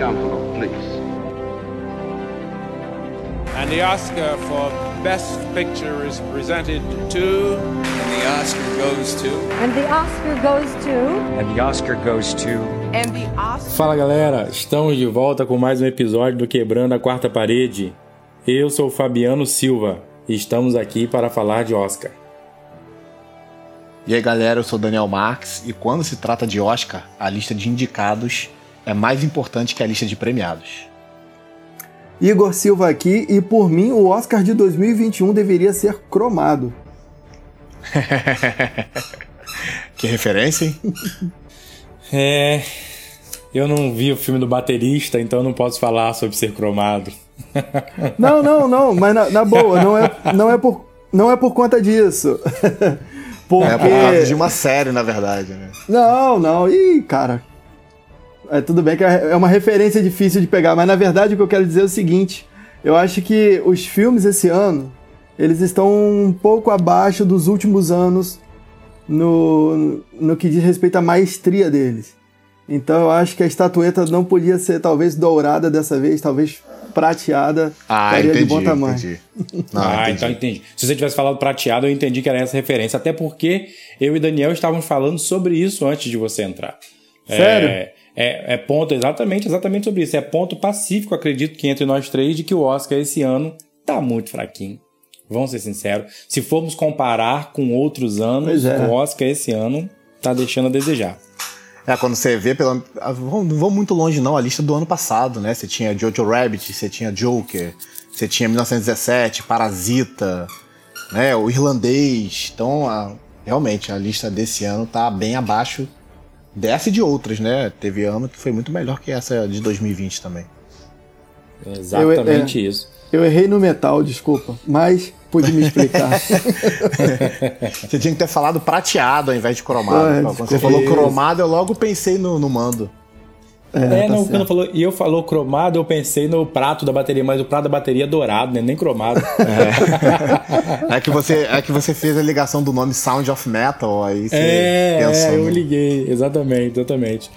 The 0.00 0.06
envelope, 0.06 0.54
please? 0.56 0.72
And 3.54 3.68
the 3.70 3.82
Oscar 3.82 4.38
for 4.48 4.70
Best 5.04 5.38
Picture 5.52 6.06
is 6.06 6.20
presented 6.32 6.80
to. 7.10 7.58
And 7.58 8.10
the 8.16 8.26
Oscar 8.40 8.76
goes 8.78 9.14
to. 9.20 9.28
And 9.60 9.74
the 9.74 9.86
Oscar 9.90 10.34
goes 10.40 10.84
to. 10.86 10.96
And 11.38 11.54
the 11.54 11.60
Oscar 11.60 11.96
goes 11.96 12.32
to. 12.32 12.62
And 12.94 13.12
the 13.12 13.26
Oscar. 13.38 13.70
Fala 13.72 13.94
galera, 13.94 14.48
estamos 14.50 14.96
de 14.96 15.04
volta 15.04 15.44
com 15.44 15.58
mais 15.58 15.82
um 15.82 15.86
episódio 15.86 16.38
do 16.38 16.48
Quebrando 16.48 16.94
a 16.94 16.98
Quarta 16.98 17.28
Parede. 17.28 17.92
Eu 18.46 18.70
sou 18.70 18.86
o 18.86 18.90
Fabiano 18.90 19.44
Silva 19.44 20.02
e 20.26 20.34
estamos 20.34 20.76
aqui 20.76 21.06
para 21.06 21.28
falar 21.28 21.62
de 21.62 21.74
Oscar. 21.74 22.12
E 24.06 24.14
aí 24.14 24.22
galera, 24.22 24.60
eu 24.60 24.64
sou 24.64 24.78
Daniel 24.78 25.06
Marques 25.06 25.62
e 25.68 25.74
quando 25.74 26.02
se 26.02 26.16
trata 26.16 26.46
de 26.46 26.58
Oscar, 26.58 27.06
a 27.18 27.28
lista 27.28 27.54
de 27.54 27.68
indicados 27.68 28.48
é 28.84 28.94
mais 28.94 29.22
importante 29.22 29.74
que 29.74 29.82
a 29.82 29.86
lista 29.86 30.06
de 30.06 30.16
premiados. 30.16 30.88
Igor 32.20 32.52
Silva 32.52 32.88
aqui 32.88 33.26
e 33.28 33.40
por 33.40 33.70
mim 33.70 33.92
o 33.92 34.06
Oscar 34.06 34.42
de 34.42 34.52
2021 34.52 35.32
deveria 35.32 35.72
ser 35.72 35.98
cromado. 36.10 36.72
que 39.96 40.06
referência, 40.06 40.66
hein? 40.66 40.76
é. 42.12 42.62
Eu 43.52 43.66
não 43.66 43.92
vi 43.92 44.12
o 44.12 44.16
filme 44.16 44.38
do 44.38 44.46
baterista, 44.46 45.20
então 45.20 45.42
não 45.42 45.52
posso 45.52 45.80
falar 45.80 46.14
sobre 46.14 46.36
ser 46.36 46.52
cromado. 46.52 47.10
não, 48.16 48.42
não, 48.42 48.68
não, 48.68 48.94
mas 48.94 49.12
na, 49.12 49.28
na, 49.28 49.44
boa, 49.44 49.82
não 49.82 49.98
é, 49.98 50.08
não, 50.32 50.48
é 50.48 50.56
por, 50.56 50.88
não 51.12 51.32
é 51.32 51.36
por 51.36 51.52
conta 51.52 51.82
disso. 51.82 52.38
Porque... 53.48 53.72
É 53.72 53.78
por 53.78 53.88
causa 53.88 54.26
de 54.26 54.34
uma 54.34 54.48
série, 54.48 54.92
na 54.92 55.02
verdade, 55.02 55.52
né? 55.52 55.70
Não, 55.88 56.38
não. 56.38 56.68
Ih, 56.68 57.02
cara, 57.02 57.42
é, 58.50 58.60
tudo 58.60 58.82
bem 58.82 58.96
que 58.96 59.04
é, 59.04 59.30
é 59.30 59.36
uma 59.36 59.48
referência 59.48 60.02
difícil 60.02 60.40
de 60.40 60.46
pegar, 60.46 60.74
mas 60.74 60.86
na 60.86 60.96
verdade 60.96 61.34
o 61.34 61.36
que 61.36 61.42
eu 61.42 61.48
quero 61.48 61.66
dizer 61.66 61.82
é 61.82 61.84
o 61.84 61.88
seguinte: 61.88 62.46
eu 62.84 62.96
acho 62.96 63.22
que 63.22 63.62
os 63.64 63.86
filmes 63.86 64.24
esse 64.24 64.48
ano 64.48 64.92
eles 65.38 65.60
estão 65.60 65.88
um 65.88 66.32
pouco 66.32 66.70
abaixo 66.70 67.24
dos 67.24 67.48
últimos 67.48 67.90
anos 67.90 68.38
no, 69.08 70.02
no 70.12 70.36
que 70.36 70.48
diz 70.48 70.62
respeito 70.62 70.96
à 70.96 71.02
maestria 71.02 71.70
deles. 71.70 72.14
Então 72.68 73.02
eu 73.02 73.10
acho 73.10 73.34
que 73.34 73.42
a 73.42 73.46
estatueta 73.46 74.04
não 74.06 74.24
podia 74.24 74.58
ser 74.58 74.80
talvez 74.80 75.14
dourada 75.14 75.70
dessa 75.70 75.98
vez, 75.98 76.20
talvez 76.20 76.62
prateada. 76.94 77.72
Ah, 77.88 78.20
entendi, 78.20 78.40
de 78.40 78.44
bom 78.44 78.62
tamanho. 78.62 78.96
Entendi. 78.96 79.20
Não, 79.72 79.82
ah, 79.82 80.02
entendi. 80.02 80.16
então 80.16 80.30
entendi. 80.30 80.62
Se 80.76 80.86
você 80.86 80.94
tivesse 80.94 81.16
falado 81.16 81.38
prateado, 81.38 81.86
eu 81.86 81.90
entendi 81.90 82.20
que 82.20 82.28
era 82.28 82.38
essa 82.38 82.56
referência. 82.56 82.96
Até 82.96 83.12
porque 83.12 83.68
eu 84.00 84.16
e 84.16 84.20
Daniel 84.20 84.52
estávamos 84.52 84.84
falando 84.84 85.18
sobre 85.18 85.56
isso 85.56 85.86
antes 85.86 86.10
de 86.10 86.16
você 86.16 86.42
entrar. 86.42 86.78
Sério? 87.26 87.68
É, 87.68 87.92
é, 88.14 88.54
é, 88.54 88.56
ponto 88.56 88.94
exatamente, 88.94 89.46
exatamente 89.46 89.84
sobre 89.84 90.02
isso. 90.02 90.16
É 90.16 90.20
ponto 90.20 90.56
pacífico, 90.56 91.14
acredito 91.14 91.56
que 91.56 91.68
entre 91.68 91.84
nós 91.84 92.08
três, 92.08 92.36
de 92.36 92.42
que 92.42 92.54
o 92.54 92.62
Oscar 92.62 92.98
esse 92.98 93.22
ano 93.22 93.54
tá 93.86 94.00
muito 94.00 94.30
fraquinho. 94.30 94.80
Vamos 95.28 95.52
ser 95.52 95.60
sinceros. 95.60 96.12
Se 96.28 96.42
formos 96.42 96.74
comparar 96.74 97.52
com 97.52 97.72
outros 97.72 98.20
anos, 98.20 98.64
é. 98.64 98.78
o 98.86 98.90
Oscar 98.90 99.28
esse 99.28 99.52
ano 99.52 99.88
tá 100.20 100.34
deixando 100.34 100.66
a 100.66 100.70
desejar. 100.70 101.18
É, 101.86 101.96
quando 101.96 102.14
você 102.14 102.36
vê, 102.36 102.54
pela, 102.54 102.74
não 102.74 103.44
vou 103.48 103.70
muito 103.70 103.94
longe 103.94 104.20
não, 104.20 104.36
a 104.36 104.40
lista 104.40 104.62
do 104.62 104.74
ano 104.74 104.86
passado, 104.86 105.40
né? 105.40 105.54
Você 105.54 105.66
tinha 105.66 105.96
Jojo 105.96 106.24
Rabbit, 106.24 106.72
você 106.72 106.88
tinha 106.88 107.10
Joker, 107.10 107.74
você 108.12 108.28
tinha 108.28 108.48
1917, 108.48 109.44
Parasita, 109.44 110.46
né? 111.12 111.34
O 111.34 111.48
Irlandês. 111.48 112.50
Então, 112.52 112.88
a, 112.88 113.12
realmente, 113.46 113.90
a 113.90 113.96
lista 113.96 114.30
desse 114.30 114.64
ano 114.64 114.84
tá 114.84 115.10
bem 115.10 115.36
abaixo 115.36 115.88
dessa 116.54 116.88
e 116.88 116.92
de 116.92 117.02
outras, 117.02 117.40
né? 117.40 117.72
Teve 117.80 118.04
ano 118.04 118.28
que 118.28 118.36
foi 118.36 118.52
muito 118.52 118.72
melhor 118.72 119.00
que 119.00 119.10
essa 119.10 119.46
de 119.46 119.60
2020 119.60 120.22
também. 120.22 120.44
Exatamente 121.66 122.58
eu, 122.58 122.64
é, 122.64 122.68
isso. 122.68 122.88
Eu 123.12 123.24
errei 123.24 123.48
no 123.48 123.58
metal, 123.58 124.02
desculpa, 124.02 124.56
mas 124.66 125.12
pude 125.30 125.52
me 125.52 125.62
explicar. 125.62 126.18
você 126.20 127.98
tinha 127.98 128.12
que 128.12 128.18
ter 128.18 128.26
falado 128.26 128.60
prateado 128.60 129.30
ao 129.30 129.36
invés 129.36 129.56
de 129.56 129.62
cromado. 129.62 130.22
Quando 130.22 130.48
você 130.48 130.58
falou 130.58 130.84
cromado, 130.84 131.42
eu 131.42 131.46
logo 131.46 131.74
pensei 131.74 132.18
no, 132.18 132.38
no 132.38 132.48
mando. 132.48 132.90
É, 133.72 133.84
é 133.84 134.02
tá 134.02 134.08
não, 134.08 134.26
quando 134.26 134.46
falou, 134.46 134.68
e 134.72 134.82
eu 134.82 134.90
falou 134.90 135.22
cromado, 135.22 135.78
eu 135.78 135.84
pensei 135.84 136.26
no 136.26 136.44
prato 136.44 136.84
da 136.84 136.92
bateria, 136.92 137.22
mas 137.22 137.40
o 137.40 137.44
prato 137.44 137.64
da 137.64 137.68
bateria 137.68 138.04
é 138.04 138.06
dourado, 138.06 138.52
né? 138.52 138.60
Nem 138.60 138.76
cromado. 138.76 139.20
É. 140.90 140.96
é. 140.96 141.00
que 141.00 141.10
você, 141.10 141.48
é 141.50 141.62
que 141.62 141.70
você 141.70 141.94
fez 141.94 142.16
a 142.16 142.22
ligação 142.22 142.62
do 142.62 142.72
nome 142.72 142.92
Sound 142.92 143.30
of 143.30 143.48
Metal, 143.48 144.04
aí 144.04 144.28
você 144.28 144.36
é, 144.36 144.98
pensou. 144.98 145.30
É, 145.30 145.36
eu 145.36 145.48
liguei, 145.48 146.06
exatamente, 146.08 146.78
exatamente. 146.78 147.30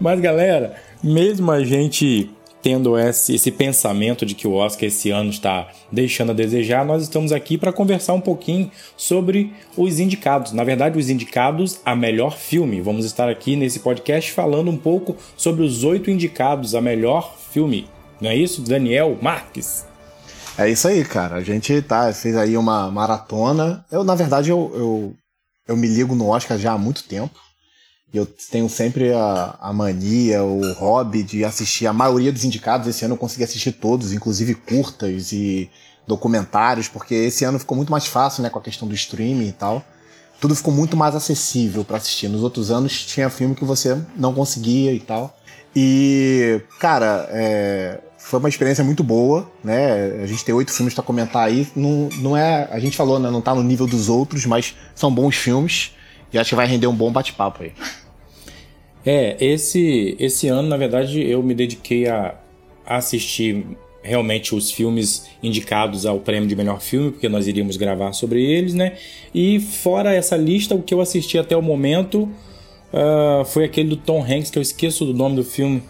Mas 0.00 0.20
galera, 0.20 0.74
mesmo 1.02 1.50
a 1.50 1.62
gente 1.62 2.30
tendo 2.62 2.98
esse, 2.98 3.34
esse 3.34 3.50
pensamento 3.50 4.26
de 4.26 4.34
que 4.34 4.46
o 4.46 4.54
Oscar 4.54 4.88
esse 4.88 5.10
ano 5.10 5.30
está 5.30 5.68
deixando 5.90 6.30
a 6.30 6.34
desejar, 6.34 6.84
nós 6.84 7.02
estamos 7.02 7.32
aqui 7.32 7.56
para 7.56 7.72
conversar 7.72 8.14
um 8.14 8.20
pouquinho 8.20 8.70
sobre 8.96 9.52
os 9.76 9.98
indicados. 9.98 10.52
Na 10.52 10.64
verdade, 10.64 10.98
os 10.98 11.08
indicados 11.08 11.80
a 11.84 11.94
melhor 11.94 12.36
filme. 12.36 12.80
Vamos 12.80 13.04
estar 13.04 13.28
aqui 13.28 13.56
nesse 13.56 13.80
podcast 13.80 14.32
falando 14.32 14.70
um 14.70 14.76
pouco 14.76 15.16
sobre 15.36 15.62
os 15.62 15.84
oito 15.84 16.10
indicados 16.10 16.74
a 16.74 16.80
melhor 16.80 17.36
filme. 17.50 17.88
Não 18.20 18.30
é 18.30 18.36
isso, 18.36 18.62
Daniel 18.62 19.16
Marques? 19.20 19.86
É 20.56 20.68
isso 20.68 20.88
aí, 20.88 21.04
cara. 21.04 21.36
A 21.36 21.42
gente 21.42 21.80
tá, 21.82 22.12
fez 22.12 22.36
aí 22.36 22.56
uma 22.56 22.90
maratona. 22.90 23.84
Eu, 23.92 24.02
na 24.02 24.16
verdade, 24.16 24.50
eu, 24.50 24.72
eu, 24.74 25.14
eu 25.68 25.76
me 25.76 25.86
ligo 25.86 26.16
no 26.16 26.28
Oscar 26.28 26.58
já 26.58 26.72
há 26.72 26.78
muito 26.78 27.04
tempo. 27.04 27.38
Eu 28.12 28.26
tenho 28.26 28.68
sempre 28.68 29.12
a, 29.12 29.56
a 29.60 29.72
mania, 29.72 30.42
o 30.42 30.72
hobby 30.72 31.22
de 31.22 31.44
assistir 31.44 31.86
a 31.86 31.92
maioria 31.92 32.32
dos 32.32 32.44
indicados. 32.44 32.86
Esse 32.88 33.04
ano 33.04 33.14
eu 33.14 33.18
consegui 33.18 33.44
assistir 33.44 33.72
todos, 33.72 34.12
inclusive 34.12 34.54
curtas 34.54 35.30
e 35.32 35.70
documentários, 36.06 36.88
porque 36.88 37.14
esse 37.14 37.44
ano 37.44 37.58
ficou 37.58 37.76
muito 37.76 37.92
mais 37.92 38.06
fácil, 38.06 38.42
né, 38.42 38.48
com 38.48 38.58
a 38.58 38.62
questão 38.62 38.88
do 38.88 38.94
streaming 38.94 39.48
e 39.48 39.52
tal. 39.52 39.84
Tudo 40.40 40.54
ficou 40.54 40.72
muito 40.72 40.96
mais 40.96 41.14
acessível 41.14 41.84
para 41.84 41.98
assistir. 41.98 42.28
Nos 42.28 42.42
outros 42.42 42.70
anos 42.70 43.04
tinha 43.04 43.28
filme 43.28 43.54
que 43.54 43.64
você 43.64 44.00
não 44.16 44.32
conseguia 44.32 44.92
e 44.92 45.00
tal. 45.00 45.36
E, 45.76 46.62
cara, 46.80 47.28
é, 47.30 48.00
foi 48.16 48.38
uma 48.38 48.48
experiência 48.48 48.82
muito 48.82 49.04
boa, 49.04 49.50
né? 49.62 50.22
A 50.22 50.26
gente 50.26 50.44
tem 50.44 50.54
oito 50.54 50.72
filmes 50.72 50.94
para 50.94 51.02
comentar 51.02 51.46
aí. 51.46 51.68
Não, 51.74 52.08
não 52.20 52.36
é. 52.36 52.68
A 52.70 52.78
gente 52.78 52.96
falou, 52.96 53.18
né? 53.18 53.30
Não 53.30 53.40
tá 53.40 53.54
no 53.54 53.62
nível 53.62 53.86
dos 53.86 54.08
outros, 54.08 54.46
mas 54.46 54.74
são 54.94 55.12
bons 55.12 55.36
filmes. 55.36 55.92
E 56.32 56.38
acho 56.38 56.50
que 56.50 56.56
vai 56.56 56.66
render 56.66 56.86
um 56.86 56.94
bom 56.94 57.10
bate-papo 57.10 57.62
aí. 57.62 57.72
É, 59.04 59.36
esse, 59.40 60.16
esse 60.18 60.48
ano, 60.48 60.68
na 60.68 60.76
verdade, 60.76 61.22
eu 61.22 61.42
me 61.42 61.54
dediquei 61.54 62.08
a, 62.08 62.34
assistir 62.86 63.64
realmente 64.02 64.54
os 64.54 64.70
filmes 64.70 65.26
indicados 65.42 66.06
ao 66.06 66.18
prêmio 66.18 66.48
de 66.48 66.56
melhor 66.56 66.80
filme, 66.80 67.10
porque 67.10 67.28
nós 67.28 67.46
iríamos 67.46 67.76
gravar 67.76 68.12
sobre 68.12 68.42
eles, 68.42 68.74
né? 68.74 68.96
E 69.34 69.60
fora 69.60 70.14
essa 70.14 70.36
lista, 70.36 70.74
o 70.74 70.82
que 70.82 70.94
eu 70.94 71.00
assisti 71.00 71.38
até 71.38 71.56
o 71.56 71.62
momento 71.62 72.22
uh, 72.92 73.44
foi 73.44 73.64
aquele 73.64 73.90
do 73.90 73.96
Tom 73.96 74.22
Hanks, 74.22 74.50
que 74.50 74.58
eu 74.58 74.62
esqueço 74.62 75.04
do 75.04 75.12
nome 75.12 75.36
do 75.36 75.44
filme. 75.44 75.82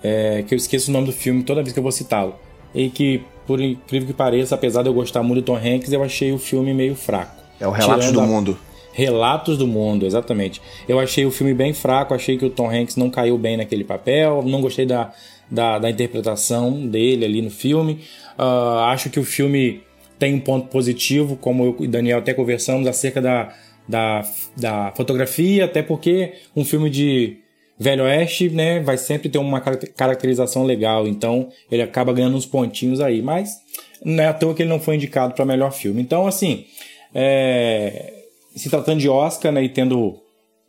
É, 0.00 0.44
que 0.46 0.54
eu 0.54 0.56
esqueço 0.56 0.90
o 0.90 0.92
nome 0.92 1.06
do 1.06 1.12
filme 1.12 1.42
toda 1.42 1.60
vez 1.60 1.72
que 1.72 1.78
eu 1.78 1.82
vou 1.82 1.90
citá-lo. 1.90 2.36
E 2.72 2.88
que, 2.88 3.22
por 3.46 3.60
incrível 3.60 4.06
que 4.06 4.14
pareça, 4.14 4.54
apesar 4.54 4.82
de 4.82 4.88
eu 4.88 4.94
gostar 4.94 5.24
muito 5.24 5.42
do 5.42 5.44
Tom 5.44 5.56
Hanks, 5.56 5.90
eu 5.90 6.04
achei 6.04 6.30
o 6.32 6.38
filme 6.38 6.72
meio 6.72 6.94
fraco. 6.94 7.34
É 7.58 7.66
o 7.66 7.72
Relatos 7.72 8.12
do 8.12 8.20
a... 8.20 8.26
Mundo. 8.26 8.56
Relatos 8.98 9.56
do 9.56 9.64
Mundo, 9.64 10.04
exatamente. 10.04 10.60
Eu 10.88 10.98
achei 10.98 11.24
o 11.24 11.30
filme 11.30 11.54
bem 11.54 11.72
fraco, 11.72 12.12
achei 12.12 12.36
que 12.36 12.44
o 12.44 12.50
Tom 12.50 12.68
Hanks 12.68 12.96
não 12.96 13.08
caiu 13.08 13.38
bem 13.38 13.56
naquele 13.56 13.84
papel, 13.84 14.42
não 14.44 14.60
gostei 14.60 14.84
da, 14.84 15.12
da, 15.48 15.78
da 15.78 15.88
interpretação 15.88 16.84
dele 16.84 17.24
ali 17.24 17.40
no 17.40 17.48
filme. 17.48 18.00
Uh, 18.36 18.80
acho 18.88 19.08
que 19.08 19.20
o 19.20 19.22
filme 19.22 19.82
tem 20.18 20.34
um 20.34 20.40
ponto 20.40 20.66
positivo, 20.66 21.36
como 21.36 21.64
eu 21.64 21.76
e 21.78 21.86
Daniel 21.86 22.18
até 22.18 22.34
conversamos, 22.34 22.88
acerca 22.88 23.22
da, 23.22 23.54
da, 23.88 24.28
da 24.56 24.92
fotografia, 24.96 25.66
até 25.66 25.80
porque 25.80 26.32
um 26.56 26.64
filme 26.64 26.90
de 26.90 27.36
Velho 27.78 28.02
Oeste, 28.02 28.50
né, 28.50 28.80
vai 28.80 28.98
sempre 28.98 29.28
ter 29.28 29.38
uma 29.38 29.60
caracterização 29.60 30.64
legal, 30.64 31.06
então 31.06 31.50
ele 31.70 31.82
acaba 31.82 32.12
ganhando 32.12 32.36
uns 32.36 32.46
pontinhos 32.46 33.00
aí, 33.00 33.22
mas 33.22 33.58
não 34.04 34.24
é 34.24 34.26
à 34.26 34.32
toa 34.32 34.54
que 34.56 34.62
ele 34.62 34.70
não 34.70 34.80
foi 34.80 34.96
indicado 34.96 35.34
para 35.34 35.44
melhor 35.44 35.70
filme. 35.70 36.02
Então, 36.02 36.26
assim, 36.26 36.66
é, 37.14 38.17
se 38.54 38.68
tratando 38.70 39.00
de 39.00 39.08
Oscar, 39.08 39.52
né, 39.52 39.62
e 39.62 39.68
tendo 39.68 40.18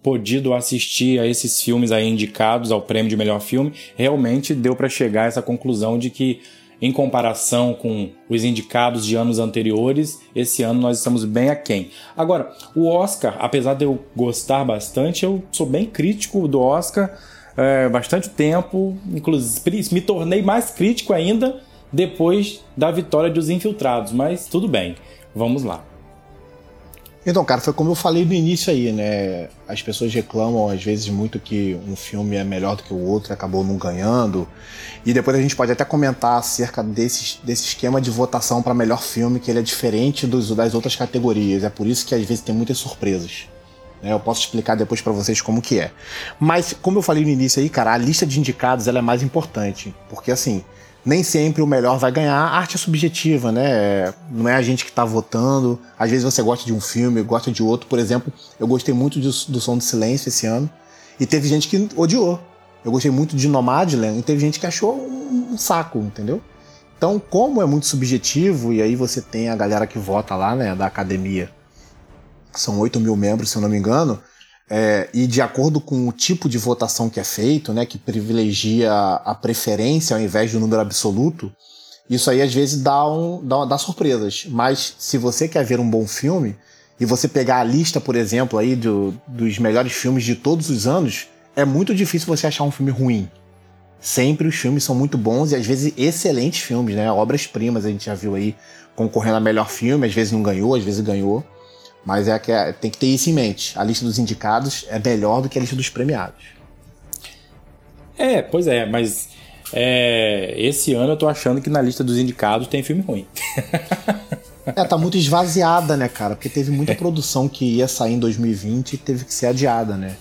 podido 0.01 0.53
assistir 0.53 1.19
a 1.19 1.27
esses 1.27 1.61
filmes 1.61 1.91
aí 1.91 2.07
indicados 2.07 2.71
ao 2.71 2.81
prêmio 2.81 3.09
de 3.09 3.17
melhor 3.17 3.41
filme, 3.41 3.73
realmente 3.95 4.53
deu 4.53 4.75
para 4.75 4.87
chegar 4.87 5.23
a 5.23 5.27
essa 5.27 5.41
conclusão 5.41 5.97
de 5.97 6.09
que 6.09 6.41
em 6.81 6.91
comparação 6.91 7.73
com 7.73 8.09
os 8.29 8.43
indicados 8.43 9.05
de 9.05 9.15
anos 9.15 9.37
anteriores, 9.37 10.21
esse 10.33 10.63
ano 10.63 10.79
nós 10.79 10.97
estamos 10.97 11.25
bem 11.25 11.49
aquém. 11.49 11.89
Agora, 12.15 12.53
o 12.73 12.87
Oscar, 12.87 13.35
apesar 13.39 13.73
de 13.73 13.83
eu 13.83 13.99
gostar 14.15 14.63
bastante, 14.63 15.25
eu 15.25 15.43
sou 15.51 15.65
bem 15.65 15.85
crítico 15.85 16.47
do 16.47 16.61
Oscar 16.61 17.17
é, 17.57 17.89
bastante 17.89 18.29
tempo, 18.29 18.97
inclusive 19.13 19.93
me 19.93 19.99
tornei 19.99 20.41
mais 20.41 20.71
crítico 20.71 21.11
ainda 21.11 21.59
depois 21.91 22.63
da 22.77 22.89
vitória 22.91 23.29
dos 23.29 23.49
Infiltrados, 23.49 24.13
mas 24.13 24.45
tudo 24.45 24.67
bem, 24.67 24.95
vamos 25.35 25.63
lá. 25.63 25.88
Então, 27.29 27.45
cara, 27.45 27.61
foi 27.61 27.73
como 27.73 27.91
eu 27.91 27.95
falei 27.95 28.25
no 28.25 28.33
início 28.33 28.71
aí, 28.71 28.91
né? 28.91 29.49
As 29.67 29.81
pessoas 29.83 30.11
reclamam 30.11 30.67
às 30.67 30.83
vezes 30.83 31.09
muito 31.09 31.39
que 31.39 31.79
um 31.87 31.95
filme 31.95 32.35
é 32.35 32.43
melhor 32.43 32.75
do 32.75 32.81
que 32.81 32.91
o 32.91 32.97
outro, 32.97 33.31
acabou 33.31 33.63
não 33.63 33.77
ganhando. 33.77 34.47
E 35.05 35.13
depois 35.13 35.37
a 35.37 35.41
gente 35.41 35.55
pode 35.55 35.71
até 35.71 35.85
comentar 35.85 36.39
acerca 36.39 36.83
desse, 36.83 37.37
desse 37.43 37.65
esquema 37.65 38.01
de 38.01 38.09
votação 38.09 38.63
para 38.63 38.73
melhor 38.73 39.01
filme, 39.01 39.39
que 39.39 39.51
ele 39.51 39.59
é 39.59 39.61
diferente 39.61 40.25
dos, 40.25 40.49
das 40.55 40.73
outras 40.73 40.95
categorias. 40.95 41.63
É 41.63 41.69
por 41.69 41.85
isso 41.85 42.05
que 42.05 42.15
às 42.15 42.25
vezes 42.25 42.43
tem 42.43 42.55
muitas 42.55 42.79
surpresas. 42.79 43.47
Né? 44.01 44.11
Eu 44.11 44.19
posso 44.19 44.41
explicar 44.41 44.75
depois 44.75 44.99
para 44.99 45.13
vocês 45.13 45.39
como 45.39 45.61
que 45.61 45.79
é. 45.79 45.91
Mas, 46.39 46.75
como 46.81 46.97
eu 46.97 47.03
falei 47.03 47.23
no 47.23 47.29
início 47.29 47.61
aí, 47.61 47.69
cara, 47.69 47.93
a 47.93 47.97
lista 47.97 48.25
de 48.25 48.39
indicados 48.39 48.87
ela 48.87 48.99
é 48.99 49.01
mais 49.03 49.21
importante. 49.21 49.93
Porque 50.09 50.31
assim, 50.31 50.63
nem 51.05 51.23
sempre 51.23 51.61
o 51.61 51.67
melhor 51.67 51.97
vai 51.97 52.11
ganhar. 52.11 52.35
A 52.35 52.57
arte 52.57 52.75
é 52.75 52.79
subjetiva, 52.79 53.51
né? 53.51 54.13
Não 54.29 54.47
é 54.47 54.55
a 54.55 54.61
gente 54.61 54.83
que 54.83 54.91
está 54.91 55.05
votando. 55.05 55.79
Às 55.97 56.09
vezes 56.09 56.23
você 56.23 56.41
gosta 56.41 56.65
de 56.65 56.73
um 56.73 56.81
filme, 56.81 57.21
gosta 57.21 57.51
de 57.51 57.63
outro. 57.63 57.87
Por 57.87 57.99
exemplo, 57.99 58.31
eu 58.59 58.67
gostei 58.67 58.93
muito 58.93 59.19
do, 59.19 59.29
do 59.29 59.59
Som 59.59 59.77
do 59.77 59.83
Silêncio 59.83 60.29
esse 60.29 60.45
ano. 60.45 60.69
E 61.19 61.25
teve 61.25 61.47
gente 61.47 61.67
que 61.67 61.89
odiou. 61.95 62.39
Eu 62.83 62.91
gostei 62.91 63.11
muito 63.11 63.35
de 63.35 63.47
Nomadland 63.47 64.19
e 64.19 64.21
teve 64.21 64.39
gente 64.39 64.59
que 64.59 64.65
achou 64.65 64.95
um, 64.95 65.53
um 65.53 65.57
saco, 65.57 65.99
entendeu? 65.99 66.41
Então, 66.97 67.17
como 67.17 67.61
é 67.61 67.65
muito 67.65 67.85
subjetivo, 67.85 68.73
e 68.73 68.81
aí 68.81 68.95
você 68.95 69.21
tem 69.21 69.49
a 69.49 69.55
galera 69.55 69.87
que 69.87 69.97
vota 69.97 70.35
lá, 70.35 70.53
né, 70.53 70.75
da 70.75 70.85
academia, 70.85 71.49
são 72.53 72.77
8 72.79 72.99
mil 72.99 73.15
membros, 73.15 73.49
se 73.49 73.57
eu 73.57 73.61
não 73.61 73.69
me 73.69 73.77
engano, 73.77 74.21
é, 74.69 75.09
e 75.13 75.25
de 75.25 75.41
acordo 75.41 75.81
com 75.81 76.07
o 76.07 76.11
tipo 76.11 76.47
de 76.47 76.57
votação 76.57 77.09
que 77.09 77.19
é 77.19 77.23
feito, 77.23 77.73
né, 77.73 77.85
que 77.85 77.97
privilegia 77.97 78.91
a 78.91 79.33
preferência 79.33 80.15
ao 80.15 80.21
invés 80.21 80.51
do 80.51 80.59
número 80.59 80.81
absoluto, 80.81 81.51
isso 82.09 82.29
aí 82.29 82.41
às 82.41 82.53
vezes 82.53 82.81
dá, 82.81 83.07
um, 83.07 83.43
dá, 83.43 83.65
dá 83.65 83.77
surpresas. 83.77 84.45
Mas 84.49 84.95
se 84.97 85.17
você 85.17 85.47
quer 85.47 85.63
ver 85.63 85.79
um 85.79 85.89
bom 85.89 86.07
filme, 86.07 86.55
e 86.99 87.05
você 87.05 87.27
pegar 87.27 87.59
a 87.59 87.63
lista, 87.63 88.01
por 88.01 88.15
exemplo, 88.15 88.59
aí 88.59 88.75
do, 88.75 89.13
dos 89.25 89.57
melhores 89.57 89.93
filmes 89.93 90.23
de 90.23 90.35
todos 90.35 90.69
os 90.69 90.85
anos, 90.85 91.27
é 91.55 91.63
muito 91.63 91.95
difícil 91.95 92.27
você 92.27 92.47
achar 92.47 92.65
um 92.65 92.71
filme 92.71 92.91
ruim. 92.91 93.29
Sempre 94.01 94.47
os 94.47 94.55
filmes 94.55 94.83
são 94.83 94.93
muito 94.93 95.17
bons 95.17 95.51
e 95.51 95.55
às 95.55 95.65
vezes 95.65 95.93
excelentes 95.97 96.61
filmes, 96.61 96.95
né? 96.95 97.11
Obras-primas 97.11 97.85
a 97.85 97.89
gente 97.89 98.05
já 98.05 98.15
viu 98.15 98.35
aí 98.35 98.55
concorrendo 98.95 99.37
a 99.37 99.41
melhor 99.41 99.69
filme, 99.69 100.05
às 100.05 100.13
vezes 100.13 100.33
não 100.33 100.43
ganhou, 100.43 100.75
às 100.75 100.83
vezes 100.83 100.99
ganhou. 100.99 101.43
Mas 102.05 102.27
é 102.27 102.39
que 102.39 102.51
é, 102.51 102.71
tem 102.71 102.89
que 102.89 102.97
ter 102.97 103.07
isso 103.07 103.29
em 103.29 103.33
mente. 103.33 103.77
A 103.77 103.83
lista 103.83 104.05
dos 104.05 104.17
indicados 104.17 104.85
é 104.89 104.99
melhor 104.99 105.41
do 105.41 105.49
que 105.49 105.57
a 105.57 105.61
lista 105.61 105.75
dos 105.75 105.89
premiados. 105.89 106.43
É, 108.17 108.41
pois 108.41 108.67
é, 108.67 108.85
mas 108.85 109.29
é, 109.71 110.53
esse 110.57 110.93
ano 110.93 111.13
eu 111.13 111.17
tô 111.17 111.27
achando 111.27 111.61
que 111.61 111.69
na 111.69 111.81
lista 111.81 112.03
dos 112.03 112.17
indicados 112.17 112.67
tem 112.67 112.83
filme 112.83 113.01
ruim. 113.01 113.27
é, 114.65 114.83
tá 114.83 114.97
muito 114.97 115.17
esvaziada, 115.17 115.95
né, 115.95 116.07
cara? 116.07 116.35
Porque 116.35 116.49
teve 116.49 116.71
muita 116.71 116.95
produção 116.95 117.47
que 117.47 117.65
ia 117.77 117.87
sair 117.87 118.13
em 118.13 118.19
2020 118.19 118.93
e 118.93 118.97
teve 118.97 119.25
que 119.25 119.33
ser 119.33 119.47
adiada, 119.47 119.95
né? 119.95 120.15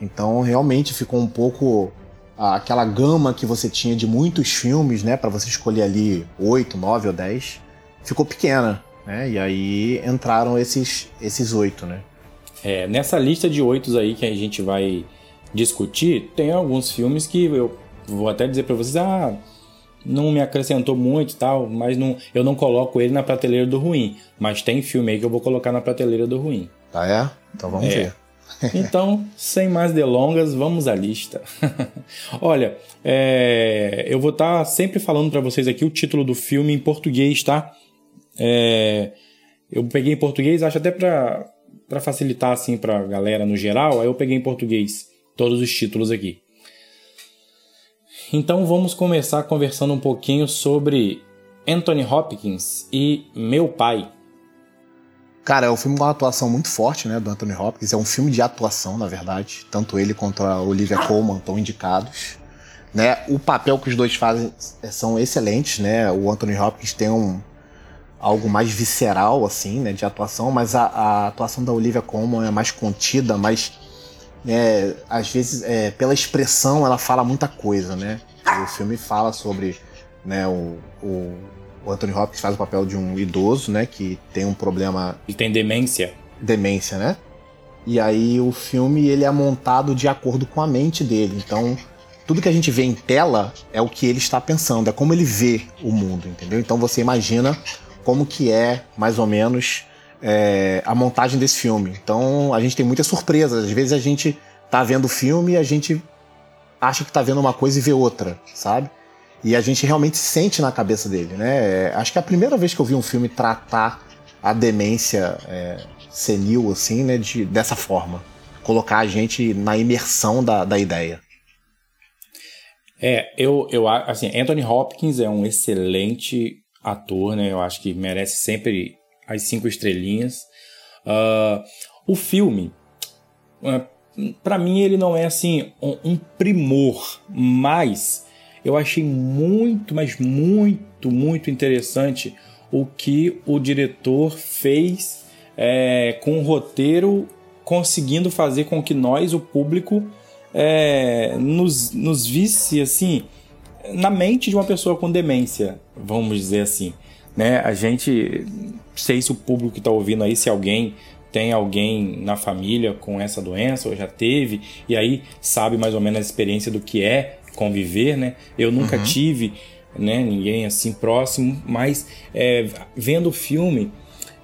Então 0.00 0.40
realmente 0.40 0.94
ficou 0.94 1.20
um 1.20 1.26
pouco 1.26 1.92
aquela 2.36 2.86
gama 2.86 3.34
que 3.34 3.44
você 3.44 3.68
tinha 3.68 3.94
de 3.94 4.06
muitos 4.06 4.48
filmes, 4.50 5.02
né, 5.02 5.14
para 5.14 5.28
você 5.28 5.46
escolher 5.48 5.82
ali 5.82 6.26
8, 6.38 6.78
9 6.78 7.08
ou 7.08 7.12
10, 7.12 7.60
ficou 8.02 8.24
pequena 8.24 8.82
né? 9.06 9.30
E 9.30 9.38
aí 9.38 10.02
entraram 10.06 10.58
esses 10.58 11.08
esses 11.20 11.52
oito, 11.52 11.86
né? 11.86 12.00
É, 12.62 12.86
nessa 12.86 13.18
lista 13.18 13.48
de 13.48 13.62
oito 13.62 13.96
aí 13.98 14.14
que 14.14 14.26
a 14.26 14.34
gente 14.34 14.60
vai 14.60 15.04
discutir, 15.52 16.30
tem 16.36 16.52
alguns 16.52 16.90
filmes 16.90 17.26
que 17.26 17.44
eu 17.44 17.76
vou 18.06 18.28
até 18.28 18.46
dizer 18.46 18.64
para 18.64 18.74
vocês, 18.74 18.96
ah, 18.96 19.34
não 20.04 20.30
me 20.30 20.40
acrescentou 20.40 20.96
muito 20.96 21.32
e 21.32 21.36
tal, 21.36 21.66
mas 21.66 21.96
não, 21.96 22.16
eu 22.34 22.44
não 22.44 22.54
coloco 22.54 23.00
ele 23.00 23.12
na 23.12 23.22
prateleira 23.22 23.66
do 23.66 23.78
ruim. 23.78 24.16
Mas 24.38 24.62
tem 24.62 24.82
filme 24.82 25.12
aí 25.12 25.18
que 25.18 25.24
eu 25.24 25.30
vou 25.30 25.40
colocar 25.40 25.72
na 25.72 25.80
prateleira 25.80 26.26
do 26.26 26.38
ruim. 26.38 26.68
Ah, 26.92 27.06
é? 27.06 27.30
Então 27.54 27.70
vamos 27.70 27.86
é. 27.86 28.04
ver. 28.04 28.14
então, 28.74 29.24
sem 29.36 29.68
mais 29.68 29.92
delongas, 29.92 30.54
vamos 30.54 30.88
à 30.88 30.94
lista. 30.94 31.40
Olha, 32.40 32.76
é, 33.04 34.06
eu 34.08 34.20
vou 34.20 34.30
estar 34.30 34.58
tá 34.58 34.64
sempre 34.64 34.98
falando 34.98 35.30
para 35.30 35.40
vocês 35.40 35.68
aqui 35.68 35.84
o 35.84 35.90
título 35.90 36.24
do 36.24 36.34
filme 36.34 36.72
em 36.72 36.78
português, 36.78 37.42
tá? 37.42 37.72
É, 38.42 39.12
eu 39.70 39.84
peguei 39.84 40.14
em 40.14 40.16
português, 40.16 40.62
acho 40.62 40.78
até 40.78 40.90
para 40.90 42.00
facilitar 42.00 42.52
assim 42.52 42.78
para 42.78 43.06
galera 43.06 43.44
no 43.44 43.54
geral, 43.54 44.00
aí 44.00 44.06
eu 44.06 44.14
peguei 44.14 44.34
em 44.34 44.40
português 44.40 45.10
todos 45.36 45.60
os 45.60 45.70
títulos 45.70 46.10
aqui. 46.10 46.40
Então 48.32 48.64
vamos 48.64 48.94
começar 48.94 49.42
conversando 49.42 49.92
um 49.92 50.00
pouquinho 50.00 50.48
sobre 50.48 51.22
Anthony 51.68 52.02
Hopkins 52.02 52.88
e 52.90 53.26
Meu 53.34 53.68
Pai. 53.68 54.10
Cara, 55.44 55.66
é 55.66 55.70
um 55.70 55.76
filme 55.76 55.98
com 55.98 56.04
uma 56.04 56.10
atuação 56.10 56.48
muito 56.48 56.68
forte, 56.68 57.08
né, 57.08 57.18
do 57.18 57.28
Anthony 57.28 57.52
Hopkins. 57.52 57.92
É 57.92 57.96
um 57.96 58.04
filme 58.04 58.30
de 58.30 58.40
atuação, 58.40 58.96
na 58.96 59.06
verdade. 59.06 59.66
Tanto 59.70 59.98
ele 59.98 60.14
quanto 60.14 60.44
a 60.44 60.62
Olivia 60.62 60.98
Colman 60.98 61.38
estão 61.38 61.58
indicados. 61.58 62.38
Né? 62.94 63.18
O 63.28 63.38
papel 63.38 63.78
que 63.78 63.88
os 63.88 63.96
dois 63.96 64.14
fazem 64.14 64.52
são 64.90 65.18
excelentes, 65.18 65.78
né? 65.78 66.10
O 66.10 66.30
Anthony 66.30 66.56
Hopkins 66.56 66.92
tem 66.92 67.08
um, 67.08 67.40
algo 68.20 68.48
mais 68.48 68.70
visceral, 68.70 69.44
assim, 69.46 69.80
né, 69.80 69.92
de 69.92 70.04
atuação, 70.04 70.50
mas 70.50 70.74
a, 70.74 70.84
a 70.84 71.26
atuação 71.28 71.64
da 71.64 71.72
Olivia 71.72 72.02
Colman 72.02 72.46
é 72.46 72.50
mais 72.50 72.70
contida, 72.70 73.36
mais. 73.38 73.72
É, 74.46 74.94
às 75.08 75.30
vezes, 75.30 75.62
é, 75.62 75.90
pela 75.90 76.14
expressão, 76.14 76.84
ela 76.86 76.98
fala 76.98 77.24
muita 77.24 77.48
coisa, 77.48 77.96
né? 77.96 78.20
O 78.62 78.66
filme 78.66 78.96
fala 78.96 79.32
sobre 79.32 79.76
né, 80.24 80.46
o, 80.46 80.78
o, 81.02 81.34
o 81.84 81.90
Anthony 81.90 82.12
Hopkins 82.12 82.40
faz 82.40 82.54
o 82.54 82.58
papel 82.58 82.84
de 82.84 82.96
um 82.96 83.18
idoso, 83.18 83.70
né, 83.70 83.86
que 83.86 84.18
tem 84.32 84.44
um 84.44 84.54
problema. 84.54 85.16
Ele 85.28 85.36
tem 85.36 85.52
demência. 85.52 86.14
Demência, 86.40 86.98
né? 86.98 87.16
E 87.86 87.98
aí 87.98 88.40
o 88.40 88.52
filme 88.52 89.08
ele 89.08 89.24
é 89.24 89.30
montado 89.30 89.94
de 89.94 90.08
acordo 90.08 90.46
com 90.46 90.60
a 90.60 90.66
mente 90.66 91.02
dele. 91.04 91.42
Então, 91.44 91.76
tudo 92.26 92.40
que 92.40 92.48
a 92.48 92.52
gente 92.52 92.70
vê 92.70 92.82
em 92.82 92.94
tela 92.94 93.52
é 93.72 93.80
o 93.80 93.88
que 93.88 94.06
ele 94.06 94.18
está 94.18 94.40
pensando, 94.40 94.88
é 94.88 94.92
como 94.92 95.12
ele 95.12 95.24
vê 95.24 95.62
o 95.82 95.90
mundo, 95.90 96.28
entendeu? 96.28 96.60
Então 96.60 96.76
você 96.76 97.00
imagina 97.00 97.58
como 98.04 98.26
que 98.26 98.50
é, 98.50 98.84
mais 98.96 99.18
ou 99.18 99.26
menos, 99.26 99.84
é, 100.22 100.82
a 100.84 100.94
montagem 100.94 101.38
desse 101.38 101.58
filme. 101.58 101.96
Então 102.02 102.52
a 102.52 102.60
gente 102.60 102.76
tem 102.76 102.84
muitas 102.84 103.06
surpresas. 103.06 103.64
Às 103.64 103.70
vezes 103.70 103.92
a 103.92 103.98
gente 103.98 104.38
tá 104.70 104.82
vendo 104.82 105.06
o 105.06 105.08
filme 105.08 105.52
e 105.52 105.56
a 105.56 105.62
gente 105.62 106.02
acha 106.80 107.04
que 107.04 107.12
tá 107.12 107.22
vendo 107.22 107.40
uma 107.40 107.52
coisa 107.52 107.78
e 107.78 107.82
vê 107.82 107.92
outra, 107.92 108.38
sabe? 108.54 108.90
E 109.42 109.56
a 109.56 109.60
gente 109.60 109.86
realmente 109.86 110.18
sente 110.18 110.60
na 110.60 110.70
cabeça 110.70 111.08
dele, 111.08 111.34
né? 111.34 111.88
É, 111.88 111.94
acho 111.94 112.12
que 112.12 112.18
é 112.18 112.20
a 112.20 112.24
primeira 112.24 112.56
vez 112.56 112.74
que 112.74 112.80
eu 112.80 112.84
vi 112.84 112.94
um 112.94 113.02
filme 113.02 113.28
tratar 113.28 114.02
a 114.42 114.52
demência 114.52 115.38
é, 115.48 115.78
senil, 116.10 116.70
assim, 116.70 117.02
né? 117.02 117.16
De, 117.16 117.44
dessa 117.44 117.74
forma. 117.74 118.22
Colocar 118.62 118.98
a 118.98 119.06
gente 119.06 119.54
na 119.54 119.76
imersão 119.76 120.44
da, 120.44 120.64
da 120.64 120.78
ideia. 120.78 121.20
É, 123.00 123.32
eu, 123.38 123.66
eu 123.70 123.88
assim, 123.88 124.30
Anthony 124.38 124.62
Hopkins 124.62 125.20
é 125.20 125.28
um 125.28 125.46
excelente 125.46 126.59
ator, 126.82 127.36
né? 127.36 127.50
Eu 127.52 127.60
acho 127.60 127.80
que 127.82 127.92
merece 127.94 128.42
sempre 128.42 128.96
as 129.26 129.42
cinco 129.42 129.68
estrelinhas. 129.68 130.46
Uh, 131.04 131.62
o 132.06 132.14
filme, 132.14 132.72
uh, 133.62 133.68
ah, 133.68 133.86
para 134.42 134.58
mim, 134.58 134.80
ele 134.80 134.96
não 134.96 135.16
é 135.16 135.24
assim 135.24 135.72
um, 135.80 135.96
um, 136.04 136.16
primor, 136.16 137.20
mas 137.28 138.26
eu 138.64 138.76
achei 138.76 139.04
muito, 139.04 139.94
mas 139.94 140.18
muito, 140.18 141.10
muito 141.10 141.50
interessante 141.50 142.34
o 142.72 142.84
que 142.84 143.40
o 143.46 143.58
diretor 143.58 144.32
fez 144.32 145.24
é, 145.56 146.18
com 146.22 146.38
o 146.38 146.42
roteiro, 146.42 147.28
conseguindo 147.64 148.30
fazer 148.30 148.64
com 148.64 148.82
que 148.82 148.94
nós, 148.94 149.32
o 149.32 149.40
público, 149.40 150.02
é, 150.52 151.36
nos, 151.38 151.92
nos 151.92 152.26
visse 152.26 152.80
assim 152.80 153.24
na 153.92 154.10
mente 154.10 154.50
de 154.50 154.56
uma 154.56 154.64
pessoa 154.64 154.96
com 154.96 155.10
demência, 155.10 155.80
vamos 155.96 156.38
dizer 156.38 156.60
assim. 156.60 156.92
Né? 157.36 157.60
A 157.60 157.72
gente, 157.72 158.46
sei 158.94 159.22
se 159.22 159.32
o 159.32 159.34
público 159.34 159.72
que 159.72 159.78
está 159.78 159.90
ouvindo 159.90 160.24
aí, 160.24 160.36
se 160.36 160.48
alguém 160.48 160.94
tem 161.32 161.52
alguém 161.52 162.18
na 162.22 162.36
família 162.36 162.92
com 162.92 163.20
essa 163.20 163.40
doença 163.40 163.88
ou 163.88 163.94
já 163.94 164.06
teve, 164.06 164.60
e 164.88 164.96
aí 164.96 165.22
sabe 165.40 165.76
mais 165.76 165.94
ou 165.94 166.00
menos 166.00 166.18
a 166.18 166.20
experiência 166.20 166.72
do 166.72 166.80
que 166.80 167.02
é 167.02 167.38
conviver, 167.54 168.16
né? 168.16 168.34
Eu 168.58 168.72
nunca 168.72 168.96
uhum. 168.96 169.04
tive 169.04 169.52
né, 169.96 170.22
ninguém 170.22 170.66
assim 170.66 170.92
próximo, 170.92 171.60
mas 171.64 172.06
é, 172.34 172.66
vendo 172.96 173.28
o 173.28 173.32
filme, 173.32 173.92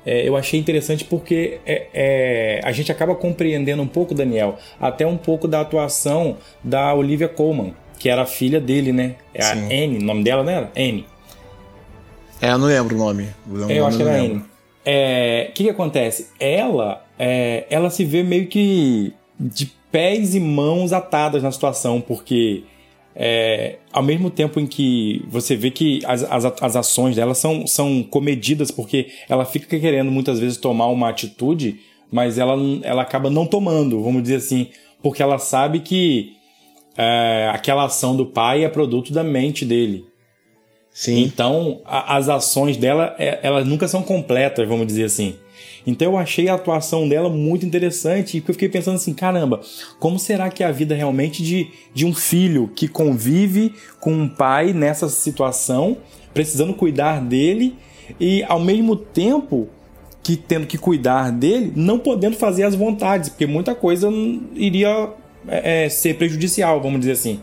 é, 0.05 0.26
eu 0.26 0.37
achei 0.37 0.59
interessante 0.61 1.05
porque 1.05 1.59
é, 1.66 1.87
é, 1.93 2.61
a 2.62 2.71
gente 2.71 2.93
acaba 2.93 3.14
compreendendo 3.14 3.83
um 3.83 3.88
pouco, 3.88 4.14
Daniel, 4.14 4.57
até 4.81 5.07
um 5.07 5.16
pouco 5.16 5.49
da 5.49 5.61
atuação 5.61 6.37
da 6.62 6.95
Olivia 6.95 7.28
Colman 7.28 7.75
que 7.99 8.09
era 8.09 8.23
a 8.23 8.26
filha 8.26 8.61
dele, 8.61 8.93
né? 8.93 9.17
É 9.33 9.45
a 9.45 9.55
Sim. 9.55 9.65
Anne, 9.67 9.99
o 9.99 10.03
nome 10.03 10.25
dela 10.25 10.43
não 10.43 10.53
era? 10.53 10.73
Anne. 10.76 11.07
É, 12.41 12.50
eu 12.50 12.59
não 12.59 12.67
lembro 12.67 12.95
o 12.95 12.99
nome. 12.99 13.29
O 13.49 13.57
nome 13.57 13.76
eu 13.76 13.87
acho 13.87 13.97
que 13.97 14.03
era 14.03 14.21
Anne. 14.21 14.37
O 14.37 14.45
é, 14.85 15.50
que, 15.55 15.65
que 15.65 15.71
acontece? 15.71 16.29
Ela, 16.38 17.05
é, 17.19 17.67
ela 17.71 17.91
se 17.91 18.05
vê 18.05 18.23
meio 18.23 18.47
que 18.47 19.12
de 19.38 19.73
pés 19.91 20.35
e 20.35 20.41
mãos 20.41 20.93
atadas 20.93 21.43
na 21.43 21.50
situação, 21.50 22.00
porque 22.00 22.65
é, 23.15 23.79
ao 23.91 24.03
mesmo 24.03 24.31
tempo 24.31 24.61
em 24.61 24.67
que 24.67 25.25
você 25.29 25.57
vê 25.57 25.71
que 25.71 26.03
as, 26.05 26.23
as, 26.25 26.45
as 26.45 26.76
ações 26.76 27.17
dela 27.17 27.35
são, 27.35 27.67
são 27.67 28.03
comedidas, 28.03 28.71
porque 28.71 29.09
ela 29.29 29.47
fica 29.47 29.79
querendo 29.79 30.11
muitas 30.11 30.38
vezes 30.38 30.59
tomar 30.59 30.87
uma 30.88 31.09
atitude, 31.09 31.81
mas 32.12 32.37
ela, 32.37 32.57
ela 32.83 33.03
acaba 33.03 33.31
não 33.31 33.47
tomando, 33.47 34.03
vamos 34.03 34.23
dizer 34.23 34.37
assim, 34.37 34.69
porque 35.03 35.23
ela 35.23 35.38
sabe 35.38 35.81
que 35.81 36.36
é, 36.97 37.50
aquela 37.53 37.85
ação 37.85 38.17
do 38.17 38.26
pai 38.26 38.65
é 38.65 38.69
produto 38.69 39.12
da 39.12 39.23
mente 39.23 39.65
dele. 39.65 40.07
Sim. 40.91 41.23
Então, 41.23 41.83
a, 41.85 42.17
as 42.17 42.29
ações 42.29 42.76
dela, 42.76 43.15
é, 43.19 43.38
elas 43.43 43.67
nunca 43.67 43.87
são 43.87 44.03
completas, 44.03 44.67
vamos 44.67 44.87
dizer 44.87 45.05
assim. 45.05 45.37
Então 45.87 46.12
eu 46.12 46.19
achei 46.19 46.49
a 46.49 46.55
atuação 46.55 47.09
dela 47.09 47.31
muito 47.31 47.65
interessante 47.65 48.37
e 48.37 48.41
eu 48.41 48.55
fiquei 48.55 48.69
pensando 48.69 48.97
assim, 48.97 49.15
caramba, 49.15 49.61
como 50.00 50.19
será 50.19 50.50
que 50.50 50.65
é 50.65 50.67
a 50.67 50.73
vida 50.73 50.95
realmente 50.95 51.43
de, 51.43 51.71
de 51.95 52.05
um 52.05 52.12
filho 52.12 52.69
que 52.75 52.88
convive 52.88 53.73
com 54.00 54.12
um 54.12 54.29
pai 54.29 54.73
nessa 54.73 55.09
situação, 55.09 55.99
precisando 56.35 56.75
cuidar 56.75 57.21
dele 57.21 57.76
e 58.19 58.43
ao 58.45 58.59
mesmo 58.59 58.97
tempo 58.97 59.69
que 60.25 60.37
tendo 60.37 60.67
que 60.67 60.76
cuidar 60.76 61.31
dele, 61.31 61.73
não 61.76 62.00
podendo 62.00 62.37
fazer 62.37 62.65
as 62.65 62.75
vontades, 62.75 63.29
porque 63.29 63.47
muita 63.47 63.76
coisa 63.76 64.11
iria 64.57 65.09
é, 65.49 65.85
é 65.85 65.88
ser 65.88 66.15
prejudicial, 66.15 66.81
vamos 66.81 67.00
dizer 67.00 67.12
assim. 67.12 67.41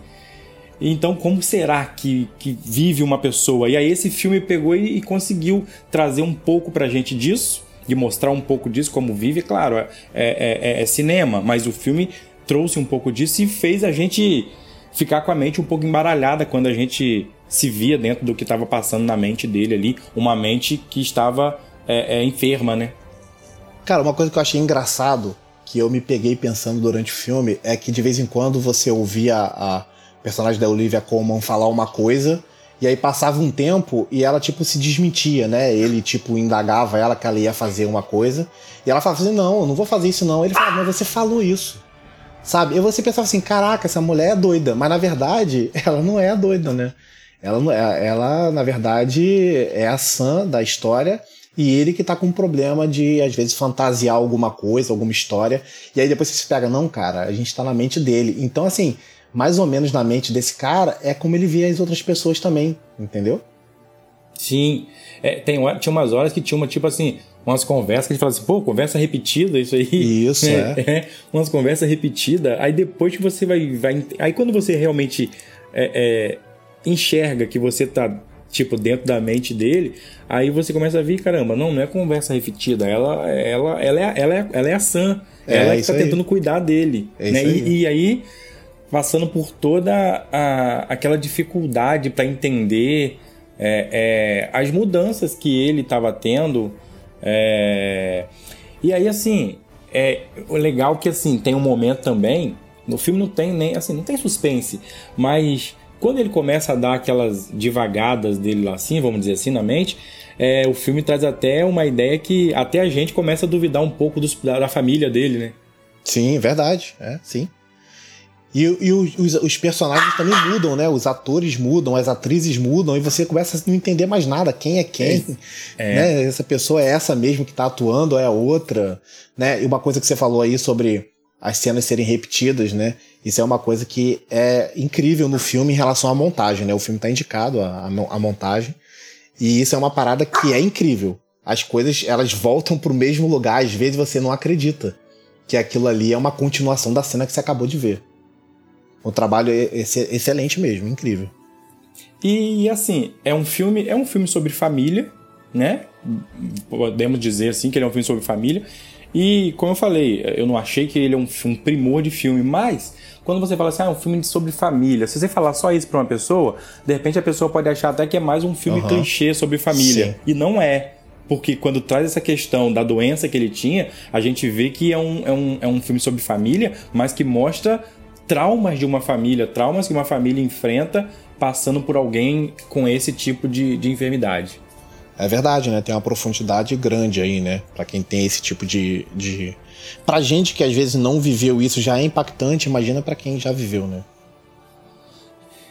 Então, 0.82 1.16
como 1.16 1.42
será 1.42 1.86
que, 1.86 2.28
que 2.38 2.58
vive 2.66 3.04
uma 3.04 3.18
pessoa? 3.18 3.70
E 3.70 3.78
aí, 3.78 3.90
esse 3.90 4.10
filme 4.10 4.42
pegou 4.42 4.76
e, 4.76 4.98
e 4.98 5.02
conseguiu 5.02 5.66
trazer 5.90 6.22
um 6.22 6.34
pouco 6.34 6.72
pra 6.72 6.88
gente 6.88 7.16
disso 7.16 7.64
de 7.88 7.96
mostrar 7.96 8.32
um 8.32 8.42
pouco 8.42 8.70
disso, 8.70 8.92
como 8.92 9.14
vive, 9.14 9.42
claro, 9.42 9.78
é, 9.78 9.88
é, 10.14 10.60
é, 10.80 10.82
é, 10.82 10.86
cinema, 10.86 11.42
mas 11.42 11.68
o 11.68 11.72
filme 11.72 12.10
trouxe 12.48 12.80
um 12.80 12.86
pouco 12.86 13.12
disso 13.12 13.42
e 13.42 13.48
fez 13.48 13.84
a 13.84 13.92
gente 13.92 14.48
ficar 14.92 15.22
com 15.22 15.32
a 15.32 15.36
mente 15.36 15.60
um 15.60 15.64
pouco 15.64 15.86
embaralhada 15.86 16.46
quando 16.46 16.68
a 16.68 16.74
gente 16.74 17.28
se 17.48 17.70
via 17.70 17.98
dentro 17.98 18.26
do 18.26 18.34
que 18.34 18.44
estava 18.44 18.66
passando 18.66 19.04
na 19.04 19.18
mente 19.18 19.48
dele 19.48 19.76
ali, 19.76 19.96
uma 20.16 20.36
mente 20.36 20.78
que 20.90 21.02
estava 21.02 21.60
é, 21.88 22.20
é, 22.20 22.24
enferma, 22.24 22.76
né? 22.76 22.92
Cara, 23.86 24.02
uma 24.02 24.14
coisa 24.14 24.32
que 24.32 24.38
eu 24.38 24.42
achei 24.42 24.60
engraçado, 24.60 25.36
que 25.66 25.80
eu 25.80 25.90
me 25.90 26.02
peguei 26.02 26.36
pensando 26.36 26.80
durante 26.82 27.12
o 27.12 27.16
filme, 27.16 27.60
é 27.64 27.76
que 27.76 27.92
de 27.92 28.02
vez 28.02 28.20
em 28.20 28.26
quando 28.26 28.60
você 28.60 28.92
ouvia 28.92 29.38
a 29.38 29.86
personagem 30.22 30.60
da 30.60 30.70
Olivia 30.70 31.02
Colman 31.02 31.42
falar 31.42 31.68
uma 31.68 31.88
coisa 31.88 32.44
e 32.84 32.88
aí 32.88 32.98
passava 32.98 33.42
um 33.42 33.50
tempo 33.50 34.06
e 34.12 34.26
ela, 34.26 34.42
tipo, 34.42 34.66
se 34.66 34.78
desmentia, 34.78 35.48
né? 35.48 35.74
Ele, 35.74 36.02
tipo, 36.02 36.38
indagava 36.38 36.98
ela 36.98 37.16
que 37.16 37.26
ela 37.26 37.40
ia 37.40 37.54
fazer 37.54 37.86
uma 37.86 38.04
coisa. 38.04 38.46
E 38.86 38.92
ela 38.92 39.00
falava 39.00 39.24
assim: 39.24 39.34
não, 39.34 39.62
eu 39.62 39.68
não 39.68 39.74
vou 39.74 39.86
fazer 39.86 40.10
isso, 40.10 40.26
não. 40.26 40.44
Ele 40.44 40.54
falava, 40.54 40.84
mas 40.84 40.88
você 40.88 41.06
falou 41.06 41.42
isso. 41.42 41.82
Sabe? 42.44 42.76
E 42.76 42.82
você 42.82 43.02
pensava 43.02 43.26
assim: 43.26 43.40
caraca, 43.40 43.88
essa 43.88 44.02
mulher 44.02 44.32
é 44.32 44.36
doida. 44.36 44.76
Mas 44.76 44.90
na 44.90 44.98
verdade, 44.98 45.72
ela 45.86 46.02
não 46.02 46.20
é 46.20 46.36
doida, 46.36 46.74
né? 46.74 46.94
Ela, 47.42 47.74
é, 47.74 48.08
ela 48.08 48.52
na 48.52 48.64
verdade, 48.64 49.70
é 49.72 49.88
a 49.88 49.98
Sam 49.98 50.46
da 50.46 50.62
história. 50.62 51.22
E 51.56 51.72
ele 51.76 51.94
que 51.94 52.04
tá 52.04 52.16
com 52.16 52.28
um 52.28 52.32
problema 52.32 52.88
de, 52.88 53.22
às 53.22 53.36
vezes, 53.36 53.54
fantasiar 53.54 54.16
alguma 54.16 54.50
coisa, 54.50 54.92
alguma 54.92 55.12
história. 55.12 55.62
E 55.96 56.02
aí 56.02 56.08
depois 56.08 56.30
você 56.30 56.36
se 56.36 56.48
pega, 56.48 56.68
não, 56.68 56.88
cara, 56.88 57.22
a 57.24 57.32
gente 57.32 57.54
tá 57.54 57.64
na 57.64 57.74
mente 57.74 58.00
dele. 58.00 58.38
Então, 58.40 58.66
assim, 58.66 58.98
mais 59.34 59.60
ou 59.60 59.66
menos 59.66 59.92
na 59.92 60.04
mente 60.04 60.34
desse 60.34 60.56
cara 60.56 60.98
é 61.02 61.14
como 61.14 61.36
ele 61.36 61.46
via 61.46 61.68
as 61.68 61.80
outras 61.80 62.02
pessoas 62.02 62.40
também, 62.40 62.78
entendeu? 63.00 63.42
Sim. 64.36 64.88
É, 65.22 65.36
tem, 65.36 65.60
tinha 65.80 65.92
umas 65.92 66.12
horas 66.12 66.34
que 66.34 66.42
tinha 66.42 66.58
uma, 66.58 66.68
tipo 66.68 66.88
assim, 66.88 67.20
umas 67.46 67.64
conversas 67.64 68.08
que 68.08 68.14
a 68.14 68.16
gente 68.16 68.20
fala 68.20 68.32
assim, 68.32 68.44
pô, 68.44 68.62
conversa 68.62 68.98
repetida, 68.98 69.60
isso 69.60 69.76
aí. 69.76 70.28
Isso, 70.28 70.46
é. 70.50 70.76
é. 70.78 70.92
é 70.92 71.10
umas 71.32 71.50
conversas 71.50 71.90
repetidas. 71.90 72.60
Aí 72.60 72.74
depois 72.74 73.16
que 73.16 73.22
você 73.22 73.46
vai. 73.46 73.76
vai 73.76 74.06
aí 74.20 74.34
quando 74.34 74.52
você 74.52 74.76
realmente 74.76 75.30
é, 75.74 75.92
é, 75.94 76.90
enxerga 76.90 77.46
que 77.46 77.60
você 77.60 77.86
tá, 77.86 78.10
tipo, 78.54 78.78
dentro 78.78 79.08
da 79.08 79.20
mente 79.20 79.54
dele, 79.54 79.96
aí 80.30 80.50
você 80.52 80.72
começa 80.72 81.00
a 81.00 81.02
ver, 81.02 81.20
caramba, 81.22 81.56
não, 81.56 81.74
não 81.74 81.82
é 81.82 81.88
conversa 81.88 82.34
repetida, 82.34 82.88
ela, 82.88 83.30
ela, 83.30 83.82
ela, 83.82 84.00
é, 84.00 84.14
ela, 84.16 84.36
é, 84.36 84.48
ela 84.54 84.70
é 84.70 84.74
a 84.74 84.80
Sam. 84.80 85.22
É, 85.48 85.58
ela 85.58 85.76
que 85.76 85.82
tá 85.82 85.94
aí. 85.94 86.04
tentando 86.04 86.24
cuidar 86.24 86.60
dele. 86.60 87.10
É 87.20 87.32
né? 87.32 87.40
Aí. 87.40 87.64
E, 87.66 87.80
e 87.82 87.88
aí 87.88 88.24
passando 88.92 89.26
por 89.26 89.50
toda 89.50 89.92
a, 90.32 90.86
aquela 90.88 91.18
dificuldade 91.18 92.12
para 92.12 92.26
entender 92.26 93.18
é, 93.58 93.90
é, 93.92 94.50
as 94.54 94.70
mudanças 94.70 95.34
que 95.34 95.68
ele 95.68 95.82
estava 95.82 96.14
tendo. 96.14 96.72
É, 97.20 98.26
e 98.84 98.94
aí, 98.94 99.08
assim, 99.08 99.58
é 99.92 100.22
o 100.48 100.58
legal 100.58 100.98
que 100.98 101.10
assim 101.10 101.40
tem 101.40 101.56
um 101.56 101.60
momento 101.60 102.02
também. 102.02 102.56
No 102.88 102.98
filme 102.98 103.20
não 103.20 103.28
tem 103.28 103.52
nem 103.52 103.76
assim, 103.76 103.94
não 103.94 104.04
tem 104.04 104.18
suspense, 104.18 104.80
mas 105.18 105.76
quando 106.04 106.20
ele 106.20 106.28
começa 106.28 106.74
a 106.74 106.76
dar 106.76 106.96
aquelas 106.96 107.50
divagadas 107.54 108.38
dele 108.38 108.66
lá 108.66 108.76
assim, 108.76 109.00
vamos 109.00 109.22
dizer 109.22 109.32
assim, 109.32 109.52
na 109.52 109.64
mente, 109.64 109.98
é, 110.38 110.68
o 110.68 110.74
filme 110.74 111.02
traz 111.02 111.24
até 111.24 111.64
uma 111.64 111.86
ideia 111.86 112.20
que 112.20 112.54
até 112.54 112.82
a 112.82 112.90
gente 112.90 113.14
começa 113.14 113.46
a 113.46 113.50
duvidar 113.50 113.82
um 113.82 113.90
pouco 113.90 114.20
dos, 114.20 114.36
da, 114.44 114.60
da 114.60 114.68
família 114.68 115.10
dele, 115.10 115.38
né? 115.38 115.54
Sim, 116.04 116.38
verdade, 116.40 116.94
é, 117.00 117.22
sim. 117.24 117.48
E, 118.54 118.64
e 118.82 118.92
os, 118.92 119.36
os, 119.36 119.58
personagens 119.58 120.14
também 120.18 120.36
mudam, 120.50 120.76
né? 120.76 120.90
Os 120.90 121.08
atores 121.08 121.56
mudam, 121.56 121.96
as 121.96 122.10
atrizes 122.10 122.58
mudam, 122.58 122.98
e 122.98 123.00
você 123.00 123.26
começa 123.26 123.58
a 123.58 123.62
não 123.66 123.74
entender 123.74 124.06
mais 124.06 124.28
nada. 124.28 124.52
Quem 124.52 124.80
é 124.80 124.84
quem? 124.84 125.26
É. 125.78 125.96
Né? 125.96 126.24
Essa 126.24 126.44
pessoa 126.44 126.82
é 126.82 126.88
essa 126.88 127.16
mesmo 127.16 127.46
que 127.46 127.52
está 127.52 127.68
atuando, 127.68 128.16
ou 128.16 128.22
é 128.22 128.28
outra? 128.30 129.02
Né? 129.38 129.64
E 129.64 129.66
uma 129.66 129.80
coisa 129.80 130.02
que 130.02 130.06
você 130.06 130.18
falou 130.18 130.42
aí 130.42 130.60
sobre 130.60 131.13
as 131.44 131.58
cenas 131.58 131.84
serem 131.84 132.06
repetidas, 132.06 132.72
né? 132.72 132.96
Isso 133.26 133.42
é 133.42 133.44
uma 133.44 133.60
coisa 133.60 133.84
que 133.84 134.22
é 134.32 134.72
incrível 134.78 135.28
no 135.28 135.38
filme 135.38 135.74
em 135.74 135.76
relação 135.76 136.10
à 136.10 136.16
montagem, 136.16 136.66
né? 136.66 136.74
O 136.74 136.80
filme 136.80 136.98
está 136.98 137.10
indicado 137.10 137.60
a 137.62 138.18
montagem. 138.18 138.74
E 139.38 139.60
isso 139.60 139.76
é 139.76 139.78
uma 139.78 139.92
parada 139.92 140.26
que 140.26 140.54
é 140.54 140.60
incrível. 140.60 141.20
As 141.46 141.62
coisas, 141.62 142.06
elas 142.08 142.32
voltam 142.32 142.78
pro 142.78 142.94
mesmo 142.94 143.28
lugar, 143.28 143.62
às 143.62 143.74
vezes 143.74 143.98
você 143.98 144.22
não 144.22 144.32
acredita 144.32 144.98
que 145.46 145.58
aquilo 145.58 145.90
ali 145.90 146.14
é 146.14 146.18
uma 146.18 146.32
continuação 146.32 146.94
da 146.94 147.04
cena 147.04 147.26
que 147.26 147.34
você 147.34 147.42
acabou 147.42 147.68
de 147.68 147.78
ver. 147.78 148.02
O 149.04 149.12
trabalho 149.12 149.52
é 149.52 149.70
excelente 149.76 150.62
mesmo, 150.62 150.88
incrível. 150.88 151.30
E 152.24 152.70
assim, 152.70 153.12
é 153.26 153.36
um 153.36 153.44
filme, 153.44 153.90
é 153.90 153.96
um 153.96 154.06
filme 154.06 154.30
sobre 154.30 154.50
família, 154.50 155.12
né? 155.54 155.88
Podemos 156.70 157.20
dizer 157.20 157.50
assim 157.50 157.70
que 157.70 157.78
ele 157.78 157.84
é 157.84 157.88
um 157.90 157.92
filme 157.92 158.06
sobre 158.06 158.24
família. 158.24 158.64
E 159.14 159.54
como 159.58 159.72
eu 159.72 159.76
falei, 159.76 160.24
eu 160.36 160.48
não 160.48 160.58
achei 160.58 160.88
que 160.88 160.98
ele 160.98 161.14
é 161.14 161.18
um, 161.18 161.28
um 161.46 161.56
primor 161.56 162.02
de 162.02 162.10
filme, 162.10 162.42
mas 162.42 162.96
quando 163.24 163.40
você 163.40 163.56
fala 163.56 163.70
assim, 163.70 163.84
ah, 163.84 163.86
é 163.86 163.90
um 163.90 163.96
filme 163.96 164.24
sobre 164.24 164.52
família, 164.52 165.08
se 165.08 165.20
você 165.20 165.28
falar 165.28 165.54
só 165.54 165.72
isso 165.72 165.88
para 165.88 166.00
uma 166.00 166.06
pessoa, 166.06 166.56
de 166.86 166.94
repente 166.94 167.18
a 167.18 167.22
pessoa 167.22 167.50
pode 167.50 167.70
achar 167.70 167.90
até 167.90 168.06
que 168.08 168.18
é 168.18 168.20
mais 168.20 168.44
um 168.44 168.56
filme 168.56 168.82
uhum. 168.82 168.88
clichê 168.88 169.34
sobre 169.34 169.58
família. 169.58 170.08
Sim. 170.08 170.16
E 170.28 170.34
não 170.34 170.62
é. 170.62 170.94
Porque 171.28 171.56
quando 171.56 171.80
traz 171.80 172.06
essa 172.06 172.20
questão 172.20 172.72
da 172.72 172.84
doença 172.84 173.30
que 173.30 173.38
ele 173.38 173.50
tinha, 173.50 173.90
a 174.12 174.20
gente 174.20 174.50
vê 174.50 174.70
que 174.70 174.92
é 174.92 174.98
um, 174.98 175.24
é 175.26 175.32
um, 175.32 175.58
é 175.62 175.68
um 175.68 175.82
filme 175.82 176.00
sobre 176.00 176.22
família, 176.22 176.74
mas 176.92 177.14
que 177.14 177.24
mostra 177.24 177.84
traumas 178.28 178.78
de 178.78 178.86
uma 178.86 179.00
família, 179.00 179.48
traumas 179.48 179.88
que 179.88 179.94
uma 179.94 180.04
família 180.04 180.44
enfrenta 180.44 181.08
passando 181.40 181.82
por 181.82 181.96
alguém 181.96 182.54
com 182.70 182.88
esse 182.88 183.12
tipo 183.12 183.48
de, 183.48 183.78
de 183.78 183.90
enfermidade. 183.90 184.60
É 185.18 185.28
verdade, 185.28 185.70
né? 185.70 185.82
Tem 185.82 185.94
uma 185.94 186.02
profundidade 186.02 186.76
grande 186.76 187.22
aí, 187.22 187.40
né? 187.40 187.62
Para 187.76 187.86
quem 187.86 188.02
tem 188.02 188.26
esse 188.26 188.42
tipo 188.42 188.66
de, 188.66 189.06
de. 189.16 189.56
Pra 190.06 190.22
gente 190.22 190.54
que 190.54 190.64
às 190.64 190.74
vezes 190.74 190.96
não 190.96 191.20
viveu 191.20 191.62
isso 191.62 191.82
já 191.82 192.00
é 192.00 192.04
impactante, 192.04 192.68
imagina 192.68 193.02
para 193.02 193.16
quem 193.16 193.40
já 193.40 193.52
viveu, 193.52 193.86
né? 193.88 194.04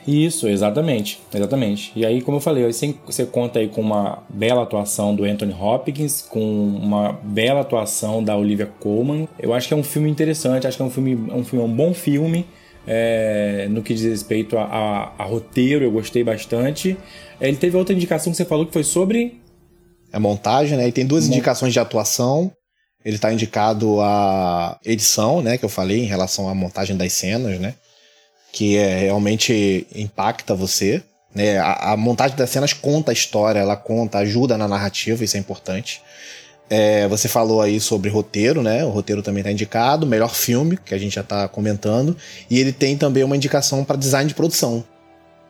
Isso, 0.07 0.49
exatamente, 0.49 1.21
exatamente. 1.33 1.93
E 1.95 2.05
aí, 2.05 2.21
como 2.21 2.39
eu 2.39 2.41
falei, 2.41 2.65
você, 2.65 3.25
conta 3.27 3.61
aí 3.61 3.69
com 3.69 3.81
uma 3.81 4.25
bela 4.29 4.63
atuação 4.63 5.15
do 5.15 5.25
Anthony 5.25 5.55
Hopkins, 5.55 6.23
com 6.23 6.41
uma 6.41 7.13
bela 7.23 7.61
atuação 7.61 8.23
da 8.23 8.37
Olivia 8.37 8.67
Colman. 8.81 9.29
Eu 9.39 9.55
acho 9.55 9.69
que 9.69 9.75
é 9.75 9.77
um 9.77 9.83
filme 9.85 10.11
interessante, 10.11 10.67
acho 10.67 10.77
que 10.77 10.83
é 10.83 10.87
um 10.87 10.91
filme, 10.91 11.31
é 11.31 11.35
um, 11.35 11.45
filme, 11.45 11.65
é 11.65 11.69
um 11.69 11.73
bom 11.73 11.95
filme. 11.95 12.47
É, 12.85 13.69
no 13.71 13.81
que 13.81 13.95
diz 13.95 14.03
respeito 14.03 14.59
a, 14.59 14.65
a, 14.65 15.13
a, 15.23 15.25
roteiro, 15.25 15.85
eu 15.85 15.91
gostei 15.93 16.25
bastante. 16.25 16.97
Ele 17.49 17.57
teve 17.57 17.77
outra 17.77 17.95
indicação 17.95 18.33
que 18.33 18.37
você 18.37 18.45
falou 18.45 18.67
que 18.67 18.73
foi 18.73 18.85
sobre. 18.85 19.41
A 20.13 20.21
montagem, 20.21 20.77
né? 20.77 20.85
Ele 20.85 20.93
tem 20.93 21.07
duas 21.07 21.27
indicações 21.27 21.73
de 21.73 21.81
atuação. 21.81 22.53
Ele 23.05 23.17
está 23.17 23.33
indicado 23.33 24.01
a 24.01 24.79
edição, 24.85 25.43
né? 25.43 25.59
Que 25.59 25.65
eu 25.65 25.69
falei 25.69 26.01
em 26.01 26.07
relação 26.07 26.49
à 26.49 26.55
montagem 26.55 26.97
das 26.97 27.13
cenas, 27.13 27.59
né? 27.59 27.75
que 28.53 28.77
é, 28.77 28.99
realmente 28.99 29.87
impacta 29.95 30.55
você. 30.55 31.03
Né? 31.35 31.59
A, 31.59 31.93
a, 31.93 31.97
montagem 31.97 32.37
das 32.37 32.51
cenas 32.51 32.75
conta 32.75 33.11
a 33.11 33.15
história, 33.15 33.59
ela 33.59 33.75
conta, 33.75 34.19
ajuda 34.19 34.59
na 34.59 34.69
narrativa, 34.69 35.25
isso 35.25 35.37
é 35.37 35.41
importante. 35.41 36.03
É, 36.69 37.09
você 37.09 37.29
falou 37.29 37.61
aí 37.61 37.81
sobre 37.81 38.09
roteiro, 38.09 38.63
né? 38.63 38.85
O 38.85 38.91
roteiro 38.91 39.23
também 39.23 39.41
está 39.41 39.51
indicado, 39.51 40.07
melhor 40.07 40.35
filme, 40.35 40.77
que 40.77 40.95
a 40.95 40.99
gente 40.99 41.15
já 41.15 41.21
está 41.23 41.49
comentando, 41.49 42.17
e 42.49 42.59
ele 42.59 42.73
tem 42.73 42.97
também 42.97 43.25
uma 43.25 43.37
indicação 43.37 43.85
para 43.85 43.97
design 43.97 44.29
de 44.29 44.35
produção, 44.35 44.85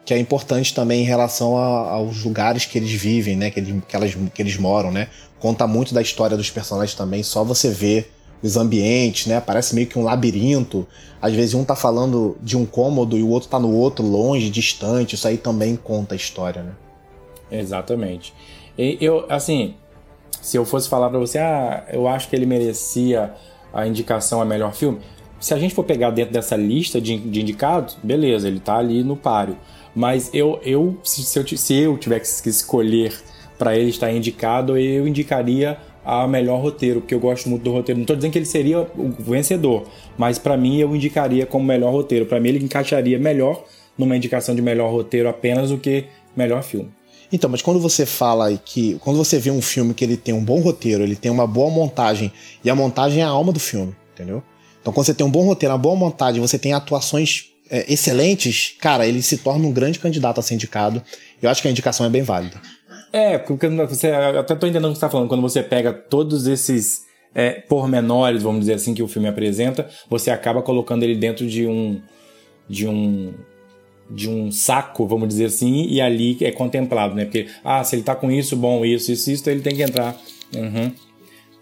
que 0.05 0.13
é 0.13 0.19
importante 0.19 0.75
também 0.75 1.03
em 1.03 1.07
relação 1.07 1.57
a, 1.57 1.91
aos 1.91 2.25
lugares 2.25 2.67
que 2.67 2.79
eles 2.79 2.93
vivem, 2.93 3.37
né? 3.37 3.51
Que, 3.51 3.61
ele, 3.61 3.83
que, 3.87 3.95
elas, 3.95 4.15
que 4.35 4.43
eles 4.43 4.57
moram, 4.57 4.91
né? 4.91 5.09
Conta 5.39 5.67
muito 5.67 5.95
da 5.95 6.03
história 6.03 6.37
dos 6.37 6.51
personagens 6.51 6.97
também, 6.97 7.23
só 7.23 7.45
você 7.45 7.71
ver 7.71 8.13
os 8.43 8.57
ambientes, 8.57 9.27
né? 9.27 9.41
Parece 9.41 9.75
meio 9.75 9.87
que 9.87 9.99
um 9.99 10.03
labirinto. 10.03 10.87
Às 11.21 11.33
vezes 11.33 11.55
um 11.55 11.65
tá 11.65 11.77
falando 11.77 12.37
de 12.43 12.57
um 12.57 12.67
cômodo 12.67 13.17
e 13.17 13.23
o 13.23 13.29
outro 13.29 13.49
tá 13.49 13.59
no 13.59 13.73
outro, 13.73 14.05
longe, 14.05 14.51
distante. 14.51 15.15
Isso 15.15 15.29
aí 15.29 15.37
também 15.37 15.77
conta 15.77 16.15
a 16.15 16.17
história, 16.17 16.63
né? 16.63 16.73
Exatamente. 17.51 18.35
E 18.77 18.99
eu, 19.01 19.27
assim, 19.29 19.75
se 20.41 20.57
eu 20.57 20.65
fosse 20.65 20.89
falar 20.89 21.09
para 21.11 21.19
você, 21.21 21.39
ah, 21.39 21.85
eu 21.93 22.09
acho 22.09 22.29
que 22.29 22.35
ele 22.35 22.47
merecia 22.47 23.33
a 23.73 23.87
indicação 23.87 24.41
a 24.41 24.45
melhor 24.45 24.75
filme. 24.75 24.99
Se 25.39 25.55
a 25.55 25.59
gente 25.59 25.75
for 25.75 25.85
pegar 25.85 26.11
dentro 26.11 26.33
dessa 26.33 26.57
lista 26.57 27.01
de, 27.01 27.17
de 27.19 27.41
indicados, 27.41 27.97
beleza, 28.03 28.49
ele 28.49 28.61
tá 28.61 28.77
ali 28.77 29.05
no 29.05 29.17
páreo. 29.17 29.57
Mas 29.95 30.31
eu, 30.33 30.59
eu 30.63 30.97
se, 31.03 31.39
eu, 31.39 31.47
se 31.47 31.75
eu 31.75 31.99
tivesse 31.99 32.43
que 32.43 32.49
escolher 32.49 33.15
para 33.59 33.77
ele 33.77 33.91
estar 33.91 34.13
indicado, 34.13 34.77
eu 34.77 35.07
indicaria 35.07 35.79
a 36.05 36.27
melhor 36.27 36.61
roteiro, 36.61 37.01
porque 37.01 37.15
eu 37.15 37.21
gosto 37.21 37.49
muito 37.49 37.63
do 37.63 37.71
roteiro. 37.71 37.99
Não 37.99 38.03
estou 38.03 38.17
dizendo 38.17 38.33
que 38.33 38.39
ele 38.39 38.47
seria 38.47 38.81
o 38.81 39.11
vencedor, 39.19 39.85
mas 40.19 40.39
para 40.39 40.57
mim 40.57 40.79
eu 40.79 40.95
indicaria 40.97 41.47
como 41.47 41.65
melhor 41.65 41.93
roteiro. 41.93 42.27
Para 42.27 42.41
mim 42.41 42.49
ele 42.49 42.65
encaixaria 42.65 43.19
melhor 43.19 43.65
numa 43.97 44.17
indicação 44.17 44.55
de 44.55 44.63
melhor 44.63 44.91
roteiro 44.91 45.29
apenas 45.29 45.71
do 45.71 45.79
que 45.79 46.07
melhor 46.37 46.63
filme. 46.63 46.91
Então, 47.33 47.49
mas 47.49 47.63
quando 47.63 47.81
você 47.81 48.05
fala 48.05 48.55
que. 48.59 48.99
Quando 49.01 49.17
você 49.17 49.39
vê 49.39 49.51
um 49.51 49.63
filme 49.63 49.95
que 49.95 50.05
ele 50.05 50.17
tem 50.17 50.35
um 50.35 50.45
bom 50.45 50.61
roteiro, 50.61 51.03
ele 51.03 51.17
tem 51.17 51.31
uma 51.31 51.47
boa 51.47 51.71
montagem, 51.71 52.31
e 52.63 52.69
a 52.69 52.75
montagem 52.75 53.23
é 53.23 53.25
a 53.25 53.29
alma 53.29 53.53
do 53.53 53.61
filme, 53.61 53.95
entendeu? 54.13 54.43
Então, 54.81 54.93
quando 54.93 55.07
você 55.07 55.15
tem 55.15 55.25
um 55.25 55.31
bom 55.31 55.45
roteiro, 55.45 55.73
uma 55.73 55.79
boa 55.79 55.97
montagem, 55.97 56.41
você 56.41 56.59
tem 56.59 56.75
atuações 56.75 57.52
é, 57.73 57.91
excelentes, 57.91 58.77
cara, 58.79 59.07
ele 59.07 59.23
se 59.23 59.39
torna 59.39 59.67
um 59.67 59.73
grande 59.73 59.99
candidato 59.99 60.39
a 60.39 60.43
ser 60.43 60.55
indicado. 60.55 61.03
Eu 61.41 61.49
acho 61.49 61.63
que 61.63 61.69
a 61.69 61.71
indicação 61.71 62.05
é 62.05 62.11
bem 62.11 62.23
válida. 62.23 62.61
É, 63.11 63.39
porque 63.39 63.67
você. 63.67 64.09
Eu 64.09 64.41
até 64.41 64.55
tô 64.55 64.67
entendendo 64.67 64.91
o 64.91 64.93
que 64.93 64.97
você 64.97 65.01
tá 65.01 65.09
falando. 65.09 65.29
Quando 65.29 65.41
você 65.41 65.63
pega 65.63 65.91
todos 65.91 66.47
esses 66.47 67.07
é, 67.35 67.53
pormenores, 67.53 68.43
vamos 68.43 68.61
dizer 68.61 68.75
assim, 68.75 68.93
que 68.93 69.03
o 69.03 69.09
filme 69.09 69.27
apresenta, 69.27 69.89
você 70.09 70.31
acaba 70.31 70.61
colocando 70.61 71.03
ele 71.03 71.17
dentro 71.17 71.47
de 71.47 71.67
um. 71.67 71.99
de 72.69 72.87
um. 72.87 73.33
de 74.11 74.29
um 74.29 74.53
saco, 74.53 75.07
vamos 75.07 75.29
dizer 75.29 75.47
assim, 75.47 75.87
e 75.89 75.99
ali 75.99 76.37
é 76.43 76.53
contemplado, 76.53 77.15
né? 77.15 77.25
Porque, 77.25 77.47
ah, 77.65 77.83
se 77.83 77.97
ele 77.97 78.03
tá 78.03 78.15
com 78.15 78.31
isso, 78.31 78.55
bom, 78.55 78.85
isso, 78.85 79.11
isso, 79.11 79.31
isso, 79.31 79.49
ele 79.49 79.63
tem 79.63 79.75
que 79.75 79.83
entrar. 79.83 80.15
Uhum. 80.55 80.93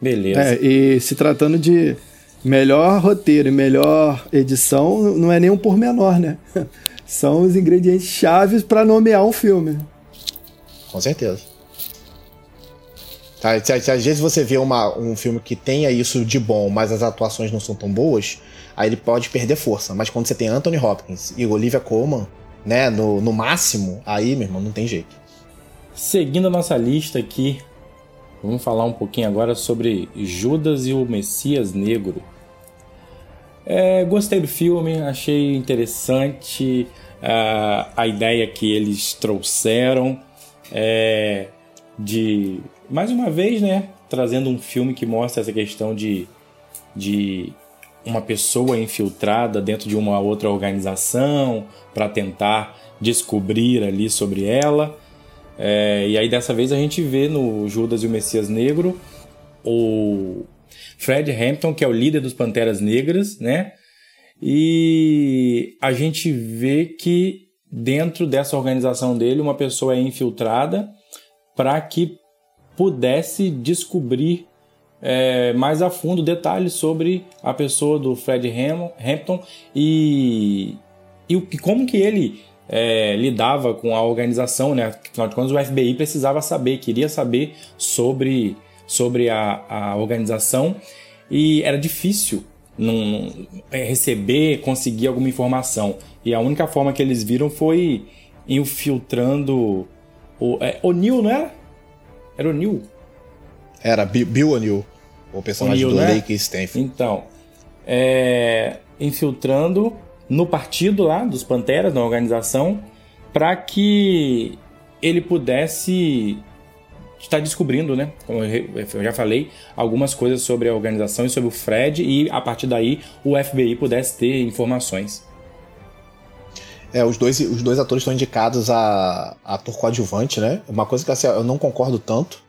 Beleza. 0.03 0.41
É, 0.41 0.59
e 0.61 1.01
se 1.01 1.15
tratando 1.15 1.57
de 1.57 1.97
melhor 2.45 3.01
roteiro 3.01 3.49
e 3.49 3.53
melhor 3.53 4.27
edição, 4.33 5.03
não 5.17 5.31
é 5.31 5.39
nem 5.39 5.51
um 5.51 5.59
pormenor, 5.59 6.19
né? 6.19 6.39
São 7.07 7.43
os 7.43 7.57
ingredientes 7.57 8.07
chaves 8.07 8.63
para 8.63 8.85
nomear 8.85 9.25
um 9.25 9.33
filme. 9.33 9.79
Com 10.91 11.01
certeza. 11.01 11.41
Tá, 13.41 13.59
se, 13.59 13.81
se, 13.81 13.91
às 13.91 14.05
vezes 14.05 14.21
você 14.21 14.45
vê 14.45 14.59
uma, 14.59 14.97
um 14.99 15.17
filme 15.17 15.41
que 15.41 15.57
tenha 15.57 15.91
isso 15.91 16.25
de 16.25 16.39
bom, 16.39 16.69
mas 16.69 16.93
as 16.93 17.03
atuações 17.03 17.51
não 17.51 17.59
são 17.59 17.75
tão 17.75 17.91
boas, 17.91 18.39
aí 18.77 18.89
ele 18.89 18.97
pode 18.97 19.31
perder 19.31 19.57
força. 19.57 19.95
Mas 19.95 20.11
quando 20.11 20.27
você 20.27 20.35
tem 20.35 20.49
Anthony 20.49 20.77
Hopkins 20.77 21.33
e 21.37 21.47
Olivia 21.47 21.81
Colman, 21.81 22.27
né, 22.65 22.91
no, 22.91 23.21
no 23.21 23.33
máximo, 23.33 24.03
aí, 24.05 24.37
meu 24.37 24.47
irmão, 24.47 24.61
não 24.61 24.73
tem 24.73 24.87
jeito. 24.87 25.17
Seguindo 25.95 26.49
a 26.49 26.51
nossa 26.51 26.77
lista 26.77 27.19
aqui, 27.19 27.61
vamos 28.43 28.63
falar 28.63 28.85
um 28.85 28.93
pouquinho 28.93 29.29
agora 29.29 29.55
sobre 29.55 30.09
Judas 30.17 30.87
e 30.87 30.93
o 30.93 31.05
Messias 31.05 31.73
Negro. 31.73 32.23
É, 33.65 34.05
gostei 34.05 34.41
do 34.41 34.49
filme, 34.49 35.01
achei 35.01 35.55
interessante 35.55 36.87
a 37.97 38.07
ideia 38.07 38.47
que 38.47 38.73
eles 38.73 39.13
trouxeram 39.13 40.19
é, 40.73 41.49
de 41.99 42.61
mais 42.89 43.11
uma 43.11 43.31
vez, 43.31 43.61
né, 43.61 43.91
trazendo 44.09 44.49
um 44.49 44.59
filme 44.59 44.95
que 44.95 45.07
mostra 45.07 45.43
essa 45.43 45.53
questão 45.53 45.95
de, 45.95 46.27
de 46.97 47.53
uma 48.05 48.21
pessoa 48.21 48.79
infiltrada 48.79 49.61
dentro 49.61 49.89
de 49.89 49.97
uma 49.97 50.19
outra 50.19 50.49
organização 50.49 51.67
para 51.95 52.09
tentar 52.09 52.77
descobrir 53.01 53.85
ali 53.85 54.09
sobre 54.09 54.45
ela. 54.45 54.99
É, 55.63 56.09
e 56.09 56.17
aí 56.17 56.27
dessa 56.27 56.55
vez 56.55 56.73
a 56.73 56.77
gente 56.77 57.03
vê 57.03 57.29
no 57.29 57.69
Judas 57.69 58.03
e 58.03 58.07
o 58.07 58.11
Messias 58.11 58.49
Negro 58.49 58.99
o 59.63 60.47
Fred 60.97 61.31
Hampton, 61.31 61.75
que 61.75 61.85
é 61.85 61.89
o 61.89 61.93
líder 61.93 62.21
dos 62.21 62.33
Panteras 62.33 62.81
Negras, 62.81 63.39
né? 63.39 63.73
E 64.41 65.77
a 65.83 65.93
gente 65.93 66.33
vê 66.33 66.87
que 66.87 67.49
dentro 67.71 68.27
dessa 68.27 68.57
organização 68.57 69.19
dele, 69.19 69.43
uma 69.43 69.55
pessoa 69.55 69.95
é 69.95 70.01
infiltrada 70.01 70.89
para 71.55 71.79
que 71.79 72.19
pudesse 72.75 73.51
descobrir 73.51 74.47
é, 75.03 75.53
mais 75.53 75.83
a 75.83 75.91
fundo 75.91 76.23
detalhes 76.23 76.73
sobre 76.73 77.25
a 77.43 77.53
pessoa 77.53 77.99
do 77.99 78.17
Fred 78.17 78.51
Hampton 78.51 79.43
e, 79.75 80.77
e 81.29 81.59
como 81.59 81.87
que 81.87 81.99
ele 81.99 82.41
é, 82.73 83.17
lidava 83.17 83.75
com 83.75 83.97
a 83.97 84.03
organização, 84.03 84.77
né? 84.77 84.87
Afinal 84.87 85.29
de 85.29 85.35
contas, 85.35 85.51
o 85.51 85.65
FBI 85.65 85.95
precisava 85.95 86.41
saber, 86.41 86.79
queria 86.79 87.09
saber 87.09 87.57
sobre, 87.77 88.57
sobre 88.87 89.29
a, 89.29 89.61
a 89.69 89.97
organização 89.97 90.77
e 91.29 91.63
era 91.65 91.77
difícil 91.77 92.45
não, 92.79 93.29
é, 93.73 93.83
receber, 93.83 94.61
conseguir 94.61 95.09
alguma 95.09 95.29
informação. 95.29 95.97
E 96.25 96.33
a 96.33 96.39
única 96.39 96.69
forma 96.69 96.93
que 96.93 97.03
eles 97.03 97.25
viram 97.25 97.51
foi 97.51 98.07
infiltrando 98.49 99.89
o. 100.39 100.59
É, 100.61 100.79
o 100.81 100.93
Neil, 100.93 101.23
não 101.23 101.31
era? 101.31 101.53
Era 102.39 102.49
o 102.51 102.53
Neil? 102.53 102.83
Era 103.83 104.07
Bill 104.07 104.51
O'Neill, 104.51 104.85
o 105.33 105.43
personagem 105.43 105.89
do 105.89 105.95
né? 105.95 106.15
Lake 106.15 106.33
Stanfield. 106.35 106.91
Então, 106.95 107.25
é, 107.87 108.77
infiltrando 109.01 109.97
no 110.31 110.47
partido 110.47 111.03
lá 111.03 111.25
dos 111.25 111.43
Panteras, 111.43 111.93
na 111.93 112.01
organização, 112.01 112.81
para 113.33 113.55
que 113.57 114.57
ele 115.03 115.21
pudesse 115.21 116.39
está 117.19 117.39
descobrindo, 117.39 117.95
né? 117.95 118.13
Como 118.27 118.43
eu 118.43 119.05
já 119.05 119.13
falei, 119.13 119.51
algumas 119.77 120.15
coisas 120.15 120.41
sobre 120.41 120.71
a 120.71 120.75
organização 120.75 121.27
e 121.27 121.31
sobre 121.31 121.49
o 121.49 121.51
Fred, 121.51 122.03
e 122.03 122.31
a 122.31 122.41
partir 122.41 122.67
daí 122.67 123.01
o 123.23 123.37
FBI 123.37 123.77
pudesse 123.77 124.17
ter 124.17 124.41
informações. 124.41 125.23
É, 126.93 127.05
os 127.05 127.19
dois, 127.19 127.39
os 127.41 127.63
dois 127.63 127.79
atores 127.79 128.03
estão 128.03 128.15
indicados 128.15 128.71
a, 128.71 129.37
a 129.45 129.55
ator 129.55 129.77
coadjuvante, 129.77 130.41
né? 130.41 130.63
Uma 130.67 130.87
coisa 130.87 131.05
que 131.05 131.11
assim, 131.11 131.27
eu 131.27 131.45
não 131.45 131.59
concordo 131.59 131.99
tanto, 131.99 132.43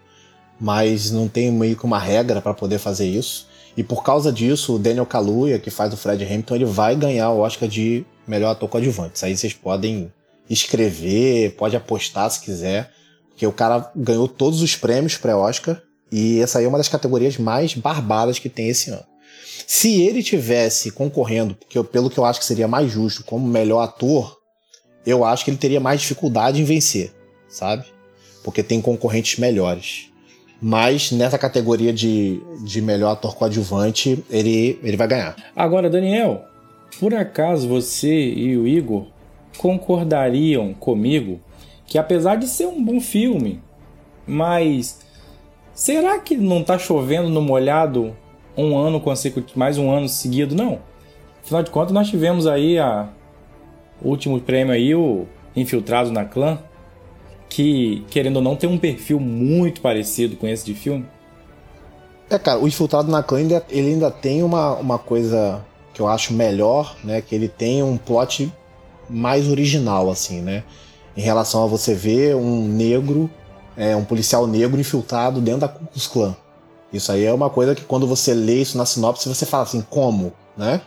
mas 0.59 1.11
não 1.11 1.27
tem 1.27 1.51
meio 1.51 1.75
que 1.75 1.85
uma 1.85 1.99
regra 1.99 2.41
para 2.41 2.53
poder 2.53 2.79
fazer 2.79 3.07
isso. 3.07 3.50
E 3.75 3.83
por 3.83 4.03
causa 4.03 4.31
disso, 4.31 4.75
o 4.75 4.79
Daniel 4.79 5.05
Kaluuya, 5.05 5.59
que 5.59 5.69
faz 5.69 5.93
o 5.93 5.97
Fred 5.97 6.23
Hampton, 6.23 6.55
ele 6.55 6.65
vai 6.65 6.95
ganhar 6.95 7.31
o 7.31 7.39
Oscar 7.39 7.69
de 7.69 8.05
melhor 8.27 8.51
ator 8.51 8.69
coadjuvante. 8.69 9.15
Isso 9.15 9.25
aí 9.25 9.37
vocês 9.37 9.53
podem 9.53 10.11
escrever, 10.49 11.55
pode 11.55 11.75
apostar 11.75 12.29
se 12.29 12.41
quiser 12.41 12.91
que 13.37 13.47
o 13.47 13.51
cara 13.51 13.91
ganhou 13.95 14.27
todos 14.27 14.61
os 14.61 14.75
prêmios 14.75 15.17
pré-Oscar 15.17 15.81
e 16.11 16.39
essa 16.41 16.59
aí 16.59 16.65
é 16.65 16.67
uma 16.67 16.77
das 16.77 16.89
categorias 16.89 17.37
mais 17.37 17.73
barbadas 17.73 18.37
que 18.37 18.49
tem 18.49 18.67
esse 18.67 18.89
ano. 18.89 19.05
Se 19.65 20.01
ele 20.01 20.21
tivesse 20.21 20.91
concorrendo, 20.91 21.55
porque 21.55 21.77
eu, 21.77 21.83
pelo 21.83 22.09
que 22.09 22.17
eu 22.17 22.25
acho 22.25 22.39
que 22.39 22.45
seria 22.45 22.67
mais 22.67 22.91
justo, 22.91 23.23
como 23.23 23.47
melhor 23.47 23.81
ator, 23.81 24.37
eu 25.05 25.23
acho 25.23 25.45
que 25.45 25.51
ele 25.51 25.57
teria 25.57 25.79
mais 25.79 26.01
dificuldade 26.01 26.61
em 26.61 26.65
vencer, 26.65 27.11
sabe? 27.47 27.85
Porque 28.43 28.61
tem 28.61 28.81
concorrentes 28.81 29.39
melhores. 29.39 30.10
Mas 30.61 31.11
nessa 31.11 31.37
categoria 31.37 31.91
de, 31.91 32.41
de 32.63 32.81
melhor 32.81 33.13
ator 33.13 33.35
coadjuvante, 33.35 34.23
ele, 34.29 34.79
ele 34.83 34.95
vai 34.95 35.07
ganhar. 35.07 35.35
Agora, 35.55 35.89
Daniel, 35.89 36.45
por 36.99 37.15
acaso 37.15 37.67
você 37.67 38.29
e 38.29 38.55
o 38.57 38.67
Igor 38.67 39.07
concordariam 39.57 40.73
comigo 40.73 41.39
que 41.85 41.97
apesar 41.97 42.35
de 42.35 42.47
ser 42.47 42.67
um 42.67 42.83
bom 42.83 43.01
filme, 43.01 43.61
mas 44.25 45.01
será 45.73 46.19
que 46.19 46.37
não 46.37 46.63
tá 46.63 46.77
chovendo 46.77 47.27
no 47.27 47.41
molhado 47.41 48.15
um 48.55 48.77
ano 48.77 48.99
consecutivo, 49.01 49.59
mais 49.59 49.77
um 49.77 49.91
ano 49.91 50.07
seguido? 50.07 50.55
Não. 50.55 50.79
Afinal 51.43 51.63
de 51.63 51.71
contas, 51.71 51.91
nós 51.91 52.07
tivemos 52.07 52.45
aí 52.47 52.77
a 52.77 53.09
o 54.01 54.09
último 54.09 54.39
prêmio 54.39 54.73
aí, 54.73 54.95
o 54.95 55.27
Infiltrado 55.55 56.11
na 56.11 56.25
Clã, 56.25 56.59
que, 57.51 58.03
querendo 58.09 58.37
ou 58.37 58.41
não, 58.41 58.55
tem 58.55 58.69
um 58.69 58.77
perfil 58.77 59.19
muito 59.19 59.81
parecido 59.81 60.35
com 60.35 60.47
esse 60.47 60.65
de 60.65 60.73
filme. 60.73 61.05
É, 62.29 62.39
cara, 62.39 62.59
o 62.59 62.67
Infiltrado 62.67 63.11
na 63.11 63.21
Clã, 63.21 63.39
ainda, 63.39 63.63
ele 63.69 63.89
ainda 63.89 64.09
tem 64.09 64.41
uma, 64.41 64.75
uma 64.75 64.97
coisa 64.97 65.61
que 65.93 66.01
eu 66.01 66.07
acho 66.07 66.33
melhor, 66.33 66.95
né? 67.03 67.21
Que 67.21 67.35
ele 67.35 67.49
tem 67.49 67.83
um 67.83 67.97
plot 67.97 68.51
mais 69.09 69.49
original, 69.49 70.09
assim, 70.09 70.39
né? 70.39 70.63
em 71.15 71.21
relação 71.21 71.63
a 71.63 71.67
você 71.67 71.93
ver 71.93 72.35
um 72.35 72.67
negro, 72.67 73.29
é, 73.75 73.95
um 73.95 74.03
policial 74.03 74.47
negro 74.47 74.79
infiltrado 74.79 75.41
dentro 75.41 75.61
da 75.61 75.67
Ku 75.67 75.85
Klux 75.85 76.07
Klan. 76.07 76.35
Isso 76.91 77.11
aí 77.11 77.23
é 77.23 77.33
uma 77.33 77.49
coisa 77.49 77.73
que 77.73 77.83
quando 77.83 78.05
você 78.05 78.33
lê 78.33 78.61
isso 78.61 78.77
na 78.77 78.85
sinopse, 78.85 79.27
você 79.27 79.45
fala 79.45 79.63
assim, 79.63 79.81
como, 79.89 80.33
né? 80.57 80.81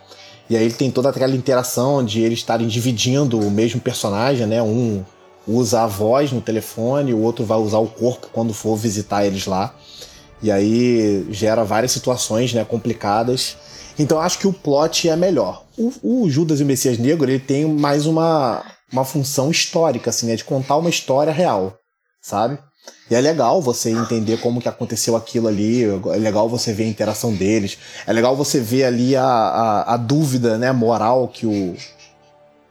E 0.48 0.57
aí 0.57 0.64
ele 0.64 0.74
tem 0.74 0.90
toda 0.90 1.09
aquela 1.09 1.35
interação 1.35 2.05
de 2.05 2.20
eles 2.20 2.38
estarem 2.38 2.68
dividindo 2.68 3.38
o 3.38 3.50
mesmo 3.50 3.81
personagem, 3.81 4.46
né? 4.46 4.62
Um 4.62 5.03
usa 5.46 5.83
a 5.83 5.87
voz 5.87 6.33
no 6.33 6.40
telefone, 6.40 7.12
o 7.12 7.20
outro 7.20 7.44
vai 7.44 7.59
usar 7.59 7.78
o 7.78 7.88
corpo 7.88 8.28
quando 8.33 8.54
for 8.54 8.76
visitar 8.76 9.24
eles 9.26 9.46
lá. 9.46 9.74
E 10.42 10.50
aí 10.50 11.26
gera 11.30 11.64
várias 11.64 11.92
situações 11.92 12.52
né, 12.52 12.64
complicadas. 12.64 13.57
Então 13.98 14.20
acho 14.20 14.38
que 14.38 14.46
o 14.46 14.52
plot 14.52 15.09
é 15.09 15.16
melhor. 15.16 15.64
O, 15.78 15.92
o, 16.02 16.30
Judas 16.30 16.61
e 16.61 16.62
o 16.62 16.66
Messias 16.66 16.98
Negro 16.98 17.30
ele 17.30 17.38
tem 17.38 17.64
mais 17.64 18.07
uma, 18.07 18.64
uma 18.92 19.04
função 19.04 19.50
histórica, 19.50 20.11
assim, 20.11 20.26
né, 20.26 20.37
de 20.37 20.44
contar 20.44 20.76
uma 20.76 20.90
história 20.90 21.33
real, 21.33 21.78
sabe? 22.20 22.59
E 23.11 23.14
é 23.14 23.20
legal 23.20 23.62
você 23.62 23.90
entender 23.90 24.38
como 24.38 24.61
que 24.61 24.68
aconteceu 24.68 25.16
aquilo 25.16 25.48
ali, 25.48 25.85
é 25.85 26.16
legal 26.16 26.48
você 26.48 26.72
ver 26.72 26.85
a 26.85 26.88
interação 26.88 27.35
deles, 27.35 27.78
é 28.07 28.12
legal 28.12 28.37
você 28.37 28.61
ver 28.61 28.85
ali 28.85 29.16
a, 29.16 29.24
a, 29.24 29.94
a 29.94 29.96
dúvida 29.96 30.59
né, 30.59 30.72
moral 30.72 31.28
que 31.28 31.46
o, 31.46 31.74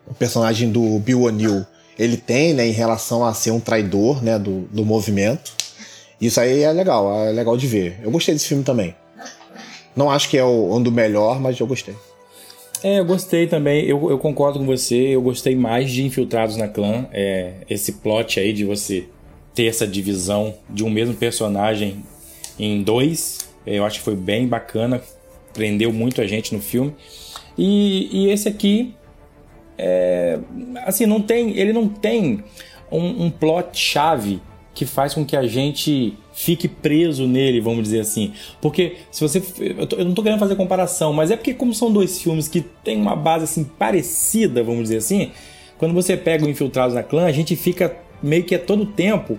o 0.08 0.14
personagem 0.14 0.72
do 0.72 1.00
Bill 1.00 1.24
O'Neill 1.24 1.66
ele 1.98 2.18
tem 2.18 2.54
né, 2.54 2.68
em 2.68 2.72
relação 2.72 3.26
a 3.26 3.34
ser 3.34 3.52
um 3.52 3.60
traidor 3.60 4.24
né, 4.24 4.38
do, 4.40 4.62
do 4.72 4.86
movimento. 4.86 5.54
Isso 6.20 6.40
aí 6.40 6.62
é 6.62 6.72
legal, 6.72 7.12
é 7.26 7.32
legal 7.32 7.58
de 7.58 7.68
ver. 7.68 8.00
Eu 8.02 8.12
gostei 8.12 8.34
desse 8.34 8.48
filme 8.48 8.64
também. 8.64 8.96
Não 9.96 10.10
acho 10.10 10.30
que 10.30 10.38
é 10.38 10.44
o, 10.44 10.76
um 10.76 10.82
do 10.82 10.92
melhor, 10.92 11.40
mas 11.40 11.60
eu 11.60 11.68
gostei. 11.68 11.96
É, 12.84 13.00
eu 13.00 13.06
gostei 13.06 13.48
também. 13.48 13.86
Eu, 13.86 14.10
eu 14.10 14.18
concordo 14.18 14.60
com 14.60 14.66
você. 14.66 14.96
Eu 14.96 15.22
gostei 15.22 15.56
mais 15.56 15.92
de 15.92 16.04
Infiltrados 16.04 16.58
na 16.58 16.68
Clã. 16.68 17.08
É, 17.12 17.54
esse 17.70 17.94
plot 17.94 18.40
aí 18.40 18.52
de 18.52 18.66
você 18.66 19.06
ter 19.54 19.68
essa 19.68 19.88
divisão 19.88 20.56
de 20.70 20.84
um 20.84 20.90
mesmo 20.90 21.14
personagem 21.14 22.04
em 22.60 22.84
dois. 22.84 23.50
Eu 23.66 23.86
acho 23.86 24.00
que 24.00 24.06
foi 24.06 24.16
bem 24.16 24.48
bacana. 24.48 25.02
Prendeu 25.54 25.94
muito 25.94 26.20
a 26.20 26.28
gente 26.28 26.54
no 26.54 26.62
filme. 26.62 26.94
E, 27.58 28.10
e 28.12 28.32
esse 28.32 28.50
aqui. 28.50 28.94
É, 29.78 30.40
assim, 30.86 31.06
não 31.06 31.22
tem. 31.22 31.58
Ele 31.58 31.74
não 31.74 31.88
tem 31.88 32.44
um, 32.92 33.26
um 33.26 33.30
plot 33.30 33.78
chave 33.78 34.42
que 34.74 34.86
faz 34.86 35.14
com 35.14 35.24
que 35.24 35.36
a 35.36 35.46
gente 35.46 36.18
fique 36.34 36.68
preso 36.68 37.28
nele, 37.28 37.62
vamos 37.62 37.84
dizer 37.84 38.00
assim. 38.00 38.34
Porque 38.62 38.98
se 39.12 39.22
você. 39.22 39.42
Eu, 39.60 39.86
tô, 39.86 39.96
eu, 39.98 40.06
não 40.06 40.14
tô 40.14 40.24
querendo 40.24 40.40
fazer 40.40 40.56
comparação, 40.56 41.14
mas 41.14 41.32
é 41.32 41.36
porque, 41.36 41.54
como 41.54 41.74
são 41.74 41.92
dois 41.92 42.22
filmes 42.22 42.48
que 42.48 42.62
têm 42.62 43.00
uma 43.00 43.16
base 43.16 43.44
assim 43.44 43.64
parecida, 43.64 44.64
vamos 44.64 44.84
dizer 44.84 44.98
assim, 44.98 45.32
quando 45.78 45.94
você 45.94 46.18
pega 46.18 46.46
o 46.46 46.50
Infiltrados 46.50 46.96
na 46.96 47.04
Clã, 47.04 47.26
a 47.26 47.32
gente 47.32 47.56
fica 47.56 47.96
meio 48.22 48.44
que 48.44 48.56
a 48.56 48.60
todo 48.60 48.86
tempo. 48.86 49.38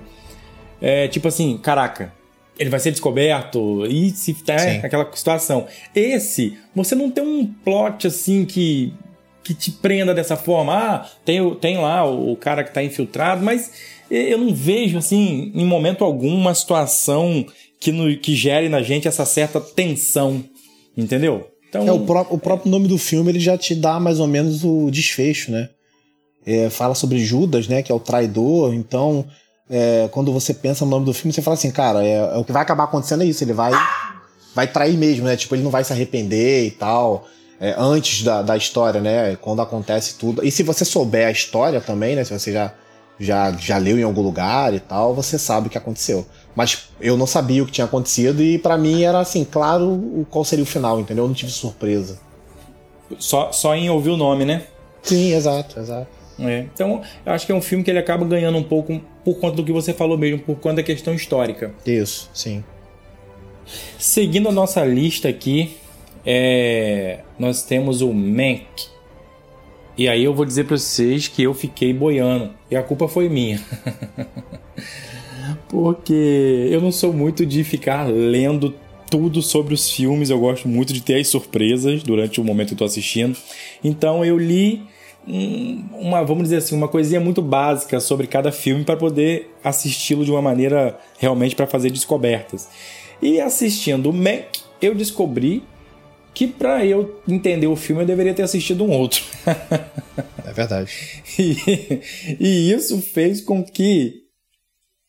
É, 0.81 1.09
tipo 1.09 1.27
assim, 1.27 1.57
caraca, 1.57 2.13
ele 2.59 2.71
vai 2.71 2.79
ser 2.79 2.91
descoberto 2.91 3.87
e 3.87 4.11
se 4.11 4.35
tá 4.35 4.55
aquela 4.83 5.09
situação. 5.15 5.67
Esse, 5.95 6.59
você 6.75 6.95
não 6.95 7.11
tem 7.11 7.25
um 7.25 7.47
plot 7.47 8.07
assim 8.07 8.45
que 8.45 8.93
que 9.45 9.55
te 9.55 9.71
prenda 9.71 10.15
dessa 10.15 10.37
forma. 10.37 10.75
Ah, 10.75 11.11
tem, 11.25 11.55
tem 11.57 11.77
lá 11.77 12.05
o, 12.05 12.33
o 12.33 12.37
cara 12.37 12.65
que 12.65 12.73
tá 12.73 12.83
infiltrado, 12.83 13.45
mas 13.45 13.71
eu 14.11 14.39
não 14.39 14.55
vejo, 14.55 14.99
assim, 14.99 15.53
em 15.55 15.65
momento 15.65 16.05
algum, 16.05 16.35
uma 16.35 16.55
situação 16.55 17.45
que, 17.79 17.93
no, 17.93 18.17
que 18.17 18.35
gere 18.35 18.69
na 18.69 18.83
gente 18.83 19.07
essa 19.07 19.25
certa 19.25 19.61
tensão, 19.61 20.43
entendeu? 20.97 21.49
Então... 21.69 21.87
É, 21.87 21.93
o, 21.93 22.01
pró 22.01 22.27
o 22.31 22.39
próprio 22.39 22.71
nome 22.71 22.89
do 22.89 22.99
filme 22.99 23.31
ele 23.31 23.41
já 23.41 23.59
te 23.59 23.75
dá 23.75 24.01
mais 24.01 24.21
ou 24.21 24.27
menos 24.27 24.65
o 24.65 24.91
desfecho, 24.91 25.53
né? 25.53 25.69
É, 26.47 26.69
fala 26.71 26.95
sobre 26.95 27.19
Judas, 27.19 27.69
né, 27.69 27.83
que 27.83 27.91
é 27.91 27.95
o 27.95 28.01
traidor, 28.01 28.75
então 28.75 29.25
é, 29.69 30.09
quando 30.13 30.31
você 30.31 30.53
pensa 30.53 30.85
no 30.85 30.91
nome 30.91 31.07
do 31.07 31.15
filme, 31.15 31.33
você 31.33 31.41
fala 31.41 31.55
assim, 31.55 31.71
cara, 31.71 32.05
é, 32.05 32.17
é, 32.17 32.37
o 32.37 32.45
que 32.45 32.53
vai 32.53 32.61
acabar 32.61 32.85
acontecendo 32.85 33.23
é 33.23 33.27
isso, 33.27 33.43
ele 33.43 33.55
vai 33.55 33.73
vai 34.55 34.69
trair 34.69 34.97
mesmo, 34.97 35.25
né? 35.25 35.37
Tipo, 35.37 35.55
ele 35.55 35.63
não 35.63 35.71
vai 35.71 35.83
se 35.83 35.93
arrepender 35.93 36.67
e 36.67 36.71
tal. 36.71 37.27
É, 37.61 37.75
antes 37.79 38.23
da, 38.23 38.43
da 38.43 38.57
história, 38.57 39.01
né? 39.01 39.37
Quando 39.41 39.63
acontece 39.63 40.17
tudo. 40.19 40.45
E 40.45 40.51
se 40.51 40.63
você 40.63 40.85
souber 40.85 41.29
a 41.29 41.31
história 41.31 41.81
também, 41.81 42.17
né? 42.17 42.25
Se 42.25 42.37
você 42.37 42.53
já 42.53 42.73
já, 43.19 43.53
já 43.53 43.79
leu 43.79 43.99
em 43.99 44.03
algum 44.03 44.23
lugar 44.23 44.75
e 44.75 44.81
tal, 44.81 45.15
você 45.15 45.39
sabe 45.39 45.69
o 45.69 45.71
que 45.71 45.79
aconteceu. 45.79 46.27
Mas 46.55 46.89
eu 47.01 47.17
não 47.17 47.27
sabia 47.27 47.63
o 47.63 47.67
que 47.67 47.73
tinha 47.73 47.85
acontecido 47.85 48.43
e 48.43 48.59
para 48.59 48.77
mim 48.77 49.03
era 49.03 49.21
assim, 49.21 49.45
claro 49.45 50.27
qual 50.31 50.45
seria 50.45 50.63
o 50.63 50.67
final, 50.67 51.01
entendeu? 51.01 51.25
Eu 51.25 51.29
não 51.29 51.35
tive 51.35 51.53
surpresa. 51.53 52.19
Só, 53.19 53.53
só 53.53 53.75
em 53.75 53.89
ouvir 53.91 54.11
o 54.11 54.17
nome, 54.17 54.45
né? 54.45 54.65
Sim, 55.03 55.33
exato, 55.33 55.79
exato. 55.79 56.09
É. 56.39 56.67
Então, 56.75 57.03
eu 57.25 57.33
acho 57.33 57.47
que 57.47 57.53
é 57.53 57.55
um 57.55 57.63
filme 57.63 57.85
que 57.85 57.91
ele 57.91 57.99
acaba 57.99 58.25
ganhando 58.25 58.59
um 58.59 58.63
pouco 58.63 59.01
por 59.25 59.39
conta 59.39 59.57
do 59.57 59.65
que 59.65 59.71
você 59.71 59.93
falou 59.93 60.19
mesmo, 60.19 60.41
por 60.41 60.57
conta 60.57 60.77
da 60.77 60.83
questão 60.83 61.15
histórica. 61.15 61.73
Isso, 61.87 62.29
sim. 62.35 62.65
Seguindo 63.99 64.49
a 64.49 64.53
nossa 64.53 64.85
lista 64.85 65.29
aqui, 65.29 65.77
é... 66.25 67.21
nós 67.39 67.63
temos 67.63 68.01
o 68.01 68.13
Mank, 68.13 68.95
e 69.97 70.09
aí 70.09 70.25
eu 70.25 70.35
vou 70.35 70.45
dizer 70.45 70.65
para 70.65 70.77
vocês 70.77 71.29
que 71.29 71.43
eu 71.43 71.55
fiquei 71.55 71.93
boiando. 71.93 72.51
E 72.69 72.75
a 72.75 72.83
culpa 72.83 73.07
foi 73.07 73.29
minha. 73.29 73.63
Porque 75.69 76.69
eu 76.71 76.81
não 76.81 76.91
sou 76.91 77.13
muito 77.13 77.47
de 77.47 77.63
ficar 77.63 78.09
lendo 78.09 78.75
tudo 79.09 79.41
sobre 79.41 79.75
os 79.75 79.91
filmes, 79.91 80.31
eu 80.31 80.41
gosto 80.41 80.69
muito 80.69 80.93
de 80.93 81.01
ter 81.01 81.21
as 81.21 81.29
surpresas 81.29 82.03
durante 82.03 82.41
o 82.41 82.45
momento 82.45 82.69
que 82.69 82.75
estou 82.75 82.87
assistindo. 82.87 83.37
Então 83.85 84.25
eu 84.25 84.37
li 84.37 84.83
uma, 85.27 86.23
vamos 86.25 86.45
dizer 86.45 86.57
assim, 86.57 86.77
uma 86.77 86.89
coisinha 86.89 87.21
muito 87.21 87.41
básica 87.41 88.01
sobre 88.01 88.27
cada 88.27 88.51
filme 88.51 88.85
para 88.85 88.97
poder 88.97 89.55
assisti-lo 89.63 90.25
de 90.25 90.31
uma 90.31 90.43
maneira 90.43 90.99
realmente 91.19 91.55
para 91.55 91.67
fazer 91.67 91.91
descobertas. 91.91 92.69
E 93.23 93.41
assistindo 93.41 94.11
o 94.11 94.13
Mac, 94.13 94.57
eu 94.83 94.95
descobri 94.95 95.63
que 96.35 96.49
para 96.49 96.85
eu 96.85 97.23
entender 97.27 97.69
o 97.69 97.77
filme 97.77 98.03
eu 98.03 98.07
deveria 98.07 98.35
ter 98.35 98.43
assistido 98.43 98.85
um 98.85 98.91
outro. 98.91 99.25
é 100.45 100.53
verdade. 100.53 101.23
E, 101.37 101.57
e, 102.39 102.73
isso 102.73 103.01
fez 103.01 103.41
com 103.41 103.65
que 103.65 104.23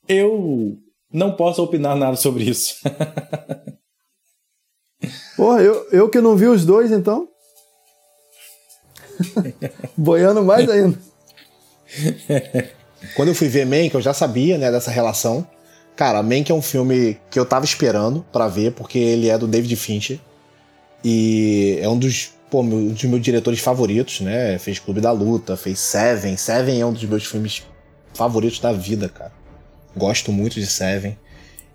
eu 0.08 0.76
não 1.12 1.36
possa 1.36 1.62
opinar 1.62 1.96
nada 1.96 2.18
sobre 2.18 2.46
isso. 2.46 2.78
Porra, 5.38 5.62
eu, 5.62 5.88
eu 5.92 6.10
que 6.10 6.20
não 6.20 6.36
vi 6.36 6.48
os 6.48 6.66
dois 6.66 6.92
então. 6.92 7.28
Boiando 9.96 10.44
mais 10.44 10.68
ainda. 10.68 10.98
Quando 13.16 13.30
eu 13.30 13.36
fui 13.36 13.48
ver 13.48 13.66
Mank, 13.66 13.94
eu 13.94 14.02
já 14.02 14.16
sabia, 14.16 14.58
né, 14.58 14.72
dessa 14.72 14.90
relação. 14.90 15.48
Cara, 15.96 16.24
Mank 16.24 16.52
é 16.52 16.56
um 16.56 16.62
filme 16.62 17.20
que 17.30 17.40
eu 17.40 17.46
tava 17.46 17.66
esperando 17.66 18.26
para 18.32 18.48
ver, 18.48 18.72
porque 18.72 18.98
ele 18.98 19.30
é 19.30 19.38
do 19.38 19.48
David 19.48 19.76
Fincher. 19.76 20.20
E 21.08 21.78
é 21.80 21.88
um 21.88 22.00
dos, 22.00 22.32
pô, 22.50 22.64
meu, 22.64 22.90
dos 22.90 23.04
meus 23.04 23.22
diretores 23.22 23.60
favoritos, 23.60 24.22
né? 24.22 24.58
Fez 24.58 24.80
Clube 24.80 25.00
da 25.00 25.12
Luta, 25.12 25.56
fez 25.56 25.78
Seven. 25.78 26.36
Seven 26.36 26.82
é 26.82 26.84
um 26.84 26.92
dos 26.92 27.04
meus 27.04 27.24
filmes 27.28 27.62
favoritos 28.16 28.60
da 28.60 28.74
vida, 28.74 29.08
cara. 29.08 29.32
Gosto 29.96 30.32
muito 30.32 30.60
de 30.60 30.66
Seven. 30.66 31.16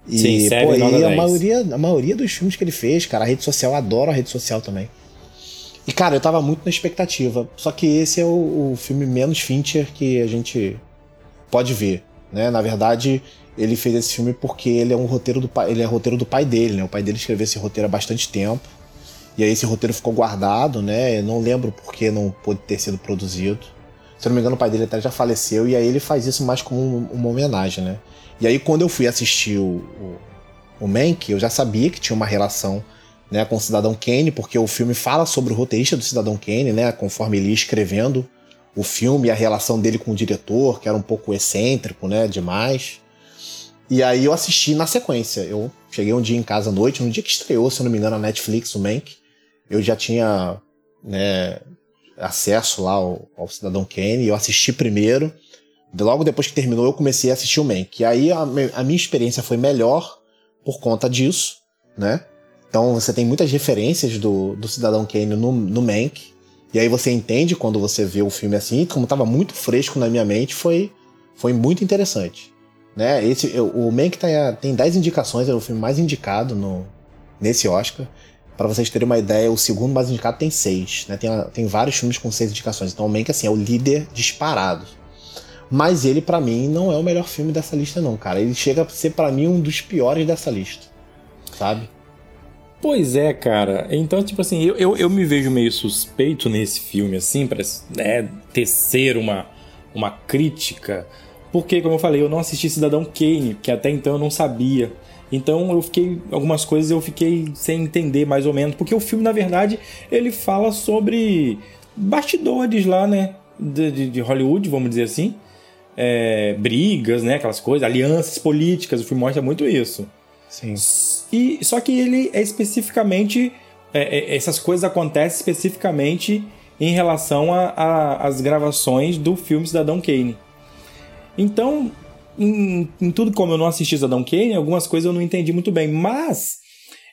E, 0.09 0.19
Sim, 0.19 0.49
Seven 0.49 0.81
pô, 0.81 0.99
e 0.99 1.05
a 1.05 1.15
maioria, 1.15 1.61
a 1.61 1.79
maioria 1.79 2.17
dos 2.17 2.33
filmes 2.33 2.57
que 2.57 2.65
ele 2.65 2.73
fez, 2.73 3.07
cara, 3.07 3.23
a 3.23 3.27
rede 3.29 3.45
social, 3.45 3.73
adoro 3.73 4.11
a 4.11 4.15
rede 4.15 4.29
social 4.29 4.61
também. 4.61 4.91
E, 5.87 5.93
cara, 5.93 6.17
eu 6.17 6.21
tava 6.21 6.43
muito 6.43 6.63
na 6.65 6.71
expectativa. 6.71 7.49
Só 7.57 7.71
que 7.71 7.87
esse 7.87 8.21
é 8.21 8.25
o, 8.25 8.73
o 8.73 8.77
filme 8.77 9.07
menos 9.07 9.39
Fincher 9.39 9.87
que 9.95 10.21
a 10.21 10.27
gente 10.27 10.77
pode 11.53 11.73
ver, 11.73 12.03
né? 12.33 12.51
Na 12.51 12.61
verdade, 12.61 13.23
ele 13.57 13.77
fez 13.77 13.95
esse 13.95 14.15
filme 14.15 14.33
porque 14.33 14.71
ele 14.71 14.93
é 14.93 14.97
um 14.97 15.07
roteiro 15.07 15.41
do 15.41 15.49
pai, 15.49 15.71
ele 15.71 15.83
é 15.83 15.85
roteiro 15.85 16.17
do 16.17 16.27
pai 16.27 16.45
dele, 16.45 16.75
né? 16.75 16.83
O 16.83 16.89
pai 16.89 17.01
dele 17.01 17.17
escreveu 17.17 17.45
esse 17.45 17.59
roteiro 17.61 17.87
há 17.87 17.89
bastante 17.89 18.29
tempo. 18.29 18.80
E 19.37 19.45
aí 19.45 19.51
esse 19.51 19.65
roteiro 19.65 19.95
ficou 19.95 20.13
guardado, 20.13 20.83
né? 20.83 21.19
Eu 21.19 21.23
não 21.23 21.41
lembro 21.41 21.73
por 21.73 21.93
que 21.93 22.11
não 22.11 22.35
pôde 22.43 22.61
ter 22.67 22.79
sido 22.79 22.99
produzido. 22.99 23.67
Se 24.19 24.29
eu 24.29 24.31
não 24.31 24.35
me 24.35 24.41
engano, 24.41 24.55
o 24.55 24.59
pai 24.59 24.69
dele 24.69 24.85
até 24.85 25.01
já 25.01 25.11
faleceu, 25.11 25.67
e 25.67 25.75
aí 25.75 25.87
ele 25.87 25.99
faz 25.99 26.27
isso 26.27 26.45
mais 26.45 26.61
como 26.61 27.09
uma 27.11 27.29
homenagem, 27.29 27.83
né? 27.83 27.99
E 28.39 28.47
aí 28.47 28.59
quando 28.59 28.83
eu 28.83 28.89
fui 28.89 29.07
assistir 29.07 29.59
o, 29.59 29.83
o, 30.81 30.85
o 30.85 30.89
Mank, 30.89 31.33
eu 31.33 31.39
já 31.39 31.49
sabia 31.49 31.89
que 31.89 31.99
tinha 31.99 32.15
uma 32.15 32.27
relação 32.27 32.85
né, 33.31 33.45
com 33.45 33.57
o 33.57 33.61
Cidadão 33.61 33.95
Kane, 33.95 34.31
porque 34.31 34.59
o 34.59 34.67
filme 34.67 34.93
fala 34.93 35.25
sobre 35.25 35.53
o 35.53 35.57
roteirista 35.57 35.97
do 35.97 36.03
Cidadão 36.03 36.37
Kane, 36.37 36.73
né? 36.73 36.93
Conforme 36.93 37.39
ele 37.39 37.49
ia 37.49 37.55
escrevendo 37.55 38.29
o 38.77 38.83
filme 38.83 39.29
e 39.29 39.31
a 39.31 39.35
relação 39.35 39.81
dele 39.81 39.99
com 39.99 40.13
o 40.13 40.15
diretor, 40.15 40.81
que 40.81 40.89
era 40.89 40.97
um 40.97 41.03
pouco 41.03 41.33
excêntrico, 41.33 42.07
né? 42.07 42.29
Demais. 42.29 43.01
E 43.89 44.03
aí 44.03 44.25
eu 44.25 44.33
assisti 44.33 44.75
na 44.75 44.87
sequência. 44.87 45.41
Eu 45.41 45.71
cheguei 45.91 46.13
um 46.13 46.21
dia 46.21 46.37
em 46.37 46.43
casa 46.43 46.71
à 46.71 46.73
noite, 46.73 47.03
no 47.03 47.11
dia 47.11 47.23
que 47.23 47.31
estreou, 47.31 47.71
se 47.71 47.81
eu 47.81 47.85
não 47.85 47.91
me 47.91 47.99
engano, 47.99 48.17
a 48.17 48.19
Netflix, 48.19 48.75
o 48.75 48.79
Mank 48.79 49.20
eu 49.71 49.81
já 49.81 49.95
tinha 49.95 50.61
né, 51.03 51.61
acesso 52.19 52.83
lá 52.83 52.93
ao, 52.93 53.29
ao, 53.39 53.49
Cidadão 53.49 53.85
Kane, 53.85 54.27
eu 54.27 54.35
assisti 54.35 54.73
primeiro. 54.73 55.33
Logo 55.99 56.25
depois 56.25 56.49
que 56.49 56.53
terminou, 56.53 56.85
eu 56.85 56.93
comecei 56.93 57.31
a 57.31 57.35
assistir 57.35 57.61
o 57.61 57.65
Mank. 57.65 58.01
E 58.01 58.05
aí 58.05 58.33
a, 58.33 58.43
a 58.43 58.85
minha 58.85 58.97
experiência 58.97 59.43
foi 59.43 59.57
melhor 59.57 60.19
por 60.65 60.81
conta 60.81 61.09
disso, 61.09 61.59
né? 61.97 62.25
Então 62.69 62.95
você 62.95 63.13
tem 63.13 63.25
muitas 63.25 63.51
referências 63.51 64.19
do, 64.19 64.55
do 64.57 64.69
Cidadão 64.69 65.07
Kane 65.07 65.27
no, 65.27 65.53
no 65.53 65.83
Mank. 65.83 66.33
E 66.73 66.79
aí 66.79 66.89
você 66.89 67.11
entende 67.11 67.57
quando 67.57 67.81
você 67.81 68.05
vê 68.05 68.23
o 68.23 68.31
filme 68.31 68.55
assim, 68.55 68.87
como 68.87 69.05
estava 69.05 69.25
muito 69.25 69.55
fresco 69.55 69.99
na 69.99 70.09
minha 70.09 70.25
mente, 70.25 70.55
foi, 70.55 70.93
foi 71.35 71.53
muito 71.53 71.83
interessante. 71.83 72.53
Né? 72.97 73.25
Esse, 73.25 73.59
o 73.59 73.91
Mank 73.91 74.19
tá, 74.19 74.53
tem 74.53 74.75
10 74.75 74.97
indicações, 74.97 75.49
é 75.49 75.55
o 75.55 75.61
filme 75.61 75.81
mais 75.81 75.99
indicado 75.99 76.55
no, 76.55 76.87
nesse 77.41 77.67
Oscar. 77.67 78.07
Para 78.61 78.69
vocês 78.69 78.91
terem 78.91 79.07
uma 79.07 79.17
ideia, 79.17 79.51
o 79.51 79.57
segundo 79.57 79.95
mais 79.95 80.11
indicado 80.11 80.37
tem 80.37 80.51
seis, 80.51 81.07
né? 81.09 81.17
Tem, 81.17 81.31
tem 81.51 81.67
vários 81.67 81.97
filmes 81.97 82.19
com 82.19 82.31
seis 82.31 82.51
indicações. 82.51 82.93
Então 82.93 83.07
o 83.07 83.09
Mank, 83.09 83.31
assim, 83.31 83.47
é 83.47 83.51
o 83.51 83.57
líder 83.57 84.07
disparado. 84.13 84.85
Mas 85.71 86.05
ele, 86.05 86.21
para 86.21 86.39
mim, 86.43 86.69
não 86.69 86.93
é 86.93 86.97
o 86.97 87.03
melhor 87.03 87.27
filme 87.27 87.53
dessa 87.53 87.75
lista, 87.75 88.03
não, 88.03 88.19
cara. 88.19 88.39
Ele 88.39 88.55
chega 88.55 88.83
a 88.83 88.89
ser, 88.91 89.13
para 89.13 89.33
mim, 89.33 89.47
um 89.47 89.59
dos 89.59 89.81
piores 89.81 90.27
dessa 90.27 90.51
lista. 90.51 90.89
sabe? 91.57 91.89
Pois 92.83 93.17
é, 93.17 93.33
cara. 93.33 93.89
Então, 93.91 94.23
tipo 94.23 94.43
assim, 94.43 94.63
eu, 94.63 94.77
eu, 94.77 94.95
eu 94.95 95.09
me 95.09 95.25
vejo 95.25 95.51
meio 95.51 95.73
suspeito 95.73 96.51
nesse 96.51 96.81
filme, 96.81 97.17
assim, 97.17 97.47
pra 97.47 97.65
né, 97.97 98.29
tecer 98.53 99.17
uma, 99.17 99.47
uma 99.95 100.11
crítica. 100.11 101.07
Porque, 101.51 101.81
como 101.81 101.95
eu 101.95 101.99
falei, 101.99 102.21
eu 102.21 102.29
não 102.29 102.39
assisti 102.39 102.69
Cidadão 102.69 103.07
Kane, 103.07 103.57
que 103.63 103.71
até 103.71 103.89
então 103.89 104.13
eu 104.13 104.19
não 104.19 104.31
sabia. 104.31 104.93
Então 105.31 105.71
eu 105.73 105.83
fiquei. 105.83 106.19
Algumas 106.31 106.65
coisas 106.65 106.91
eu 106.91 107.01
fiquei 107.01 107.49
sem 107.55 107.83
entender 107.83 108.27
mais 108.27 108.47
ou 108.47 108.53
menos. 108.53 108.75
Porque 108.75 108.95
o 108.95 109.01
filme, 109.01 109.23
na 109.23 109.33
verdade, 109.33 109.79
ele 110.11 110.31
fala 110.31 110.73
sobre 110.73 111.59
bastidores 111.97 112.87
lá, 112.87 113.07
né? 113.07 113.35
De, 113.59 113.91
de, 113.91 114.11
de 114.11 114.21
Hollywood, 114.21 114.69
vamos 114.69 114.91
dizer 114.91 115.05
assim. 115.05 115.35
É, 115.97 116.55
brigas, 116.59 117.23
né? 117.23 117.35
Aquelas 117.35 117.61
coisas, 117.61 117.87
alianças 117.87 118.39
políticas. 118.39 119.01
O 119.01 119.05
filme 119.05 119.21
mostra 119.21 119.43
muito 119.43 119.67
isso. 119.67 120.07
Sim. 120.49 120.75
E 121.33 121.65
só 121.65 121.81
que 121.81 121.97
ele 121.99 122.31
é 122.33 122.43
especificamente 122.43 123.53
é, 123.93 124.19
é, 124.19 124.37
essas 124.37 124.59
coisas 124.59 124.85
acontecem 124.85 125.39
especificamente 125.39 126.45
em 126.81 126.93
relação 126.93 127.51
às 127.77 128.41
gravações 128.41 129.19
do 129.19 129.37
filme 129.37 129.67
Cidadão 129.67 130.01
Kane. 130.01 130.37
Então, 131.37 131.91
em, 132.41 132.89
em, 133.01 133.11
tudo 133.11 133.33
como 133.33 133.53
eu 133.53 133.59
não 133.59 133.67
assisti 133.67 133.97
Cidadão 133.97 134.25
Kane, 134.25 134.55
algumas 134.55 134.87
coisas 134.87 135.07
eu 135.07 135.13
não 135.13 135.23
entendi 135.23 135.53
muito 135.53 135.71
bem, 135.71 135.89
mas 135.89 136.59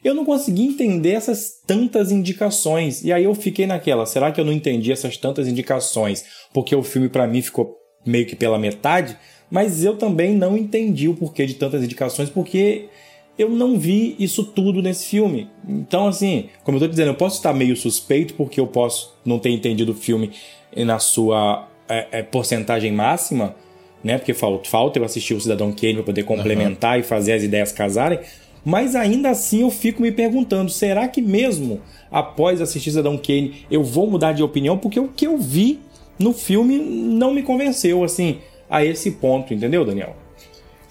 eu 0.03 0.13
não 0.13 0.23
consegui 0.23 0.63
entender 0.63 1.11
essas 1.11 1.61
tantas 1.65 2.11
indicações. 2.11 3.03
E 3.03 3.11
aí 3.11 3.25
eu 3.25 3.35
fiquei 3.35 3.67
naquela, 3.67 4.05
será 4.05 4.31
que 4.31 4.39
eu 4.39 4.45
não 4.45 4.53
entendi 4.53 4.91
essas 4.91 5.17
tantas 5.17 5.47
indicações 5.47 6.23
porque 6.53 6.75
o 6.75 6.83
filme 6.83 7.09
para 7.09 7.27
mim 7.27 7.41
ficou 7.41 7.75
meio 8.05 8.25
que 8.25 8.35
pela 8.35 8.57
metade? 8.57 9.17
Mas 9.49 9.83
eu 9.83 9.97
também 9.97 10.35
não 10.35 10.57
entendi 10.57 11.07
o 11.07 11.15
porquê 11.15 11.45
de 11.45 11.53
tantas 11.55 11.83
indicações, 11.83 12.29
porque 12.29 12.89
eu 13.37 13.49
não 13.49 13.77
vi 13.77 14.15
isso 14.19 14.43
tudo 14.43 14.81
nesse 14.81 15.05
filme. 15.05 15.49
Então, 15.67 16.07
assim, 16.07 16.49
como 16.63 16.77
eu 16.77 16.81
tô 16.81 16.87
dizendo, 16.87 17.09
eu 17.09 17.15
posso 17.15 17.37
estar 17.37 17.53
meio 17.53 17.75
suspeito 17.75 18.33
porque 18.33 18.59
eu 18.59 18.67
posso 18.67 19.15
não 19.25 19.39
ter 19.39 19.49
entendido 19.51 19.91
o 19.91 19.95
filme 19.95 20.31
na 20.75 20.99
sua 20.99 21.67
é, 21.87 22.19
é, 22.19 22.23
porcentagem 22.23 22.91
máxima, 22.91 23.55
né? 24.03 24.17
Porque 24.17 24.33
falta, 24.33 24.69
falta 24.69 24.99
eu 24.99 25.03
assistir 25.03 25.33
o 25.33 25.41
Cidadão 25.41 25.71
Kane 25.71 25.95
para 25.95 26.03
poder 26.03 26.23
complementar 26.23 26.95
uhum. 26.95 26.99
e 27.01 27.03
fazer 27.03 27.33
as 27.33 27.43
ideias 27.43 27.71
casarem. 27.71 28.19
Mas 28.63 28.95
ainda 28.95 29.29
assim 29.29 29.61
eu 29.61 29.71
fico 29.71 30.01
me 30.01 30.11
perguntando: 30.11 30.69
será 30.69 31.07
que 31.07 31.21
mesmo 31.21 31.81
após 32.11 32.61
assistir 32.61 32.91
Cidadão 32.91 33.17
Kane 33.17 33.65
eu 33.71 33.83
vou 33.83 34.09
mudar 34.09 34.33
de 34.33 34.43
opinião? 34.43 34.77
Porque 34.77 34.99
o 34.99 35.07
que 35.07 35.25
eu 35.25 35.37
vi 35.37 35.79
no 36.19 36.33
filme 36.33 36.77
não 36.77 37.33
me 37.33 37.43
convenceu, 37.43 38.03
assim, 38.03 38.39
a 38.69 38.83
esse 38.83 39.11
ponto, 39.11 39.53
entendeu, 39.53 39.85
Daniel? 39.85 40.15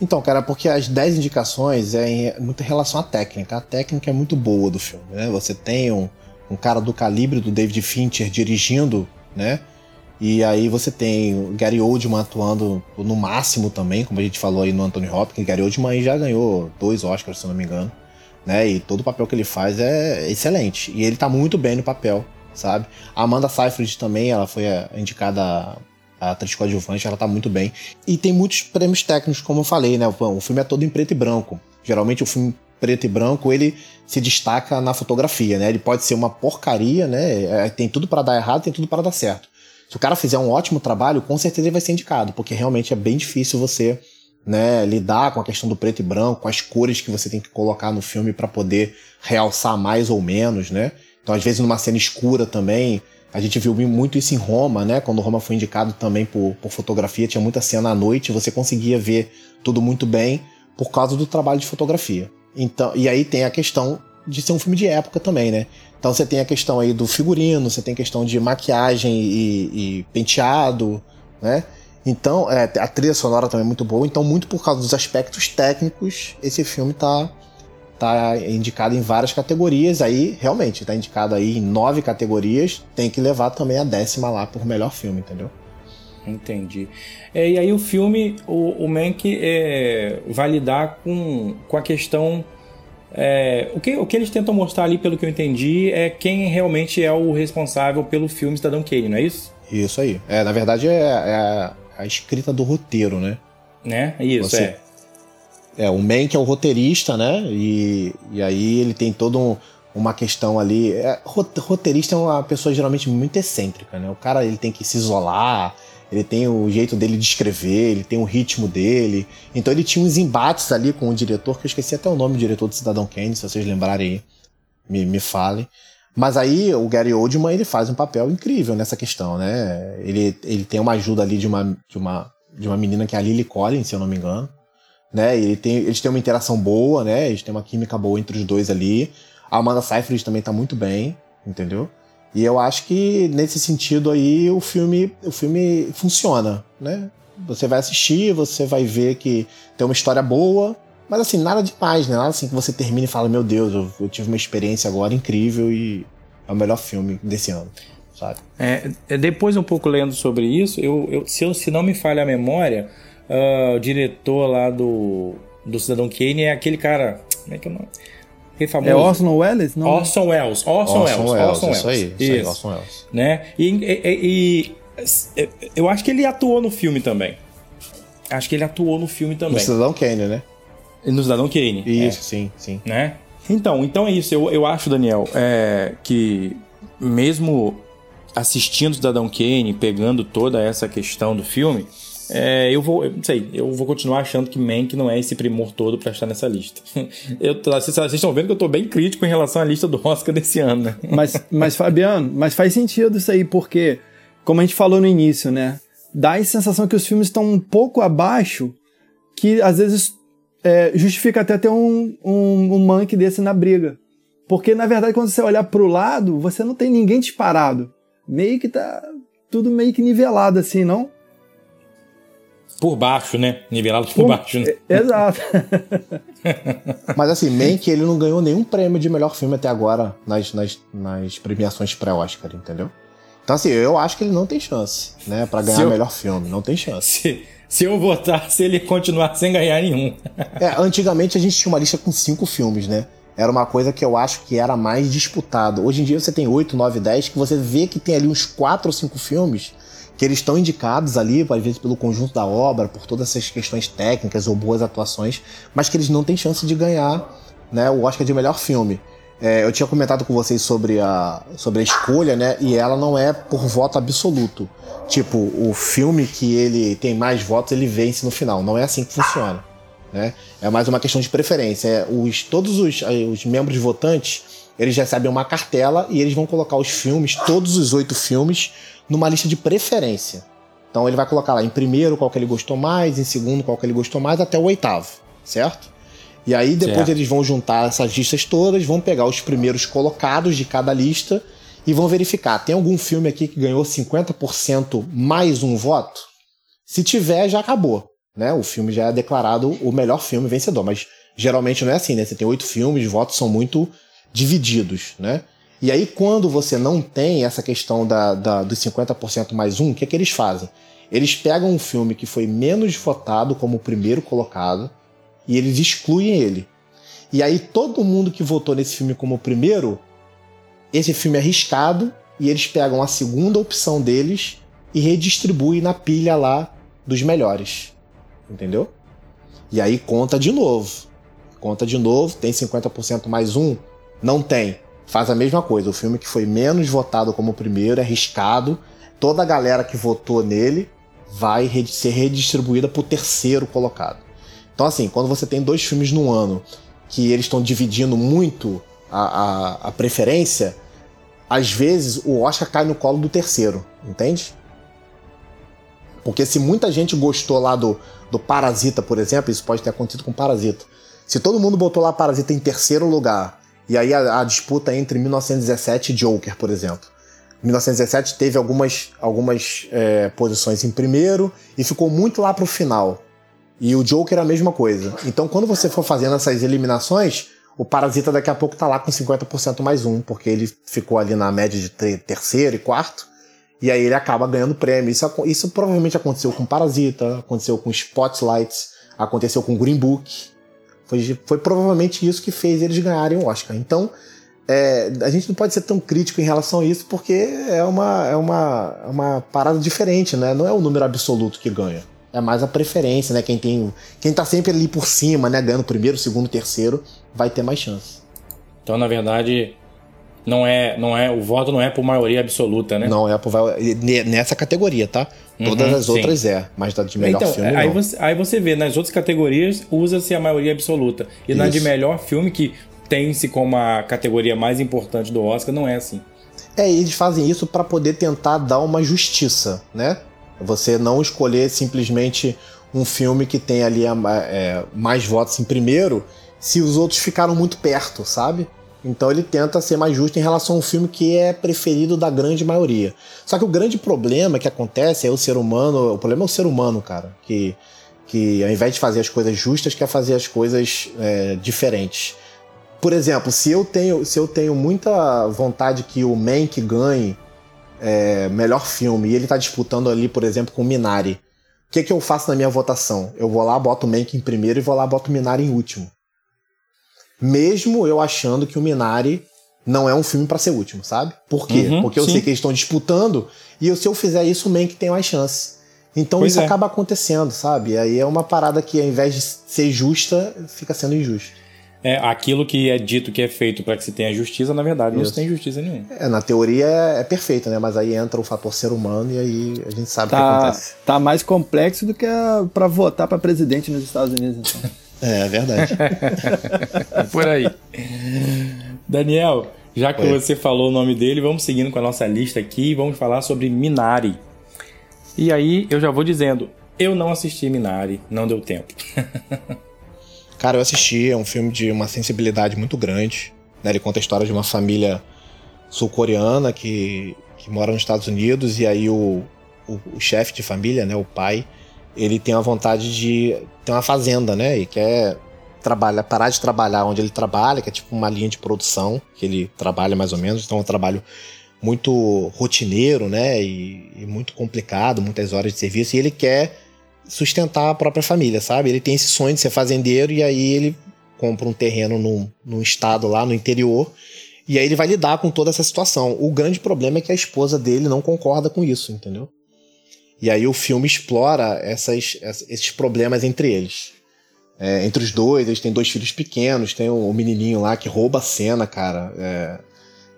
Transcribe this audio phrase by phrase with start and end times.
[0.01, 3.57] Então, cara, porque as 10 indicações é em muita relação à técnica.
[3.57, 5.29] A técnica é muito boa do filme, né?
[5.31, 6.09] Você tem um,
[6.51, 9.61] um cara do calibre do David Fincher dirigindo, né?
[10.21, 14.73] E aí você tem Gary Oldman atuando no máximo também, como a gente falou aí
[14.73, 15.47] no Anthony Hopkins.
[15.47, 17.93] Gary Oldman já ganhou dois Oscars, se não me engano.
[18.45, 18.67] Né?
[18.69, 20.93] E todo o papel que ele faz é excelente.
[20.93, 22.25] E ele tá muito bem no papel,
[22.55, 22.87] sabe?
[23.15, 25.77] A Amanda Seyfried também, ela foi indicada
[26.19, 27.73] a atriz coadjuvante, ela tá muito bem.
[28.07, 30.07] E tem muitos prêmios técnicos, como eu falei, né?
[30.07, 31.61] O filme é todo em preto e branco.
[31.85, 33.75] Geralmente o filme preto e branco, ele
[34.07, 35.69] se destaca na fotografia, né?
[35.69, 37.67] Ele pode ser uma porcaria, né?
[37.67, 39.49] É, tem tudo para dar errado, tem tudo para dar certo.
[39.89, 42.93] Se o cara fizer um ótimo trabalho, com certeza ele vai ser indicado, porque realmente
[42.93, 44.01] é bem difícil você
[44.47, 47.41] né, lidar com a questão do preto e branco, com as cores que você tem
[47.41, 50.93] que colocar no filme para poder realçar mais ou menos, né?
[51.23, 55.01] Então, às vezes, numa cena escura também, a gente viu muito isso em Roma, né?
[55.01, 58.99] Quando Roma foi indicado também por, por fotografia, tinha muita cena à noite, você conseguia
[58.99, 59.33] ver
[59.65, 60.41] tudo muito bem
[60.77, 62.31] por causa do trabalho de fotografia.
[62.55, 65.67] Então, e aí tem a questão de ser um filme de época também, né?
[65.99, 69.99] Então você tem a questão aí do figurino, você tem a questão de maquiagem e,
[69.99, 71.03] e penteado,
[71.41, 71.65] né?
[72.05, 74.07] Então, é, a trilha sonora também é muito boa.
[74.07, 77.29] Então, muito por causa dos aspectos técnicos, esse filme tá
[77.99, 83.23] tá indicado em várias categorias, aí realmente tá indicado aí em nove categorias, tem que
[83.23, 85.51] levar também a décima lá por melhor filme, entendeu?
[86.27, 86.89] Entendi.
[87.33, 92.45] É, e aí o filme, o, o Mank é, vai lidar com, com a questão.
[93.13, 96.49] É, o, que, o que eles tentam mostrar ali, pelo que eu entendi, é quem
[96.49, 99.53] realmente é o responsável pelo filme Cidadão Kane, não é isso?
[99.71, 100.21] Isso aí.
[100.29, 103.39] É, na verdade, é, é a, a, escrita do roteiro, né?
[103.85, 104.15] Né?
[104.21, 104.79] Isso, Você, é.
[105.79, 107.43] É, o Mank é o roteirista, né?
[107.49, 109.57] E, e aí ele tem todo um,
[109.95, 110.93] uma questão ali.
[110.93, 114.11] É, roteirista é uma pessoa geralmente muito excêntrica, né?
[114.11, 115.75] O cara ele tem que se isolar,
[116.11, 119.27] ele tem o jeito dele de escrever, ele tem o ritmo dele.
[119.55, 122.35] Então ele tinha uns embates ali com o diretor, que eu esqueci até o nome
[122.35, 124.23] do diretor do Cidadão Kane, se vocês lembrarem aí,
[124.89, 125.69] me, me falem.
[126.15, 129.99] Mas aí o Gary Oldman ele faz um papel incrível nessa questão, né?
[130.01, 133.19] Ele, ele tem uma ajuda ali de uma, de uma, de uma menina que é
[133.19, 134.49] a Lily Collins, se eu não me engano
[135.17, 135.37] né?
[135.37, 137.29] Ele tem, eles têm uma interação boa, né?
[137.29, 139.13] Eles têm uma química boa entre os dois ali.
[139.51, 141.17] A Amanda Seyfried também tá muito bem,
[141.47, 141.89] entendeu?
[142.37, 147.11] E eu acho que nesse sentido aí o filme, o filme funciona, né?
[147.47, 150.77] Você vai assistir, você vai ver que tem uma história boa,
[151.09, 152.15] mas assim, nada demais, né?
[152.15, 155.15] Nada assim que você termine e fala, meu Deus, eu, eu tive uma experiência agora
[155.15, 156.05] incrível e
[156.47, 157.71] é o melhor filme desse ano.
[158.15, 158.39] Sabe?
[158.59, 161.95] É, é depois um pouco lendo sobre isso, eu, eu, se, eu, se não me
[161.95, 162.91] falha a memória,
[163.31, 167.19] uh, o diretor lá do, do Cidadão Kane é aquele cara.
[167.45, 167.89] Como é que é o nome?
[168.59, 168.91] É famoso.
[168.91, 169.77] É Orson Welles?
[169.77, 169.87] Não.
[169.87, 170.67] Orson Welles.
[170.67, 171.31] Orson, Orson Welles.
[171.31, 171.49] Welles.
[171.49, 172.03] Orson isso Welles.
[172.03, 173.07] Aí, isso, aí, Orson Welles.
[173.13, 173.47] Né?
[173.59, 174.77] E, e, e,
[175.75, 177.37] eu acho que ele atuou no filme também.
[178.31, 179.55] Acho que ele atuou no filme também.
[179.55, 180.43] No Cidadão Kane, né?
[181.05, 181.85] No Cidadão Kane.
[181.87, 182.23] Isso, é.
[182.23, 182.81] sim, sim.
[182.85, 183.15] Né?
[183.49, 184.35] Então, então é isso.
[184.35, 186.57] Eu, eu acho, Daniel, é, que
[186.99, 187.79] mesmo
[188.35, 191.87] assistindo o Cidadão Kane, pegando toda essa questão do filme,
[192.31, 195.35] é, eu vou, eu não sei, eu vou continuar achando que Mank não é esse
[195.35, 196.81] primor todo para estar nessa lista.
[197.41, 200.35] Eu, vocês, estão vendo que eu tô bem crítico em relação à lista do Oscar
[200.35, 200.97] desse ano, né?
[201.11, 203.99] Mas, mas Fabiano, mas faz sentido isso aí, porque,
[204.45, 205.81] como a gente falou no início, né?
[206.15, 208.73] Dá a sensação que os filmes estão um pouco abaixo,
[209.37, 210.15] que às vezes
[210.65, 213.99] é, justifica até ter um, um, um Mank desse na briga.
[214.49, 217.93] Porque, na verdade, quando você olhar pro lado, você não tem ninguém disparado.
[218.27, 219.03] Meio que tá
[219.51, 221.11] tudo meio que nivelado assim, não?
[222.81, 223.61] Por baixo, né?
[223.71, 224.75] Nivelado por, por baixo, né?
[224.89, 225.41] É, exato.
[227.17, 230.79] Mas assim, Mank, ele não ganhou nenhum prêmio de melhor filme até agora nas, nas,
[230.93, 232.91] nas premiações pré-Oscar, entendeu?
[233.45, 235.47] Então assim, eu acho que ele não tem chance, né?
[235.47, 235.91] Pra ganhar eu...
[235.91, 237.07] melhor filme, não tem chance.
[237.07, 240.15] Se, se eu votasse, ele continuar sem ganhar nenhum.
[240.61, 243.07] é, antigamente a gente tinha uma lista com cinco filmes, né?
[243.37, 245.85] Era uma coisa que eu acho que era mais disputado.
[245.85, 248.47] Hoje em dia você tem 8, 9, 10, que você vê que tem ali uns
[248.47, 249.75] 4 ou 5 filmes
[250.17, 253.87] que eles estão indicados ali, às vezes pelo conjunto da obra, por todas essas questões
[253.87, 255.43] técnicas ou boas atuações,
[255.75, 257.29] mas que eles não têm chance de ganhar
[257.71, 259.01] né, o Oscar de melhor filme.
[259.41, 262.57] É, eu tinha comentado com vocês sobre a, sobre a escolha, né?
[262.59, 264.69] E ela não é por voto absoluto.
[265.09, 268.63] Tipo, o filme que ele tem mais votos, ele vence no final.
[268.63, 269.63] Não é assim que funciona.
[270.11, 270.33] Né?
[270.63, 271.89] É mais uma questão de preferência.
[271.89, 274.43] É, os, todos os, os membros votantes,
[274.79, 278.73] eles recebem uma cartela e eles vão colocar os filmes, todos os oito filmes,
[279.09, 280.45] numa lista de preferência.
[280.91, 283.77] Então ele vai colocar lá em primeiro qual que ele gostou mais, em segundo qual
[283.77, 285.09] que ele gostou mais, até o oitavo,
[285.45, 285.91] certo?
[286.47, 287.11] E aí depois certo.
[287.11, 291.43] eles vão juntar essas listas todas, vão pegar os primeiros colocados de cada lista
[291.87, 296.21] e vão verificar, tem algum filme aqui que ganhou 50% mais um voto?
[296.85, 298.53] Se tiver, já acabou, né?
[298.53, 302.25] O filme já é declarado o melhor filme vencedor, mas geralmente não é assim, né?
[302.25, 303.89] Você tem oito filmes, os votos são muito
[304.33, 305.43] divididos, né?
[305.87, 309.95] E aí, quando você não tem essa questão da, da, dos 50% mais um, o
[309.95, 310.69] que é que eles fazem?
[311.13, 314.91] Eles pegam um filme que foi menos votado como o primeiro colocado
[315.47, 316.67] e eles excluem ele.
[317.33, 319.97] E aí, todo mundo que votou nesse filme como o primeiro,
[320.93, 324.61] esse filme é arriscado e eles pegam a segunda opção deles
[324.93, 326.75] e redistribuem na pilha lá
[327.07, 327.93] dos melhores.
[328.51, 328.91] Entendeu?
[329.71, 331.07] E aí conta de novo.
[331.61, 333.77] Conta de novo, tem 50% mais um?
[334.21, 335.91] Não tem faz a mesma coisa.
[335.91, 338.79] O filme que foi menos votado como o primeiro é arriscado.
[339.19, 340.91] Toda a galera que votou nele
[341.31, 344.19] vai ser redistribuída para o terceiro colocado.
[344.75, 346.63] Então, assim, quando você tem dois filmes no ano
[347.09, 350.77] que eles estão dividindo muito a, a, a, preferência,
[351.49, 354.55] às vezes o Oscar cai no colo do terceiro, entende?
[356.25, 357.99] Porque se muita gente gostou lá do,
[358.31, 360.85] do Parasita, por exemplo, isso pode ter acontecido com Parasita.
[361.27, 365.19] Se todo mundo botou lá Parasita em terceiro lugar e aí a, a disputa entre
[365.19, 367.09] 1917 e Joker, por exemplo.
[367.63, 373.23] 1917 teve algumas, algumas é, posições em primeiro e ficou muito lá pro final.
[373.81, 375.15] E o Joker é a mesma coisa.
[375.25, 379.11] Então, quando você for fazendo essas eliminações, o Parasita daqui a pouco tá lá com
[379.11, 383.27] 50% mais um, porque ele ficou ali na média de terceiro e quarto,
[383.81, 385.11] e aí ele acaba ganhando prêmio.
[385.11, 390.51] Isso, isso provavelmente aconteceu com Parasita, aconteceu com Spotlights, aconteceu com Green Book.
[391.07, 393.77] Foi, foi provavelmente isso que fez eles ganharem o Oscar.
[393.77, 394.11] Então,
[394.69, 397.33] é, a gente não pode ser tão crítico em relação a isso, porque
[397.69, 400.53] é uma, é uma, é uma parada diferente, né?
[400.53, 402.03] Não é o número absoluto que ganha.
[402.33, 403.43] É mais a preferência, né?
[403.43, 403.95] Quem tem.
[404.21, 405.63] Quem tá sempre ali por cima, né?
[405.63, 407.03] Ganhando primeiro, segundo, terceiro,
[407.35, 408.19] vai ter mais chance.
[408.83, 409.75] Então, na verdade,
[410.45, 413.09] não é, não é, o voto não é por maioria absoluta, né?
[413.09, 413.53] Não é por
[414.27, 415.29] nessa categoria, tá?
[415.65, 416.49] Todas uhum, as outras sim.
[416.49, 417.95] é, mas da de melhor então, filme aí não.
[417.95, 421.27] Você, aí você vê, nas outras categorias usa-se a maioria absoluta.
[421.49, 421.59] E Isso.
[421.59, 422.75] na de melhor filme, que
[423.09, 426.21] tem-se como a categoria mais importante do Oscar, não é assim.
[426.77, 430.19] É, eles fazem isso para poder tentar dar uma justiça, né?
[430.61, 432.57] Você não escolher simplesmente
[432.95, 434.15] um filme que tem ali a,
[434.49, 436.25] é, mais votos em primeiro,
[436.59, 438.67] se os outros ficaram muito perto, sabe?
[439.07, 442.29] Então ele tenta ser mais justo em relação a um filme que é preferido da
[442.29, 443.15] grande maioria.
[443.47, 446.15] Só que o grande problema que acontece é o ser humano.
[446.15, 447.35] O problema é o ser humano, cara.
[447.43, 447.77] Que,
[448.27, 452.35] que ao invés de fazer as coisas justas, quer fazer as coisas é, diferentes.
[453.01, 457.39] Por exemplo, se eu tenho, se eu tenho muita vontade que o Mank ganhe
[458.01, 461.39] é, melhor filme e ele está disputando ali, por exemplo, com o Minari,
[461.89, 463.33] o que, que eu faço na minha votação?
[463.37, 465.71] Eu vou lá, boto o Mank em primeiro e vou lá, boto o Minari em
[465.71, 466.11] último
[467.41, 469.45] mesmo eu achando que o Minari
[469.85, 471.33] não é um filme para ser último, sabe?
[471.49, 471.87] Por quê?
[471.89, 472.33] Uhum, Porque eu sim.
[472.33, 473.47] sei que eles estão disputando
[473.81, 475.77] e se eu fizer isso, o Mank tem mais chance.
[476.15, 476.65] Então pois isso é.
[476.65, 477.93] acaba acontecendo, sabe?
[477.93, 481.53] E aí é uma parada que ao invés de ser justa, fica sendo injusta.
[482.03, 485.17] É, aquilo que é dito que é feito para que se tenha justiça, na verdade,
[485.17, 485.25] isso.
[485.25, 486.07] não se tem justiça nenhuma.
[486.19, 487.79] É, na teoria é, é perfeito, né?
[487.79, 490.67] Mas aí entra o fator ser humano e aí a gente sabe tá, o que
[490.67, 490.95] acontece.
[491.05, 492.27] Tá mais complexo do que
[492.73, 494.91] para votar para presidente nos Estados Unidos, então.
[495.21, 495.97] É, é verdade.
[497.33, 497.67] Por aí.
[499.09, 500.29] Daniel, já que Oi.
[500.29, 503.43] você falou o nome dele, vamos seguindo com a nossa lista aqui e vamos falar
[503.43, 504.37] sobre Minari.
[505.39, 508.95] E aí eu já vou dizendo, eu não assisti Minari, não deu tempo.
[510.59, 513.53] Cara, eu assisti, é um filme de uma sensibilidade muito grande.
[513.83, 513.91] Né?
[513.91, 515.23] Ele conta a história de uma família
[515.91, 519.43] sul-coreana que, que mora nos Estados Unidos e aí o,
[519.87, 521.67] o, o chefe de família, né, o pai,
[522.17, 525.37] ele tem a vontade de ter uma fazenda, né, e quer
[525.83, 529.47] trabalhar, parar de trabalhar onde ele trabalha, que é tipo uma linha de produção que
[529.47, 531.23] ele trabalha mais ou menos, então é um trabalho
[531.81, 536.81] muito rotineiro, né, e, e muito complicado, muitas horas de serviço, e ele quer
[537.29, 538.89] sustentar a própria família, sabe?
[538.89, 540.97] Ele tem esse sonho de ser fazendeiro e aí ele
[541.39, 544.11] compra um terreno num, num estado lá no interior
[544.69, 546.37] e aí ele vai lidar com toda essa situação.
[546.41, 549.49] O grande problema é que a esposa dele não concorda com isso, entendeu?
[550.41, 552.37] E aí o filme explora essas,
[552.69, 554.13] esses problemas entre eles.
[554.79, 558.09] É, entre os dois, eles têm dois filhos pequenos, tem o, o menininho lá que
[558.09, 559.33] rouba a cena, cara.
[559.39, 559.79] É,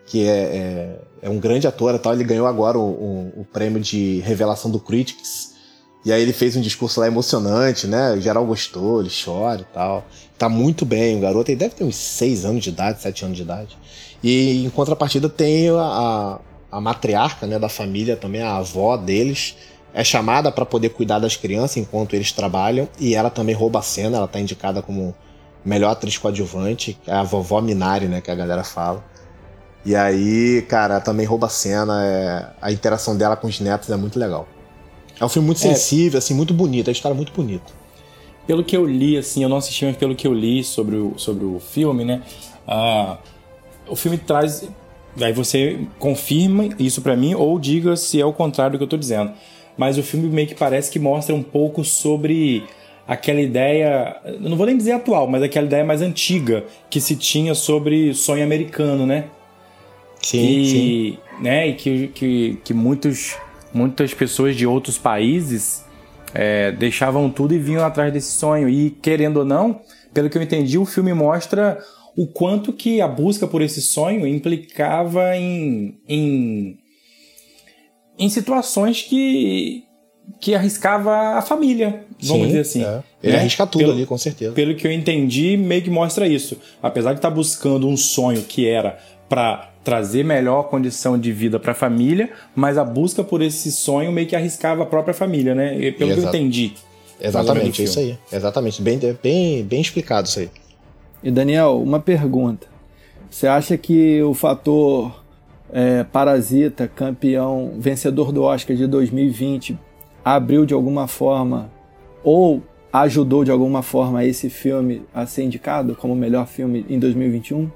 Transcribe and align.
que 0.06 0.26
é, 0.26 0.30
é, 0.30 0.98
é, 1.22 1.28
um 1.28 1.38
grande 1.38 1.66
ator 1.66 1.94
e 1.94 1.98
tal. 1.98 2.12
Ele 2.12 2.24
ganhou 2.24 2.46
agora 2.46 2.78
o, 2.78 2.82
o, 2.82 3.40
o 3.40 3.44
prêmio 3.44 3.80
de 3.80 4.20
revelação 4.20 4.70
do 4.70 4.78
Critics 4.78 5.58
e 6.04 6.12
aí 6.12 6.22
ele 6.22 6.32
fez 6.32 6.56
um 6.56 6.60
discurso 6.60 7.00
lá 7.00 7.06
emocionante, 7.06 7.86
né? 7.86 8.12
O 8.12 8.20
geral 8.20 8.46
gostou, 8.46 9.00
ele 9.00 9.10
chora 9.10 9.60
e 9.60 9.74
tal. 9.74 10.06
Tá 10.38 10.48
muito 10.48 10.86
bem 10.86 11.18
o 11.18 11.20
garoto. 11.20 11.50
Ele 11.50 11.58
deve 11.58 11.74
ter 11.74 11.84
uns 11.84 11.96
6 11.96 12.44
anos 12.44 12.64
de 12.64 12.70
idade, 12.70 13.02
7 13.02 13.24
anos 13.24 13.36
de 13.36 13.42
idade. 13.42 13.76
E 14.22 14.64
em 14.64 14.70
contrapartida 14.70 15.28
tem 15.28 15.68
a, 15.70 16.40
a 16.70 16.80
matriarca 16.80 17.46
né, 17.46 17.58
da 17.58 17.68
família 17.68 18.16
também, 18.16 18.40
a 18.40 18.56
avó 18.56 18.96
deles. 18.96 19.56
É 19.92 20.04
chamada 20.04 20.52
para 20.52 20.66
poder 20.66 20.90
cuidar 20.90 21.18
das 21.18 21.36
crianças 21.36 21.76
enquanto 21.78 22.14
eles 22.14 22.32
trabalham. 22.32 22.88
E 22.98 23.14
ela 23.14 23.30
também 23.30 23.54
rouba 23.54 23.78
a 23.78 23.82
cena, 23.82 24.18
ela 24.18 24.28
tá 24.28 24.38
indicada 24.38 24.82
como 24.82 25.14
melhor 25.64 25.90
atriz 25.90 26.16
coadjuvante. 26.18 26.98
É 27.06 27.12
a 27.12 27.22
vovó 27.22 27.60
Minari, 27.60 28.06
né? 28.06 28.20
Que 28.20 28.30
a 28.30 28.34
galera 28.34 28.64
fala. 28.64 29.04
E 29.84 29.96
aí, 29.96 30.62
cara, 30.68 31.00
também 31.00 31.26
rouba 31.26 31.46
a 31.46 31.50
cena. 31.50 32.04
É... 32.04 32.46
A 32.60 32.72
interação 32.72 33.16
dela 33.16 33.36
com 33.36 33.46
os 33.46 33.60
netos 33.60 33.90
é 33.90 33.96
muito 33.96 34.18
legal. 34.18 34.46
É 35.20 35.24
um 35.24 35.28
filme 35.28 35.46
muito 35.46 35.58
é. 35.58 35.74
sensível, 35.74 36.16
é. 36.16 36.18
assim, 36.18 36.34
muito 36.34 36.54
bonito, 36.54 36.88
é 36.88 36.90
uma 36.90 36.92
história 36.92 37.14
muito 37.14 37.32
bonita. 37.32 37.72
Pelo 38.46 38.64
que 38.64 38.76
eu 38.76 38.86
li, 38.86 39.16
assim, 39.16 39.42
eu 39.42 39.48
não 39.48 39.58
assisti, 39.58 39.84
mas 39.84 39.96
pelo 39.96 40.14
que 40.14 40.26
eu 40.26 40.32
li 40.32 40.64
sobre 40.64 40.96
o, 40.96 41.14
sobre 41.18 41.44
o 41.44 41.60
filme, 41.60 42.04
né? 42.04 42.22
Ah, 42.66 43.18
o 43.86 43.96
filme 43.96 44.16
traz. 44.16 44.68
Aí 45.20 45.32
você 45.32 45.86
confirma 45.98 46.68
isso 46.78 47.02
para 47.02 47.16
mim 47.16 47.34
ou 47.34 47.58
diga 47.58 47.96
se 47.96 48.20
é 48.20 48.24
o 48.24 48.32
contrário 48.32 48.72
do 48.72 48.78
que 48.78 48.84
eu 48.84 48.88
tô 48.88 48.96
dizendo. 48.96 49.32
Mas 49.78 49.96
o 49.96 50.02
filme 50.02 50.28
meio 50.28 50.48
que 50.48 50.54
parece 50.54 50.90
que 50.90 50.98
mostra 50.98 51.34
um 51.34 51.42
pouco 51.42 51.84
sobre 51.84 52.64
aquela 53.06 53.40
ideia, 53.40 54.20
não 54.40 54.56
vou 54.56 54.66
nem 54.66 54.76
dizer 54.76 54.92
atual, 54.92 55.26
mas 55.26 55.42
aquela 55.42 55.64
ideia 55.66 55.84
mais 55.84 56.02
antiga 56.02 56.64
que 56.90 57.00
se 57.00 57.16
tinha 57.16 57.54
sobre 57.54 58.12
sonho 58.12 58.44
americano, 58.44 59.06
né? 59.06 59.24
Sim, 60.20 60.38
e, 60.38 60.66
sim. 60.66 61.18
Né, 61.40 61.68
e 61.68 61.74
que, 61.74 62.08
que, 62.08 62.58
que 62.64 62.74
muitos 62.74 63.36
muitas 63.72 64.12
pessoas 64.12 64.56
de 64.56 64.66
outros 64.66 64.98
países 64.98 65.84
é, 66.34 66.72
deixavam 66.72 67.30
tudo 67.30 67.54
e 67.54 67.58
vinham 67.58 67.84
atrás 67.84 68.12
desse 68.12 68.32
sonho. 68.32 68.68
E 68.68 68.90
querendo 68.90 69.38
ou 69.38 69.44
não, 69.44 69.80
pelo 70.12 70.28
que 70.28 70.36
eu 70.36 70.42
entendi, 70.42 70.78
o 70.78 70.84
filme 70.84 71.12
mostra 71.14 71.78
o 72.16 72.26
quanto 72.26 72.72
que 72.72 73.00
a 73.00 73.08
busca 73.08 73.46
por 73.46 73.62
esse 73.62 73.80
sonho 73.80 74.26
implicava 74.26 75.36
em, 75.36 75.98
em, 76.08 76.78
em 78.18 78.28
situações 78.28 79.02
que, 79.02 79.84
que 80.40 80.54
arriscava 80.54 81.38
a 81.38 81.42
família, 81.42 82.04
vamos 82.22 82.42
Sim, 82.42 82.46
dizer 82.46 82.60
assim. 82.60 82.84
É. 82.84 83.02
Ele 83.22 83.32
né? 83.32 83.38
arrisca 83.40 83.66
tudo 83.66 83.80
pelo, 83.80 83.92
ali, 83.92 84.06
com 84.06 84.18
certeza. 84.18 84.52
Pelo 84.52 84.74
que 84.74 84.86
eu 84.86 84.92
entendi, 84.92 85.56
meio 85.56 85.82
que 85.82 85.90
mostra 85.90 86.26
isso. 86.26 86.56
Apesar 86.82 87.12
de 87.12 87.18
estar 87.18 87.30
tá 87.30 87.34
buscando 87.34 87.86
um 87.88 87.96
sonho 87.96 88.42
que 88.42 88.66
era 88.66 88.98
para 89.28 89.70
trazer 89.84 90.24
melhor 90.24 90.64
condição 90.64 91.18
de 91.18 91.32
vida 91.32 91.58
para 91.58 91.72
a 91.72 91.74
família, 91.74 92.30
mas 92.54 92.76
a 92.76 92.84
busca 92.84 93.22
por 93.22 93.40
esse 93.40 93.70
sonho 93.70 94.10
meio 94.12 94.26
que 94.26 94.36
arriscava 94.36 94.82
a 94.82 94.86
própria 94.86 95.14
família, 95.14 95.54
né? 95.54 95.92
Pelo 95.92 96.10
Exato. 96.10 96.14
que 96.14 96.20
eu 96.20 96.28
entendi. 96.28 96.72
Exatamente, 97.20 97.82
é 97.82 97.84
isso 97.84 97.98
aí. 97.98 98.18
Exatamente, 98.32 98.80
bem, 98.80 98.98
bem, 99.22 99.64
bem 99.64 99.80
explicado 99.80 100.28
isso 100.28 100.40
aí. 100.40 100.50
E 101.22 101.30
Daniel, 101.30 101.82
uma 101.82 101.98
pergunta. 101.98 102.66
Você 103.30 103.46
acha 103.46 103.76
que 103.76 104.22
o 104.22 104.34
fator 104.34 105.12
é, 105.72 106.04
Parasita, 106.04 106.88
campeão, 106.88 107.74
vencedor 107.78 108.32
do 108.32 108.42
Oscar 108.42 108.76
de 108.76 108.86
2020, 108.86 109.78
abriu 110.24 110.66
de 110.66 110.74
alguma 110.74 111.06
forma 111.06 111.70
ou 112.22 112.62
ajudou 112.92 113.44
de 113.44 113.50
alguma 113.50 113.82
forma 113.82 114.24
esse 114.24 114.48
filme 114.48 115.02
a 115.14 115.26
ser 115.26 115.44
indicado 115.44 115.94
como 115.94 116.14
melhor 116.14 116.46
filme 116.46 116.84
em 116.88 116.98
2021? 116.98 117.70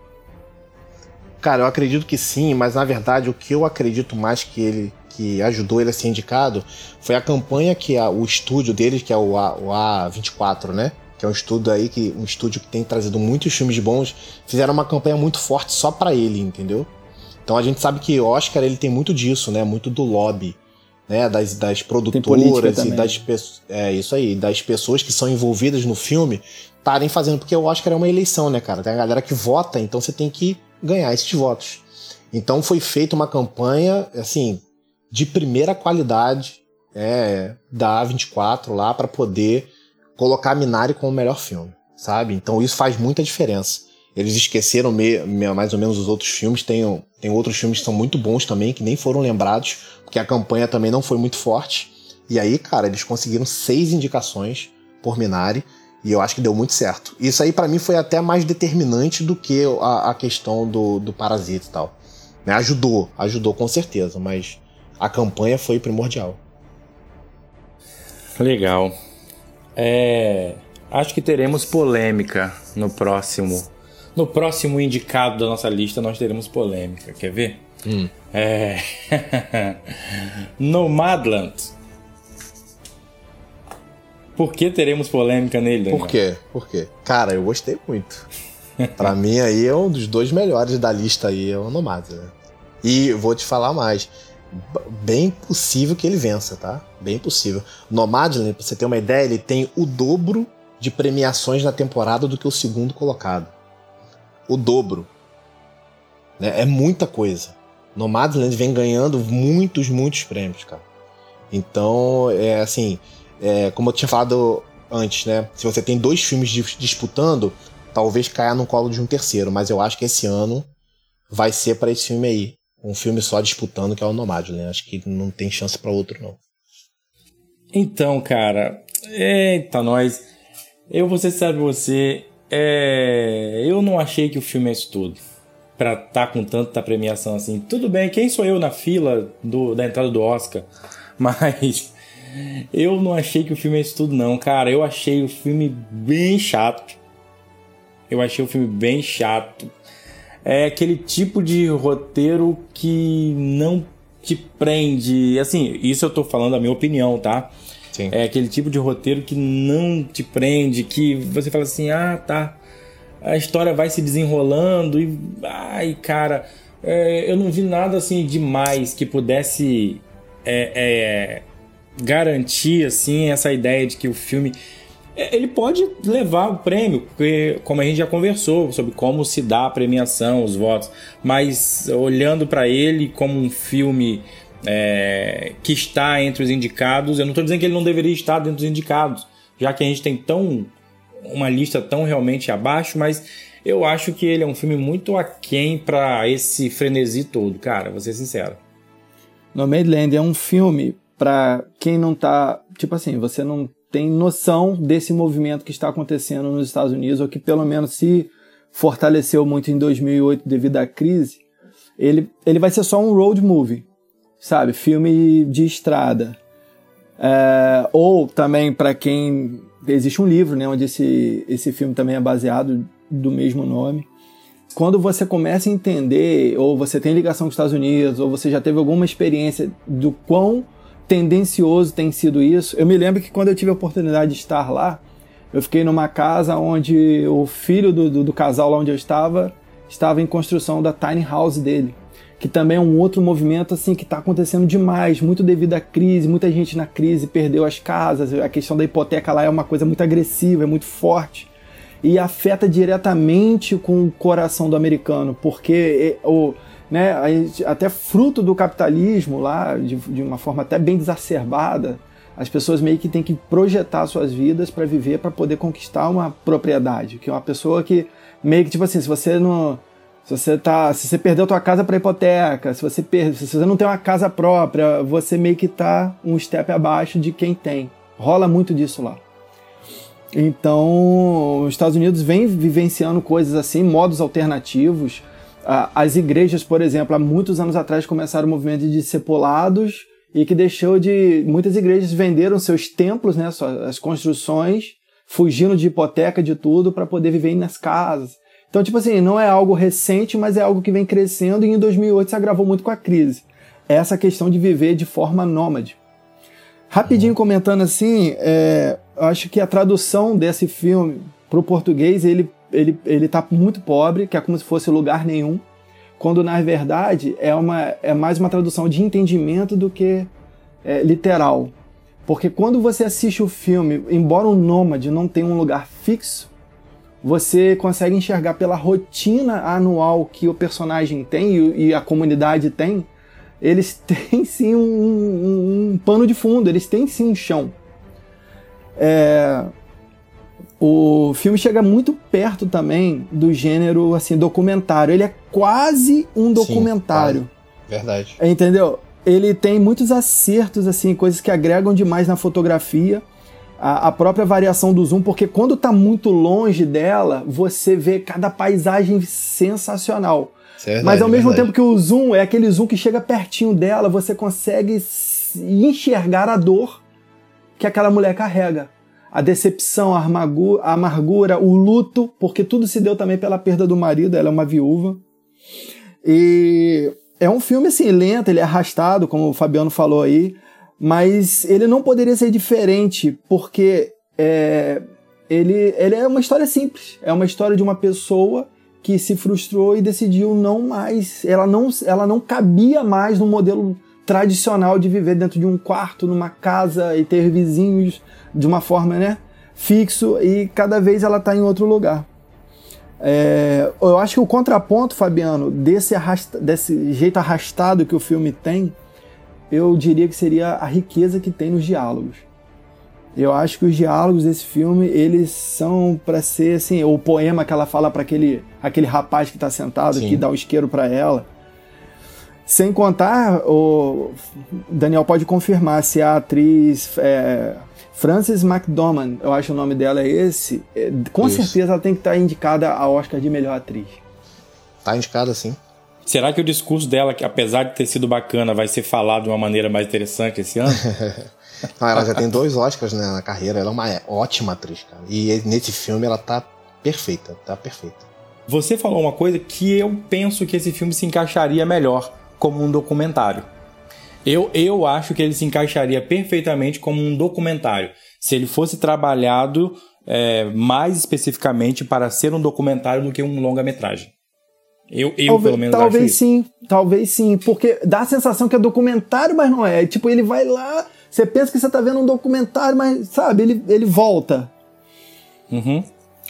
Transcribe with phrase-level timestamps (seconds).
[1.41, 4.93] Cara, eu acredito que sim, mas na verdade o que eu acredito mais que ele
[5.09, 6.65] que ajudou ele a ser indicado
[7.01, 10.93] foi a campanha que a, o estúdio dele, que é o, a, o A24, né?
[11.19, 14.15] Que é um estúdio aí que um estúdio que tem trazido muitos filmes bons,
[14.47, 16.87] fizeram uma campanha muito forte só para ele, entendeu?
[17.45, 19.65] Então a gente sabe que Oscar ele tem muito disso, né?
[19.65, 20.57] Muito do lobby,
[21.09, 21.29] né?
[21.29, 23.63] Das, das produtoras e das pessoas.
[23.69, 26.41] É isso aí, das pessoas que são envolvidas no filme
[26.79, 28.83] estarem fazendo, porque o Oscar é uma eleição, né, cara?
[28.83, 31.81] Tem a galera que vota, então você tem que ganhar esses votos.
[32.33, 34.61] Então foi feita uma campanha, assim,
[35.11, 36.63] de primeira qualidade
[36.95, 39.71] é, da A24 lá para poder
[40.17, 42.35] colocar Minari como o melhor filme, sabe?
[42.35, 43.92] Então isso faz muita diferença.
[44.15, 45.19] Eles esqueceram me,
[45.55, 48.73] mais ou menos os outros filmes, tem, tem outros filmes que são muito bons também,
[48.73, 51.91] que nem foram lembrados, porque a campanha também não foi muito forte.
[52.29, 54.71] E aí, cara, eles conseguiram seis indicações
[55.03, 55.65] por Minari.
[56.05, 57.15] E eu acho que deu muito certo.
[57.21, 61.13] Isso aí para mim foi até mais determinante do que a, a questão do, do
[61.13, 61.97] parasita e tal.
[62.45, 64.59] Me ajudou, ajudou com certeza, mas
[64.99, 66.37] a campanha foi primordial.
[68.39, 68.93] Legal.
[69.77, 70.57] É,
[70.91, 73.63] acho que teremos polêmica no próximo.
[74.15, 77.13] No próximo indicado da nossa lista, nós teremos polêmica.
[77.13, 77.61] Quer ver?
[77.87, 78.09] Hum.
[78.33, 78.79] É...
[80.59, 81.55] Nomadland
[84.37, 85.99] por que teremos polêmica nele, Daniel?
[85.99, 86.37] Por quê?
[86.53, 86.89] Por quê?
[87.05, 88.27] Cara, eu gostei muito.
[88.97, 92.15] para mim aí é um dos dois melhores da lista aí, é o Nomada.
[92.15, 92.29] Né?
[92.83, 94.09] E vou te falar mais.
[95.03, 96.85] Bem possível que ele vença, tá?
[97.01, 97.63] Bem possível.
[97.91, 100.47] Nomadland, pra você ter uma ideia, ele tem o dobro
[100.79, 103.47] de premiações na temporada do que o segundo colocado.
[104.49, 105.07] O dobro.
[106.39, 106.61] Né?
[106.61, 107.55] É muita coisa.
[107.95, 110.83] Nomadland vem ganhando muitos, muitos prêmios, cara.
[111.53, 112.99] Então, é assim,
[113.41, 115.49] é, como eu tinha falado antes, né?
[115.55, 117.53] Se você tem dois filmes disputando,
[117.93, 120.65] talvez caia no colo de um terceiro, mas eu acho que esse ano
[121.31, 122.55] vai ser para esse filme aí.
[122.83, 124.69] Um filme só disputando, que é o Nomadland.
[124.69, 126.37] Acho que não tem chance para outro, não.
[127.73, 128.83] Então, cara.
[129.05, 130.21] Eita, nós.
[130.91, 132.27] Eu vou ser sabe você.
[132.55, 135.19] É, eu não achei que o filme é isso tudo.
[135.79, 137.59] Pra estar tá com tanta premiação assim.
[137.59, 140.63] Tudo bem, quem sou eu na fila do, da entrada do Oscar?
[141.19, 141.95] Mas
[142.73, 144.37] eu não achei que o filme é isso tudo, não.
[144.37, 146.95] Cara, eu achei o filme bem chato.
[148.11, 149.71] Eu achei o filme bem chato.
[150.45, 153.83] É aquele tipo de roteiro que não
[154.23, 155.39] te prende.
[155.39, 157.51] Assim, isso eu tô falando a minha opinião, tá?
[157.93, 158.09] Sim.
[158.11, 162.57] É aquele tipo de roteiro que não te prende, que você fala assim, ah, tá.
[163.21, 165.17] A história vai se desenrolando e.
[165.45, 166.49] Ai, cara,
[166.83, 170.01] é, eu não vi nada assim demais que pudesse
[170.45, 171.43] é, é,
[172.03, 174.53] garantir assim essa ideia de que o filme
[175.17, 179.43] é, ele pode levar o prêmio, porque como a gente já conversou sobre como se
[179.43, 180.91] dá a premiação, os votos,
[181.23, 184.23] mas olhando para ele como um filme
[184.65, 187.19] é, que está entre os indicados.
[187.19, 189.27] Eu não estou dizendo que ele não deveria estar dentro dos indicados,
[189.59, 190.67] já que a gente tem tão
[191.25, 193.25] uma lista tão realmente abaixo, mas
[193.65, 198.01] eu acho que ele é um filme muito aquém para esse frenesi todo, cara, vou
[198.01, 198.57] ser sincero.
[199.55, 205.13] Nomadland é um filme para quem não tá, tipo assim, você não tem noção desse
[205.13, 208.29] movimento que está acontecendo nos Estados Unidos, ou que pelo menos se
[208.73, 211.39] fortaleceu muito em 2008 devido à crise,
[211.99, 213.85] ele, ele vai ser só um road movie
[214.43, 214.73] sabe?
[214.73, 216.37] Filme de estrada.
[217.17, 222.21] É, ou também para quem existe um livro, né, onde esse, esse filme também é
[222.21, 224.05] baseado do mesmo nome.
[224.75, 228.51] Quando você começa a entender, ou você tem ligação com os Estados Unidos, ou você
[228.51, 230.65] já teve alguma experiência do quão
[231.07, 232.77] tendencioso tem sido isso.
[232.77, 235.01] Eu me lembro que quando eu tive a oportunidade de estar lá,
[235.53, 239.53] eu fiquei numa casa onde o filho do, do, do casal lá onde eu estava
[239.89, 241.95] estava em construção da tiny house dele
[242.43, 246.27] que também é um outro movimento assim que está acontecendo demais, muito devido à crise,
[246.27, 249.87] muita gente na crise perdeu as casas, a questão da hipoteca lá é uma coisa
[249.87, 251.49] muito agressiva, é muito forte
[252.03, 256.53] e afeta diretamente com o coração do americano, porque é, o
[256.91, 257.15] né,
[257.65, 261.97] até fruto do capitalismo lá, de, de uma forma até bem exacerbada,
[262.37, 266.35] as pessoas meio que têm que projetar suas vidas para viver, para poder conquistar uma
[266.45, 268.09] propriedade, que é uma pessoa que
[268.43, 269.79] meio que tipo assim, se você não
[270.25, 273.67] se você tá, se você perdeu tua casa para hipoteca, se você per, se você
[273.67, 277.91] não tem uma casa própria, você meio que tá um step abaixo de quem tem.
[278.17, 279.19] Rola muito disso lá.
[280.35, 285.23] Então, os Estados Unidos vem vivenciando coisas assim, modos alternativos.
[285.65, 290.55] As igrejas, por exemplo, há muitos anos atrás começaram o movimento de discipulados e que
[290.55, 293.51] deixou de muitas igrejas venderam seus templos, né,
[293.87, 294.95] as construções,
[295.27, 298.42] fugindo de hipoteca de tudo para poder viver nas casas.
[298.73, 301.79] Então, tipo assim, não é algo recente, mas é algo que vem crescendo e em
[301.79, 303.43] 2008 se agravou muito com a crise.
[303.87, 305.95] É essa questão de viver de forma nômade.
[306.89, 311.21] Rapidinho comentando assim, é, acho que a tradução desse filme
[311.51, 315.27] para o português ele, ele, ele tá muito pobre, que é como se fosse lugar
[315.27, 315.61] nenhum,
[316.19, 320.27] quando na verdade é, uma, é mais uma tradução de entendimento do que
[320.83, 321.69] é, literal.
[322.27, 326.51] Porque quando você assiste o filme, embora o nômade não tenha um lugar fixo,
[327.23, 333.07] você consegue enxergar pela rotina anual que o personagem tem e, e a comunidade tem,
[333.61, 337.73] eles têm sim um, um, um, pano de fundo, eles têm sim um chão.
[338.97, 339.65] É,
[340.79, 345.15] o filme chega muito perto também do gênero assim documentário.
[345.15, 347.43] Ele é quase um documentário.
[347.43, 348.37] Sim, Verdade.
[348.43, 348.99] Entendeu?
[349.25, 353.23] Ele tem muitos acertos assim, coisas que agregam demais na fotografia
[353.85, 358.49] a, a, própria variação do zoom, porque quando está muito longe dela, você vê cada
[358.49, 360.53] paisagem sensacional.
[360.83, 361.67] É verdade, Mas ao mesmo verdade.
[361.67, 365.03] tempo que o zoom é aquele zoom que chega pertinho dela, você consegue
[365.57, 367.03] enxergar a dor
[367.77, 368.89] que aquela mulher carrega.
[369.33, 373.85] A decepção, a amargura, a amargura, o luto, porque tudo se deu também pela perda
[373.85, 375.17] do marido, ela é uma viúva.
[376.25, 380.55] E é um filme assim, lento, ele é arrastado, como o Fabiano falou aí,
[381.05, 385.03] mas ele não poderia ser diferente, porque é,
[385.51, 387.19] ele, ele é uma história simples.
[387.21, 388.69] É uma história de uma pessoa
[389.03, 391.45] que se frustrou e decidiu não mais.
[391.45, 396.25] Ela não, ela não cabia mais no modelo tradicional de viver dentro de um quarto,
[396.25, 398.23] numa casa e ter vizinhos
[398.55, 399.39] de uma forma, né?
[399.75, 402.25] Fixo e cada vez ela está em outro lugar.
[403.19, 408.53] É, eu acho que o contraponto, Fabiano, desse, arrasta, desse jeito arrastado que o filme
[408.53, 408.95] tem,
[409.73, 412.37] eu diria que seria a riqueza que tem nos diálogos.
[413.35, 417.73] Eu acho que os diálogos desse filme, eles são para ser assim, o poema que
[417.73, 420.29] ela fala para aquele, aquele rapaz que está sentado, Sim.
[420.29, 421.47] que dá o isqueiro para ela.
[422.67, 424.33] Sem contar, o
[424.89, 427.75] Daniel pode confirmar se a atriz é,
[428.13, 430.83] Frances McDormand, eu acho o nome dela é esse.
[430.95, 431.57] É, com Isso.
[431.57, 434.07] certeza ela tem que estar indicada a Oscar de melhor atriz.
[435.03, 435.75] Tá indicado assim.
[436.25, 439.49] Será que o discurso dela, que apesar de ter sido bacana, vai ser falado de
[439.49, 440.93] uma maneira mais interessante esse ano?
[442.01, 445.23] Não, ela já tem dois Oscars né, na carreira, ela é uma ótima atriz, cara.
[445.29, 446.63] E nesse filme ela tá
[447.03, 448.33] perfeita, tá perfeita.
[448.69, 452.91] Você falou uma coisa que eu penso que esse filme se encaixaria melhor como um
[452.91, 453.65] documentário.
[454.47, 458.11] Eu, eu acho que ele se encaixaria perfeitamente como um documentário.
[458.41, 459.97] Se ele fosse trabalhado
[460.27, 464.32] é, mais especificamente para ser um documentário do que um longa-metragem.
[465.13, 466.39] Eu, eu talvez, pelo menos, talvez acho isso.
[466.39, 470.07] sim, talvez sim, porque dá a sensação que é documentário, mas não é.
[470.07, 473.85] Tipo, ele vai lá, você pensa que você tá vendo um documentário, mas sabe, ele,
[473.89, 474.71] ele volta.
[475.71, 476.03] Uhum.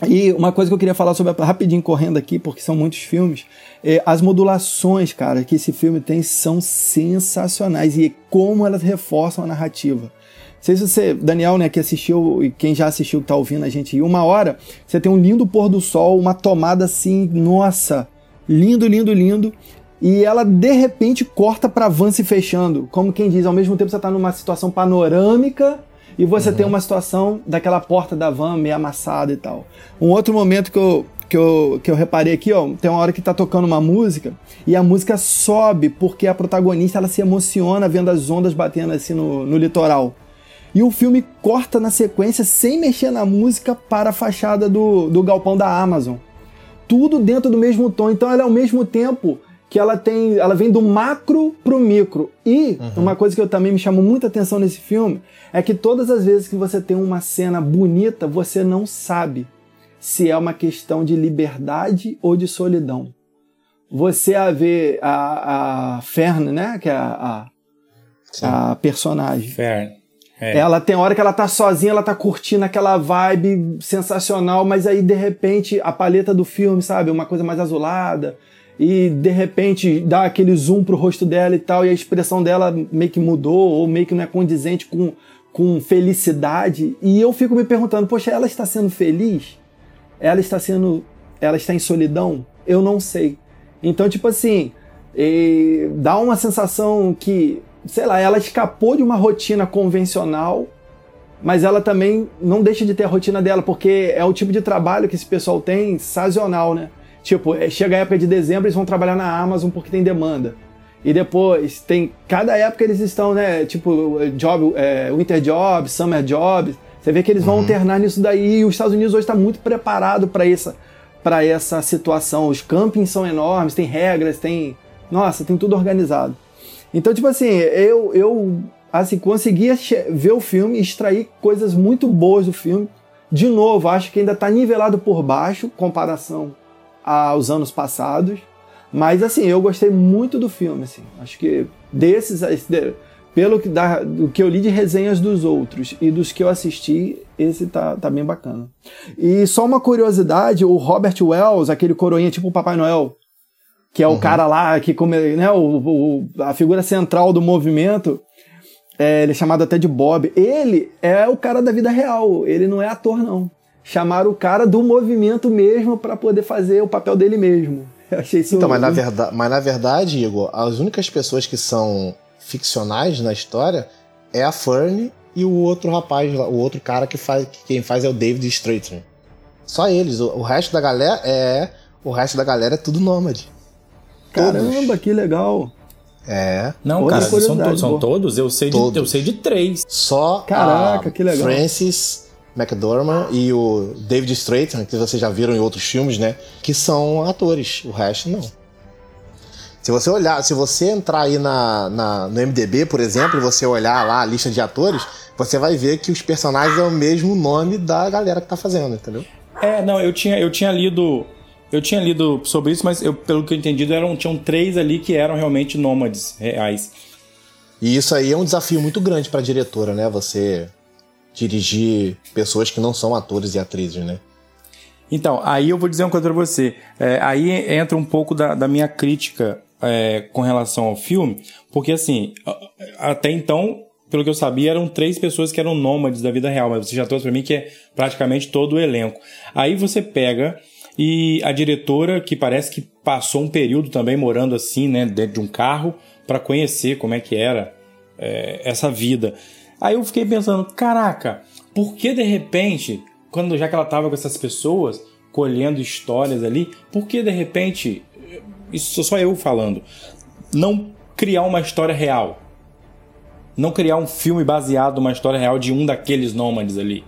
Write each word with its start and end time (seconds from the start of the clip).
E 0.08 0.32
uma 0.32 0.52
coisa 0.52 0.70
que 0.70 0.74
eu 0.74 0.78
queria 0.78 0.94
falar 0.94 1.14
sobre, 1.14 1.32
rapidinho 1.42 1.82
correndo 1.82 2.16
aqui, 2.16 2.38
porque 2.38 2.60
são 2.60 2.76
muitos 2.76 3.00
filmes, 3.00 3.46
é, 3.82 4.00
as 4.06 4.20
modulações, 4.20 5.12
cara, 5.12 5.42
que 5.42 5.56
esse 5.56 5.72
filme 5.72 6.00
tem 6.00 6.22
são 6.22 6.60
sensacionais 6.60 7.98
e 7.98 8.14
como 8.30 8.64
elas 8.64 8.82
reforçam 8.82 9.42
a 9.42 9.46
narrativa. 9.46 10.02
Não 10.02 10.10
sei 10.60 10.76
se 10.76 10.86
você, 10.86 11.14
Daniel, 11.14 11.58
né, 11.58 11.68
que 11.68 11.80
assistiu 11.80 12.42
e 12.44 12.50
quem 12.50 12.74
já 12.74 12.86
assistiu 12.86 13.20
que 13.20 13.26
tá 13.26 13.34
ouvindo 13.34 13.64
a 13.64 13.68
gente, 13.68 13.96
em 13.96 14.00
uma 14.00 14.24
hora, 14.24 14.56
você 14.86 15.00
tem 15.00 15.10
um 15.10 15.18
lindo 15.18 15.44
pôr 15.46 15.68
do 15.68 15.80
sol, 15.80 16.18
uma 16.18 16.34
tomada 16.34 16.84
assim, 16.84 17.28
nossa, 17.32 18.08
lindo, 18.48 18.86
lindo, 18.86 19.12
lindo. 19.12 19.52
E 20.00 20.24
ela 20.24 20.44
de 20.44 20.72
repente 20.72 21.24
corta 21.24 21.68
pra 21.68 21.88
van 21.88 22.10
se 22.10 22.24
fechando. 22.24 22.88
Como 22.90 23.12
quem 23.12 23.30
diz, 23.30 23.46
ao 23.46 23.52
mesmo 23.52 23.76
tempo 23.76 23.90
você 23.90 23.98
tá 23.98 24.10
numa 24.10 24.32
situação 24.32 24.70
panorâmica 24.70 25.78
e 26.18 26.26
você 26.26 26.50
uhum. 26.50 26.56
tem 26.56 26.66
uma 26.66 26.80
situação 26.80 27.40
daquela 27.46 27.80
porta 27.80 28.16
da 28.16 28.28
van 28.28 28.56
meio 28.56 28.74
amassada 28.74 29.32
e 29.32 29.36
tal. 29.36 29.66
Um 30.00 30.08
outro 30.08 30.34
momento 30.34 30.72
que 30.72 30.78
eu, 30.78 31.06
que 31.28 31.36
eu, 31.36 31.80
que 31.82 31.90
eu 31.90 31.94
reparei 31.94 32.32
aqui, 32.32 32.52
ó, 32.52 32.68
tem 32.80 32.90
uma 32.90 33.00
hora 33.00 33.12
que 33.12 33.22
tá 33.22 33.32
tocando 33.32 33.64
uma 33.64 33.80
música 33.80 34.32
e 34.66 34.74
a 34.74 34.82
música 34.82 35.16
sobe 35.16 35.88
porque 35.88 36.26
a 36.26 36.34
protagonista 36.34 36.98
ela 36.98 37.08
se 37.08 37.20
emociona 37.20 37.88
vendo 37.88 38.10
as 38.10 38.28
ondas 38.28 38.52
batendo 38.52 38.92
assim 38.92 39.14
no, 39.14 39.46
no 39.46 39.56
litoral. 39.56 40.14
E 40.74 40.82
o 40.82 40.90
filme 40.90 41.24
corta 41.42 41.78
na 41.78 41.90
sequência 41.90 42.44
sem 42.44 42.80
mexer 42.80 43.10
na 43.10 43.24
música 43.24 43.74
para 43.74 44.10
a 44.10 44.12
fachada 44.12 44.68
do, 44.68 45.08
do 45.10 45.22
galpão 45.22 45.56
da 45.56 45.80
Amazon. 45.80 46.16
Tudo 46.92 47.18
dentro 47.18 47.50
do 47.50 47.56
mesmo 47.56 47.90
tom. 47.90 48.10
Então 48.10 48.30
ela 48.30 48.42
é 48.42 48.44
ao 48.44 48.50
mesmo 48.50 48.84
tempo 48.84 49.38
que 49.70 49.78
ela 49.78 49.96
tem, 49.96 50.36
ela 50.36 50.54
vem 50.54 50.70
do 50.70 50.82
macro 50.82 51.56
pro 51.64 51.80
micro. 51.80 52.30
E 52.44 52.76
uhum. 52.78 53.04
uma 53.04 53.16
coisa 53.16 53.34
que 53.34 53.40
eu 53.40 53.48
também 53.48 53.72
me 53.72 53.78
chamou 53.78 54.04
muita 54.04 54.26
atenção 54.26 54.58
nesse 54.58 54.78
filme 54.78 55.22
é 55.50 55.62
que 55.62 55.72
todas 55.72 56.10
as 56.10 56.26
vezes 56.26 56.46
que 56.46 56.56
você 56.56 56.78
tem 56.78 56.94
uma 56.94 57.22
cena 57.22 57.58
bonita, 57.58 58.26
você 58.26 58.62
não 58.62 58.84
sabe 58.84 59.46
se 59.98 60.28
é 60.28 60.36
uma 60.36 60.52
questão 60.52 61.02
de 61.02 61.16
liberdade 61.16 62.18
ou 62.20 62.36
de 62.36 62.46
solidão. 62.46 63.14
Você 63.90 64.34
a 64.34 64.50
vê 64.50 64.98
a, 65.00 65.96
a 65.96 66.02
Fern, 66.02 66.52
né, 66.52 66.78
que 66.78 66.90
é 66.90 66.92
a, 66.92 67.46
a, 68.42 68.70
a 68.70 68.76
personagem. 68.76 69.48
Fern. 69.48 70.01
É. 70.42 70.58
Ela 70.58 70.80
tem 70.80 70.96
hora 70.96 71.14
que 71.14 71.20
ela 71.20 71.32
tá 71.32 71.46
sozinha, 71.46 71.92
ela 71.92 72.02
tá 72.02 72.16
curtindo 72.16 72.64
aquela 72.64 72.98
vibe 72.98 73.76
sensacional, 73.78 74.64
mas 74.64 74.88
aí 74.88 75.00
de 75.00 75.14
repente 75.14 75.80
a 75.84 75.92
paleta 75.92 76.34
do 76.34 76.44
filme, 76.44 76.82
sabe, 76.82 77.12
uma 77.12 77.24
coisa 77.24 77.44
mais 77.44 77.60
azulada, 77.60 78.36
e 78.76 79.08
de 79.08 79.30
repente 79.30 80.00
dá 80.00 80.24
aquele 80.24 80.56
zoom 80.56 80.82
pro 80.82 80.96
rosto 80.96 81.24
dela 81.24 81.54
e 81.54 81.60
tal, 81.60 81.86
e 81.86 81.90
a 81.90 81.92
expressão 81.92 82.42
dela 82.42 82.74
meio 82.90 83.08
que 83.08 83.20
mudou, 83.20 83.70
ou 83.70 83.86
meio 83.86 84.04
que 84.04 84.14
não 84.14 84.24
é 84.24 84.26
condizente 84.26 84.86
com, 84.86 85.12
com 85.52 85.80
felicidade. 85.80 86.96
E 87.00 87.20
eu 87.20 87.32
fico 87.32 87.54
me 87.54 87.62
perguntando, 87.62 88.08
poxa, 88.08 88.32
ela 88.32 88.46
está 88.46 88.66
sendo 88.66 88.90
feliz? 88.90 89.60
Ela 90.18 90.40
está 90.40 90.58
sendo. 90.58 91.04
Ela 91.40 91.56
está 91.56 91.72
em 91.72 91.78
solidão? 91.78 92.44
Eu 92.66 92.82
não 92.82 92.98
sei. 92.98 93.38
Então, 93.80 94.08
tipo 94.08 94.26
assim, 94.26 94.72
dá 95.96 96.18
uma 96.18 96.34
sensação 96.34 97.16
que, 97.18 97.62
sei 97.86 98.06
lá, 98.06 98.18
ela 98.20 98.38
escapou 98.38 98.96
de 98.96 99.02
uma 99.02 99.16
rotina 99.16 99.66
convencional, 99.66 100.66
mas 101.42 101.64
ela 101.64 101.80
também 101.80 102.28
não 102.40 102.62
deixa 102.62 102.84
de 102.86 102.94
ter 102.94 103.04
a 103.04 103.08
rotina 103.08 103.42
dela, 103.42 103.62
porque 103.62 104.12
é 104.14 104.24
o 104.24 104.32
tipo 104.32 104.52
de 104.52 104.60
trabalho 104.60 105.08
que 105.08 105.14
esse 105.16 105.26
pessoal 105.26 105.60
tem 105.60 105.98
sazonal, 105.98 106.74
né? 106.74 106.88
Tipo, 107.22 107.54
chega 107.70 107.96
a 107.96 108.00
época 108.00 108.18
de 108.18 108.26
dezembro, 108.26 108.64
eles 108.66 108.74
vão 108.74 108.84
trabalhar 108.84 109.16
na 109.16 109.38
Amazon 109.38 109.70
porque 109.70 109.90
tem 109.90 110.02
demanda. 110.02 110.54
E 111.04 111.12
depois 111.12 111.80
tem. 111.80 112.12
Cada 112.28 112.56
época 112.56 112.84
eles 112.84 113.00
estão, 113.00 113.34
né? 113.34 113.64
Tipo, 113.64 114.18
job, 114.36 114.72
é, 114.76 115.10
Winter 115.12 115.40
Jobs, 115.40 115.90
Summer 115.92 116.22
Jobs. 116.22 116.76
Você 117.00 117.10
vê 117.10 117.22
que 117.24 117.30
eles 117.32 117.42
vão 117.44 117.54
Uhum. 117.56 117.60
alternar 117.62 117.98
nisso 117.98 118.20
daí. 118.20 118.60
E 118.60 118.64
os 118.64 118.74
Estados 118.74 118.94
Unidos 118.94 119.12
hoje 119.12 119.22
está 119.24 119.34
muito 119.34 119.58
preparado 119.58 120.28
para 120.28 120.46
essa, 120.48 120.76
pra 121.22 121.44
essa 121.44 121.82
situação. 121.82 122.46
Os 122.46 122.62
campings 122.62 123.10
são 123.10 123.26
enormes, 123.26 123.74
tem 123.74 123.84
regras, 123.84 124.38
tem. 124.38 124.76
Nossa, 125.10 125.44
tem 125.44 125.56
tudo 125.56 125.74
organizado. 125.74 126.36
Então, 126.92 127.12
tipo 127.14 127.26
assim, 127.26 127.46
eu, 127.48 128.12
eu 128.14 128.60
assim, 128.92 129.18
conseguia 129.18 129.78
ver 130.10 130.32
o 130.32 130.40
filme, 130.40 130.78
extrair 130.78 131.28
coisas 131.40 131.74
muito 131.74 132.06
boas 132.08 132.46
do 132.46 132.52
filme. 132.52 132.88
De 133.30 133.48
novo, 133.48 133.88
acho 133.88 134.12
que 134.12 134.20
ainda 134.20 134.32
está 134.32 134.50
nivelado 134.50 134.98
por 134.98 135.22
baixo, 135.22 135.70
comparação 135.76 136.54
aos 137.02 137.50
anos 137.50 137.70
passados. 137.70 138.38
Mas 138.92 139.22
assim, 139.22 139.46
eu 139.46 139.60
gostei 139.62 139.88
muito 139.88 140.38
do 140.38 140.50
filme, 140.50 140.82
assim. 140.84 141.02
Acho 141.20 141.38
que 141.38 141.66
desses, 141.90 142.42
esse 142.42 142.70
de- 142.70 142.92
pelo 143.34 143.58
que 143.58 143.70
da, 143.70 144.04
do 144.04 144.28
que 144.28 144.42
eu 144.42 144.48
li 144.50 144.60
de 144.60 144.68
resenhas 144.68 145.18
dos 145.18 145.42
outros 145.42 145.94
e 145.98 146.10
dos 146.10 146.30
que 146.32 146.44
eu 146.44 146.48
assisti, 146.50 147.16
esse 147.38 147.66
tá, 147.66 147.96
tá 147.96 148.10
bem 148.10 148.22
bacana. 148.22 148.68
E 149.16 149.46
só 149.46 149.64
uma 149.64 149.80
curiosidade, 149.80 150.66
o 150.66 150.76
Robert 150.76 151.14
Wells, 151.22 151.70
aquele 151.70 151.94
coroinha 151.94 152.30
tipo 152.30 152.48
o 152.48 152.52
Papai 152.52 152.76
Noel, 152.76 153.16
que 153.92 154.02
é 154.02 154.08
o 154.08 154.18
cara 154.18 154.46
lá 154.46 154.78
que 154.80 154.94
come, 154.94 155.16
né, 155.36 155.50
o, 155.50 155.58
o- 155.58 156.28
a 156.40 156.54
figura 156.54 156.82
central 156.82 157.32
do 157.32 157.40
movimento, 157.42 158.20
é, 158.98 159.22
ele 159.22 159.32
é 159.32 159.34
chamado 159.34 159.62
até 159.64 159.76
de 159.78 159.88
Bob. 159.88 160.32
Ele 160.36 160.90
é 161.02 161.28
o 161.28 161.36
cara 161.36 161.60
da 161.60 161.72
vida 161.72 161.90
real, 161.90 162.46
ele 162.46 162.66
não 162.66 162.80
é 162.80 162.88
ator 162.88 163.18
não. 163.18 163.50
Chamaram 163.84 164.30
o 164.30 164.34
cara 164.34 164.66
do 164.66 164.82
movimento 164.82 165.50
mesmo 165.50 165.98
para 165.98 166.16
poder 166.16 166.42
fazer 166.42 166.80
o 166.82 166.88
papel 166.88 167.16
dele 167.16 167.36
mesmo. 167.36 167.86
Eu 168.10 168.18
achei 168.20 168.40
isso 168.40 168.54
Então, 168.56 168.68
mas 168.68 168.80
na, 168.80 168.90
verda 168.90 169.30
mas 169.32 169.50
na 169.50 169.58
verdade, 169.60 170.22
Igor, 170.24 170.50
as 170.52 170.78
únicas 170.78 171.08
pessoas 171.10 171.46
que 171.46 171.56
são 171.56 172.14
ficcionais 172.38 173.20
na 173.20 173.32
história 173.32 173.88
é 174.32 174.42
a 174.42 174.52
Fern 174.52 175.10
e 175.34 175.44
o 175.44 175.50
outro 175.50 175.90
rapaz, 175.90 176.32
o 176.34 176.52
outro 176.54 176.80
cara 176.80 177.06
que 177.06 177.16
faz. 177.16 177.46
que 177.50 177.64
quem 177.66 177.82
faz 177.82 178.04
é 178.04 178.08
o 178.08 178.12
David 178.12 178.46
Stratton. 178.48 179.00
Só 179.66 179.88
eles. 179.88 180.20
O, 180.20 180.28
o 180.38 180.42
resto 180.42 180.72
da 180.72 180.80
galera 180.80 181.20
é. 181.24 181.70
O 182.04 182.10
resto 182.10 182.36
da 182.36 182.44
galera 182.44 182.74
é 182.74 182.78
tudo 182.78 183.00
nômade. 183.00 183.50
Caramba, 184.32 184.96
que 184.96 185.12
legal. 185.12 185.70
É. 186.26 186.72
Não, 186.84 187.02
Outra 187.02 187.18
cara, 187.18 187.40
são, 187.40 187.56
to- 187.56 187.78
são 187.78 187.98
todos? 187.98 188.38
Eu 188.38 188.48
sei, 188.48 188.70
de, 188.70 188.76
Todos. 188.76 188.96
eu 188.96 189.06
sei 189.06 189.22
de 189.22 189.32
três. 189.32 189.84
Só 189.88 190.40
Caraca, 190.46 191.08
a 191.08 191.12
que 191.12 191.22
legal. 191.22 191.42
Francis 191.42 192.30
McDormand 192.56 193.26
e 193.32 193.52
o 193.52 193.92
David 194.08 194.32
Stratton, 194.34 194.84
que 194.84 194.96
vocês 194.96 195.20
já 195.20 195.28
viram 195.28 195.52
em 195.54 195.58
outros 195.58 195.82
filmes, 195.82 196.18
né? 196.18 196.36
Que 196.62 196.72
são 196.72 197.24
atores. 197.24 197.82
O 197.84 197.90
resto 197.90 198.28
não. 198.28 198.40
Se 199.82 199.90
você 199.90 200.08
olhar, 200.10 200.40
se 200.44 200.54
você 200.54 200.90
entrar 200.90 201.22
aí 201.22 201.38
na, 201.38 201.90
na- 201.90 202.28
no 202.28 202.40
MDB, 202.40 202.86
por 202.86 203.00
exemplo, 203.00 203.38
e 203.38 203.42
você 203.42 203.66
olhar 203.66 204.06
lá 204.06 204.20
a 204.22 204.24
lista 204.24 204.48
de 204.48 204.60
atores, 204.60 205.04
você 205.36 205.58
vai 205.58 205.76
ver 205.76 205.98
que 205.98 206.12
os 206.12 206.22
personagens 206.22 206.78
é 206.78 206.82
o 206.82 206.90
mesmo 206.90 207.34
nome 207.34 207.78
da 207.78 208.08
galera 208.08 208.40
que 208.40 208.46
tá 208.46 208.56
fazendo, 208.56 208.94
entendeu? 208.94 209.24
É, 209.60 209.82
não, 209.84 210.00
eu 210.00 210.12
tinha, 210.12 210.38
eu 210.38 210.50
tinha 210.52 210.70
lido. 210.70 211.26
Eu 211.72 211.80
tinha 211.80 212.00
lido 212.00 212.40
sobre 212.44 212.72
isso, 212.72 212.84
mas 212.84 213.00
eu, 213.02 213.14
pelo 213.14 213.44
que 213.44 213.54
eu 213.54 213.58
entendi, 213.58 213.90
eram, 213.92 214.14
tinham 214.16 214.36
três 214.36 214.76
ali 214.76 214.98
que 214.98 215.14
eram 215.16 215.34
realmente 215.36 215.78
nômades 215.78 216.36
reais. 216.38 216.92
E 217.80 217.96
isso 217.96 218.14
aí 218.14 218.30
é 218.30 218.36
um 218.36 218.44
desafio 218.44 218.80
muito 218.80 219.00
grande 219.00 219.28
pra 219.30 219.40
diretora, 219.40 219.94
né? 219.94 220.08
Você 220.10 220.68
dirigir 221.34 222.16
pessoas 222.34 222.70
que 222.70 222.78
não 222.80 222.92
são 222.92 223.14
atores 223.14 223.54
e 223.54 223.58
atrizes, 223.58 224.04
né? 224.04 224.20
Então, 225.10 225.40
aí 225.44 225.70
eu 225.70 225.78
vou 225.78 225.88
dizer 225.88 226.04
uma 226.04 226.10
coisa 226.10 226.24
pra 226.28 226.32
você. 226.34 226.74
É, 227.00 227.18
aí 227.22 227.50
entra 227.74 227.96
um 227.96 228.04
pouco 228.04 228.34
da, 228.34 228.54
da 228.54 228.68
minha 228.68 228.86
crítica 228.88 229.60
é, 229.80 230.20
com 230.32 230.42
relação 230.42 230.84
ao 230.84 230.96
filme, 230.96 231.42
porque 231.72 231.92
assim, 231.92 232.34
a- 232.46 233.10
até 233.10 233.30
então, 233.30 233.82
pelo 234.10 234.22
que 234.22 234.30
eu 234.30 234.34
sabia, 234.34 234.70
eram 234.70 234.86
três 234.88 235.18
pessoas 235.18 235.50
que 235.50 235.58
eram 235.60 235.74
nômades 235.74 236.22
da 236.22 236.30
vida 236.30 236.48
real, 236.48 236.70
mas 236.70 236.86
você 236.88 236.96
já 236.96 237.04
trouxe 237.06 237.24
pra 237.24 237.32
mim 237.32 237.42
que 237.42 237.54
é 237.54 237.72
praticamente 237.96 238.48
todo 238.48 238.74
o 238.76 238.80
elenco. 238.80 239.18
Aí 239.54 239.74
você 239.74 240.00
pega 240.00 240.58
e 240.98 241.40
a 241.42 241.52
diretora, 241.52 242.20
que 242.20 242.36
parece 242.36 242.70
que 242.70 242.82
passou 243.02 243.42
um 243.42 243.48
período 243.48 243.90
também 243.90 244.16
morando 244.16 244.54
assim, 244.54 244.88
né, 244.88 245.06
dentro 245.06 245.34
de 245.34 245.40
um 245.40 245.46
carro, 245.46 245.94
pra 246.26 246.38
conhecer 246.38 246.98
como 246.98 247.14
é 247.14 247.20
que 247.20 247.36
era 247.36 247.74
é, 248.18 248.60
essa 248.64 248.90
vida. 248.90 249.34
Aí 249.80 249.94
eu 249.94 250.04
fiquei 250.04 250.24
pensando, 250.24 250.64
caraca, 250.64 251.42
por 251.74 251.94
que 251.96 252.14
de 252.14 252.22
repente, 252.22 253.02
quando 253.30 253.56
já 253.56 253.68
que 253.68 253.74
ela 253.74 253.84
tava 253.84 254.08
com 254.08 254.14
essas 254.14 254.36
pessoas, 254.36 255.02
colhendo 255.32 255.80
histórias 255.80 256.44
ali, 256.44 256.70
por 256.92 257.06
que 257.06 257.22
de 257.22 257.30
repente, 257.30 258.02
isso 258.72 258.94
sou 258.94 259.02
só 259.02 259.18
eu 259.18 259.34
falando, 259.34 259.82
não 260.54 260.92
criar 261.16 261.42
uma 261.42 261.60
história 261.60 261.94
real? 261.94 262.40
Não 263.56 263.70
criar 263.70 263.96
um 263.96 264.06
filme 264.06 264.44
baseado 264.44 264.96
numa 264.96 265.12
história 265.12 265.38
real 265.38 265.58
de 265.58 265.72
um 265.72 265.84
daqueles 265.84 266.32
nômades 266.32 266.78
ali? 266.78 267.04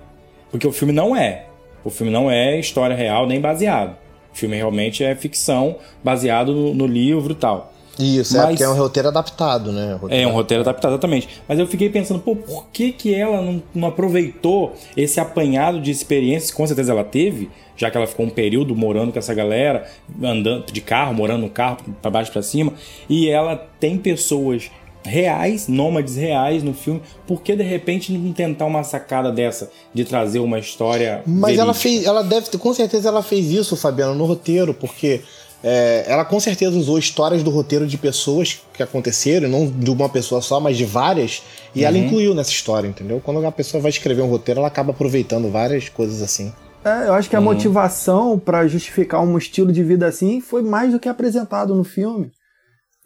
Porque 0.51 0.67
o 0.67 0.73
filme 0.73 0.93
não 0.93 1.17
é. 1.17 1.47
O 1.85 1.91
filme 1.91 2.11
não 2.13 2.31
é 2.31 2.59
história 2.59 2.97
real 2.97 3.27
nem 3.27 3.41
baseado. 3.41 3.97
O 4.33 4.37
filme 4.37 4.57
realmente 4.57 5.05
é 5.05 5.15
ficção, 5.15 5.77
baseado 6.03 6.53
no, 6.53 6.75
no 6.75 6.87
livro 6.87 7.33
e 7.33 7.37
tal. 7.37 7.73
Isso, 7.99 8.37
é 8.37 8.41
Mas- 8.41 8.49
porque 8.51 8.65
é 8.65 8.69
um 8.69 8.75
roteiro 8.77 9.09
adaptado, 9.09 9.71
né? 9.71 9.99
É 10.11 10.27
um 10.27 10.33
roteiro 10.33 10.63
adaptado, 10.63 10.93
exatamente. 10.93 11.29
Mas 11.47 11.59
eu 11.61 11.67
fiquei 11.69 11.89
pensando, 11.89 12.19
pô, 12.19 12.35
por 12.35 12.67
que, 12.73 12.91
que 12.91 13.15
ela 13.15 13.41
não, 13.41 13.63
não 13.73 13.89
aproveitou 13.89 14.73
esse 14.97 15.21
apanhado 15.21 15.81
de 15.81 15.93
experiências? 15.93 16.51
Com 16.51 16.67
certeza 16.67 16.91
ela 16.91 17.05
teve, 17.05 17.49
já 17.77 17.91
que 17.93 17.97
ela 17.97 18.07
ficou 18.09 18.27
um 18.27 18.31
período 18.31 18.75
morando 18.75 19.13
com 19.13 19.19
essa 19.21 19.33
galera, 19.33 19.87
andando 20.21 20.73
de 20.73 20.81
carro, 20.81 21.15
morando 21.15 21.43
no 21.43 21.51
carro, 21.51 21.77
pra 22.03 22.11
baixo 22.11 22.33
pra 22.33 22.43
cima. 22.43 22.73
E 23.09 23.29
ela 23.29 23.55
tem 23.79 23.97
pessoas 23.97 24.71
reais, 25.05 25.69
nômades 25.69 26.17
reais 26.17 26.63
no 26.63 26.75
filme. 26.75 27.03
Por 27.27 27.43
que 27.43 27.55
de 27.55 27.63
repente 27.63 28.13
não 28.13 28.33
tentar 28.33 28.67
uma 28.67 28.83
sacada 28.83 29.31
dessa 29.31 29.71
de 29.93 30.05
trazer 30.05 30.41
uma 30.41 30.59
história. 30.59 31.23
Mas 31.27 31.59
ela 31.59 31.73
verídica? 31.73 31.83
fez, 31.83 32.05
ela 32.05 32.23
deve 32.23 32.49
ter, 32.49 32.59
com 32.59 32.73
certeza 32.75 33.09
ela 33.09 33.23
fez 33.23 33.51
isso, 33.51 33.77
Fabiano, 33.77 34.15
no 34.15 34.25
roteiro, 34.25 34.75
porque 34.75 35.21
é, 35.63 36.05
ela 36.07 36.25
com 36.25 36.39
certeza 36.39 36.77
usou 36.77 36.99
histórias 36.99 37.43
do 37.43 37.51
roteiro 37.51 37.87
de 37.87 37.97
pessoas 37.97 38.61
que 38.75 38.83
aconteceram, 38.83 39.49
não 39.49 39.67
de 39.67 39.91
uma 39.91 40.09
pessoa 40.09 40.43
só, 40.43 40.61
mas 40.61 40.77
de 40.77 40.85
várias, 40.85 41.43
e 41.75 41.85
ela 41.85 41.97
incluiu 41.97 42.35
nessa 42.35 42.51
história, 42.51 42.87
entendeu? 42.87 43.21
Quando 43.25 43.41
uma 43.41 43.53
pessoa 43.53 43.81
vai 43.81 43.91
escrever 43.91 44.23
um 44.23 44.29
roteiro, 44.29 44.61
ela 44.61 44.69
acaba 44.69 44.91
aproveitando 44.91 45.51
várias 45.51 45.89
coisas 45.89 46.23
assim. 46.23 46.53
É, 46.85 47.09
eu 47.09 47.15
acho 47.15 47.31
que 47.31 47.37
a 47.37 47.41
motivação 47.41 48.39
pra 48.39 48.69
justificar 48.69 49.23
um 49.23 49.39
estilo 49.39 49.73
de 49.73 49.83
vida 49.83 50.07
assim 50.07 50.39
foi 50.43 50.63
mais 50.63 50.93
do 50.93 51.01
que 51.01 51.09
apresentado 51.09 51.75
no 51.75 51.83
filme. 51.83 52.31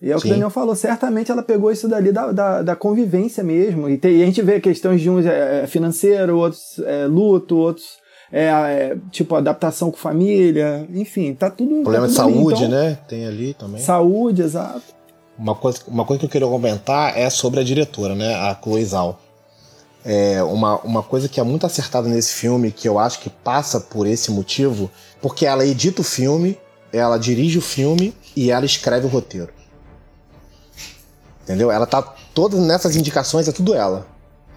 E 0.01 0.13
é 0.13 0.17
o 0.17 0.21
que 0.21 0.27
o 0.27 0.31
Daniel 0.31 0.51
falou, 0.51 0.77
certamente 0.77 1.31
ela 1.31 1.43
pegou 1.43 1.73
isso 1.73 1.89
dali 1.89 2.13
da, 2.13 2.31
da, 2.31 2.63
da 2.63 2.77
convivência 2.77 3.43
mesmo. 3.43 3.89
E, 3.89 3.99
tem- 3.99 4.17
e 4.19 4.23
a 4.23 4.27
gente 4.27 4.41
vê 4.43 4.61
questões 4.61 5.01
de 5.01 5.11
uns 5.11 5.27
é, 5.27 5.63
é, 5.65 5.67
financeiro, 5.67 6.39
outros 6.39 6.79
é, 6.87 7.07
luto, 7.07 7.57
outros 7.57 7.87
é, 8.31 8.45
é, 8.45 8.97
tipo 9.11 9.35
adaptação 9.35 9.91
com 9.91 9.97
família, 9.97 10.87
enfim, 10.95 11.35
tá 11.35 11.51
tudo. 11.51 11.83
Problema 11.83 12.07
tá 12.07 12.13
de 12.13 12.15
tudo 12.17 12.27
ali. 12.29 12.35
saúde, 12.37 12.65
Então, 12.65 12.69
né? 12.69 12.99
Tem 13.09 13.27
ali 13.27 13.55
também. 13.55 13.81
Saúde, 13.81 14.43
exato. 14.43 14.83
Uma 15.37 15.55
coisa, 15.57 15.79
uma 15.89 16.05
coisa 16.05 16.21
que 16.21 16.27
eu 16.27 16.31
queria 16.31 16.47
comentar 16.49 17.17
é 17.19 17.29
sobre 17.31 17.59
a 17.59 17.65
diretora, 17.65 18.15
né? 18.15 18.35
A 18.35 18.57
Chloe 18.63 18.85
Zhao. 18.85 19.19
É 20.05 20.43
uma, 20.45 20.79
uma 20.81 21.03
coisa 21.03 21.29
que 21.29 21.41
é 21.41 21.43
muito 21.43 21.67
acertada 21.67 22.09
nesse 22.09 22.33
filme, 22.35 22.71
que 22.71 22.89
eu 22.89 22.99
acho 22.99 23.19
que 23.21 23.29
passa 23.29 23.81
por 23.81 24.07
esse 24.07 24.31
motivo, 24.31 24.89
porque 25.21 25.45
ela 25.45 25.67
edita 25.67 26.01
o 26.01 26.05
filme, 26.05 26.57
ela 26.93 27.19
dirige 27.19 27.59
o 27.59 27.63
filme 27.63 28.15
e 28.37 28.51
ela 28.51 28.65
escreve 28.65 29.07
o 29.07 29.09
roteiro. 29.09 29.49
Entendeu? 31.49 31.71
Ela 31.71 31.87
tá 31.87 32.03
todas 32.35 32.61
nessas 32.61 32.95
indicações, 32.95 33.49
é 33.49 33.53
tudo 33.53 33.73
ela. 33.75 34.07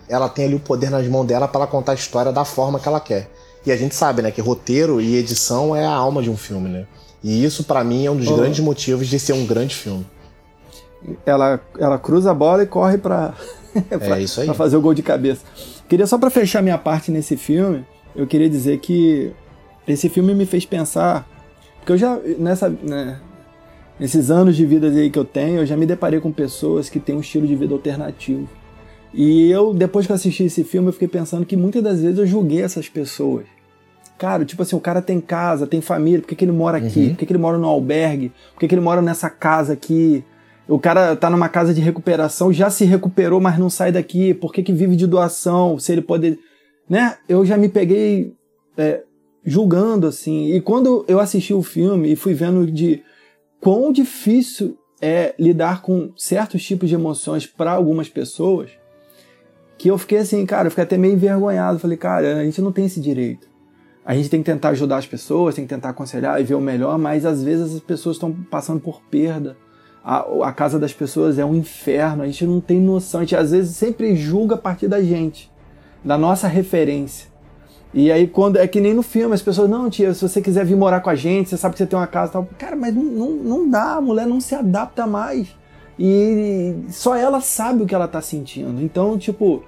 Ela 0.10 0.28
tem 0.28 0.44
ali 0.44 0.56
o 0.56 0.60
poder 0.60 0.90
nas 0.90 1.08
mãos 1.08 1.26
dela 1.26 1.48
para 1.48 1.66
contar 1.66 1.94
a 1.94 1.96
história 1.96 2.34
da 2.34 2.44
forma 2.44 2.78
que 2.82 2.88
ela 2.88 3.00
quer. 3.00 3.30
E 3.66 3.72
a 3.72 3.78
gente 3.78 3.96
sabe, 3.96 4.22
né, 4.22 4.30
que 4.30 4.42
roteiro 4.42 5.00
e 5.00 5.16
edição 5.16 5.74
é 5.74 5.86
a 5.86 5.92
alma 5.94 6.22
de 6.22 6.30
um 6.30 6.36
filme, 6.36 6.68
né? 6.68 6.86
E 7.24 7.46
isso 7.46 7.64
pra 7.64 7.82
mim 7.82 8.06
é 8.06 8.12
um 8.12 8.18
dos 8.18 8.28
Oh. 8.28 8.36
grandes 8.36 8.60
motivos 8.60 9.08
de 9.08 9.18
ser 9.18 9.32
um 9.32 9.46
grande 9.46 9.74
filme. 9.74 10.06
Ela, 11.26 11.62
ela 11.80 11.98
cruza 11.98 12.32
a 12.32 12.34
bola 12.34 12.64
e 12.64 12.66
corre 12.68 12.98
pra, 12.98 13.34
É 13.90 13.98
pra 14.46 14.54
fazer 14.54 14.76
o 14.76 14.82
gol 14.82 14.94
de 14.94 15.02
cabeça. 15.02 15.42
Queria 15.88 16.06
só 16.06 16.18
pra 16.18 16.30
fechar 16.30 16.62
minha 16.62 16.78
parte 16.78 17.10
nesse 17.10 17.38
filme, 17.38 17.86
eu 18.14 18.28
queria 18.28 18.50
dizer 18.50 18.80
que 18.80 19.32
esse 19.88 20.10
filme 20.10 20.36
me 20.36 20.46
fez 20.46 20.66
pensar, 20.66 21.26
porque 21.78 21.94
eu 21.94 21.98
já 21.98 22.20
nessa 22.38 22.68
né, 22.70 23.20
nesses 24.02 24.32
anos 24.32 24.56
de 24.58 24.66
vida 24.66 24.88
aí 24.88 25.12
que 25.12 25.20
eu 25.20 25.24
tenho, 25.24 25.60
eu 25.60 25.66
já 25.66 25.78
me 25.78 25.86
deparei 25.86 26.20
com 26.20 26.32
pessoas 26.32 26.90
que 26.90 27.00
têm 27.00 27.16
um 27.16 27.20
estilo 27.20 27.46
de 27.46 27.56
vida 27.56 27.72
alternativo. 27.72 28.50
E 29.14 29.52
eu 29.52 29.76
depois 29.76 30.08
que 30.08 30.12
eu 30.12 30.16
assisti 30.16 30.46
esse 30.46 30.64
filme, 30.64 30.88
eu 30.88 30.94
fiquei 30.94 31.08
pensando 31.08 31.46
que 31.46 31.56
muitas 31.56 31.84
das 31.84 32.02
vezes 32.02 32.18
eu 32.18 32.26
julguei 32.26 32.64
essas 32.64 32.90
pessoas. 32.90 33.46
Cara, 34.18 34.44
tipo 34.44 34.64
assim, 34.64 34.76
o 34.76 34.80
cara 34.80 35.04
tem 35.04 35.22
casa, 35.22 35.68
tem 35.68 35.82
família, 35.82 36.20
por 36.20 36.28
que, 36.28 36.36
que 36.36 36.46
ele 36.46 36.52
mora 36.52 36.80
aqui? 36.80 37.10
Por 37.10 37.18
que, 37.18 37.26
que 37.28 37.32
ele 37.32 37.40
mora 37.40 37.60
no 37.60 37.68
albergue? 37.68 38.32
Por 38.54 38.62
que, 38.62 38.68
que 38.68 38.74
ele 38.74 38.82
mora 38.82 39.04
nessa 39.04 39.30
casa 39.30 39.74
aqui? 39.74 40.24
O 40.68 40.80
cara 40.80 41.16
tá 41.16 41.30
numa 41.30 41.50
casa 41.50 41.72
de 41.72 41.82
recuperação, 41.82 42.52
já 42.52 42.72
se 42.72 42.86
recuperou, 42.86 43.40
mas 43.40 43.60
não 43.60 43.70
sai 43.70 43.92
daqui. 43.92 44.34
Por 44.34 44.52
que, 44.52 44.64
que 44.64 44.74
vive 44.74 44.96
de 44.96 45.06
doação? 45.06 45.78
Se 45.78 45.92
ele 45.92 46.02
pode. 46.02 46.40
Né? 46.90 47.18
Eu 47.30 47.46
já 47.46 47.56
me 47.56 47.70
peguei 47.70 48.34
é, 48.78 49.04
julgando, 49.44 50.08
assim. 50.08 50.54
E 50.56 50.62
quando 50.62 51.06
eu 51.08 51.20
assisti 51.20 51.54
o 51.54 51.62
filme 51.62 52.14
e 52.14 52.16
fui 52.16 52.34
vendo 52.34 52.72
de 52.72 53.04
quão 53.62 53.92
difícil 53.94 54.78
é 55.00 55.34
lidar 55.40 55.82
com 55.82 56.12
certos 56.18 56.64
tipos 56.64 56.90
de 56.90 56.96
emoções 56.96 57.46
para 57.46 57.72
algumas 57.72 58.10
pessoas, 58.10 58.72
que 59.78 59.90
eu 59.90 59.98
fiquei 59.98 60.18
assim, 60.18 60.46
cara, 60.46 60.68
eu 60.68 60.72
fiquei 60.72 60.84
até 60.84 60.98
meio 60.98 61.14
envergonhado. 61.14 61.80
Falei, 61.80 61.98
cara, 61.98 62.40
a 62.40 62.44
gente 62.44 62.62
não 62.62 62.72
tem 62.72 62.86
esse 62.86 63.00
direito. 63.00 63.50
A 64.06 64.14
gente 64.14 64.30
tem 64.30 64.42
que 64.42 64.52
tentar 64.52 64.70
ajudar 64.70 64.98
as 64.98 65.08
pessoas, 65.08 65.56
tem 65.56 65.66
que 65.66 65.74
tentar 65.74 65.90
aconselhar 65.90 66.40
e 66.40 66.44
ver 66.44 66.56
o 66.56 66.62
melhor, 66.62 66.98
mas 66.98 67.26
às 67.26 67.44
vezes 67.44 67.76
as 67.76 67.82
pessoas 67.82 68.16
estão 68.16 68.32
passando 68.32 68.80
por 68.80 69.02
perda. 69.04 69.58
A, 70.04 70.26
a 70.44 70.52
casa 70.52 70.78
das 70.78 70.94
pessoas 70.94 71.40
é 71.40 71.46
um 71.46 71.56
inferno, 71.56 72.24
a 72.24 72.26
gente 72.26 72.46
não 72.46 72.60
tem 72.60 72.80
noção, 72.80 73.22
a 73.22 73.24
gente 73.24 73.36
às 73.36 73.52
vezes 73.52 73.76
sempre 73.76 74.16
julga 74.16 74.56
a 74.56 74.58
partir 74.58 74.88
da 74.88 75.02
gente, 75.02 75.52
da 76.04 76.18
nossa 76.18 76.48
referência. 76.48 77.31
E 77.94 78.12
aí, 78.12 78.26
quando 78.26 78.58
é 78.58 78.66
que 78.68 78.80
nem 78.80 78.94
no 78.94 79.04
filme, 79.04 79.34
as 79.36 79.42
pessoas, 79.42 79.70
não, 79.70 79.90
tia, 79.90 80.14
se 80.14 80.22
você 80.22 80.42
quiser 80.42 80.66
vir 80.66 80.78
morar 80.78 81.02
com 81.02 81.10
a 81.10 81.16
gente, 81.16 81.50
você 81.50 81.58
sabe 81.58 81.74
que 81.74 81.80
você 81.80 81.86
tem 81.86 82.00
uma 82.00 82.08
casa 82.08 82.30
e 82.30 82.34
tal. 82.34 82.50
Cara, 82.58 82.76
mas 82.76 82.96
não, 82.96 83.32
não, 83.32 83.70
dá, 83.70 83.96
a 83.96 84.02
mulher 84.02 84.26
não 84.26 84.40
se 84.40 84.56
adapta 84.56 85.06
mais. 85.06 85.50
E 86.00 86.74
só 86.90 87.16
ela 87.16 87.42
sabe 87.42 87.84
o 87.84 87.86
que 87.86 87.94
ela 87.94 88.08
tá 88.08 88.22
sentindo. 88.22 88.82
Então, 88.82 89.18
tipo, 89.18 89.62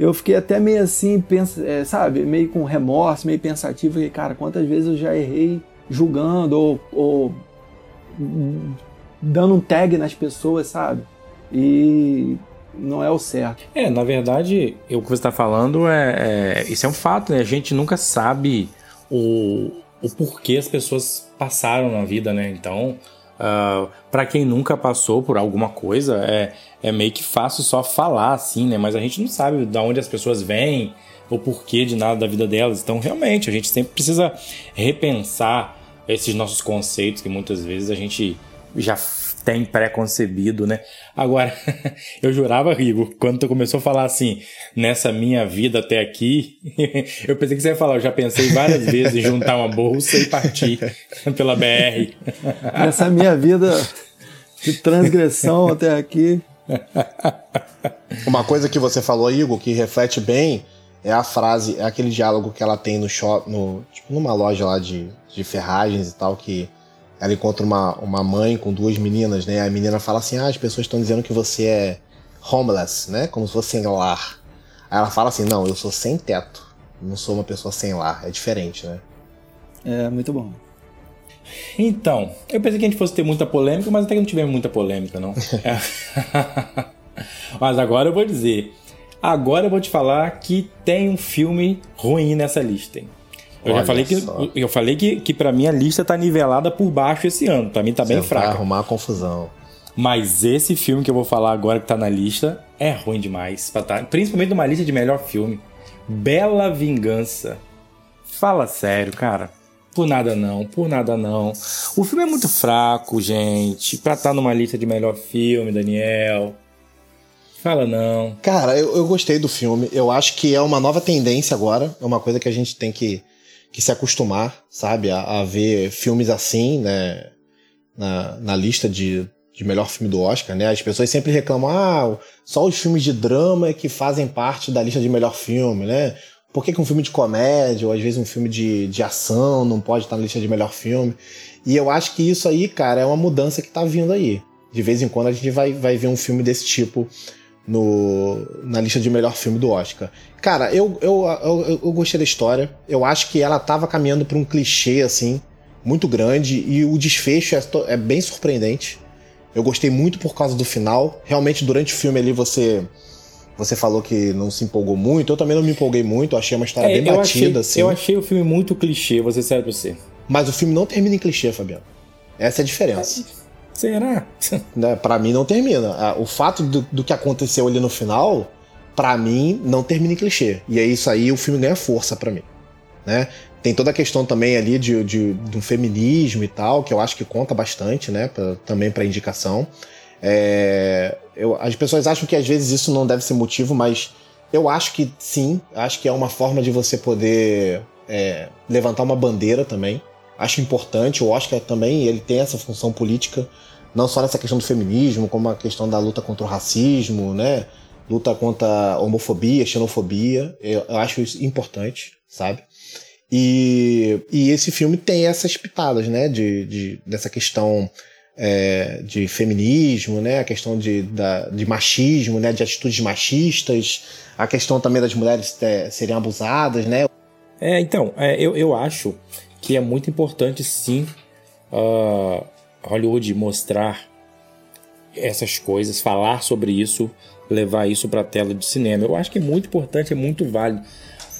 eu 0.00 0.14
fiquei 0.14 0.36
até 0.36 0.58
meio 0.58 0.82
assim, 0.82 1.20
pensa, 1.20 1.62
é, 1.66 1.84
sabe, 1.84 2.24
meio 2.24 2.48
com 2.48 2.64
remorso, 2.64 3.26
meio 3.26 3.38
pensativo. 3.38 3.94
Falei, 3.94 4.10
cara, 4.10 4.34
quantas 4.34 4.66
vezes 4.66 4.88
eu 4.88 4.96
já 4.96 5.14
errei 5.14 5.60
julgando 5.90 6.58
ou, 6.58 6.80
ou 6.92 7.34
dando 9.20 9.54
um 9.54 9.60
tag 9.60 9.98
nas 9.98 10.14
pessoas, 10.14 10.66
sabe? 10.68 11.02
E 11.52 12.36
não 12.78 13.02
é 13.02 13.10
o 13.10 13.18
certo. 13.18 13.64
É, 13.74 13.88
na 13.90 14.04
verdade, 14.04 14.76
o 14.90 15.00
que 15.00 15.08
você 15.08 15.14
está 15.14 15.32
falando 15.32 15.88
é, 15.88 16.62
é- 16.64 16.64
Isso 16.68 16.86
é 16.86 16.88
um 16.88 16.92
fato, 16.92 17.32
né? 17.32 17.40
A 17.40 17.44
gente 17.44 17.74
nunca 17.74 17.96
sabe 17.96 18.68
o, 19.10 19.70
o 20.02 20.10
porquê 20.10 20.56
as 20.56 20.68
pessoas 20.68 21.30
passaram 21.38 21.90
na 21.90 22.04
vida, 22.04 22.32
né? 22.32 22.50
Então, 22.50 22.96
para 24.10 24.26
quem 24.26 24.44
nunca 24.44 24.76
passou 24.76 25.22
por 25.22 25.36
alguma 25.36 25.68
coisa, 25.68 26.24
é, 26.24 26.52
é 26.82 26.90
meio 26.92 27.12
que 27.12 27.22
fácil 27.22 27.62
só 27.62 27.82
falar 27.82 28.32
assim, 28.32 28.66
né? 28.66 28.78
Mas 28.78 28.96
a 28.96 29.00
gente 29.00 29.20
não 29.20 29.28
sabe 29.28 29.64
de 29.66 29.78
onde 29.78 30.00
as 30.00 30.08
pessoas 30.08 30.42
vêm, 30.42 30.94
o 31.28 31.38
porquê 31.38 31.84
de 31.84 31.96
nada 31.96 32.20
da 32.20 32.26
vida 32.26 32.46
delas. 32.46 32.82
Então, 32.82 32.98
realmente, 32.98 33.50
a 33.50 33.52
gente 33.52 33.68
sempre 33.68 33.92
precisa 33.92 34.32
repensar 34.74 35.76
esses 36.08 36.34
nossos 36.34 36.60
conceitos 36.62 37.20
que 37.20 37.28
muitas 37.28 37.64
vezes 37.64 37.90
a 37.90 37.94
gente 37.94 38.36
já 38.76 38.96
tem 39.46 39.64
pré-concebido, 39.64 40.66
né? 40.66 40.80
Agora, 41.16 41.56
eu 42.20 42.32
jurava, 42.32 42.74
Rigo, 42.74 43.14
quando 43.16 43.38
tu 43.38 43.48
começou 43.48 43.78
a 43.78 43.80
falar 43.80 44.02
assim, 44.02 44.42
nessa 44.74 45.12
minha 45.12 45.46
vida 45.46 45.78
até 45.78 46.00
aqui, 46.00 46.58
eu 47.28 47.36
pensei 47.36 47.56
que 47.56 47.62
você 47.62 47.68
ia 47.68 47.76
falar, 47.76 47.94
eu 47.94 48.00
já 48.00 48.10
pensei 48.10 48.48
várias 48.48 48.84
vezes 48.90 49.14
em 49.14 49.20
juntar 49.20 49.56
uma 49.56 49.68
bolsa 49.68 50.16
e 50.16 50.26
partir 50.26 50.80
pela 51.36 51.54
BR. 51.54 52.12
Nessa 52.74 53.08
minha 53.08 53.36
vida 53.36 53.80
de 54.60 54.72
transgressão 54.72 55.68
até 55.68 55.94
aqui. 55.94 56.40
Uma 58.26 58.42
coisa 58.42 58.68
que 58.68 58.80
você 58.80 59.00
falou, 59.00 59.30
Igor, 59.30 59.60
que 59.60 59.72
reflete 59.72 60.20
bem 60.20 60.66
é 61.04 61.12
a 61.12 61.22
frase, 61.22 61.76
é 61.78 61.84
aquele 61.84 62.10
diálogo 62.10 62.50
que 62.50 62.64
ela 62.64 62.76
tem 62.76 62.98
no 62.98 63.08
shopping, 63.08 63.52
no, 63.52 63.84
tipo, 63.92 64.12
numa 64.12 64.34
loja 64.34 64.66
lá 64.66 64.80
de, 64.80 65.08
de 65.32 65.44
ferragens 65.44 66.10
e 66.10 66.14
tal, 66.16 66.36
que 66.36 66.68
ela 67.20 67.32
encontra 67.32 67.64
uma, 67.64 67.94
uma 67.96 68.22
mãe 68.22 68.56
com 68.56 68.72
duas 68.72 68.98
meninas, 68.98 69.46
né? 69.46 69.60
A 69.60 69.70
menina 69.70 69.98
fala 69.98 70.18
assim: 70.18 70.38
ah, 70.38 70.46
as 70.48 70.56
pessoas 70.56 70.86
estão 70.86 71.00
dizendo 71.00 71.22
que 71.22 71.32
você 71.32 71.66
é 71.66 71.98
homeless, 72.50 73.10
né? 73.10 73.26
Como 73.26 73.46
se 73.46 73.52
fosse 73.52 73.70
sem 73.70 73.86
lar. 73.86 74.38
Aí 74.90 74.98
ela 74.98 75.10
fala 75.10 75.28
assim: 75.28 75.44
não, 75.44 75.66
eu 75.66 75.74
sou 75.74 75.90
sem 75.90 76.16
teto. 76.18 76.66
Não 77.00 77.16
sou 77.16 77.34
uma 77.34 77.44
pessoa 77.44 77.72
sem 77.72 77.94
lar. 77.94 78.22
É 78.26 78.30
diferente, 78.30 78.86
né? 78.86 79.00
É, 79.84 80.08
muito 80.10 80.32
bom. 80.32 80.52
Então, 81.78 82.32
eu 82.48 82.60
pensei 82.60 82.78
que 82.78 82.84
a 82.84 82.88
gente 82.88 82.98
fosse 82.98 83.14
ter 83.14 83.22
muita 83.22 83.46
polêmica, 83.46 83.90
mas 83.90 84.04
até 84.04 84.14
que 84.14 84.20
não 84.20 84.26
tivemos 84.26 84.50
muita 84.50 84.68
polêmica, 84.68 85.20
não. 85.20 85.32
mas 87.60 87.78
agora 87.78 88.08
eu 88.08 88.12
vou 88.12 88.24
dizer. 88.24 88.74
Agora 89.22 89.66
eu 89.66 89.70
vou 89.70 89.80
te 89.80 89.88
falar 89.88 90.30
que 90.40 90.70
tem 90.84 91.08
um 91.08 91.16
filme 91.16 91.80
ruim 91.96 92.34
nessa 92.34 92.60
lista. 92.60 92.98
hein? 92.98 93.08
Eu 93.66 93.72
Olha 93.74 93.80
já 93.82 93.86
falei 93.86 94.04
que 94.04 94.16
só. 94.20 94.48
eu 94.54 94.68
falei 94.68 94.96
que, 94.96 95.16
que 95.20 95.34
para 95.34 95.50
mim 95.52 95.66
a 95.66 95.72
lista 95.72 96.04
tá 96.04 96.16
nivelada 96.16 96.70
por 96.70 96.90
baixo 96.90 97.26
esse 97.26 97.46
ano. 97.46 97.68
Pra 97.70 97.82
mim 97.82 97.92
tá 97.92 98.04
bem 98.04 98.16
Você 98.16 98.20
vai 98.34 98.42
fraca. 98.42 98.48
arrumar 98.56 98.82
confusão. 98.84 99.50
Mas 99.96 100.44
esse 100.44 100.76
filme 100.76 101.02
que 101.02 101.10
eu 101.10 101.14
vou 101.14 101.24
falar 101.24 101.52
agora 101.52 101.80
que 101.80 101.86
tá 101.86 101.96
na 101.96 102.08
lista 102.08 102.62
é 102.78 102.92
ruim 102.92 103.18
demais. 103.20 103.70
pra 103.70 103.82
tá- 103.82 104.02
principalmente 104.02 104.50
numa 104.50 104.66
lista 104.66 104.84
de 104.84 104.92
melhor 104.92 105.18
filme. 105.18 105.58
Bela 106.08 106.70
Vingança. 106.70 107.58
Fala 108.24 108.66
sério, 108.66 109.12
cara. 109.12 109.50
Por 109.94 110.06
nada 110.06 110.36
não, 110.36 110.66
por 110.66 110.88
nada 110.88 111.16
não. 111.16 111.52
O 111.96 112.04
filme 112.04 112.22
é 112.22 112.26
muito 112.26 112.48
fraco, 112.48 113.18
gente. 113.20 113.96
Pra 113.96 114.12
estar 114.12 114.34
numa 114.34 114.52
lista 114.52 114.76
de 114.76 114.84
melhor 114.84 115.14
filme, 115.16 115.72
Daniel. 115.72 116.54
Fala 117.62 117.86
não. 117.86 118.36
Cara, 118.42 118.78
eu, 118.78 118.94
eu 118.94 119.06
gostei 119.06 119.38
do 119.38 119.48
filme. 119.48 119.88
Eu 119.92 120.10
acho 120.10 120.36
que 120.36 120.54
é 120.54 120.60
uma 120.60 120.78
nova 120.78 121.00
tendência 121.00 121.54
agora. 121.54 121.96
É 122.00 122.04
uma 122.04 122.20
coisa 122.20 122.38
que 122.38 122.48
a 122.48 122.52
gente 122.52 122.76
tem 122.76 122.92
que, 122.92 123.22
que 123.76 123.82
se 123.82 123.92
acostumar, 123.92 124.64
sabe? 124.70 125.10
A, 125.10 125.40
a 125.40 125.44
ver 125.44 125.90
filmes 125.90 126.30
assim, 126.30 126.78
né? 126.78 127.26
Na, 127.94 128.38
na 128.38 128.56
lista 128.56 128.88
de, 128.88 129.28
de 129.54 129.64
melhor 129.64 129.86
filme 129.90 130.10
do 130.10 130.18
Oscar, 130.18 130.56
né? 130.56 130.66
As 130.68 130.80
pessoas 130.80 131.10
sempre 131.10 131.30
reclamam, 131.30 131.68
ah, 131.68 132.18
só 132.42 132.64
os 132.64 132.74
filmes 132.78 133.04
de 133.04 133.12
drama 133.12 133.68
é 133.68 133.74
que 133.74 133.90
fazem 133.90 134.26
parte 134.26 134.70
da 134.70 134.82
lista 134.82 134.98
de 134.98 135.10
melhor 135.10 135.34
filme, 135.34 135.84
né? 135.84 136.16
Por 136.54 136.64
que, 136.64 136.72
que 136.72 136.80
um 136.80 136.86
filme 136.86 137.02
de 137.02 137.10
comédia, 137.10 137.86
ou 137.86 137.92
às 137.92 138.00
vezes 138.00 138.18
um 138.18 138.24
filme 138.24 138.48
de, 138.48 138.86
de 138.86 139.02
ação, 139.02 139.62
não 139.66 139.78
pode 139.78 140.06
estar 140.06 140.16
na 140.16 140.22
lista 140.22 140.40
de 140.40 140.48
melhor 140.48 140.72
filme? 140.72 141.14
E 141.66 141.76
eu 141.76 141.90
acho 141.90 142.16
que 142.16 142.26
isso 142.26 142.48
aí, 142.48 142.68
cara, 142.68 143.02
é 143.02 143.04
uma 143.04 143.14
mudança 143.14 143.60
que 143.60 143.68
tá 143.68 143.84
vindo 143.84 144.10
aí. 144.10 144.40
De 144.72 144.80
vez 144.80 145.02
em 145.02 145.08
quando 145.08 145.26
a 145.26 145.32
gente 145.32 145.50
vai, 145.50 145.74
vai 145.74 145.98
ver 145.98 146.08
um 146.08 146.16
filme 146.16 146.42
desse 146.42 146.64
tipo 146.64 147.06
no, 147.66 148.46
na 148.62 148.80
lista 148.80 149.00
de 149.00 149.10
melhor 149.10 149.34
filme 149.34 149.58
do 149.58 149.70
Oscar. 149.70 150.10
Cara, 150.40 150.72
eu, 150.72 150.98
eu, 151.00 151.24
eu, 151.42 151.80
eu 151.82 151.92
gostei 151.92 152.18
da 152.18 152.24
história. 152.24 152.70
Eu 152.88 153.04
acho 153.04 153.30
que 153.30 153.42
ela 153.42 153.58
tava 153.58 153.86
caminhando 153.86 154.24
para 154.24 154.38
um 154.38 154.44
clichê, 154.44 155.02
assim, 155.02 155.40
muito 155.84 156.06
grande, 156.06 156.64
e 156.66 156.84
o 156.84 156.96
desfecho 156.96 157.56
é, 157.56 157.62
é 157.88 157.96
bem 157.96 158.20
surpreendente. 158.20 158.98
Eu 159.54 159.62
gostei 159.62 159.90
muito 159.90 160.18
por 160.18 160.34
causa 160.34 160.54
do 160.54 160.64
final. 160.64 161.20
Realmente, 161.24 161.64
durante 161.64 161.92
o 161.92 161.96
filme 161.96 162.20
ali, 162.20 162.32
você 162.32 162.84
você 163.56 163.74
falou 163.74 164.02
que 164.02 164.34
não 164.34 164.50
se 164.50 164.64
empolgou 164.64 164.96
muito, 164.96 165.32
eu 165.32 165.36
também 165.36 165.56
não 165.56 165.62
me 165.62 165.70
empolguei 165.70 166.02
muito, 166.02 166.36
achei 166.36 166.56
uma 166.56 166.66
história 166.66 166.88
é, 166.88 167.00
bem 167.00 167.08
eu 167.08 167.16
batida, 167.16 167.46
achei, 167.46 167.60
assim. 167.60 167.80
Eu 167.80 167.88
achei 167.88 168.14
o 168.14 168.22
filme 168.22 168.44
muito 168.44 168.74
clichê, 168.74 169.22
vou 169.22 169.32
ser 169.32 169.42
sério 169.42 169.64
pra 169.64 169.72
você. 169.72 169.96
Mas 170.28 170.46
o 170.48 170.52
filme 170.52 170.74
não 170.74 170.84
termina 170.84 171.14
em 171.14 171.18
clichê, 171.18 171.50
Fabiano. 171.52 171.82
Essa 172.38 172.60
é 172.60 172.62
a 172.62 172.66
diferença. 172.66 173.24
Será? 173.76 174.24
Né, 174.74 174.96
pra 174.96 175.18
mim 175.18 175.34
não 175.34 175.44
termina. 175.44 176.14
O 176.16 176.24
fato 176.24 176.62
do, 176.62 176.86
do 176.90 177.04
que 177.04 177.12
aconteceu 177.12 177.68
ali 177.68 177.78
no 177.78 177.90
final, 177.90 178.50
para 178.94 179.18
mim, 179.18 179.60
não 179.62 179.82
termina 179.82 180.14
em 180.14 180.16
clichê. 180.16 180.62
E 180.66 180.80
é 180.80 180.84
isso 180.84 181.10
aí, 181.10 181.30
o 181.30 181.36
filme 181.36 181.60
ganha 181.60 181.76
força 181.76 182.16
para 182.16 182.30
mim. 182.30 182.42
Né? 183.04 183.28
Tem 183.62 183.74
toda 183.74 183.90
a 183.90 183.92
questão 183.92 184.24
também 184.24 184.56
ali 184.56 184.78
de, 184.78 185.04
de, 185.04 185.34
de, 185.34 185.58
um 185.58 185.60
feminismo 185.60 186.42
e 186.42 186.48
tal, 186.48 186.82
que 186.82 186.94
eu 186.94 186.98
acho 186.98 187.16
que 187.16 187.24
conta 187.24 187.54
bastante, 187.54 188.10
né? 188.10 188.28
Pra, 188.28 188.56
também 188.64 188.90
para 188.90 189.04
indicação. 189.04 189.66
É, 190.22 191.18
eu, 191.36 191.54
as 191.60 191.76
pessoas 191.76 192.06
acham 192.06 192.26
que 192.26 192.34
às 192.34 192.48
vezes 192.48 192.70
isso 192.70 192.90
não 192.94 193.06
deve 193.06 193.22
ser 193.22 193.34
motivo, 193.34 193.74
mas 193.74 194.14
eu 194.52 194.70
acho 194.70 194.94
que 194.94 195.12
sim. 195.18 195.60
Acho 195.74 196.00
que 196.00 196.08
é 196.08 196.12
uma 196.12 196.30
forma 196.30 196.62
de 196.62 196.70
você 196.70 196.96
poder 196.96 197.82
é, 198.08 198.48
levantar 198.70 199.02
uma 199.02 199.16
bandeira 199.16 199.66
também. 199.66 200.00
Acho 200.38 200.60
importante. 200.60 201.24
O 201.24 201.28
Oscar 201.28 201.60
também 201.60 202.04
ele 202.04 202.20
tem 202.20 202.40
essa 202.40 202.58
função 202.58 202.92
política, 202.92 203.48
não 203.94 204.06
só 204.06 204.20
nessa 204.20 204.38
questão 204.38 204.58
do 204.58 204.64
feminismo, 204.64 205.28
como 205.28 205.48
a 205.48 205.56
questão 205.56 205.88
da 205.88 205.98
luta 205.98 206.20
contra 206.20 206.44
o 206.44 206.48
racismo, 206.48 207.32
né? 207.32 207.66
Luta 208.08 208.34
contra 208.34 208.66
a 208.66 208.98
homofobia, 208.98 209.64
xenofobia. 209.64 210.56
Eu, 210.60 210.84
eu 210.88 210.96
acho 210.98 211.20
isso 211.20 211.42
importante, 211.44 212.12
sabe? 212.28 212.62
E, 213.32 214.20
e 214.30 214.50
esse 214.50 214.70
filme 214.70 214.96
tem 214.96 215.26
essas 215.26 215.56
pitadas, 215.56 216.06
né? 216.06 216.28
De, 216.28 216.66
de, 216.66 217.00
dessa 217.06 217.30
questão 217.30 217.90
é, 218.36 219.00
de 219.02 219.26
feminismo, 219.26 220.20
né? 220.20 220.40
A 220.40 220.44
questão 220.44 220.78
de, 220.78 221.02
da, 221.02 221.48
de 221.48 221.66
machismo, 221.66 222.38
né? 222.38 222.52
De 222.52 222.62
atitudes 222.62 223.00
machistas, 223.00 224.04
a 224.36 224.46
questão 224.46 224.78
também 224.78 225.00
das 225.00 225.14
mulheres 225.14 225.56
é, 225.62 225.88
serem 225.90 226.14
abusadas, 226.14 226.84
né? 226.84 227.06
É, 227.60 227.80
então, 227.80 228.12
é, 228.16 228.38
eu, 228.38 228.54
eu 228.54 228.74
acho 228.74 229.14
que 229.60 229.76
é 229.76 229.80
muito 229.80 230.10
importante 230.10 230.62
sim 230.62 231.06
uh, 231.72 232.44
Hollywood 232.82 233.34
mostrar 233.34 234.06
essas 235.14 235.58
coisas, 235.58 236.00
falar 236.00 236.42
sobre 236.42 236.72
isso, 236.72 237.10
levar 237.50 237.86
isso 237.88 238.08
para 238.08 238.20
a 238.20 238.24
tela 238.24 238.54
de 238.54 238.64
cinema. 238.64 239.04
Eu 239.04 239.16
acho 239.16 239.30
que 239.30 239.38
é 239.38 239.42
muito 239.42 239.66
importante, 239.66 240.12
é 240.12 240.16
muito 240.16 240.44
válido. 240.48 240.82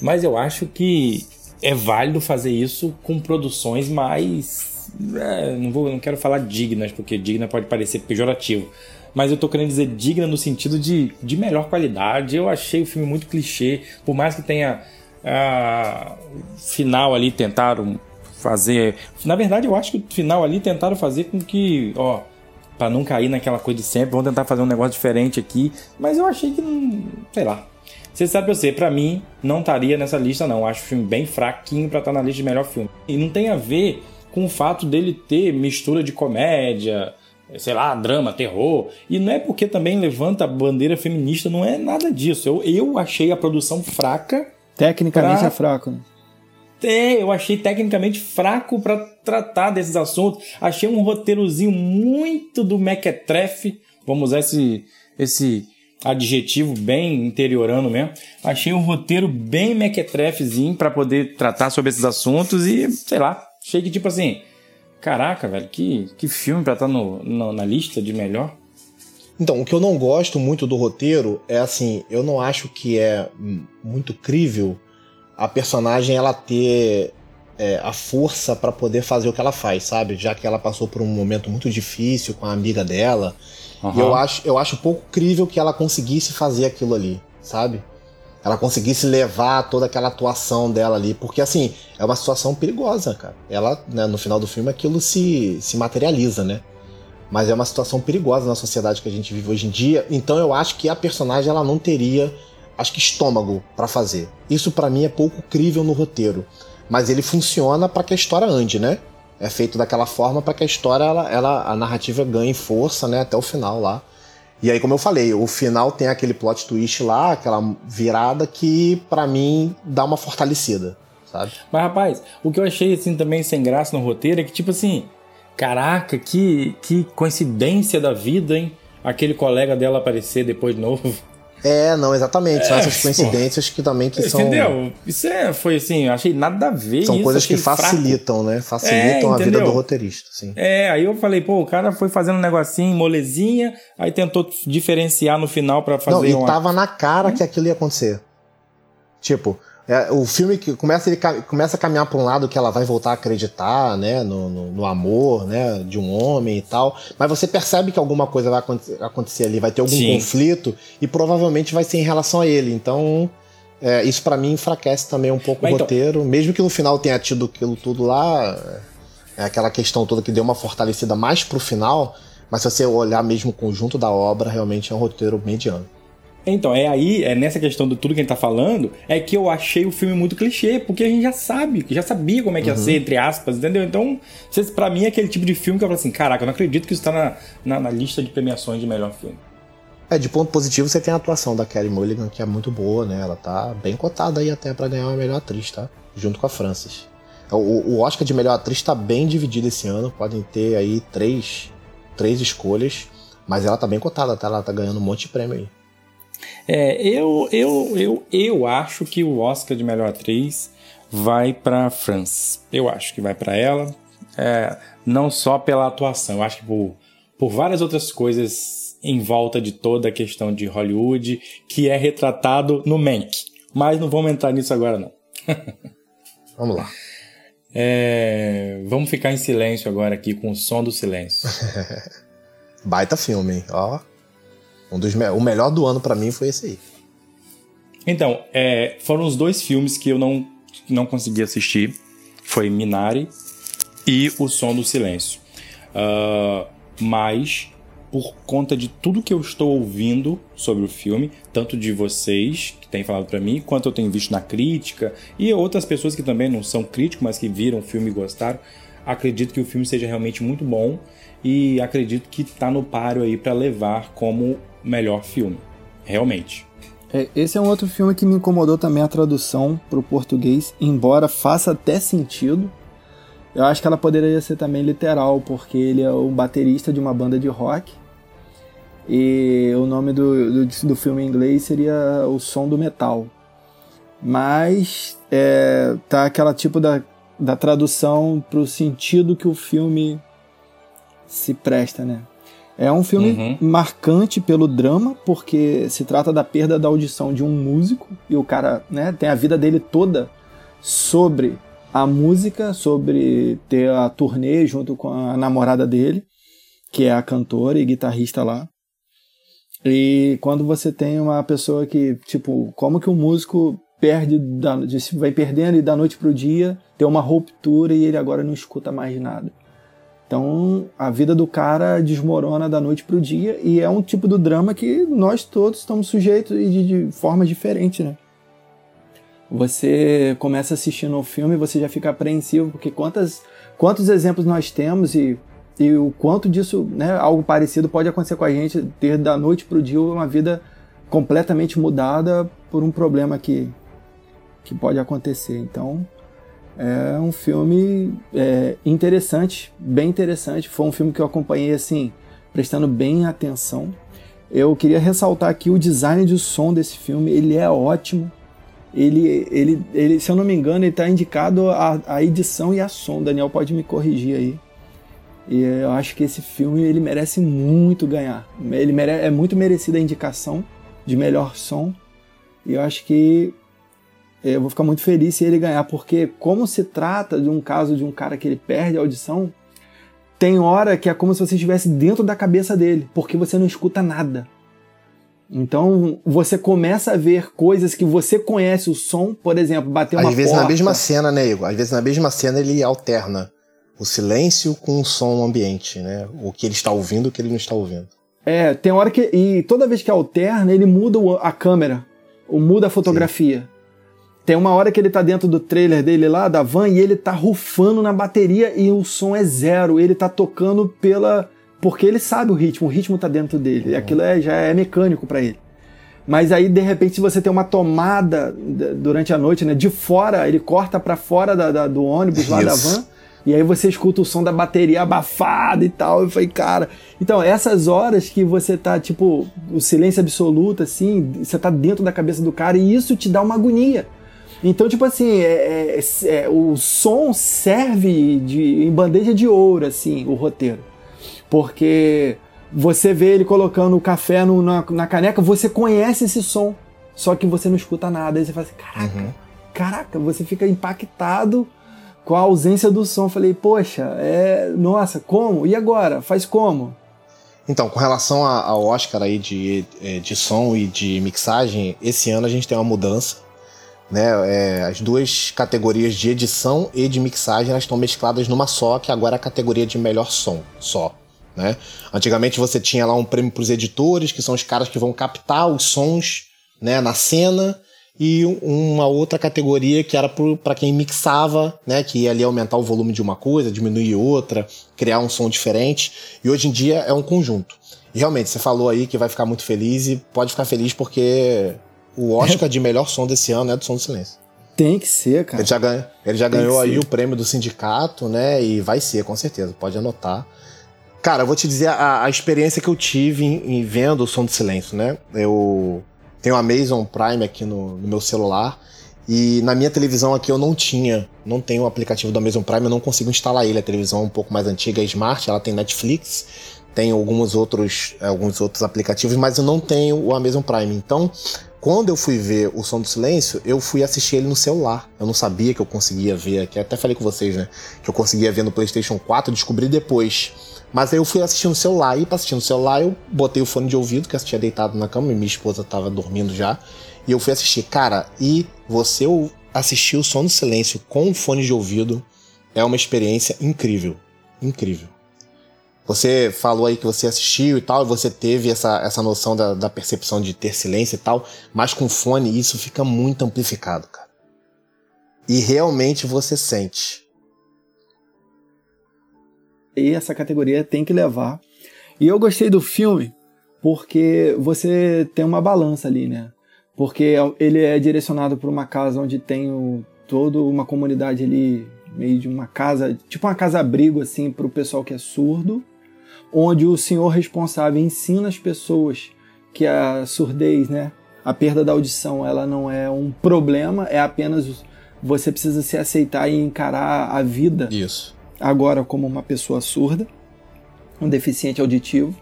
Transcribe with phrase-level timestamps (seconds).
[0.01, 1.25] Mas eu acho que
[1.61, 4.77] é válido fazer isso com produções mais
[5.15, 8.71] é, não, vou, não quero falar dignas, porque digna pode parecer pejorativo.
[9.13, 12.35] Mas eu tô querendo dizer digna no sentido de, de melhor qualidade.
[12.35, 14.81] Eu achei o filme muito clichê, por mais que tenha.
[15.23, 16.15] Uh,
[16.57, 17.99] final ali tentaram
[18.39, 18.95] fazer.
[19.25, 22.21] Na verdade, eu acho que o final ali tentaram fazer com que, ó,
[22.77, 25.71] para não cair naquela coisa de sempre, vamos tentar fazer um negócio diferente aqui.
[25.99, 27.03] Mas eu achei que não.
[27.31, 27.65] Sei lá.
[28.13, 30.59] Você sabe você, para mim, não estaria nessa lista, não.
[30.59, 32.89] Eu acho o filme bem fraquinho para estar tá na lista de melhor filme.
[33.07, 37.13] E não tem a ver com o fato dele ter mistura de comédia,
[37.57, 38.87] sei lá, drama, terror.
[39.09, 42.49] E não é porque também levanta a bandeira feminista, não é nada disso.
[42.49, 44.47] Eu, eu achei a produção fraca.
[44.75, 45.47] Tecnicamente pra...
[45.47, 45.99] é fraco, né?
[46.83, 50.43] É, eu achei tecnicamente fraco para tratar desses assuntos.
[50.61, 53.79] Achei um roteirozinho muito do mequetrefe.
[54.05, 54.85] Vamos usar esse,
[55.17, 55.67] esse
[56.03, 58.11] adjetivo bem interiorano mesmo.
[58.43, 63.81] Achei um roteiro bem mequetrefezinho para poder tratar sobre esses assuntos e, sei lá, Achei
[63.81, 64.43] que, tipo assim,
[65.01, 68.55] caraca, velho, que, que filme pra estar tá no, no, na lista de melhor.
[69.37, 72.97] Então, o que eu não gosto muito do roteiro é assim, eu não acho que
[72.97, 73.29] é
[73.83, 74.79] muito crível
[75.37, 77.13] a personagem ela ter
[77.57, 80.15] é, a força para poder fazer o que ela faz, sabe?
[80.15, 83.35] Já que ela passou por um momento muito difícil com a amiga dela.
[83.83, 83.93] Uhum.
[83.95, 87.81] E eu acho, eu acho pouco crível que ela conseguisse fazer aquilo ali, sabe?
[88.47, 93.35] ela conseguisse levar toda aquela atuação dela ali, porque assim, é uma situação perigosa, cara.
[93.49, 96.61] Ela, né, no final do filme, aquilo se, se materializa, né?
[97.29, 100.37] Mas é uma situação perigosa na sociedade que a gente vive hoje em dia, então
[100.37, 102.33] eu acho que a personagem ela não teria,
[102.77, 104.29] acho que estômago para fazer.
[104.49, 106.45] Isso para mim é pouco crível no roteiro,
[106.89, 108.99] mas ele funciona para que a história ande, né?
[109.39, 113.21] É feito daquela forma para que a história, ela, ela, a narrativa ganhe força, né,
[113.21, 114.01] até o final lá.
[114.61, 119.03] E aí, como eu falei, o final tem aquele plot twist lá, aquela virada que,
[119.07, 120.97] para mim, dá uma fortalecida,
[121.31, 121.51] sabe?
[121.71, 124.71] Mas, rapaz, o que eu achei, assim, também sem graça no roteiro é que, tipo
[124.71, 125.05] assim,
[125.55, 128.71] caraca, que, que coincidência da vida, hein?
[129.03, 131.13] Aquele colega dela aparecer depois de novo.
[131.63, 132.61] É, não, exatamente.
[132.61, 134.41] É, São essas coincidências pô, que também que são.
[134.41, 134.93] Entendeu?
[135.05, 137.05] Isso é, foi assim, achei nada a ver.
[137.05, 138.49] São isso, coisas que facilitam, fraco.
[138.49, 138.61] né?
[138.61, 140.53] Facilitam é, a vida do roteirista, sim.
[140.55, 145.37] É, aí eu falei, pô, o cara foi fazendo um negocinho, molezinha, aí tentou diferenciar
[145.39, 146.17] no final para fazer.
[146.17, 146.45] Não, e uma...
[146.45, 147.33] tava na cara hum?
[147.33, 148.21] que aquilo ia acontecer.
[149.19, 151.17] Tipo, é, o filme que começa, ele
[151.47, 154.71] começa a caminhar para um lado que ela vai voltar a acreditar, né, no, no,
[154.71, 156.97] no, amor, né, de um homem e tal.
[157.17, 158.61] Mas você percebe que alguma coisa vai
[159.01, 160.15] acontecer ali, vai ter algum Sim.
[160.15, 162.73] conflito e provavelmente vai ser em relação a ele.
[162.73, 163.29] Então,
[163.79, 166.67] É, isso para mim enfraquece também um pouco Mas o então- roteiro, mesmo que no
[166.69, 168.57] final tenha tido aquilo tudo lá,
[169.37, 172.15] é aquela questão toda que deu uma fortalecida mais pro final,
[172.49, 175.85] mas se você olhar mesmo o conjunto da obra, realmente é um roteiro mediano.
[176.51, 179.35] Então, é aí, é nessa questão de tudo que a gente tá falando, é que
[179.35, 182.61] eu achei o filme muito clichê, porque a gente já sabe, já sabia como é
[182.61, 183.83] que ia ser, entre aspas, entendeu?
[183.83, 184.17] Então,
[184.73, 186.87] pra mim é aquele tipo de filme que eu falo assim, caraca, eu não acredito
[186.87, 187.35] que isso tá na,
[187.65, 189.37] na, na lista de premiações de melhor filme.
[190.09, 193.05] É, de ponto positivo você tem a atuação da Kelly Mulligan, que é muito boa,
[193.05, 193.19] né?
[193.19, 195.89] Ela tá bem cotada aí até pra ganhar a melhor atriz, tá?
[196.15, 197.09] Junto com a Frances.
[197.51, 201.73] O, o Oscar de melhor atriz tá bem dividido esse ano, podem ter aí três,
[202.15, 203.09] três escolhas,
[203.45, 204.47] mas ela tá bem cotada, tá?
[204.47, 205.76] Ela tá ganhando um monte de prêmio aí.
[206.67, 210.71] É, eu, eu, eu, eu acho que o Oscar de melhor atriz
[211.09, 212.59] vai pra France.
[212.71, 213.93] Eu acho que vai pra ela.
[214.37, 216.95] É, não só pela atuação, eu acho que por,
[217.37, 222.83] por várias outras coisas em volta de toda a questão de Hollywood que é retratado
[222.85, 223.31] no Mank.
[223.73, 225.11] Mas não vamos entrar nisso agora, não.
[226.57, 226.89] Vamos lá.
[227.71, 231.47] É, vamos ficar em silêncio agora aqui com o som do silêncio.
[232.83, 233.63] Baita filme?
[233.69, 233.99] Ó.
[234.91, 236.79] Um dos me- o melhor do ano pra mim foi esse aí.
[238.05, 240.47] Então, é, foram os dois filmes que eu não,
[240.89, 241.93] não consegui assistir.
[242.43, 243.27] Foi Minari
[244.07, 245.41] e O Som do Silêncio.
[245.93, 246.65] Ah,
[247.01, 247.69] mas,
[248.11, 252.87] por conta de tudo que eu estou ouvindo sobre o filme, tanto de vocês que
[252.87, 256.49] têm falado pra mim, quanto eu tenho visto na crítica, e outras pessoas que também
[256.49, 258.59] não são críticos, mas que viram o filme e gostaram,
[259.05, 260.97] acredito que o filme seja realmente muito bom
[261.43, 264.57] e acredito que tá no páreo aí pra levar como
[264.87, 265.57] melhor filme.
[266.03, 266.65] Realmente.
[267.13, 271.27] É, esse é um outro filme que me incomodou também a tradução pro português, embora
[271.27, 272.71] faça até sentido.
[273.55, 277.13] Eu acho que ela poderia ser também literal, porque ele é um baterista de uma
[277.13, 277.93] banda de rock.
[279.09, 283.25] E o nome do, do, do filme em inglês seria O Som do Metal.
[284.21, 287.01] Mas é, tá aquela tipo da,
[287.39, 290.21] da tradução pro sentido que o filme
[291.25, 292.21] se presta, né?
[292.77, 293.57] É um filme Uhum.
[293.59, 298.43] marcante pelo drama, porque se trata da perda da audição de um músico e o
[298.43, 300.29] cara né, tem a vida dele toda
[300.79, 301.57] sobre
[301.91, 306.23] a música, sobre ter a turnê junto com a namorada dele,
[306.91, 308.67] que é a cantora e guitarrista lá.
[309.83, 314.77] E quando você tem uma pessoa que, tipo, como que um músico perde, da,
[315.13, 318.91] vai perdendo e da noite pro dia, tem uma ruptura e ele agora não escuta
[318.91, 319.51] mais nada.
[320.27, 324.37] Então a vida do cara desmorona da noite pro dia e é um tipo do
[324.37, 328.17] drama que nós todos estamos sujeitos e de, de formas diferentes, né?
[329.49, 333.41] Você começa assistindo o filme e você já fica apreensivo porque quantas,
[333.77, 335.39] quantos exemplos nós temos e,
[335.79, 339.63] e o quanto disso, né, algo parecido pode acontecer com a gente, ter da noite
[339.63, 340.61] pro dia uma vida
[341.09, 343.69] completamente mudada por um problema que,
[344.65, 345.57] que pode acontecer.
[345.57, 346.05] Então,
[346.77, 350.69] é um filme é, interessante, bem interessante.
[350.69, 352.11] Foi um filme que eu acompanhei assim,
[352.53, 353.93] prestando bem atenção.
[354.51, 358.31] Eu queria ressaltar aqui o design de som desse filme, ele é ótimo.
[358.93, 362.79] Ele, ele, ele se eu não me engano, ele está indicado a, a edição e
[362.79, 363.21] a som.
[363.21, 364.59] Daniel pode me corrigir aí.
[365.49, 368.47] E eu acho que esse filme ele merece muito ganhar.
[368.71, 370.63] Ele mere, é muito merecida a indicação
[371.05, 371.93] de melhor som.
[372.65, 373.53] E eu acho que
[374.53, 377.95] eu vou ficar muito feliz se ele ganhar, porque como se trata de um caso
[377.95, 379.51] de um cara que ele perde a audição,
[380.39, 383.65] tem hora que é como se você estivesse dentro da cabeça dele, porque você não
[383.65, 384.47] escuta nada.
[385.49, 390.29] Então você começa a ver coisas que você conhece o som, por exemplo, bater uma
[390.29, 390.63] Às vezes porta.
[390.63, 391.69] na mesma cena, né, Igor?
[391.69, 393.51] Às vezes na mesma cena ele alterna
[393.97, 396.27] o silêncio com o som ambiente, né?
[396.43, 398.07] O que ele está ouvindo, o que ele não está ouvindo.
[398.45, 399.29] É, tem hora que.
[399.33, 402.05] E toda vez que alterna, ele muda a câmera,
[402.47, 403.67] ou muda a fotografia.
[404.47, 407.17] Tem uma hora que ele tá dentro do trailer dele lá, da van, e ele
[407.17, 409.99] tá rufando na bateria e o som é zero.
[409.99, 411.49] Ele tá tocando pela.
[411.81, 413.89] Porque ele sabe o ritmo, o ritmo tá dentro dele.
[413.91, 415.59] E aquilo é, já é mecânico para ele.
[416.25, 418.55] Mas aí, de repente, se você tem uma tomada
[418.95, 419.75] durante a noite, né?
[419.75, 423.03] De fora, ele corta para fora da- da- do ônibus lá da van.
[423.45, 426.23] E aí você escuta o som da bateria abafada e tal.
[426.23, 426.87] Eu falei, cara.
[427.19, 432.13] Então, essas horas que você tá, tipo, o silêncio absoluto, assim, você tá dentro da
[432.13, 434.07] cabeça do cara e isso te dá uma agonia.
[434.63, 440.25] Então, tipo assim, é- é- é- o som serve de, em bandeja de ouro, assim,
[440.25, 440.79] o roteiro.
[441.49, 442.37] Porque
[442.71, 446.75] você vê ele colocando o café no- na, na caneca, você conhece esse som,
[447.15, 448.39] só que você não escuta nada.
[448.39, 449.35] Aí você fala assim, caraca,
[449.73, 451.67] caraca, você fica impactado
[452.25, 453.25] com a ausência do som.
[453.25, 455.65] Eu Falei, poxa, é, nossa, como?
[455.65, 456.21] E agora?
[456.21, 456.93] Faz como?
[457.69, 462.47] Então, com relação ao Oscar aí de, eh, de som e de mixagem, esse ano
[462.47, 463.37] a gente tem uma mudança.
[464.09, 464.25] Né?
[464.47, 469.11] É, as duas categorias de edição e de mixagem elas estão mescladas numa só, que
[469.11, 471.13] agora é a categoria de melhor som só.
[471.55, 471.75] Né?
[472.13, 475.11] Antigamente você tinha lá um prêmio para os editores, que são os caras que vão
[475.11, 476.45] captar os sons
[476.79, 477.79] né, na cena,
[478.19, 482.81] e uma outra categoria que era para quem mixava, né, que ia ali aumentar o
[482.81, 486.11] volume de uma coisa, diminuir outra, criar um som diferente.
[486.43, 487.75] E hoje em dia é um conjunto.
[488.15, 491.75] E realmente, você falou aí que vai ficar muito feliz e pode ficar feliz porque
[492.17, 494.39] o Oscar de melhor som desse ano é do Som do Silêncio.
[494.75, 495.61] Tem que ser, cara.
[495.61, 496.99] Ele já, ganha, ele já ganhou aí ser.
[496.99, 498.61] o prêmio do sindicato, né?
[498.61, 499.73] E vai ser, com certeza.
[499.79, 500.45] Pode anotar.
[501.21, 504.27] Cara, eu vou te dizer a, a experiência que eu tive em, em, vendo o
[504.27, 505.17] Som do Silêncio, né?
[505.33, 506.03] Eu
[506.41, 508.79] tenho a Amazon Prime aqui no, no meu celular.
[509.27, 512.83] E na minha televisão aqui eu não tinha, não tenho o aplicativo da Amazon Prime,
[512.83, 513.79] eu não consigo instalar ele.
[513.79, 516.45] A televisão é um pouco mais antiga, é Smart, ela tem Netflix,
[516.95, 520.95] tem alguns outros, alguns outros aplicativos, mas eu não tenho o Amazon Prime.
[520.95, 521.29] Então,
[521.79, 525.09] quando eu fui ver o Som do Silêncio, eu fui assistir ele no celular.
[525.19, 527.69] Eu não sabia que eu conseguia ver aqui, até falei com vocês, né?
[528.03, 530.53] Que eu conseguia ver no PlayStation 4, descobri depois.
[530.91, 533.65] Mas aí eu fui assistir no celular, e pra assistir no celular eu botei o
[533.65, 536.79] fone de ouvido, que eu assistia deitado na cama, e minha esposa tava dormindo já.
[537.27, 537.83] E eu fui assistir.
[537.83, 539.25] Cara, e você
[539.73, 542.25] assistir o Som do Silêncio com o fone de ouvido
[542.73, 544.15] é uma experiência incrível.
[544.61, 545.16] Incrível.
[546.07, 549.73] Você falou aí que você assistiu e tal, e você teve essa, essa noção da,
[549.73, 554.29] da percepção de ter silêncio e tal, mas com fone isso fica muito amplificado, cara.
[555.49, 557.27] E realmente você sente.
[559.97, 561.59] E essa categoria tem que levar.
[562.19, 563.33] E eu gostei do filme
[563.81, 566.53] porque você tem uma balança ali, né?
[566.95, 571.85] Porque ele é direcionado para uma casa onde tem o, toda uma comunidade ali,
[572.15, 575.83] meio de uma casa, tipo uma casa-abrigo assim para o pessoal que é surdo
[576.51, 579.31] onde o senhor responsável ensina as pessoas
[579.73, 581.11] que a surdez, né,
[581.43, 584.83] a perda da audição, ela não é um problema, é apenas
[585.21, 588.35] você precisa se aceitar e encarar a vida Isso.
[588.59, 590.27] agora como uma pessoa surda,
[591.21, 592.35] um deficiente auditivo.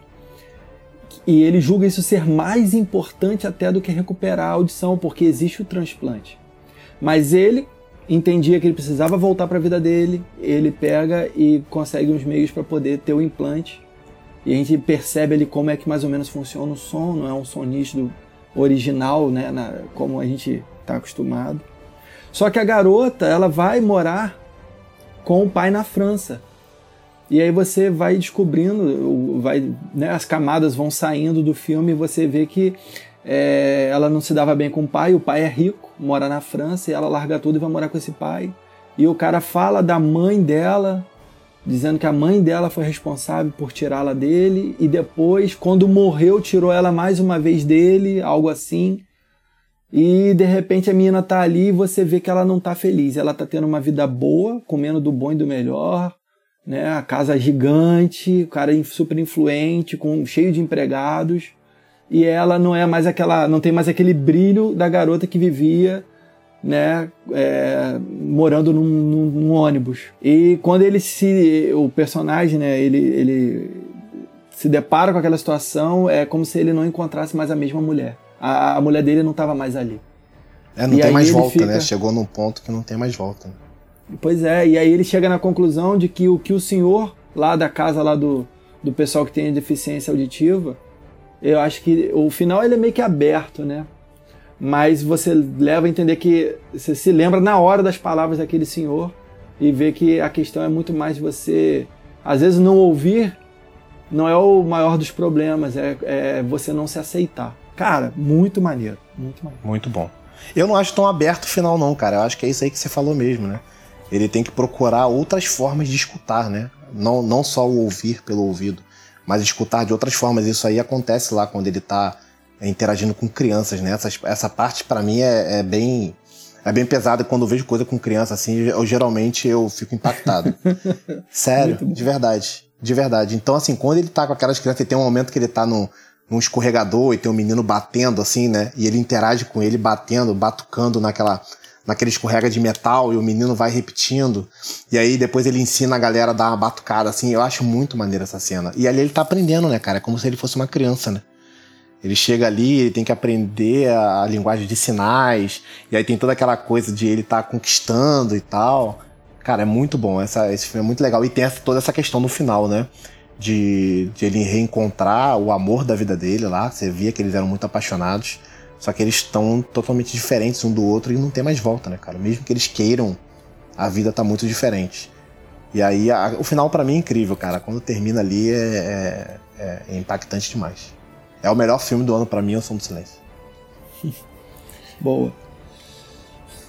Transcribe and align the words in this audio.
E 1.28 1.44
ele 1.44 1.60
julga 1.60 1.88
isso 1.88 2.04
ser 2.04 2.28
mais 2.28 2.74
importante 2.74 3.48
até 3.48 3.72
do 3.72 3.82
que 3.82 3.92
recuperar 3.92 4.48
a 4.48 4.54
audição, 4.54 4.98
porque 4.98 5.26
existe 5.26 5.62
o 5.62 5.66
transplante. 5.66 6.38
Mas 7.02 7.34
ele 7.34 7.68
entendia 8.08 8.60
que 8.60 8.68
ele 8.68 8.74
precisava 8.74 9.18
voltar 9.18 9.48
para 9.48 9.58
a 9.58 9.62
vida 9.62 9.80
dele, 9.80 10.22
ele 10.40 10.72
pega 10.72 11.30
e 11.36 11.64
consegue 11.70 12.12
uns 12.12 12.24
meios 12.24 12.52
para 12.52 12.64
poder 12.64 13.00
ter 13.00 13.14
o 13.14 13.22
implante 13.22 13.85
e 14.46 14.54
a 14.54 14.56
gente 14.56 14.78
percebe 14.78 15.36
ali 15.36 15.46
como 15.46 15.70
é 15.70 15.78
que 15.78 15.90
mais 15.90 16.04
ou 16.04 16.10
menos 16.10 16.30
funciona 16.30 16.72
o 16.72 16.78
som, 16.78 17.14
não 17.14 17.28
é 17.28 17.34
um 17.34 17.44
som 17.44 17.64
nítido 17.64 18.12
original, 18.56 19.30
né, 19.30 19.52
na, 19.52 19.74
como 19.94 20.20
a 20.20 20.26
gente 20.26 20.64
está 20.82 20.98
acostumado. 20.98 21.60
Só 22.32 22.50
que 22.50 22.60
a 22.60 22.64
garota, 22.64 23.26
ela 23.26 23.50
vai 23.50 23.82
morar 23.82 24.38
com 25.24 25.44
o 25.44 25.50
pai 25.50 25.72
na 25.72 25.84
França. 25.84 26.42
E 27.30 27.42
aí 27.42 27.50
você 27.50 27.90
vai 27.90 28.18
descobrindo, 28.18 29.42
vai, 29.42 29.74
né, 29.94 30.10
as 30.10 30.26
camadas 30.26 30.76
vão 30.76 30.92
saindo 30.92 31.42
do 31.42 31.54
filme 31.54 31.92
e 31.92 31.96
você 31.96 32.28
vê 32.28 32.46
que 32.46 32.76
é, 33.26 33.90
ela 33.92 34.10
não 34.10 34.22
se 34.22 34.34
dava 34.34 34.54
bem 34.54 34.70
com 34.70 34.84
o 34.84 34.88
pai, 34.88 35.16
o 35.16 35.20
pai 35.20 35.42
é 35.42 35.48
rico, 35.48 35.90
mora 36.00 36.30
na 36.30 36.40
França 36.40 36.92
e 36.92 36.94
ela 36.94 37.08
larga 37.08 37.40
tudo 37.40 37.56
e 37.56 37.60
vai 37.60 37.70
morar 37.70 37.90
com 37.90 37.98
esse 37.98 38.12
pai. 38.12 38.54
E 38.96 39.08
o 39.08 39.16
cara 39.16 39.42
fala 39.42 39.82
da 39.82 40.00
mãe 40.00 40.42
dela, 40.42 41.06
dizendo 41.66 41.98
que 41.98 42.06
a 42.06 42.14
mãe 42.14 42.42
dela 42.42 42.70
foi 42.70 42.84
responsável 42.84 43.52
por 43.58 43.72
tirá-la 43.72 44.14
dele 44.14 44.76
e 44.80 44.88
depois, 44.88 45.56
quando 45.56 45.88
morreu, 45.88 46.40
tirou 46.40 46.72
ela 46.72 46.92
mais 46.92 47.20
uma 47.20 47.40
vez 47.40 47.64
dele, 47.64 48.22
algo 48.22 48.50
assim. 48.50 49.00
E 49.92 50.34
de 50.34 50.44
repente 50.44 50.90
a 50.90 50.94
menina 50.94 51.24
tá 51.24 51.42
ali 51.42 51.68
e 51.68 51.72
você 51.72 52.04
vê 52.04 52.20
que 52.20 52.30
ela 52.30 52.46
não 52.46 52.60
tá 52.60 52.76
feliz. 52.76 53.18
Ela 53.18 53.34
tá 53.34 53.46
tendo 53.46 53.66
uma 53.66 53.82
vida 53.82 54.06
boa, 54.06 54.62
comendo 54.68 55.00
do 55.00 55.12
bom 55.12 55.32
e 55.32 55.36
do 55.36 55.48
melhor, 55.48 56.14
né? 56.66 56.90
A 56.90 57.02
casa 57.02 57.38
gigante, 57.38 58.44
o 58.44 58.48
cara 58.48 58.72
super 58.84 59.18
influente, 59.18 59.98
com 59.98 60.26
cheio 60.26 60.52
de 60.52 60.60
empregados. 60.60 61.52
E 62.12 62.24
ela 62.24 62.60
não 62.60 62.76
é 62.76 62.86
mais 62.86 63.08
aquela, 63.08 63.48
não 63.48 63.60
tem 63.60 63.72
mais 63.72 63.88
aquele 63.88 64.14
brilho 64.14 64.76
da 64.76 64.88
garota 64.88 65.26
que 65.26 65.40
vivia 65.40 66.04
né, 66.66 67.12
é, 67.32 68.00
morando 68.10 68.74
num, 68.74 68.84
num, 68.84 69.26
num, 69.28 69.52
ônibus. 69.52 70.06
E 70.20 70.58
quando 70.64 70.82
ele 70.82 71.00
se, 71.00 71.72
o 71.76 71.88
personagem, 71.90 72.58
né, 72.58 72.80
ele, 72.80 72.98
ele 72.98 73.72
se 74.50 74.68
depara 74.68 75.14
com 75.14 75.20
aquela 75.20 75.38
situação, 75.38 76.10
é 76.10 76.26
como 76.26 76.44
se 76.44 76.58
ele 76.58 76.74
não 76.74 76.84
encontrasse 76.84 77.38
mais 77.38 77.52
a 77.52 77.56
mesma 77.56 77.80
mulher. 77.80 78.18
A, 78.42 78.78
a 78.78 78.82
mulher 78.82 79.04
dele 79.04 79.22
não 79.22 79.30
estava 79.30 79.54
mais 79.54 79.76
ali. 79.76 80.02
É, 80.76 80.88
não 80.88 80.98
e 80.98 81.02
tem 81.02 81.12
mais 81.12 81.30
volta, 81.30 81.52
fica... 81.52 81.66
né? 81.68 81.80
Chegou 81.80 82.12
num 82.12 82.26
ponto 82.26 82.64
que 82.64 82.72
não 82.72 82.82
tem 82.82 82.98
mais 82.98 83.16
volta. 83.16 83.48
Pois 84.20 84.44
é, 84.44 84.68
e 84.68 84.76
aí 84.76 84.92
ele 84.92 85.04
chega 85.04 85.30
na 85.30 85.38
conclusão 85.38 85.96
de 85.96 86.08
que 86.08 86.28
o 86.28 86.40
que 86.40 86.52
o 86.52 86.60
senhor 86.60 87.16
lá 87.36 87.56
da 87.56 87.70
casa 87.70 88.02
lá 88.02 88.16
do, 88.16 88.48
do 88.84 88.92
pessoal 88.92 89.24
que 89.24 89.32
tem 89.32 89.54
deficiência 89.54 90.10
auditiva, 90.10 90.76
eu 91.44 91.60
acho 91.60 91.84
que 91.84 92.10
o 92.12 92.28
final 92.32 92.64
ele 92.64 92.74
é 92.74 92.78
meio 92.78 92.94
que 92.94 93.04
aberto, 93.04 93.64
né? 93.64 93.86
Mas 94.60 95.04
você 95.04 95.34
leva 95.34 95.86
a 95.86 95.90
entender 95.90 96.16
que 96.16 96.56
você 96.74 96.96
se 96.96 97.12
lembra 97.12 97.40
na 97.40 97.60
hora 97.60 97.84
das 97.84 97.98
palavras 97.98 98.38
daquele 98.38 98.66
senhor 98.66 99.14
e 99.60 99.72
vê 99.72 99.92
que 99.92 100.20
a 100.20 100.30
questão 100.30 100.64
é 100.64 100.68
muito 100.68 100.94
mais 100.94 101.18
você, 101.18 101.88
às 102.24 102.42
vezes, 102.42 102.60
não 102.60 102.78
ouvir 102.78 103.38
não 104.12 104.28
é 104.28 104.36
o 104.36 104.64
maior 104.64 104.98
dos 104.98 105.12
problemas, 105.12 105.76
é, 105.76 105.98
é 106.04 106.44
você 106.44 106.72
não 106.72 106.88
se 106.88 107.00
aceitar. 107.00 107.56
Cara, 107.76 108.14
muito 108.16 108.62
maneiro, 108.62 108.98
muito 109.18 109.44
maneiro. 109.44 109.68
Muito 109.68 109.90
bom. 109.90 110.10
Eu 110.56 110.68
não 110.68 110.76
acho 110.76 110.94
tão 110.94 111.08
aberto 111.08 111.46
o 111.46 111.48
final, 111.48 111.78
não, 111.78 111.94
cara. 111.96 112.18
Eu 112.18 112.22
acho 112.22 112.38
que 112.38 112.46
é 112.46 112.50
isso 112.50 112.64
aí 112.64 112.70
que 112.70 112.78
você 112.78 112.88
falou 112.88 113.16
mesmo, 113.16 113.48
né? 113.48 113.60
Ele 114.12 114.30
tem 114.30 114.44
que 114.44 114.52
procurar 114.52 115.08
outras 115.08 115.46
formas 115.46 115.88
de 115.88 115.96
escutar, 115.96 116.50
né? 116.50 116.70
Não, 116.94 117.22
não 117.22 117.44
só 117.44 117.68
o 117.68 117.80
ouvir 117.84 118.22
pelo 118.22 118.44
ouvido, 118.44 118.82
mas 119.26 119.42
escutar 119.42 119.84
de 119.84 119.92
outras 119.92 120.14
formas. 120.14 120.46
Isso 120.46 120.68
aí 120.68 120.80
acontece 120.80 121.34
lá 121.34 121.48
quando 121.48 121.68
ele 121.68 121.82
tá 121.82 122.16
interagindo 122.62 123.14
com 123.14 123.28
crianças, 123.28 123.82
né? 123.82 123.92
Essa, 123.92 124.10
essa 124.24 124.50
parte 124.50 124.84
para 124.84 125.02
mim 125.02 125.22
é, 125.22 125.60
é, 125.60 125.64
bem 125.64 126.16
é 126.64 126.72
bem 126.72 126.86
pesada 126.86 127.24
quando 127.24 127.44
eu 127.44 127.48
vejo 127.48 127.66
coisa 127.66 127.86
com 127.86 128.00
criança 128.00 128.34
assim, 128.34 128.58
eu 128.58 128.86
geralmente 128.86 129.48
eu 129.48 129.70
fico 129.70 129.94
impactado. 129.94 130.54
Sério, 131.30 131.78
de 131.82 132.04
verdade, 132.04 132.66
de 132.82 132.94
verdade. 132.94 133.36
Então 133.36 133.56
assim, 133.56 133.76
quando 133.76 134.00
ele 134.00 134.08
tá 134.08 134.26
com 134.26 134.34
aquelas 134.34 134.60
crianças, 134.60 134.82
e 134.82 134.86
tem 134.86 134.98
um 134.98 135.04
momento 135.04 135.32
que 135.32 135.38
ele 135.38 135.48
tá 135.48 135.66
no, 135.66 135.90
num 136.30 136.40
escorregador 136.40 137.14
e 137.14 137.18
tem 137.18 137.32
um 137.32 137.36
menino 137.36 137.62
batendo 137.62 138.22
assim, 138.22 138.48
né? 138.48 138.72
E 138.76 138.88
ele 138.88 138.98
interage 138.98 139.46
com 139.46 139.62
ele 139.62 139.78
batendo, 139.78 140.34
batucando 140.34 141.00
naquela 141.00 141.42
naquele 141.86 142.10
escorrega 142.10 142.50
de 142.50 142.60
metal 142.60 143.14
e 143.14 143.18
o 143.18 143.22
menino 143.22 143.54
vai 143.54 143.70
repetindo. 143.70 144.50
E 144.92 144.98
aí 144.98 145.18
depois 145.18 145.46
ele 145.46 145.60
ensina 145.60 145.96
a 145.96 146.00
galera 146.00 146.32
a 146.32 146.34
dar 146.34 146.48
uma 146.48 146.58
batucada 146.58 147.10
assim. 147.10 147.32
Eu 147.32 147.42
acho 147.42 147.64
muito 147.64 147.96
maneira 147.96 148.24
essa 148.24 148.40
cena. 148.40 148.72
E 148.76 148.88
ali 148.88 149.02
ele 149.02 149.12
tá 149.12 149.22
aprendendo, 149.22 149.70
né, 149.70 149.78
cara? 149.78 150.00
É 150.00 150.02
como 150.02 150.18
se 150.18 150.26
ele 150.26 150.36
fosse 150.36 150.56
uma 150.56 150.68
criança, 150.68 151.12
né? 151.12 151.22
Ele 152.06 152.16
chega 152.16 152.46
ali, 152.46 152.82
ele 152.82 152.92
tem 152.92 153.04
que 153.04 153.12
aprender 153.12 153.90
a, 153.90 154.22
a 154.22 154.28
linguagem 154.28 154.68
de 154.68 154.76
sinais, 154.76 155.64
e 155.92 155.98
aí 155.98 156.04
tem 156.04 156.16
toda 156.16 156.34
aquela 156.34 156.56
coisa 156.56 156.92
de 156.92 157.08
ele 157.08 157.22
estar 157.22 157.42
tá 157.42 157.50
conquistando 157.50 158.36
e 158.36 158.42
tal. 158.42 159.00
Cara, 159.40 159.64
é 159.64 159.66
muito 159.66 159.98
bom, 159.98 160.22
essa, 160.22 160.54
esse 160.54 160.68
filme 160.68 160.86
é 160.86 160.88
muito 160.88 161.02
legal. 161.02 161.26
E 161.26 161.30
tem 161.30 161.44
essa, 161.44 161.60
toda 161.62 161.80
essa 161.80 161.92
questão 161.92 162.20
no 162.20 162.28
final, 162.28 162.68
né? 162.68 162.88
De, 163.40 164.12
de 164.14 164.24
ele 164.24 164.44
reencontrar 164.44 165.36
o 165.40 165.52
amor 165.52 165.84
da 165.84 165.96
vida 165.96 166.16
dele 166.16 166.46
lá. 166.46 166.70
Você 166.70 166.92
via 166.92 167.12
que 167.12 167.24
eles 167.24 167.34
eram 167.34 167.48
muito 167.48 167.66
apaixonados. 167.66 168.40
Só 168.78 168.94
que 168.94 169.02
eles 169.02 169.16
estão 169.16 169.64
totalmente 169.74 170.12
diferentes 170.12 170.64
um 170.64 170.72
do 170.72 170.84
outro 170.84 171.12
e 171.12 171.18
não 171.18 171.32
tem 171.32 171.44
mais 171.44 171.60
volta, 171.60 171.90
né, 171.90 171.98
cara? 172.00 172.20
Mesmo 172.20 172.44
que 172.44 172.54
eles 172.54 172.68
queiram, 172.68 173.18
a 173.76 173.90
vida 173.90 174.14
tá 174.14 174.24
muito 174.24 174.46
diferente. 174.46 175.12
E 175.74 175.82
aí, 175.82 176.12
a, 176.12 176.36
o 176.38 176.44
final 176.44 176.70
para 176.70 176.84
mim 176.84 176.94
é 176.94 176.98
incrível, 176.98 177.36
cara. 177.36 177.60
Quando 177.60 177.82
termina 177.82 178.20
ali 178.20 178.52
é, 178.52 179.40
é, 179.58 179.82
é 179.90 179.98
impactante 179.98 180.52
demais. 180.52 180.95
É 181.46 181.50
o 181.52 181.56
melhor 181.56 181.80
filme 181.80 182.04
do 182.04 182.16
ano 182.16 182.26
para 182.26 182.42
mim, 182.42 182.54
é 182.54 182.58
o 182.58 182.62
Som 182.62 182.76
do 182.76 182.84
Silêncio. 182.84 183.20
Boa. 185.00 185.32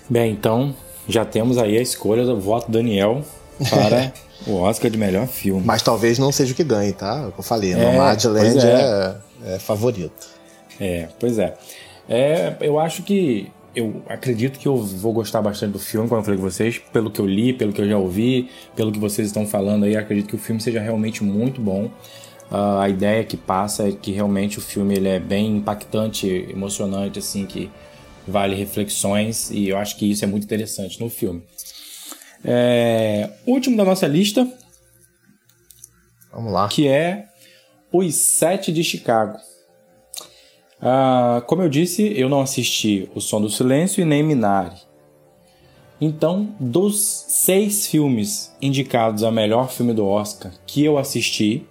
Bem, 0.07 0.32
então 0.32 0.77
já 1.09 1.24
temos 1.24 1.57
aí 1.57 1.78
a 1.78 1.81
escolha 1.81 2.27
do 2.27 2.39
voto 2.39 2.70
Daniel 2.70 3.23
para 3.70 4.12
o 4.47 4.57
Oscar 4.57 4.90
de 4.90 4.98
melhor 4.98 5.27
filme. 5.28 5.62
Mas 5.65 5.81
talvez 5.81 6.19
não 6.19 6.31
seja 6.31 6.53
o 6.53 6.55
que 6.55 6.62
ganhe, 6.62 6.93
tá? 6.93 7.23
É 7.24 7.27
o 7.27 7.32
que 7.32 7.40
eu 7.40 7.43
falei, 7.43 7.73
É, 7.73 7.77
Nomadland 7.77 8.53
pois 8.53 8.65
é. 8.65 9.16
É, 9.47 9.59
favorito. 9.59 10.28
É, 10.78 11.09
pois 11.19 11.39
é. 11.39 11.55
é. 12.07 12.55
Eu 12.61 12.78
acho 12.78 13.03
que. 13.03 13.51
Eu 13.74 14.03
acredito 14.09 14.59
que 14.59 14.69
eu 14.69 14.77
vou 14.77 15.12
gostar 15.12 15.40
bastante 15.43 15.73
do 15.73 15.78
filme, 15.78 16.09
como 16.09 16.20
eu 16.20 16.24
falei 16.24 16.39
com 16.39 16.44
vocês, 16.44 16.78
pelo 16.78 17.11
que 17.11 17.20
eu 17.20 17.27
li, 17.27 17.53
pelo 17.53 17.74
que 17.74 17.81
eu 17.81 17.89
já 17.89 17.98
ouvi, 17.98 18.51
pelo 18.74 18.90
que 18.90 18.98
vocês 18.98 19.27
estão 19.27 19.47
falando 19.47 19.85
aí, 19.85 19.94
acredito 19.97 20.28
que 20.28 20.35
o 20.35 20.39
filme 20.39 20.61
seja 20.61 20.81
realmente 20.81 21.23
muito 21.23 21.61
bom. 21.61 21.90
Ah, 22.51 22.82
a 22.82 22.89
ideia 22.89 23.24
que 23.24 23.36
passa 23.36 23.89
é 23.89 23.93
que 23.93 24.12
realmente 24.12 24.59
o 24.59 24.62
filme 24.62 24.94
ele 24.94 25.09
é 25.09 25.18
bem 25.18 25.56
impactante, 25.56 26.27
emocionante, 26.28 27.18
assim, 27.18 27.47
que 27.47 27.70
vale 28.27 28.55
reflexões, 28.55 29.51
e 29.51 29.68
eu 29.68 29.78
acho 29.78 29.97
que 29.97 30.10
isso 30.10 30.24
é 30.24 30.27
muito 30.27 30.44
interessante 30.44 31.01
no 31.01 31.09
filme. 31.09 31.43
É, 32.44 33.31
último 33.47 33.77
da 33.77 33.85
nossa 33.85 34.06
lista, 34.06 34.48
Vamos 36.32 36.52
lá. 36.52 36.68
que 36.68 36.86
é 36.86 37.28
Os 37.90 38.14
Sete 38.14 38.73
de 38.73 38.85
Chicago. 38.85 39.39
Ah, 40.81 41.43
como 41.47 41.62
eu 41.62 41.68
disse, 41.68 42.02
eu 42.16 42.28
não 42.28 42.43
assisti 42.43 43.09
O 43.14 43.20
Som 43.20 43.40
do 43.40 43.48
Silêncio 43.48 44.02
e 44.02 44.05
nem 44.05 44.23
Minari. 44.23 44.77
Então, 45.98 46.55
dos 46.60 47.24
seis 47.28 47.86
filmes 47.86 48.55
indicados 48.60 49.23
a 49.23 49.31
melhor 49.31 49.70
filme 49.70 49.94
do 49.94 50.06
Oscar 50.06 50.52
que 50.66 50.85
eu 50.85 50.98
assisti, 50.98 51.66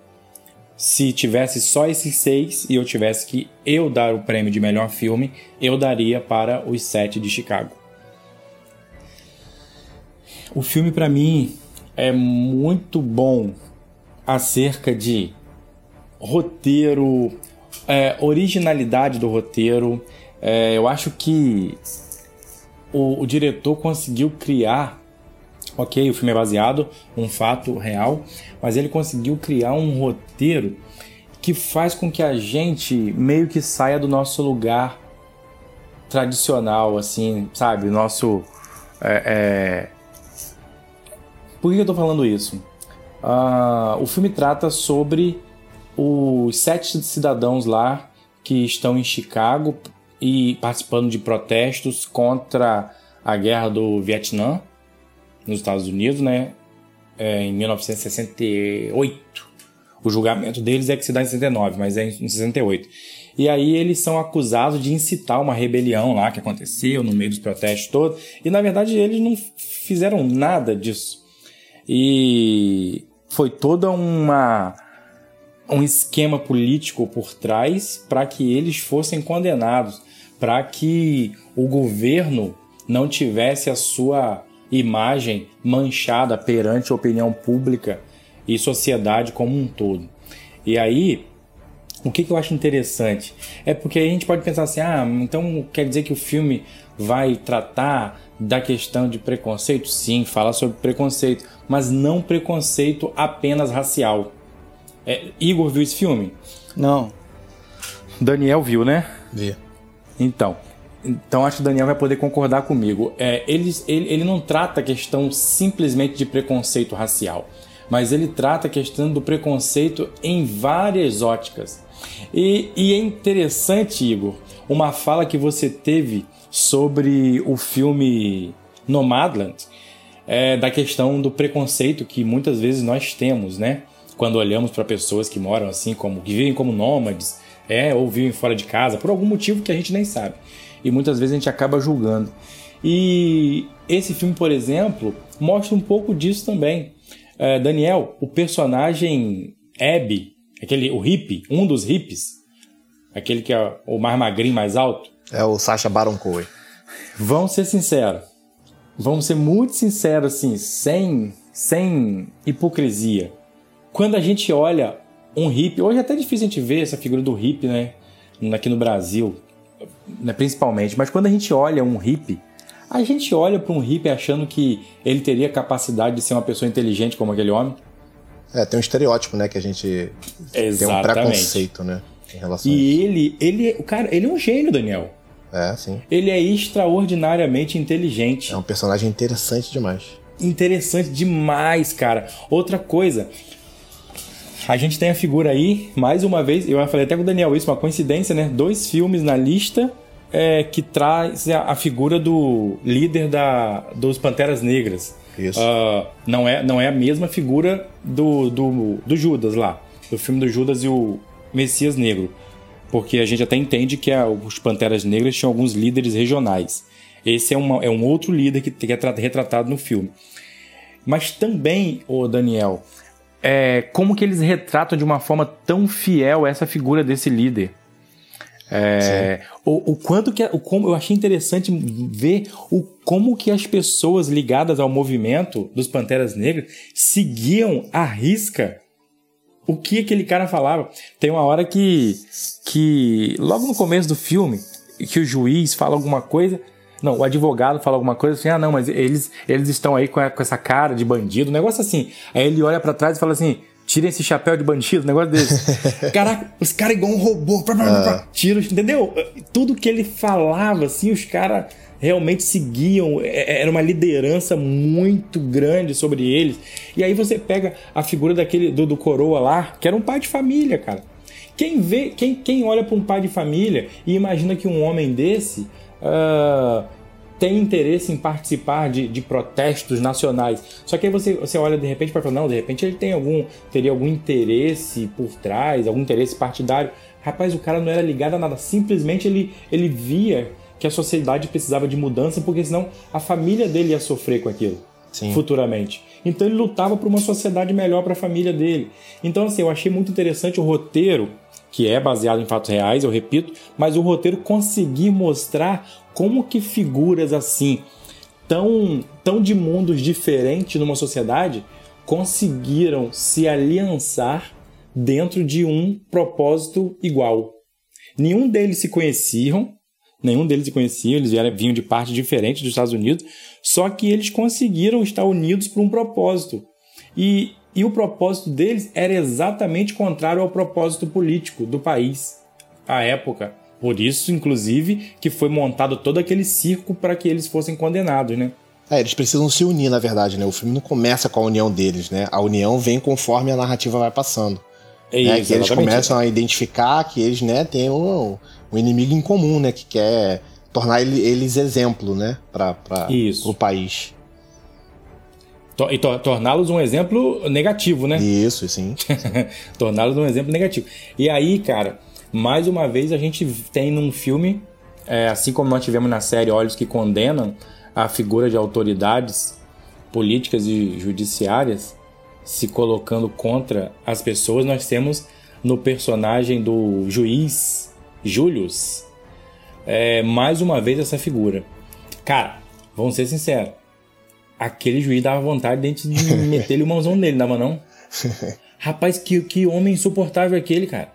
se 0.77 1.13
tivesse 1.13 1.61
só 1.61 1.87
esses 1.87 2.17
seis 2.17 2.65
e 2.69 2.75
eu 2.75 2.83
tivesse 2.83 3.25
que 3.25 3.47
eu 3.65 3.89
dar 3.89 4.13
o 4.13 4.23
prêmio 4.23 4.51
de 4.51 4.59
melhor 4.59 4.89
filme, 4.89 5.31
eu 5.61 5.77
daria 5.77 6.19
para 6.19 6.63
Os 6.67 6.81
Sete 6.83 7.19
de 7.19 7.29
Chicago. 7.29 7.71
O 10.53 10.61
filme, 10.61 10.91
para 10.91 11.09
mim, 11.09 11.57
é 11.95 12.11
muito 12.11 13.01
bom 13.01 13.53
acerca 14.25 14.93
de 14.93 15.33
roteiro, 16.19 17.31
é, 17.87 18.17
originalidade 18.19 19.19
do 19.19 19.29
roteiro. 19.29 20.03
É, 20.41 20.77
eu 20.77 20.87
acho 20.87 21.11
que 21.11 21.77
o, 22.91 23.21
o 23.21 23.27
diretor 23.27 23.75
conseguiu 23.75 24.31
criar. 24.31 25.01
Ok, 25.77 26.09
o 26.09 26.13
filme 26.13 26.31
é 26.31 26.33
baseado 26.33 26.87
num 27.17 27.27
fato 27.27 27.77
real, 27.77 28.23
mas 28.61 28.77
ele 28.77 28.87
conseguiu 28.87 29.37
criar 29.37 29.73
um 29.73 29.99
roteiro 29.99 30.77
que 31.41 31.53
faz 31.53 31.93
com 31.93 32.09
que 32.09 32.23
a 32.23 32.37
gente 32.37 32.95
meio 32.95 33.47
que 33.47 33.61
saia 33.61 33.99
do 33.99 34.07
nosso 34.07 34.41
lugar 34.41 34.97
tradicional, 36.09 36.97
assim, 36.97 37.49
sabe? 37.53 37.89
Nosso. 37.89 38.43
é, 39.01 39.23
é... 39.25 39.89
Por 41.61 41.73
que 41.73 41.79
eu 41.79 41.85
tô 41.85 41.93
falando 41.93 42.25
isso? 42.25 42.63
Ah, 43.21 43.97
o 43.99 44.05
filme 44.05 44.29
trata 44.29 44.69
sobre 44.69 45.41
os 45.97 46.57
sete 46.57 47.01
cidadãos 47.03 47.65
lá 47.65 48.09
que 48.43 48.63
estão 48.63 48.97
em 48.97 49.03
Chicago 49.03 49.75
e 50.21 50.55
participando 50.61 51.09
de 51.09 51.17
protestos 51.17 52.05
contra 52.05 52.95
a 53.23 53.35
guerra 53.35 53.69
do 53.69 54.01
Vietnã 54.01 54.61
nos 55.45 55.59
Estados 55.59 55.87
Unidos, 55.87 56.21
né? 56.21 56.53
É, 57.17 57.43
em 57.43 57.53
1968. 57.53 59.55
O 60.03 60.09
julgamento 60.09 60.61
deles 60.61 60.89
é 60.89 60.95
que 60.95 61.03
se 61.03 61.11
dá 61.11 61.21
em 61.21 61.25
69, 61.25 61.79
mas 61.79 61.97
é 61.97 62.07
em 62.07 62.27
68. 62.27 62.87
E 63.37 63.49
aí 63.49 63.75
eles 63.75 63.99
são 63.99 64.19
acusados 64.19 64.81
de 64.81 64.93
incitar 64.93 65.41
uma 65.41 65.53
rebelião 65.53 66.13
lá 66.13 66.31
que 66.31 66.39
aconteceu 66.39 67.03
no 67.03 67.11
meio 67.11 67.29
dos 67.29 67.39
protestos 67.39 67.87
todos. 67.87 68.21
E 68.43 68.49
na 68.49 68.61
verdade 68.61 68.97
eles 68.97 69.19
não 69.19 69.35
fizeram 69.57 70.23
nada 70.23 70.75
disso. 70.75 71.23
E 71.87 73.03
foi 73.29 73.49
toda 73.49 73.89
uma 73.89 74.75
um 75.67 75.81
esquema 75.81 76.37
político 76.37 77.07
por 77.07 77.33
trás 77.33 78.03
para 78.07 78.25
que 78.25 78.53
eles 78.53 78.77
fossem 78.77 79.21
condenados, 79.21 80.01
para 80.39 80.61
que 80.63 81.31
o 81.55 81.67
governo 81.67 82.55
não 82.87 83.07
tivesse 83.07 83.69
a 83.69 83.75
sua 83.75 84.44
imagem 84.71 85.47
manchada 85.63 86.37
perante 86.37 86.91
a 86.91 86.95
opinião 86.95 87.31
pública 87.31 87.99
e 88.47 88.57
sociedade 88.57 89.31
como 89.31 89.57
um 89.57 89.67
todo. 89.67 90.09
E 90.65 90.77
aí, 90.77 91.25
o 92.03 92.11
que, 92.11 92.23
que 92.23 92.31
eu 92.31 92.37
acho 92.37 92.53
interessante? 92.53 93.33
É 93.65 93.73
porque 93.73 93.99
a 93.99 94.03
gente 94.03 94.25
pode 94.25 94.43
pensar 94.43 94.63
assim: 94.63 94.79
ah, 94.79 95.05
então 95.21 95.65
quer 95.73 95.87
dizer 95.87 96.03
que 96.03 96.13
o 96.13 96.15
filme 96.15 96.63
vai 96.97 97.35
tratar 97.35 98.21
da 98.39 98.61
questão 98.61 99.09
de 99.09 99.17
preconceito? 99.17 99.87
Sim, 99.87 100.25
fala 100.25 100.53
sobre 100.53 100.77
preconceito, 100.77 101.45
mas 101.67 101.89
não 101.89 102.21
preconceito 102.21 103.11
apenas 103.15 103.71
racial. 103.71 104.31
É, 105.05 105.25
Igor 105.39 105.69
viu 105.69 105.83
esse 105.83 105.95
filme? 105.95 106.33
Não. 106.75 107.11
Daniel 108.19 108.61
viu, 108.61 108.85
né? 108.85 109.05
Vi. 109.31 109.55
Então, 110.19 110.55
então 111.05 111.45
acho 111.45 111.57
que 111.57 111.61
o 111.61 111.65
Daniel 111.65 111.85
vai 111.85 111.95
poder 111.95 112.15
concordar 112.17 112.63
comigo. 112.63 113.13
É, 113.17 113.43
ele, 113.47 113.73
ele, 113.87 114.09
ele 114.09 114.23
não 114.23 114.39
trata 114.39 114.81
a 114.81 114.83
questão 114.83 115.31
simplesmente 115.31 116.17
de 116.17 116.25
preconceito 116.25 116.95
racial, 116.95 117.49
mas 117.89 118.11
ele 118.11 118.27
trata 118.27 118.67
a 118.67 118.69
questão 118.69 119.11
do 119.11 119.21
preconceito 119.21 120.09
em 120.23 120.45
várias 120.45 121.21
óticas. 121.21 121.83
E, 122.33 122.69
e 122.75 122.93
é 122.93 122.97
interessante, 122.97 124.03
Igor, 124.03 124.35
uma 124.67 124.91
fala 124.91 125.25
que 125.25 125.37
você 125.37 125.69
teve 125.69 126.25
sobre 126.49 127.41
o 127.45 127.57
filme 127.57 128.53
Nomadland, 128.87 129.55
é, 130.27 130.57
da 130.57 130.71
questão 130.71 131.21
do 131.21 131.29
preconceito 131.29 132.05
que 132.05 132.23
muitas 132.23 132.59
vezes 132.59 132.81
nós 132.81 133.13
temos, 133.13 133.57
né? 133.57 133.83
Quando 134.17 134.37
olhamos 134.37 134.71
para 134.71 134.83
pessoas 134.83 135.29
que 135.29 135.39
moram 135.39 135.67
assim, 135.67 135.93
como 135.93 136.21
que 136.21 136.33
vivem 136.33 136.53
como 136.53 136.71
nômades, 136.71 137.39
é, 137.67 137.93
ou 137.93 138.09
vivem 138.09 138.31
fora 138.31 138.55
de 138.55 138.63
casa, 138.63 138.97
por 138.97 139.09
algum 139.09 139.25
motivo 139.25 139.61
que 139.61 139.71
a 139.71 139.75
gente 139.75 139.91
nem 139.91 140.05
sabe. 140.05 140.35
E 140.85 140.91
muitas 140.91 141.19
vezes 141.19 141.33
a 141.33 141.35
gente 141.35 141.49
acaba 141.49 141.79
julgando. 141.79 142.31
E 142.83 143.65
esse 143.89 144.13
filme, 144.13 144.35
por 144.35 144.51
exemplo, 144.51 145.15
mostra 145.39 145.75
um 145.75 145.81
pouco 145.81 146.13
disso 146.13 146.45
também. 146.45 146.93
É, 147.39 147.59
Daniel, 147.59 148.15
o 148.21 148.27
personagem 148.27 149.55
Abby, 149.81 150.35
aquele, 150.61 150.91
o 150.91 150.99
hippie, 150.99 151.41
um 151.49 151.65
dos 151.65 151.83
hippies, 151.83 152.35
aquele 153.13 153.41
que 153.41 153.51
é 153.51 153.77
o 153.87 153.97
mais 153.97 154.17
magrinho, 154.17 154.53
mais 154.53 154.77
alto, 154.77 155.09
É 155.31 155.43
o 155.43 155.57
Sacha 155.57 155.89
Baron 155.89 156.17
Cohen. 156.17 156.45
Vamos 157.17 157.53
ser 157.53 157.65
sinceros. 157.65 158.21
Vamos 158.97 159.25
ser 159.25 159.35
muito 159.35 159.73
sinceros, 159.73 160.35
assim, 160.35 160.55
sem, 160.55 161.33
sem 161.51 162.27
hipocrisia. 162.45 163.33
Quando 163.91 164.15
a 164.15 164.19
gente 164.19 164.53
olha 164.53 164.97
um 165.35 165.47
hippie, 165.47 165.81
hoje 165.81 165.97
é 165.97 166.01
até 166.01 166.15
difícil 166.15 166.45
a 166.45 166.49
gente 166.49 166.61
ver 166.61 166.81
essa 166.81 166.95
figura 166.95 167.21
do 167.21 167.33
hippie, 167.33 167.67
né? 167.67 167.93
Aqui 168.53 168.69
no 168.69 168.77
Brasil, 168.77 169.35
né, 170.19 170.33
principalmente. 170.33 170.97
Mas 170.97 171.09
quando 171.09 171.25
a 171.27 171.29
gente 171.29 171.53
olha 171.53 171.83
um 171.83 171.97
hippie, 171.97 172.39
a 172.89 173.03
gente 173.03 173.33
olha 173.33 173.59
para 173.59 173.73
um 173.73 173.79
hippie 173.79 174.09
achando 174.09 174.45
que 174.45 174.85
ele 175.03 175.21
teria 175.21 175.49
capacidade 175.49 176.15
de 176.15 176.21
ser 176.21 176.33
uma 176.33 176.41
pessoa 176.41 176.69
inteligente 176.69 177.17
como 177.17 177.31
aquele 177.31 177.51
homem. 177.51 177.75
É, 178.53 178.63
tem 178.65 178.77
um 178.77 178.81
estereótipo, 178.81 179.35
né, 179.35 179.47
que 179.47 179.57
a 179.57 179.61
gente 179.61 180.11
tem 180.51 180.63
um 180.63 180.67
Exatamente. 180.67 181.13
preconceito, 181.13 181.83
né, 181.83 182.01
em 182.33 182.37
relação. 182.37 182.71
E 182.71 183.03
ele, 183.03 183.35
ele, 183.41 183.75
o 183.79 183.83
cara, 183.83 184.07
ele 184.15 184.25
é 184.25 184.29
um 184.29 184.37
gênio, 184.37 184.71
Daniel. 184.71 185.13
É, 185.51 185.75
sim. 185.75 186.01
Ele 186.09 186.29
é 186.29 186.39
extraordinariamente 186.39 187.77
inteligente. 187.77 188.53
É 188.53 188.57
um 188.57 188.63
personagem 188.63 189.09
interessante 189.09 189.71
demais. 189.71 190.03
interessante 190.39 191.09
demais, 191.09 191.93
cara. 191.93 192.27
Outra 192.49 192.77
coisa, 192.77 193.29
a 194.67 194.77
gente 194.77 194.97
tem 194.97 195.09
a 195.09 195.15
figura 195.15 195.51
aí, 195.51 195.89
mais 195.95 196.23
uma 196.23 196.43
vez, 196.43 196.67
eu 196.69 196.85
falei 196.87 197.05
até 197.05 197.15
com 197.15 197.21
o 197.21 197.25
Daniel 197.25 197.55
isso, 197.55 197.69
uma 197.69 197.77
coincidência, 197.77 198.33
né? 198.33 198.49
Dois 198.51 198.89
filmes 198.89 199.21
na 199.21 199.35
lista 199.37 199.91
é, 200.33 200.63
que 200.63 200.81
traz 200.81 201.47
a, 201.49 201.75
figura 201.75 202.19
do 202.19 202.77
líder 202.83 203.27
da, 203.27 203.81
dos 203.95 204.17
Panteras 204.17 204.61
Negras. 204.61 205.15
Isso. 205.37 205.59
Ah, 205.61 206.07
não, 206.25 206.47
é, 206.47 206.63
não 206.63 206.79
é 206.81 206.87
a 206.87 206.91
mesma 206.91 207.27
figura 207.27 207.87
do, 208.03 208.49
do, 208.49 208.97
do 209.05 209.15
Judas 209.17 209.53
lá, 209.55 209.81
do 210.09 210.17
filme 210.17 210.39
do 210.39 210.47
Judas 210.47 210.83
e 210.83 210.87
o 210.87 211.19
Messias 211.53 211.95
Negro. 211.95 212.33
Porque 212.89 213.17
a 213.19 213.25
gente 213.25 213.43
até 213.43 213.55
entende 213.55 213.97
que 213.97 214.11
a- 214.11 214.27
os 214.27 214.57
Panteras 214.59 215.03
Negras 215.03 215.35
tinham 215.35 215.49
alguns 215.51 215.73
líderes 215.73 216.13
regionais. 216.13 216.85
Esse 217.25 217.53
é, 217.53 217.57
uma, 217.57 217.83
é 217.83 217.89
um 217.89 218.03
outro 218.03 218.31
líder 218.31 218.61
que, 218.61 218.71
que 218.71 218.93
é 218.93 218.95
tra- 218.97 219.13
retratado 219.15 219.69
no 219.69 219.77
filme. 219.77 220.09
Mas 221.05 221.31
também, 221.31 222.01
o 222.07 222.27
Daniel, 222.27 222.81
é, 223.47 223.83
como 223.93 224.15
que 224.15 224.23
eles 224.23 224.39
retratam 224.39 224.97
de 224.97 225.03
uma 225.03 225.19
forma 225.19 225.45
tão 225.45 225.87
fiel 225.87 226.47
essa 226.47 226.65
figura 226.65 227.03
desse 227.03 227.29
líder? 227.29 227.69
É, 228.71 229.41
o, 229.63 229.91
o 229.91 229.95
quanto 229.95 230.33
que 230.33 230.43
o 230.45 230.59
como 230.59 230.89
eu 230.89 230.95
achei 230.95 231.15
interessante 231.15 231.71
ver 232.11 232.49
o 232.71 232.81
como 232.81 233.37
que 233.37 233.51
as 233.51 233.67
pessoas 233.67 234.29
ligadas 234.29 234.79
ao 234.79 234.89
movimento 234.89 235.69
dos 235.75 235.87
Panteras 235.87 236.35
Negras 236.35 236.71
seguiam 236.95 237.87
à 237.93 238.03
risca 238.03 238.81
o 239.67 239.77
que 239.77 239.99
aquele 239.99 240.23
cara 240.23 240.47
falava. 240.47 240.89
Tem 241.19 241.29
uma 241.29 241.43
hora 241.43 241.63
que 241.63 242.15
que 242.65 243.35
logo 243.37 243.67
no 243.67 243.75
começo 243.75 244.07
do 244.07 244.15
filme 244.15 244.59
que 244.97 245.19
o 245.19 245.25
juiz 245.25 245.75
fala 245.75 245.93
alguma 245.93 246.23
coisa, 246.23 246.59
não, 247.01 247.17
o 247.19 247.23
advogado 247.23 247.79
fala 247.81 247.97
alguma 247.97 248.15
coisa 248.15 248.39
assim, 248.39 248.49
ah 248.49 248.57
não, 248.57 248.71
mas 248.71 248.87
eles 248.87 249.31
eles 249.47 249.69
estão 249.69 249.95
aí 249.95 250.07
com, 250.07 250.19
a, 250.19 250.29
com 250.29 250.41
essa 250.41 250.57
cara 250.57 250.93
de 250.95 251.05
bandido, 251.05 251.49
um 251.49 251.53
negócio 251.53 251.81
assim. 251.81 252.09
Aí 252.33 252.47
ele 252.47 252.61
olha 252.63 252.79
para 252.79 252.93
trás 252.93 253.17
e 253.17 253.19
fala 253.19 253.33
assim: 253.33 253.59
Tira 253.85 254.07
esse 254.07 254.23
chapéu 254.23 254.57
de 254.57 254.63
bandido, 254.63 255.03
um 255.03 255.07
negócio 255.07 255.29
desse. 255.29 255.55
Caraca, 256.11 256.51
os 256.59 256.73
caras 256.73 256.97
igual 256.97 257.11
um 257.11 257.17
robô. 257.17 257.63
Ah. 257.69 258.25
Tira, 258.33 258.59
entendeu? 258.59 259.13
Tudo 259.53 259.75
que 259.75 259.87
ele 259.87 260.03
falava, 260.03 260.85
assim, 260.85 261.11
os 261.11 261.23
caras 261.23 261.65
realmente 261.99 262.41
seguiam. 262.41 263.21
É, 263.21 263.27
é, 263.27 263.61
era 263.61 263.69
uma 263.69 263.81
liderança 263.81 264.55
muito 264.55 265.39
grande 265.39 265.93
sobre 265.93 266.27
eles. 266.27 266.59
E 266.97 267.03
aí 267.03 267.13
você 267.13 267.37
pega 267.37 267.73
a 267.93 268.01
figura 268.01 268.33
daquele 268.33 268.71
do, 268.71 268.87
do 268.87 268.97
coroa 268.97 269.39
lá, 269.39 269.75
que 269.79 269.87
era 269.87 269.95
um 269.95 270.01
pai 270.01 270.19
de 270.19 270.27
família, 270.27 270.79
cara. 270.79 271.03
Quem 271.55 271.79
vê, 271.79 272.09
quem, 272.09 272.35
quem 272.35 272.63
olha 272.63 272.83
para 272.83 272.95
um 272.95 273.01
pai 273.01 273.21
de 273.21 273.27
família 273.27 273.87
e 274.05 274.13
imagina 274.13 274.55
que 274.55 274.67
um 274.67 274.83
homem 274.83 275.13
desse 275.13 275.67
uh, 276.01 276.85
tem 277.37 277.57
interesse 277.57 278.11
em 278.11 278.17
participar 278.17 278.89
de, 278.89 279.07
de 279.07 279.21
protestos 279.21 279.99
nacionais. 279.99 280.63
Só 280.85 280.97
que 280.97 281.07
aí 281.07 281.11
você, 281.11 281.33
você 281.33 281.57
olha 281.57 281.77
de 281.77 281.85
repente 281.85 282.11
para 282.11 282.21
falar, 282.21 282.33
não, 282.33 282.47
de 282.47 282.55
repente 282.55 282.85
ele 282.85 282.95
tem 282.95 283.11
algum, 283.11 283.45
teria 283.71 283.91
algum 283.91 284.07
interesse 284.07 285.09
por 285.15 285.27
trás, 285.41 285.87
algum 285.87 285.99
interesse 285.99 286.35
partidário. 286.35 286.91
Rapaz, 287.21 287.53
o 287.53 287.59
cara 287.59 287.79
não 287.79 287.91
era 287.91 288.01
ligado 288.01 288.35
a 288.35 288.39
nada, 288.39 288.55
simplesmente 288.55 289.27
ele, 289.27 289.53
ele 289.71 289.89
via 289.89 290.51
que 290.79 290.87
a 290.87 290.91
sociedade 290.91 291.47
precisava 291.47 291.87
de 291.87 291.95
mudança, 291.95 292.41
porque 292.41 292.63
senão 292.63 292.89
a 293.11 293.19
família 293.19 293.67
dele 293.67 293.89
ia 293.89 293.99
sofrer 293.99 294.41
com 294.41 294.49
aquilo 294.49 294.77
Sim. 295.15 295.31
futuramente. 295.33 296.03
Então 296.25 296.45
ele 296.45 296.57
lutava 296.57 296.97
por 296.97 297.07
uma 297.07 297.19
sociedade 297.19 297.73
melhor 297.73 298.03
para 298.03 298.11
a 298.11 298.17
família 298.17 298.51
dele. 298.51 298.89
Então, 299.23 299.45
assim, 299.45 299.61
eu 299.61 299.69
achei 299.69 299.89
muito 299.89 300.11
interessante 300.11 300.59
o 300.59 300.63
roteiro, 300.63 301.29
que 301.71 301.87
é 301.87 301.99
baseado 301.99 302.41
em 302.41 302.45
fatos 302.45 302.69
reais, 302.69 303.05
eu 303.05 303.09
repito, 303.09 303.53
mas 303.77 303.95
o 303.95 304.01
roteiro 304.01 304.37
conseguir 304.37 305.11
mostrar 305.11 305.89
como 306.13 306.43
que 306.43 306.59
figuras 306.59 307.31
assim, 307.31 307.79
tão, 308.45 309.01
tão 309.23 309.41
de 309.41 309.55
mundos 309.55 310.01
diferentes 310.01 310.79
numa 310.79 310.95
sociedade, 310.95 311.63
conseguiram 312.05 313.09
se 313.13 313.47
aliançar 313.47 314.53
dentro 314.93 315.45
de 315.45 315.63
um 315.63 315.97
propósito 316.11 316.97
igual. 317.01 317.53
Nenhum 318.17 318.49
deles 318.49 318.79
se 318.79 318.89
conheciam, 318.89 319.73
nenhum 320.21 320.45
deles 320.45 320.65
se 320.65 320.71
conheciam, 320.71 321.17
eles 321.17 321.31
vieram, 321.31 321.55
vinham 321.55 321.73
de 321.73 321.81
parte 321.81 322.13
diferente 322.13 322.61
dos 322.63 322.69
Estados 322.69 322.93
Unidos, 322.93 323.25
só 323.65 323.89
que 323.89 324.11
eles 324.11 324.29
conseguiram 324.29 325.01
estar 325.01 325.23
unidos 325.23 325.67
por 325.67 325.81
um 325.81 325.89
propósito. 325.89 326.63
E, 327.17 327.53
e 327.75 327.83
o 327.83 327.89
propósito 327.89 328.51
deles 328.51 328.91
era 328.93 329.11
exatamente 329.11 329.95
contrário 329.95 330.43
ao 330.43 330.51
propósito 330.51 331.07
político 331.07 331.65
do 331.65 331.79
país 331.79 332.37
à 332.87 333.01
época. 333.01 333.55
Por 333.81 333.99
isso, 333.99 334.31
inclusive, 334.31 335.13
que 335.19 335.31
foi 335.31 335.49
montado 335.49 335.97
todo 335.97 336.19
aquele 336.19 336.43
circo 336.43 336.93
para 336.93 337.15
que 337.15 337.27
eles 337.27 337.47
fossem 337.47 337.75
condenados, 337.75 338.37
né? 338.37 338.51
É, 338.87 338.99
eles 338.99 339.15
precisam 339.15 339.49
se 339.49 339.65
unir, 339.65 339.89
na 339.89 339.97
verdade, 339.97 340.37
né? 340.37 340.45
O 340.45 340.51
filme 340.51 340.71
não 340.71 340.81
começa 340.81 341.27
com 341.27 341.39
a 341.39 341.43
união 341.43 341.71
deles, 341.71 342.11
né? 342.11 342.27
A 342.31 342.39
união 342.39 342.77
vem 342.77 342.99
conforme 342.99 343.51
a 343.51 343.55
narrativa 343.55 343.97
vai 343.97 344.11
passando. 344.11 344.61
É 345.11 345.23
né? 345.23 345.39
isso, 345.39 345.47
que 345.47 345.53
eles 345.55 345.69
começam 345.71 346.19
a 346.19 346.25
identificar 346.27 347.03
que 347.03 347.19
eles, 347.19 347.41
né, 347.41 347.63
têm 347.63 347.89
um, 347.89 348.37
um 348.71 348.77
inimigo 348.77 349.15
em 349.15 349.21
comum, 349.21 349.59
né? 349.59 349.71
Que 349.71 349.85
quer 349.85 350.41
tornar 350.75 351.01
eles 351.01 351.55
exemplo, 351.55 352.13
né? 352.13 352.37
Para 352.51 352.75
o 353.45 353.53
país. 353.53 354.13
E 355.89 355.97
torná-los 355.97 356.69
um 356.69 356.81
exemplo 356.81 357.49
negativo, 357.49 358.07
né? 358.07 358.17
Isso, 358.17 358.67
sim. 358.67 358.93
torná-los 359.79 360.17
um 360.17 360.25
exemplo 360.25 360.51
negativo. 360.51 360.85
E 361.17 361.29
aí, 361.29 361.59
cara, 361.59 361.97
mais 362.29 362.67
uma 362.67 362.89
vez 362.89 363.13
a 363.13 363.17
gente 363.17 363.45
tem 363.71 363.89
num 363.89 364.11
filme, 364.11 364.61
é, 365.07 365.29
assim 365.29 365.53
como 365.53 365.69
nós 365.69 365.81
tivemos 365.81 366.09
na 366.09 366.19
série 366.19 366.51
Olhos 366.51 366.75
que 366.75 366.85
Condenam, 366.85 367.55
a 367.95 368.09
figura 368.09 368.49
de 368.49 368.57
autoridades 368.57 369.57
políticas 370.11 370.67
e 370.67 370.99
judiciárias 370.99 371.95
se 372.43 372.67
colocando 372.67 373.29
contra 373.29 373.93
as 374.05 374.21
pessoas, 374.21 374.65
nós 374.65 374.85
temos 374.87 375.25
no 375.63 375.77
personagem 375.77 376.61
do 376.61 377.05
juiz 377.09 377.95
Julius 378.25 379.04
é, 379.85 380.21
mais 380.23 380.61
uma 380.61 380.81
vez 380.81 380.99
essa 380.99 381.17
figura. 381.17 381.63
Cara, 382.23 382.59
vamos 382.95 383.15
ser 383.15 383.25
sinceros. 383.25 383.71
Aquele 384.57 385.01
juiz 385.01 385.21
dava 385.21 385.41
vontade 385.41 385.81
de 385.81 386.33
meter-lhe 386.35 386.83
o 386.83 386.87
mãozão 386.87 387.15
nele, 387.15 387.37
dava 387.37 387.57
não? 387.57 387.81
Rapaz, 388.79 389.17
que, 389.17 389.41
que 389.41 389.65
homem 389.65 389.93
insuportável 389.93 390.57
aquele, 390.57 390.87
cara. 390.87 391.14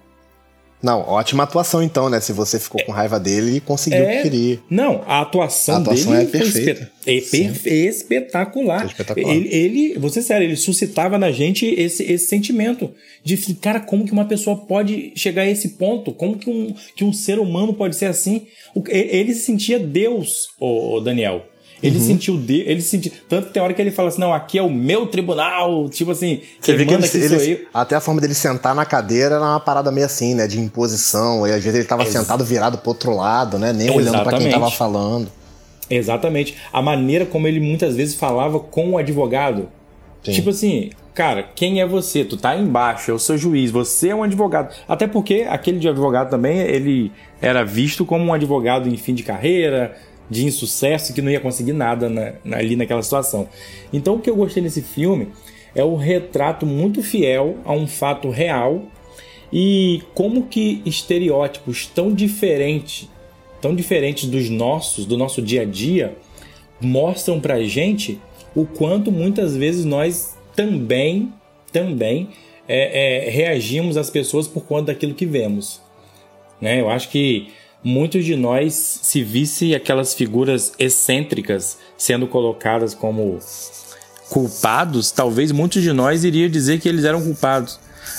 Não, 0.82 1.00
ótima 1.00 1.42
atuação 1.42 1.82
então, 1.82 2.08
né? 2.08 2.20
Se 2.20 2.32
você 2.32 2.58
ficou 2.58 2.82
com 2.84 2.92
raiva 2.92 3.20
dele 3.20 3.56
e 3.56 3.60
conseguiu 3.60 4.00
é, 4.00 4.02
o 4.02 4.16
que 4.16 4.22
queria. 4.22 4.58
Não, 4.70 5.02
a 5.06 5.20
atuação, 5.20 5.76
a 5.76 5.78
atuação 5.78 6.12
dele 6.12 6.24
é 6.24 6.26
perfeita. 6.26 6.90
É 7.06 7.20
perfe 7.20 7.70
espetacular. 7.70 8.82
É 8.82 8.86
espetacular. 8.86 9.34
Ele, 9.34 9.54
ele, 9.54 9.98
você 9.98 10.22
sério, 10.22 10.46
ele 10.46 10.56
suscitava 10.56 11.18
na 11.18 11.30
gente 11.30 11.66
esse, 11.66 12.02
esse 12.10 12.26
sentimento 12.26 12.90
de, 13.22 13.36
cara, 13.54 13.80
como 13.80 14.06
que 14.06 14.12
uma 14.12 14.24
pessoa 14.24 14.56
pode 14.56 15.12
chegar 15.14 15.42
a 15.42 15.50
esse 15.50 15.70
ponto? 15.70 16.12
Como 16.12 16.38
que 16.38 16.48
um, 16.48 16.74
que 16.96 17.04
um 17.04 17.12
ser 17.12 17.38
humano 17.38 17.74
pode 17.74 17.96
ser 17.96 18.06
assim? 18.06 18.46
Ele 18.88 19.34
se 19.34 19.40
sentia 19.40 19.78
Deus, 19.78 20.48
o 20.58 21.00
Daniel. 21.00 21.44
Ele 21.82 21.98
uhum. 21.98 22.04
sentiu 22.04 22.36
de, 22.36 22.60
ele 22.60 22.82
sentiu 22.82 23.12
tanto 23.28 23.48
que 23.48 23.54
tem 23.54 23.62
hora 23.62 23.72
que 23.72 23.80
ele 23.80 23.90
fala 23.90 24.08
assim, 24.08 24.20
não, 24.20 24.34
aqui 24.34 24.58
é 24.58 24.62
o 24.62 24.70
meu 24.70 25.06
tribunal, 25.06 25.88
tipo 25.88 26.10
assim, 26.10 26.40
você 26.60 26.74
vê 26.74 26.84
que 26.84 26.92
ele, 26.92 27.06
ele 27.06 27.66
até 27.72 27.96
a 27.96 28.00
forma 28.00 28.20
dele 28.20 28.34
sentar 28.34 28.74
na 28.74 28.84
cadeira 28.84 29.36
era 29.36 29.44
uma 29.44 29.60
parada 29.60 29.90
meio 29.90 30.06
assim, 30.06 30.34
né, 30.34 30.46
de 30.46 30.60
imposição, 30.60 31.46
e 31.46 31.52
às 31.52 31.62
vezes 31.62 31.78
ele 31.78 31.88
tava 31.88 32.02
Ex 32.02 32.12
sentado 32.12 32.44
virado 32.44 32.78
pro 32.78 32.90
outro 32.90 33.16
lado, 33.16 33.58
né, 33.58 33.72
nem 33.72 33.86
Exatamente. 33.86 34.08
olhando 34.08 34.24
para 34.24 34.38
quem 34.38 34.50
tava 34.50 34.70
falando. 34.70 35.28
Exatamente. 35.90 36.56
A 36.72 36.80
maneira 36.80 37.26
como 37.26 37.48
ele 37.48 37.58
muitas 37.58 37.96
vezes 37.96 38.14
falava 38.14 38.60
com 38.60 38.92
o 38.92 38.98
advogado. 38.98 39.68
Sim. 40.22 40.32
Tipo 40.32 40.50
assim, 40.50 40.90
cara, 41.14 41.42
quem 41.42 41.80
é 41.80 41.86
você? 41.86 42.24
Tu 42.24 42.36
tá 42.36 42.56
embaixo, 42.56 43.10
eu 43.10 43.18
sou 43.18 43.36
juiz, 43.36 43.70
você 43.70 44.10
é 44.10 44.14
um 44.14 44.22
advogado. 44.22 44.72
Até 44.86 45.06
porque 45.06 45.46
aquele 45.48 45.78
de 45.78 45.88
advogado 45.88 46.30
também, 46.30 46.58
ele 46.58 47.10
era 47.40 47.64
visto 47.64 48.04
como 48.04 48.24
um 48.24 48.32
advogado 48.32 48.88
em 48.88 48.96
fim 48.96 49.14
de 49.14 49.22
carreira, 49.22 49.96
de 50.30 50.46
insucesso 50.46 51.12
que 51.12 51.20
não 51.20 51.30
ia 51.30 51.40
conseguir 51.40 51.72
nada 51.72 52.08
na, 52.08 52.34
na, 52.44 52.56
ali 52.58 52.76
naquela 52.76 53.02
situação. 53.02 53.48
Então 53.92 54.14
o 54.14 54.20
que 54.20 54.30
eu 54.30 54.36
gostei 54.36 54.62
nesse 54.62 54.80
filme 54.80 55.28
é 55.74 55.82
o 55.82 55.96
retrato 55.96 56.64
muito 56.64 57.02
fiel 57.02 57.58
a 57.64 57.72
um 57.72 57.86
fato 57.86 58.30
real 58.30 58.84
e 59.52 60.02
como 60.14 60.46
que 60.46 60.80
estereótipos 60.86 61.86
tão 61.86 62.12
diferentes, 62.12 63.08
tão 63.60 63.74
diferentes 63.74 64.28
dos 64.28 64.48
nossos, 64.48 65.04
do 65.04 65.16
nosso 65.16 65.42
dia 65.42 65.62
a 65.62 65.64
dia, 65.64 66.16
mostram 66.80 67.40
pra 67.40 67.62
gente 67.62 68.20
o 68.54 68.64
quanto 68.64 69.10
muitas 69.10 69.56
vezes 69.56 69.84
nós 69.84 70.36
também, 70.54 71.32
também 71.72 72.28
é, 72.68 73.26
é, 73.26 73.30
reagimos 73.30 73.96
às 73.96 74.10
pessoas 74.10 74.46
por 74.46 74.64
conta 74.64 74.92
daquilo 74.92 75.14
que 75.14 75.26
vemos. 75.26 75.82
Né? 76.60 76.80
Eu 76.80 76.88
acho 76.88 77.08
que 77.08 77.48
muitos 77.82 78.24
de 78.24 78.36
nós, 78.36 78.74
se 79.02 79.22
visse 79.22 79.74
aquelas 79.74 80.14
figuras 80.14 80.72
excêntricas 80.78 81.78
sendo 81.96 82.26
colocadas 82.26 82.94
como 82.94 83.38
culpados, 84.28 85.10
talvez 85.10 85.50
muitos 85.50 85.82
de 85.82 85.92
nós 85.92 86.24
iria 86.24 86.48
dizer 86.48 86.80
que 86.80 86.88
eles 86.88 87.04
eram 87.04 87.22
culpados. 87.22 87.78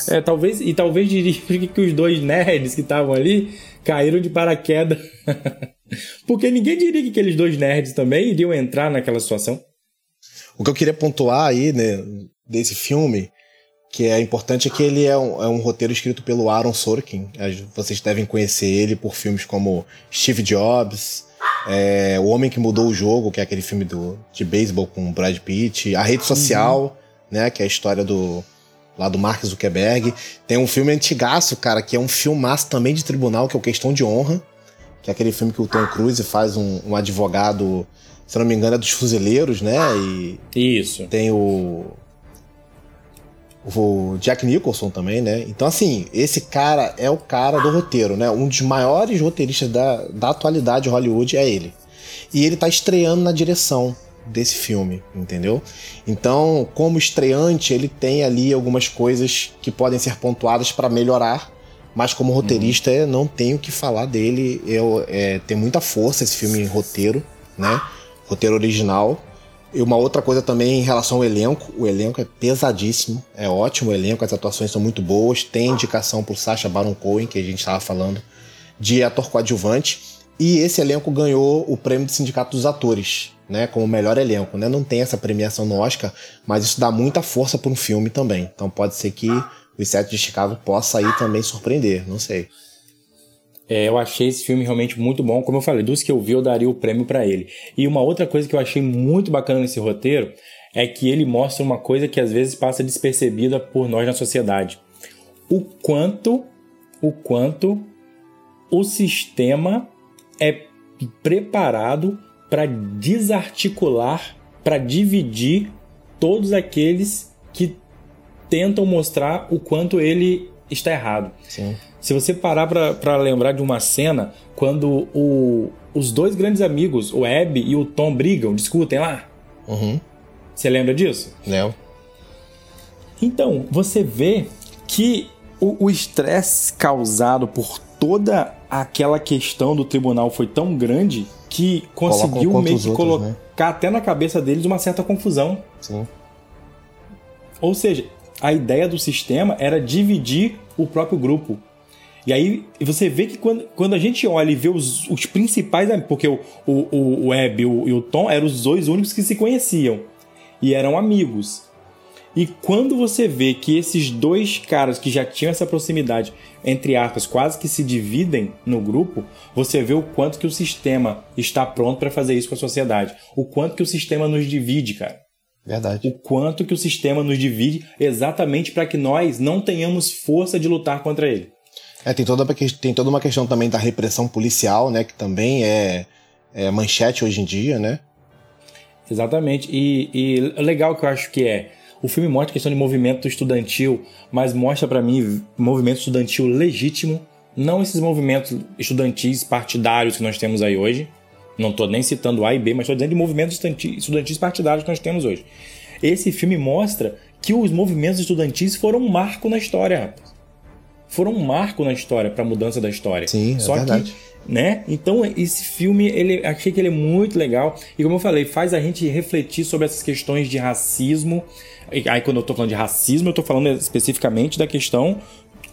É, 0.09 0.21
talvez 0.21 0.61
e 0.61 0.73
talvez 0.73 1.09
diria 1.09 1.33
que 1.67 1.81
os 1.81 1.93
dois 1.93 2.21
nerds 2.21 2.75
que 2.75 2.81
estavam 2.81 3.13
ali 3.13 3.57
caíram 3.83 4.19
de 4.19 4.29
paraquedas. 4.29 4.99
Porque 6.25 6.49
ninguém 6.49 6.77
diria 6.77 7.01
que 7.01 7.09
aqueles 7.09 7.35
dois 7.35 7.57
nerds 7.57 7.93
também 7.93 8.29
iriam 8.29 8.53
entrar 8.53 8.89
naquela 8.89 9.19
situação. 9.19 9.61
O 10.57 10.63
que 10.63 10.69
eu 10.69 10.73
queria 10.73 10.93
pontuar 10.93 11.47
aí, 11.47 11.73
né, 11.73 12.03
desse 12.47 12.75
filme 12.75 13.29
que 13.91 14.07
é 14.07 14.19
importante 14.21 14.69
é 14.69 14.71
que 14.71 14.81
ele 14.81 15.05
é 15.05 15.17
um, 15.17 15.43
é 15.43 15.47
um, 15.47 15.57
roteiro 15.57 15.91
escrito 15.91 16.23
pelo 16.23 16.49
Aaron 16.49 16.73
Sorkin. 16.73 17.29
Vocês 17.75 17.99
devem 17.99 18.25
conhecer 18.25 18.67
ele 18.67 18.95
por 18.95 19.13
filmes 19.13 19.43
como 19.43 19.85
Steve 20.11 20.41
Jobs, 20.41 21.25
é, 21.67 22.17
O 22.19 22.27
Homem 22.27 22.49
que 22.49 22.59
Mudou 22.59 22.87
o 22.87 22.93
Jogo, 22.93 23.31
que 23.31 23.41
é 23.41 23.43
aquele 23.43 23.61
filme 23.61 23.83
do, 23.83 24.17
de 24.31 24.45
beisebol 24.45 24.87
com 24.87 25.11
Brad 25.11 25.37
Pitt, 25.39 25.93
A 25.93 26.01
Rede 26.01 26.23
Social, 26.23 26.83
uhum. 26.83 26.89
né, 27.39 27.49
que 27.49 27.61
é 27.61 27.65
a 27.65 27.67
história 27.67 28.03
do 28.03 28.43
lá 28.97 29.09
do 29.09 29.17
Mark 29.17 29.43
Zuckerberg. 29.45 30.13
Tem 30.47 30.57
um 30.57 30.67
filme 30.67 30.91
antigaço, 30.93 31.55
cara, 31.57 31.81
que 31.81 31.95
é 31.95 31.99
um 31.99 32.07
filmaço 32.07 32.67
também 32.67 32.93
de 32.93 33.03
tribunal, 33.03 33.47
que 33.47 33.55
é 33.55 33.59
o 33.59 33.61
Questão 33.61 33.91
de 33.91 34.03
Honra, 34.03 34.41
que 35.01 35.09
é 35.09 35.13
aquele 35.13 35.31
filme 35.31 35.51
que 35.51 35.61
o 35.61 35.67
Tom 35.67 35.85
Cruise 35.87 36.23
faz 36.23 36.55
um, 36.55 36.81
um 36.85 36.95
advogado, 36.95 37.85
se 38.27 38.37
não 38.37 38.45
me 38.45 38.53
engano, 38.53 38.75
é 38.75 38.77
dos 38.77 38.91
fuzileiros, 38.91 39.61
né? 39.61 39.77
E 39.97 40.79
Isso. 40.79 41.07
Tem 41.07 41.31
o 41.31 41.85
o 43.65 44.17
Jack 44.19 44.45
Nicholson 44.45 44.89
também, 44.89 45.21
né? 45.21 45.41
Então, 45.47 45.67
assim, 45.67 46.07
esse 46.13 46.41
cara 46.41 46.95
é 46.97 47.09
o 47.09 47.17
cara 47.17 47.59
do 47.59 47.69
roteiro, 47.69 48.17
né? 48.17 48.29
Um 48.29 48.47
dos 48.47 48.61
maiores 48.61 49.19
roteiristas 49.21 49.69
da, 49.69 50.05
da 50.07 50.29
atualidade 50.29 50.83
de 50.83 50.89
Hollywood 50.89 51.37
é 51.37 51.47
ele. 51.47 51.73
E 52.33 52.45
ele 52.45 52.55
tá 52.55 52.67
estreando 52.67 53.21
na 53.21 53.31
direção 53.31 53.95
desse 54.25 54.55
filme, 54.55 55.03
entendeu? 55.15 55.61
Então, 56.07 56.67
como 56.73 56.97
estreante, 56.97 57.73
ele 57.73 57.87
tem 57.87 58.23
ali 58.23 58.53
algumas 58.53 58.87
coisas 58.87 59.51
que 59.61 59.71
podem 59.71 59.99
ser 59.99 60.15
pontuadas 60.17 60.71
para 60.71 60.89
melhorar, 60.89 61.51
mas 61.93 62.13
como 62.13 62.33
roteirista, 62.33 62.89
uhum. 62.89 63.07
não 63.07 63.27
tenho 63.27 63.59
que 63.59 63.71
falar 63.71 64.05
dele. 64.05 64.61
Eu, 64.65 65.03
é, 65.07 65.39
tem 65.45 65.57
muita 65.57 65.81
força 65.81 66.23
esse 66.23 66.35
filme 66.35 66.59
em 66.59 66.65
roteiro, 66.65 67.21
né? 67.57 67.81
Roteiro 68.27 68.55
original. 68.55 69.21
E 69.73 69.81
uma 69.81 69.95
outra 69.95 70.21
coisa 70.21 70.41
também 70.41 70.79
em 70.79 70.83
relação 70.83 71.17
ao 71.17 71.23
elenco, 71.23 71.71
o 71.77 71.87
elenco 71.87 72.19
é 72.19 72.25
pesadíssimo, 72.25 73.23
é 73.35 73.47
ótimo 73.47 73.91
o 73.91 73.93
elenco, 73.93 74.25
as 74.25 74.33
atuações 74.33 74.69
são 74.69 74.81
muito 74.81 75.01
boas, 75.01 75.43
tem 75.43 75.69
indicação 75.69 76.23
pro 76.23 76.35
Sacha 76.35 76.67
Baron 76.67 76.93
Cohen, 76.93 77.25
que 77.25 77.39
a 77.39 77.43
gente 77.43 77.59
estava 77.59 77.79
falando, 77.79 78.21
de 78.77 79.01
ator 79.01 79.29
coadjuvante, 79.29 80.19
e 80.37 80.57
esse 80.57 80.81
elenco 80.81 81.09
ganhou 81.09 81.63
o 81.71 81.77
prêmio 81.77 82.05
do 82.05 82.11
Sindicato 82.11 82.57
dos 82.57 82.65
Atores, 82.65 83.31
né, 83.47 83.67
como 83.67 83.87
melhor 83.87 84.17
elenco, 84.17 84.57
né? 84.57 84.67
Não 84.67 84.83
tem 84.83 85.01
essa 85.01 85.17
premiação 85.17 85.65
no 85.65 85.79
Oscar, 85.79 86.11
mas 86.45 86.63
isso 86.63 86.79
dá 86.79 86.89
muita 86.91 87.21
força 87.21 87.57
para 87.57 87.71
um 87.71 87.75
filme 87.75 88.09
também. 88.09 88.49
Então 88.53 88.69
pode 88.69 88.95
ser 88.95 89.11
que 89.11 89.29
o 89.77 89.85
Sete 89.85 90.11
de 90.11 90.17
Chicago 90.17 90.57
possa 90.65 90.97
aí 90.97 91.17
também 91.17 91.41
surpreender, 91.41 92.07
não 92.07 92.19
sei. 92.19 92.49
É, 93.71 93.87
eu 93.87 93.97
achei 93.97 94.27
esse 94.27 94.43
filme 94.43 94.65
realmente 94.65 94.99
muito 94.99 95.23
bom. 95.23 95.41
Como 95.41 95.57
eu 95.57 95.61
falei, 95.61 95.81
dos 95.81 96.03
que 96.03 96.11
eu 96.11 96.19
vi, 96.19 96.33
eu 96.33 96.41
daria 96.41 96.69
o 96.69 96.73
prêmio 96.73 97.05
para 97.05 97.25
ele. 97.25 97.47
E 97.77 97.87
uma 97.87 98.01
outra 98.01 98.27
coisa 98.27 98.45
que 98.45 98.53
eu 98.53 98.59
achei 98.59 98.81
muito 98.81 99.31
bacana 99.31 99.61
nesse 99.61 99.79
roteiro 99.79 100.33
é 100.75 100.85
que 100.85 101.09
ele 101.09 101.23
mostra 101.23 101.63
uma 101.63 101.77
coisa 101.77 102.05
que 102.05 102.19
às 102.19 102.33
vezes 102.33 102.53
passa 102.53 102.83
despercebida 102.83 103.61
por 103.61 103.87
nós 103.87 104.05
na 104.05 104.11
sociedade. 104.11 104.77
O 105.49 105.61
quanto, 105.61 106.43
o 107.01 107.13
quanto 107.13 107.81
o 108.69 108.83
sistema 108.83 109.87
é 110.37 110.63
preparado 111.23 112.19
para 112.49 112.65
desarticular, 112.65 114.35
para 114.65 114.77
dividir 114.79 115.71
todos 116.19 116.51
aqueles 116.51 117.33
que 117.53 117.77
tentam 118.49 118.85
mostrar 118.85 119.47
o 119.49 119.61
quanto 119.61 120.01
ele 120.01 120.51
está 120.69 120.91
errado. 120.91 121.31
Sim. 121.47 121.77
Se 122.01 122.13
você 122.13 122.33
parar 122.33 122.67
para 122.67 123.15
lembrar 123.17 123.51
de 123.51 123.61
uma 123.61 123.79
cena 123.79 124.33
quando 124.55 125.07
o, 125.13 125.71
os 125.93 126.11
dois 126.11 126.35
grandes 126.35 126.61
amigos, 126.61 127.13
o 127.13 127.23
Abby 127.23 127.63
e 127.65 127.75
o 127.75 127.85
Tom, 127.85 128.13
brigam, 128.13 128.55
discutem 128.55 128.99
lá. 128.99 129.25
Uhum. 129.67 129.99
Você 130.53 130.69
lembra 130.69 130.93
disso? 130.93 131.33
Não. 131.45 131.73
Então, 133.21 133.65
você 133.69 134.03
vê 134.03 134.47
que 134.87 135.29
o 135.59 135.91
estresse 135.91 136.73
causado 136.73 137.47
por 137.47 137.77
toda 137.99 138.51
aquela 138.67 139.19
questão 139.19 139.75
do 139.75 139.85
tribunal 139.85 140.31
foi 140.31 140.47
tão 140.47 140.75
grande 140.75 141.27
que 141.47 141.83
conseguiu 141.93 142.59
meio 142.61 142.79
que 142.79 142.89
outros, 142.89 142.95
colocar 142.95 143.25
né? 143.25 143.35
até 143.57 143.89
na 143.91 144.01
cabeça 144.01 144.41
deles 144.41 144.65
uma 144.65 144.79
certa 144.79 145.03
confusão. 145.03 145.59
Sim. 145.79 146.07
Ou 147.61 147.75
seja, 147.75 148.05
a 148.41 148.51
ideia 148.51 148.87
do 148.87 148.97
sistema 148.97 149.55
era 149.59 149.79
dividir 149.79 150.57
o 150.75 150.87
próprio 150.87 151.19
grupo. 151.19 151.59
E 152.25 152.31
aí 152.31 152.63
você 152.79 153.09
vê 153.09 153.25
que 153.25 153.37
quando, 153.37 153.63
quando 153.75 153.93
a 153.93 153.99
gente 153.99 154.27
olha 154.27 154.51
e 154.51 154.55
vê 154.55 154.69
os, 154.69 155.09
os 155.09 155.25
principais. 155.25 155.89
Porque 156.07 156.27
o, 156.27 156.39
o, 156.65 156.95
o 156.95 157.27
Web 157.27 157.63
e 157.63 157.65
o, 157.65 157.87
e 157.89 157.93
o 157.93 158.01
Tom 158.01 158.29
eram 158.29 158.45
os 158.45 158.63
dois 158.63 158.87
únicos 158.87 159.13
que 159.13 159.23
se 159.23 159.35
conheciam. 159.35 160.01
E 160.61 160.73
eram 160.73 160.97
amigos. 160.97 161.71
E 162.35 162.47
quando 162.47 162.95
você 162.95 163.27
vê 163.27 163.53
que 163.53 163.77
esses 163.77 164.09
dois 164.09 164.57
caras 164.57 164.97
que 164.97 165.09
já 165.09 165.25
tinham 165.25 165.51
essa 165.51 165.65
proximidade, 165.65 166.31
entre 166.63 166.95
aspas, 166.95 167.27
quase 167.27 167.59
que 167.59 167.67
se 167.67 167.83
dividem 167.83 168.53
no 168.65 168.79
grupo, 168.79 169.25
você 169.53 169.83
vê 169.83 169.93
o 169.93 170.01
quanto 170.01 170.39
que 170.39 170.47
o 170.47 170.51
sistema 170.51 171.25
está 171.35 171.65
pronto 171.65 171.99
para 171.99 172.09
fazer 172.09 172.33
isso 172.35 172.47
com 172.47 172.55
a 172.55 172.57
sociedade. 172.57 173.13
O 173.35 173.45
quanto 173.45 173.75
que 173.75 173.83
o 173.83 173.87
sistema 173.87 174.29
nos 174.29 174.45
divide, 174.45 174.93
cara. 174.93 175.19
Verdade. 175.65 176.07
O 176.07 176.13
quanto 176.19 176.63
que 176.63 176.73
o 176.73 176.77
sistema 176.77 177.21
nos 177.21 177.37
divide 177.37 177.85
exatamente 177.99 178.71
para 178.71 178.85
que 178.85 178.97
nós 178.97 179.37
não 179.37 179.59
tenhamos 179.59 180.11
força 180.11 180.57
de 180.57 180.69
lutar 180.69 181.03
contra 181.03 181.27
ele. 181.27 181.51
É, 182.03 182.13
tem 182.13 182.25
toda, 182.25 182.45
tem 182.81 182.93
toda 182.93 183.09
uma 183.09 183.19
questão 183.19 183.45
também 183.45 183.69
da 183.69 183.77
repressão 183.77 184.27
policial, 184.27 184.89
né? 184.89 185.03
Que 185.03 185.13
também 185.13 185.63
é, 185.63 186.05
é 186.53 186.71
manchete 186.71 187.23
hoje 187.23 187.41
em 187.41 187.45
dia, 187.45 187.77
né? 187.77 187.99
Exatamente. 189.09 189.69
E, 189.71 190.09
e 190.13 190.39
legal 190.61 190.95
que 190.95 191.05
eu 191.05 191.09
acho 191.09 191.31
que 191.31 191.47
é. 191.47 191.71
O 192.01 192.07
filme 192.07 192.27
mostra 192.27 192.51
a 192.51 192.53
questão 192.53 192.71
de 192.71 192.77
movimento 192.77 193.27
estudantil, 193.27 194.03
mas 194.31 194.53
mostra 194.53 194.87
para 194.87 195.01
mim 195.01 195.43
movimento 195.55 195.99
estudantil 195.99 196.47
legítimo, 196.47 197.21
não 197.55 197.83
esses 197.83 198.01
movimentos 198.01 198.57
estudantis 198.79 199.43
partidários 199.43 200.17
que 200.17 200.23
nós 200.23 200.37
temos 200.39 200.63
aí 200.63 200.75
hoje. 200.75 201.07
Não 201.59 201.69
estou 201.69 201.87
nem 201.87 202.01
citando 202.01 202.43
A 202.43 202.55
e 202.55 202.59
B, 202.59 202.73
mas 202.73 202.85
estou 202.85 202.95
dizendo 202.95 203.11
de 203.11 203.15
movimentos 203.15 203.63
estudantis 203.63 204.37
partidários 204.39 204.83
que 204.83 204.89
nós 204.89 204.97
temos 204.97 205.25
hoje. 205.25 205.45
Esse 206.01 206.31
filme 206.31 206.57
mostra 206.57 207.19
que 207.39 207.53
os 207.53 207.69
movimentos 207.69 208.19
estudantis 208.19 208.75
foram 208.75 208.97
um 208.97 209.09
marco 209.09 209.47
na 209.47 209.57
história, 209.59 209.99
rapaz 209.99 210.31
foram 211.11 211.33
um 211.33 211.45
marco 211.45 211.83
na 211.83 211.91
história 211.91 212.31
para 212.31 212.43
a 212.43 212.47
mudança 212.47 212.79
da 212.79 212.89
história. 212.89 213.27
Sim, 213.27 213.55
é 213.57 213.59
Só 213.59 213.75
verdade. 213.75 214.13
Que, 214.13 214.51
né? 214.51 214.83
Então 214.87 215.23
esse 215.25 215.65
filme, 215.65 216.07
ele 216.07 216.43
achei 216.43 216.71
que 216.71 216.79
ele 216.79 216.87
é 216.87 216.91
muito 216.91 217.37
legal 217.37 217.75
e 217.99 218.01
como 218.01 218.15
eu 218.15 218.19
falei, 218.19 218.45
faz 218.45 218.73
a 218.73 218.79
gente 218.79 219.05
refletir 219.07 219.65
sobre 219.65 219.85
essas 219.85 220.01
questões 220.01 220.47
de 220.47 220.57
racismo. 220.57 221.43
E 221.91 222.07
aí 222.07 222.21
quando 222.21 222.37
eu 222.37 222.43
tô 222.43 222.53
falando 222.55 222.69
de 222.69 222.75
racismo, 222.75 223.29
eu 223.29 223.33
tô 223.33 223.43
falando 223.43 223.67
especificamente 223.67 224.57
da 224.57 224.65
questão 224.65 225.19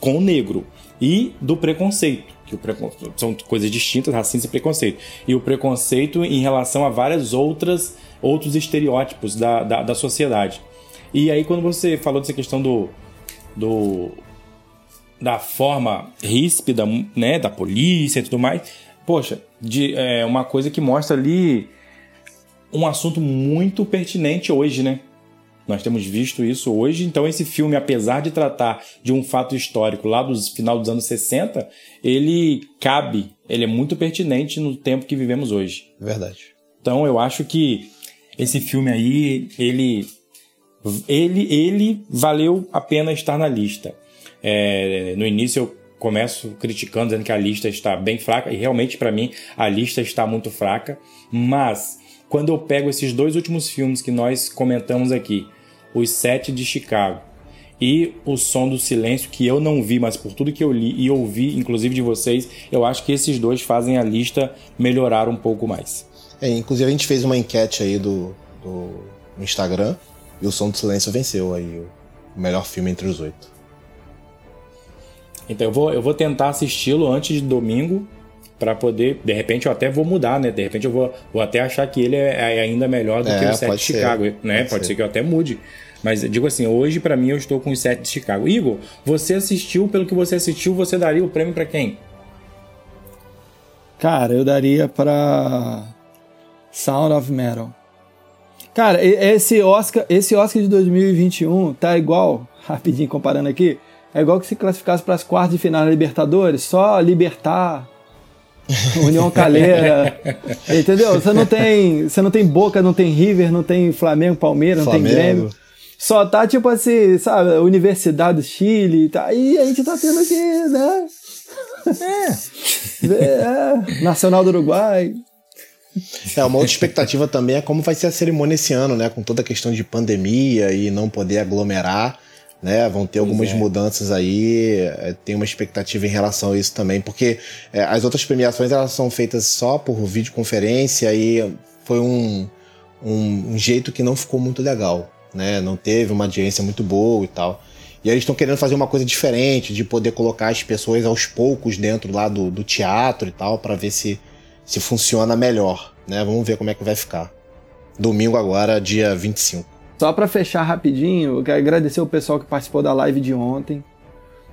com 0.00 0.18
o 0.18 0.20
negro 0.20 0.66
e 1.00 1.32
do 1.40 1.56
preconceito, 1.56 2.34
que 2.44 2.56
o 2.56 2.58
preconceito, 2.58 3.12
são 3.16 3.32
coisas 3.46 3.70
distintas, 3.70 4.12
racismo 4.12 4.48
e 4.48 4.50
preconceito. 4.50 4.98
E 5.26 5.36
o 5.36 5.40
preconceito 5.40 6.24
em 6.24 6.40
relação 6.40 6.84
a 6.84 6.88
várias 6.88 7.32
outras 7.32 7.96
outros 8.20 8.56
estereótipos 8.56 9.36
da, 9.36 9.62
da, 9.62 9.82
da 9.84 9.94
sociedade. 9.94 10.60
E 11.14 11.30
aí 11.30 11.44
quando 11.44 11.62
você 11.62 11.96
falou 11.96 12.20
dessa 12.20 12.32
questão 12.32 12.60
do, 12.60 12.88
do 13.54 14.10
da 15.20 15.38
forma 15.38 16.12
ríspida, 16.22 16.86
né, 17.14 17.38
da 17.38 17.50
polícia 17.50 18.20
e 18.20 18.22
tudo 18.22 18.38
mais, 18.38 18.62
poxa, 19.06 19.42
de, 19.60 19.94
é 19.94 20.24
uma 20.24 20.44
coisa 20.44 20.70
que 20.70 20.80
mostra 20.80 21.16
ali 21.16 21.68
um 22.72 22.86
assunto 22.86 23.20
muito 23.20 23.84
pertinente 23.84 24.52
hoje, 24.52 24.82
né? 24.82 25.00
Nós 25.66 25.82
temos 25.82 26.04
visto 26.04 26.42
isso 26.42 26.72
hoje, 26.72 27.04
então 27.04 27.28
esse 27.28 27.44
filme, 27.44 27.76
apesar 27.76 28.20
de 28.20 28.30
tratar 28.30 28.82
de 29.02 29.12
um 29.12 29.22
fato 29.22 29.54
histórico 29.54 30.08
lá 30.08 30.22
do 30.22 30.34
final 30.40 30.78
dos 30.78 30.88
anos 30.88 31.04
60, 31.04 31.68
ele 32.02 32.62
cabe, 32.80 33.30
ele 33.46 33.64
é 33.64 33.66
muito 33.66 33.94
pertinente 33.94 34.60
no 34.60 34.74
tempo 34.74 35.04
que 35.04 35.14
vivemos 35.14 35.52
hoje. 35.52 35.92
Verdade. 36.00 36.54
Então 36.80 37.06
eu 37.06 37.18
acho 37.18 37.44
que 37.44 37.90
esse 38.38 38.60
filme 38.60 38.90
aí, 38.90 39.48
ele 39.58 40.06
ele 41.06 41.52
ele 41.52 42.00
valeu 42.08 42.66
a 42.72 42.80
pena 42.80 43.12
estar 43.12 43.36
na 43.36 43.48
lista. 43.48 43.94
É, 44.42 45.14
no 45.16 45.26
início 45.26 45.60
eu 45.60 45.76
começo 45.98 46.50
criticando, 46.60 47.06
dizendo 47.06 47.24
que 47.24 47.32
a 47.32 47.36
lista 47.36 47.68
está 47.68 47.96
bem 47.96 48.18
fraca, 48.18 48.52
e 48.52 48.56
realmente 48.56 48.96
para 48.96 49.10
mim 49.10 49.32
a 49.56 49.68
lista 49.68 50.00
está 50.00 50.26
muito 50.26 50.50
fraca, 50.50 50.98
mas 51.30 51.98
quando 52.28 52.50
eu 52.50 52.58
pego 52.58 52.88
esses 52.88 53.12
dois 53.12 53.36
últimos 53.36 53.68
filmes 53.68 54.00
que 54.00 54.10
nós 54.10 54.48
comentamos 54.48 55.10
aqui, 55.10 55.46
Os 55.94 56.10
Sete 56.10 56.52
de 56.52 56.64
Chicago 56.64 57.20
e 57.80 58.14
O 58.24 58.36
Som 58.36 58.68
do 58.68 58.78
Silêncio, 58.78 59.30
que 59.30 59.46
eu 59.46 59.60
não 59.60 59.82
vi, 59.82 59.98
mas 59.98 60.16
por 60.16 60.32
tudo 60.32 60.52
que 60.52 60.62
eu 60.62 60.72
li 60.72 60.94
e 61.00 61.10
ouvi, 61.10 61.56
inclusive 61.56 61.94
de 61.94 62.02
vocês, 62.02 62.48
eu 62.70 62.84
acho 62.84 63.04
que 63.04 63.12
esses 63.12 63.38
dois 63.38 63.62
fazem 63.62 63.98
a 63.98 64.02
lista 64.02 64.54
melhorar 64.78 65.28
um 65.28 65.36
pouco 65.36 65.66
mais. 65.66 66.06
É, 66.40 66.48
inclusive 66.48 66.86
a 66.86 66.90
gente 66.90 67.06
fez 67.06 67.24
uma 67.24 67.36
enquete 67.36 67.82
aí 67.82 67.98
do, 67.98 68.34
do 68.62 69.02
Instagram 69.40 69.96
e 70.40 70.46
O 70.46 70.52
Som 70.52 70.70
do 70.70 70.76
Silêncio 70.76 71.10
venceu 71.10 71.54
aí 71.54 71.82
o 72.36 72.40
melhor 72.40 72.64
filme 72.64 72.90
entre 72.90 73.08
os 73.08 73.20
oito. 73.20 73.57
Então 75.48 75.66
eu 75.66 75.72
vou, 75.72 75.92
eu 75.92 76.02
vou 76.02 76.14
tentar 76.14 76.48
assisti-lo 76.48 77.10
antes 77.10 77.36
de 77.36 77.42
domingo 77.42 78.06
para 78.58 78.74
poder, 78.74 79.20
de 79.24 79.32
repente 79.32 79.66
eu 79.66 79.72
até 79.72 79.88
vou 79.88 80.04
mudar, 80.04 80.40
né? 80.40 80.50
De 80.50 80.62
repente 80.62 80.84
eu 80.84 80.90
vou, 80.90 81.14
vou 81.32 81.40
até 81.40 81.60
achar 81.60 81.86
que 81.86 82.00
ele 82.02 82.16
é, 82.16 82.56
é 82.56 82.60
ainda 82.60 82.88
melhor 82.88 83.22
do 83.22 83.30
é, 83.30 83.38
que 83.38 83.44
o 83.44 83.54
7 83.54 83.72
de 83.72 83.78
Chicago, 83.78 84.24
né? 84.42 84.58
Pode, 84.58 84.70
pode 84.70 84.82
ser. 84.82 84.84
ser. 84.88 84.94
que 84.96 85.02
eu 85.02 85.06
até 85.06 85.22
mude. 85.22 85.58
Mas 86.02 86.20
digo 86.22 86.46
assim, 86.46 86.66
hoje 86.66 87.00
para 87.00 87.16
mim 87.16 87.30
eu 87.30 87.36
estou 87.36 87.60
com 87.60 87.70
os 87.70 87.78
7 87.78 88.02
de 88.02 88.08
Chicago. 88.08 88.48
Igor, 88.48 88.76
você 89.04 89.34
assistiu, 89.34 89.88
pelo 89.88 90.06
que 90.06 90.14
você 90.14 90.34
assistiu, 90.34 90.74
você 90.74 90.98
daria 90.98 91.24
o 91.24 91.28
prêmio 91.28 91.54
para 91.54 91.64
quem? 91.64 91.98
Cara, 93.98 94.32
eu 94.32 94.44
daria 94.44 94.88
para 94.88 95.84
Sound 96.70 97.14
of 97.14 97.32
Metal. 97.32 97.74
Cara, 98.74 99.02
esse 99.04 99.60
Oscar, 99.60 100.04
esse 100.08 100.36
Oscar 100.36 100.62
de 100.62 100.68
2021 100.68 101.74
tá 101.74 101.98
igual, 101.98 102.46
rapidinho 102.64 103.08
comparando 103.08 103.48
aqui, 103.48 103.78
é 104.18 104.22
igual 104.22 104.40
que 104.40 104.46
se 104.46 104.56
classificasse 104.56 105.02
para 105.02 105.14
as 105.14 105.22
quartas 105.22 105.52
de 105.52 105.58
final 105.58 105.84
da 105.84 105.90
Libertadores, 105.90 106.62
só 106.62 106.98
Libertar, 106.98 107.88
União 109.04 109.30
Calera, 109.30 110.20
entendeu? 110.68 111.14
Você 111.14 111.32
não 111.32 111.46
tem, 111.46 112.08
você 112.08 112.20
não 112.20 112.30
tem 112.30 112.44
Boca, 112.44 112.82
não 112.82 112.92
tem 112.92 113.12
River, 113.12 113.52
não 113.52 113.62
tem 113.62 113.92
Flamengo, 113.92 114.36
Palmeiras, 114.36 114.84
não 114.84 114.92
tem 114.92 115.02
Grêmio. 115.02 115.50
só 115.96 116.26
tá 116.26 116.46
tipo 116.46 116.68
assim, 116.68 117.16
sabe, 117.18 117.50
Universidade 117.58 118.38
do 118.38 118.42
Chile, 118.42 119.08
tá, 119.08 119.32
e 119.32 119.56
a 119.56 119.64
gente 119.64 119.84
tá 119.84 119.96
tendo 119.96 120.18
aqui, 120.18 120.34
né? 120.34 121.06
É. 123.06 123.06
é. 124.00 124.02
Nacional 124.02 124.42
do 124.42 124.50
Uruguai. 124.50 125.14
É, 126.36 126.44
uma 126.44 126.58
outra 126.58 126.72
expectativa 126.72 127.26
também 127.26 127.56
é 127.56 127.62
como 127.62 127.82
vai 127.82 127.94
ser 127.94 128.08
a 128.08 128.12
cerimônia 128.12 128.54
esse 128.54 128.72
ano, 128.72 128.96
né? 128.96 129.08
Com 129.08 129.22
toda 129.22 129.42
a 129.42 129.44
questão 129.44 129.72
de 129.72 129.82
pandemia 129.82 130.72
e 130.72 130.90
não 130.90 131.08
poder 131.08 131.38
aglomerar, 131.38 132.18
né? 132.62 132.88
Vão 132.88 133.06
ter 133.06 133.18
algumas 133.18 133.50
é. 133.50 133.54
mudanças 133.54 134.10
aí. 134.10 134.76
É, 134.80 135.14
tem 135.24 135.34
uma 135.34 135.44
expectativa 135.44 136.06
em 136.06 136.10
relação 136.10 136.52
a 136.52 136.58
isso 136.58 136.74
também, 136.74 137.00
porque 137.00 137.38
é, 137.72 137.82
as 137.82 138.04
outras 138.04 138.24
premiações 138.24 138.72
elas 138.72 138.92
são 138.92 139.10
feitas 139.10 139.46
só 139.46 139.78
por 139.78 139.96
videoconferência 140.04 141.12
e 141.14 141.52
foi 141.84 142.00
um, 142.00 142.48
um, 143.02 143.52
um 143.52 143.58
jeito 143.58 143.92
que 143.92 144.02
não 144.02 144.16
ficou 144.16 144.40
muito 144.40 144.62
legal, 144.62 145.10
né? 145.34 145.60
Não 145.60 145.76
teve 145.76 146.12
uma 146.12 146.24
audiência 146.24 146.62
muito 146.62 146.82
boa 146.82 147.24
e 147.24 147.28
tal. 147.28 147.62
E 148.04 148.10
eles 148.10 148.22
estão 148.22 148.34
querendo 148.34 148.56
fazer 148.56 148.74
uma 148.74 148.86
coisa 148.86 149.04
diferente, 149.04 149.74
de 149.74 149.82
poder 149.82 150.12
colocar 150.12 150.48
as 150.48 150.62
pessoas 150.62 151.04
aos 151.04 151.26
poucos 151.26 151.76
dentro 151.76 152.12
lá 152.12 152.28
do, 152.28 152.50
do 152.50 152.62
teatro 152.62 153.28
e 153.28 153.32
tal, 153.32 153.58
para 153.58 153.74
ver 153.74 153.90
se 153.90 154.20
se 154.68 154.80
funciona 154.80 155.34
melhor, 155.34 155.94
né? 156.06 156.22
Vamos 156.22 156.46
ver 156.46 156.58
como 156.58 156.68
é 156.68 156.74
que 156.74 156.84
vai 156.84 156.94
ficar. 156.94 157.32
Domingo 157.98 158.36
agora, 158.36 158.78
dia 158.78 159.14
25. 159.14 159.66
Só 159.98 160.12
para 160.12 160.28
fechar 160.28 160.62
rapidinho, 160.62 161.38
eu 161.38 161.42
quero 161.42 161.58
agradecer 161.58 162.00
o 162.00 162.06
pessoal 162.06 162.38
que 162.38 162.46
participou 162.46 162.82
da 162.82 162.92
live 162.92 163.20
de 163.20 163.34
ontem, 163.34 163.82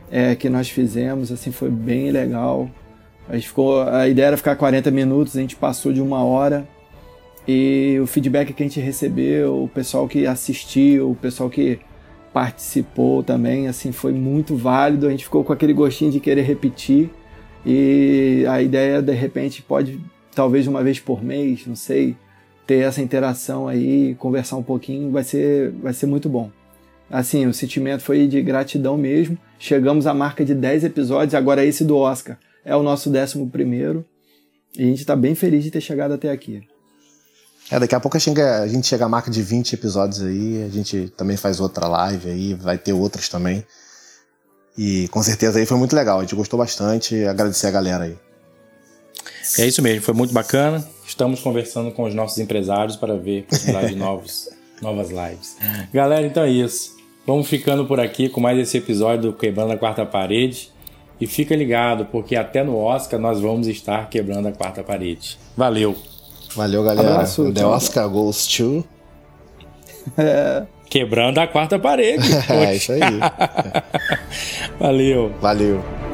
é, 0.09 0.33
que 0.33 0.49
nós 0.49 0.69
fizemos, 0.69 1.31
assim, 1.31 1.51
foi 1.51 1.69
bem 1.69 2.09
legal. 2.09 2.67
A, 3.29 3.35
gente 3.35 3.49
ficou, 3.49 3.83
a 3.83 4.07
ideia 4.07 4.27
era 4.27 4.37
ficar 4.37 4.55
40 4.55 4.89
minutos, 4.89 5.37
a 5.37 5.41
gente 5.41 5.55
passou 5.55 5.93
de 5.93 6.01
uma 6.01 6.23
hora. 6.23 6.67
E 7.47 7.99
o 8.01 8.07
feedback 8.07 8.53
que 8.53 8.63
a 8.63 8.65
gente 8.65 8.79
recebeu, 8.79 9.63
o 9.63 9.67
pessoal 9.67 10.07
que 10.07 10.25
assistiu, 10.25 11.11
o 11.11 11.15
pessoal 11.15 11.47
que 11.47 11.79
participou 12.33 13.21
também, 13.21 13.67
assim, 13.67 13.91
foi 13.91 14.13
muito 14.13 14.55
válido. 14.55 15.07
A 15.07 15.11
gente 15.11 15.25
ficou 15.25 15.43
com 15.43 15.53
aquele 15.53 15.73
gostinho 15.73 16.11
de 16.11 16.19
querer 16.19 16.41
repetir. 16.41 17.11
E 17.63 18.45
a 18.49 18.63
ideia, 18.63 18.99
de 18.99 19.13
repente, 19.13 19.61
pode, 19.61 19.99
talvez 20.33 20.65
uma 20.65 20.83
vez 20.83 20.99
por 20.99 21.23
mês, 21.23 21.67
não 21.67 21.75
sei, 21.75 22.15
ter 22.65 22.79
essa 22.79 23.01
interação 23.01 23.67
aí, 23.67 24.15
conversar 24.15 24.57
um 24.57 24.63
pouquinho, 24.63 25.11
vai 25.11 25.23
ser, 25.23 25.71
vai 25.71 25.93
ser 25.93 26.05
muito 26.05 26.27
bom. 26.27 26.51
Assim, 27.09 27.45
o 27.45 27.53
sentimento 27.53 28.01
foi 28.01 28.27
de 28.27 28.41
gratidão 28.41 28.97
mesmo. 28.97 29.37
Chegamos 29.59 30.07
à 30.07 30.13
marca 30.13 30.43
de 30.43 30.55
10 30.55 30.85
episódios, 30.85 31.35
agora 31.35 31.63
esse 31.63 31.83
do 31.83 31.97
Oscar 31.97 32.37
é 32.63 32.75
o 32.75 32.81
nosso 32.81 33.09
11 33.09 33.45
primeiro. 33.45 34.03
E 34.75 34.83
a 34.83 34.85
gente 34.87 34.99
está 34.99 35.15
bem 35.15 35.35
feliz 35.35 35.63
de 35.63 35.71
ter 35.71 35.79
chegado 35.79 36.13
até 36.13 36.31
aqui. 36.31 36.67
É, 37.71 37.79
daqui 37.79 37.95
a 37.95 37.99
pouco 37.99 38.19
chega, 38.19 38.61
a 38.61 38.67
gente 38.67 38.85
chega 38.85 39.05
à 39.05 39.09
marca 39.09 39.31
de 39.31 39.41
20 39.41 39.73
episódios 39.73 40.21
aí, 40.21 40.63
a 40.63 40.69
gente 40.69 41.11
também 41.15 41.37
faz 41.37 41.59
outra 41.59 41.87
live 41.87 42.29
aí, 42.29 42.53
vai 42.53 42.77
ter 42.77 42.93
outras 42.93 43.29
também. 43.29 43.65
E 44.77 45.07
com 45.07 45.23
certeza 45.23 45.57
aí 45.57 45.65
foi 45.65 45.77
muito 45.77 45.95
legal, 45.95 46.19
a 46.19 46.21
gente 46.21 46.35
gostou 46.35 46.59
bastante. 46.59 47.25
Agradecer 47.25 47.67
a 47.67 47.71
galera 47.71 48.03
aí. 48.03 48.24
É 49.59 49.65
isso 49.65 49.81
mesmo, 49.81 50.01
foi 50.01 50.13
muito 50.13 50.33
bacana. 50.33 50.85
Estamos 51.05 51.39
conversando 51.39 51.91
com 51.91 52.03
os 52.03 52.13
nossos 52.13 52.37
empresários 52.37 52.95
para 52.95 53.15
ver 53.15 53.43
possibilidade 53.43 53.93
de 53.93 53.95
novos, 53.99 54.49
novas 54.81 55.09
lives. 55.09 55.57
Galera, 55.93 56.25
então 56.25 56.43
é 56.43 56.49
isso. 56.49 56.95
Vamos 57.25 57.47
ficando 57.47 57.85
por 57.85 57.99
aqui 57.99 58.29
com 58.29 58.39
mais 58.39 58.57
esse 58.59 58.77
episódio 58.77 59.31
do 59.31 59.33
Quebrando 59.33 59.73
a 59.73 59.77
Quarta 59.77 60.05
Parede. 60.05 60.73
E 61.19 61.25
fica 61.25 61.55
ligado, 61.55 62.05
porque 62.05 62.35
até 62.35 62.63
no 62.63 62.77
Oscar 62.77 63.19
nós 63.19 63.39
vamos 63.39 63.67
estar 63.67 64.09
quebrando 64.09 64.49
a 64.49 64.51
quarta 64.51 64.83
parede. 64.83 65.37
Valeu! 65.55 65.95
Valeu, 66.55 66.83
galera. 66.83 67.09
Abraço, 67.09 67.51
The 67.53 67.65
Oscar 67.65 68.09
goes 68.09 68.47
to. 68.47 68.83
Quebrando 70.89 71.39
a 71.39 71.47
quarta 71.47 71.77
parede. 71.79 72.29
é 72.49 72.75
isso 72.75 72.91
aí. 72.93 73.01
Valeu. 74.79 75.33
Valeu. 75.41 76.04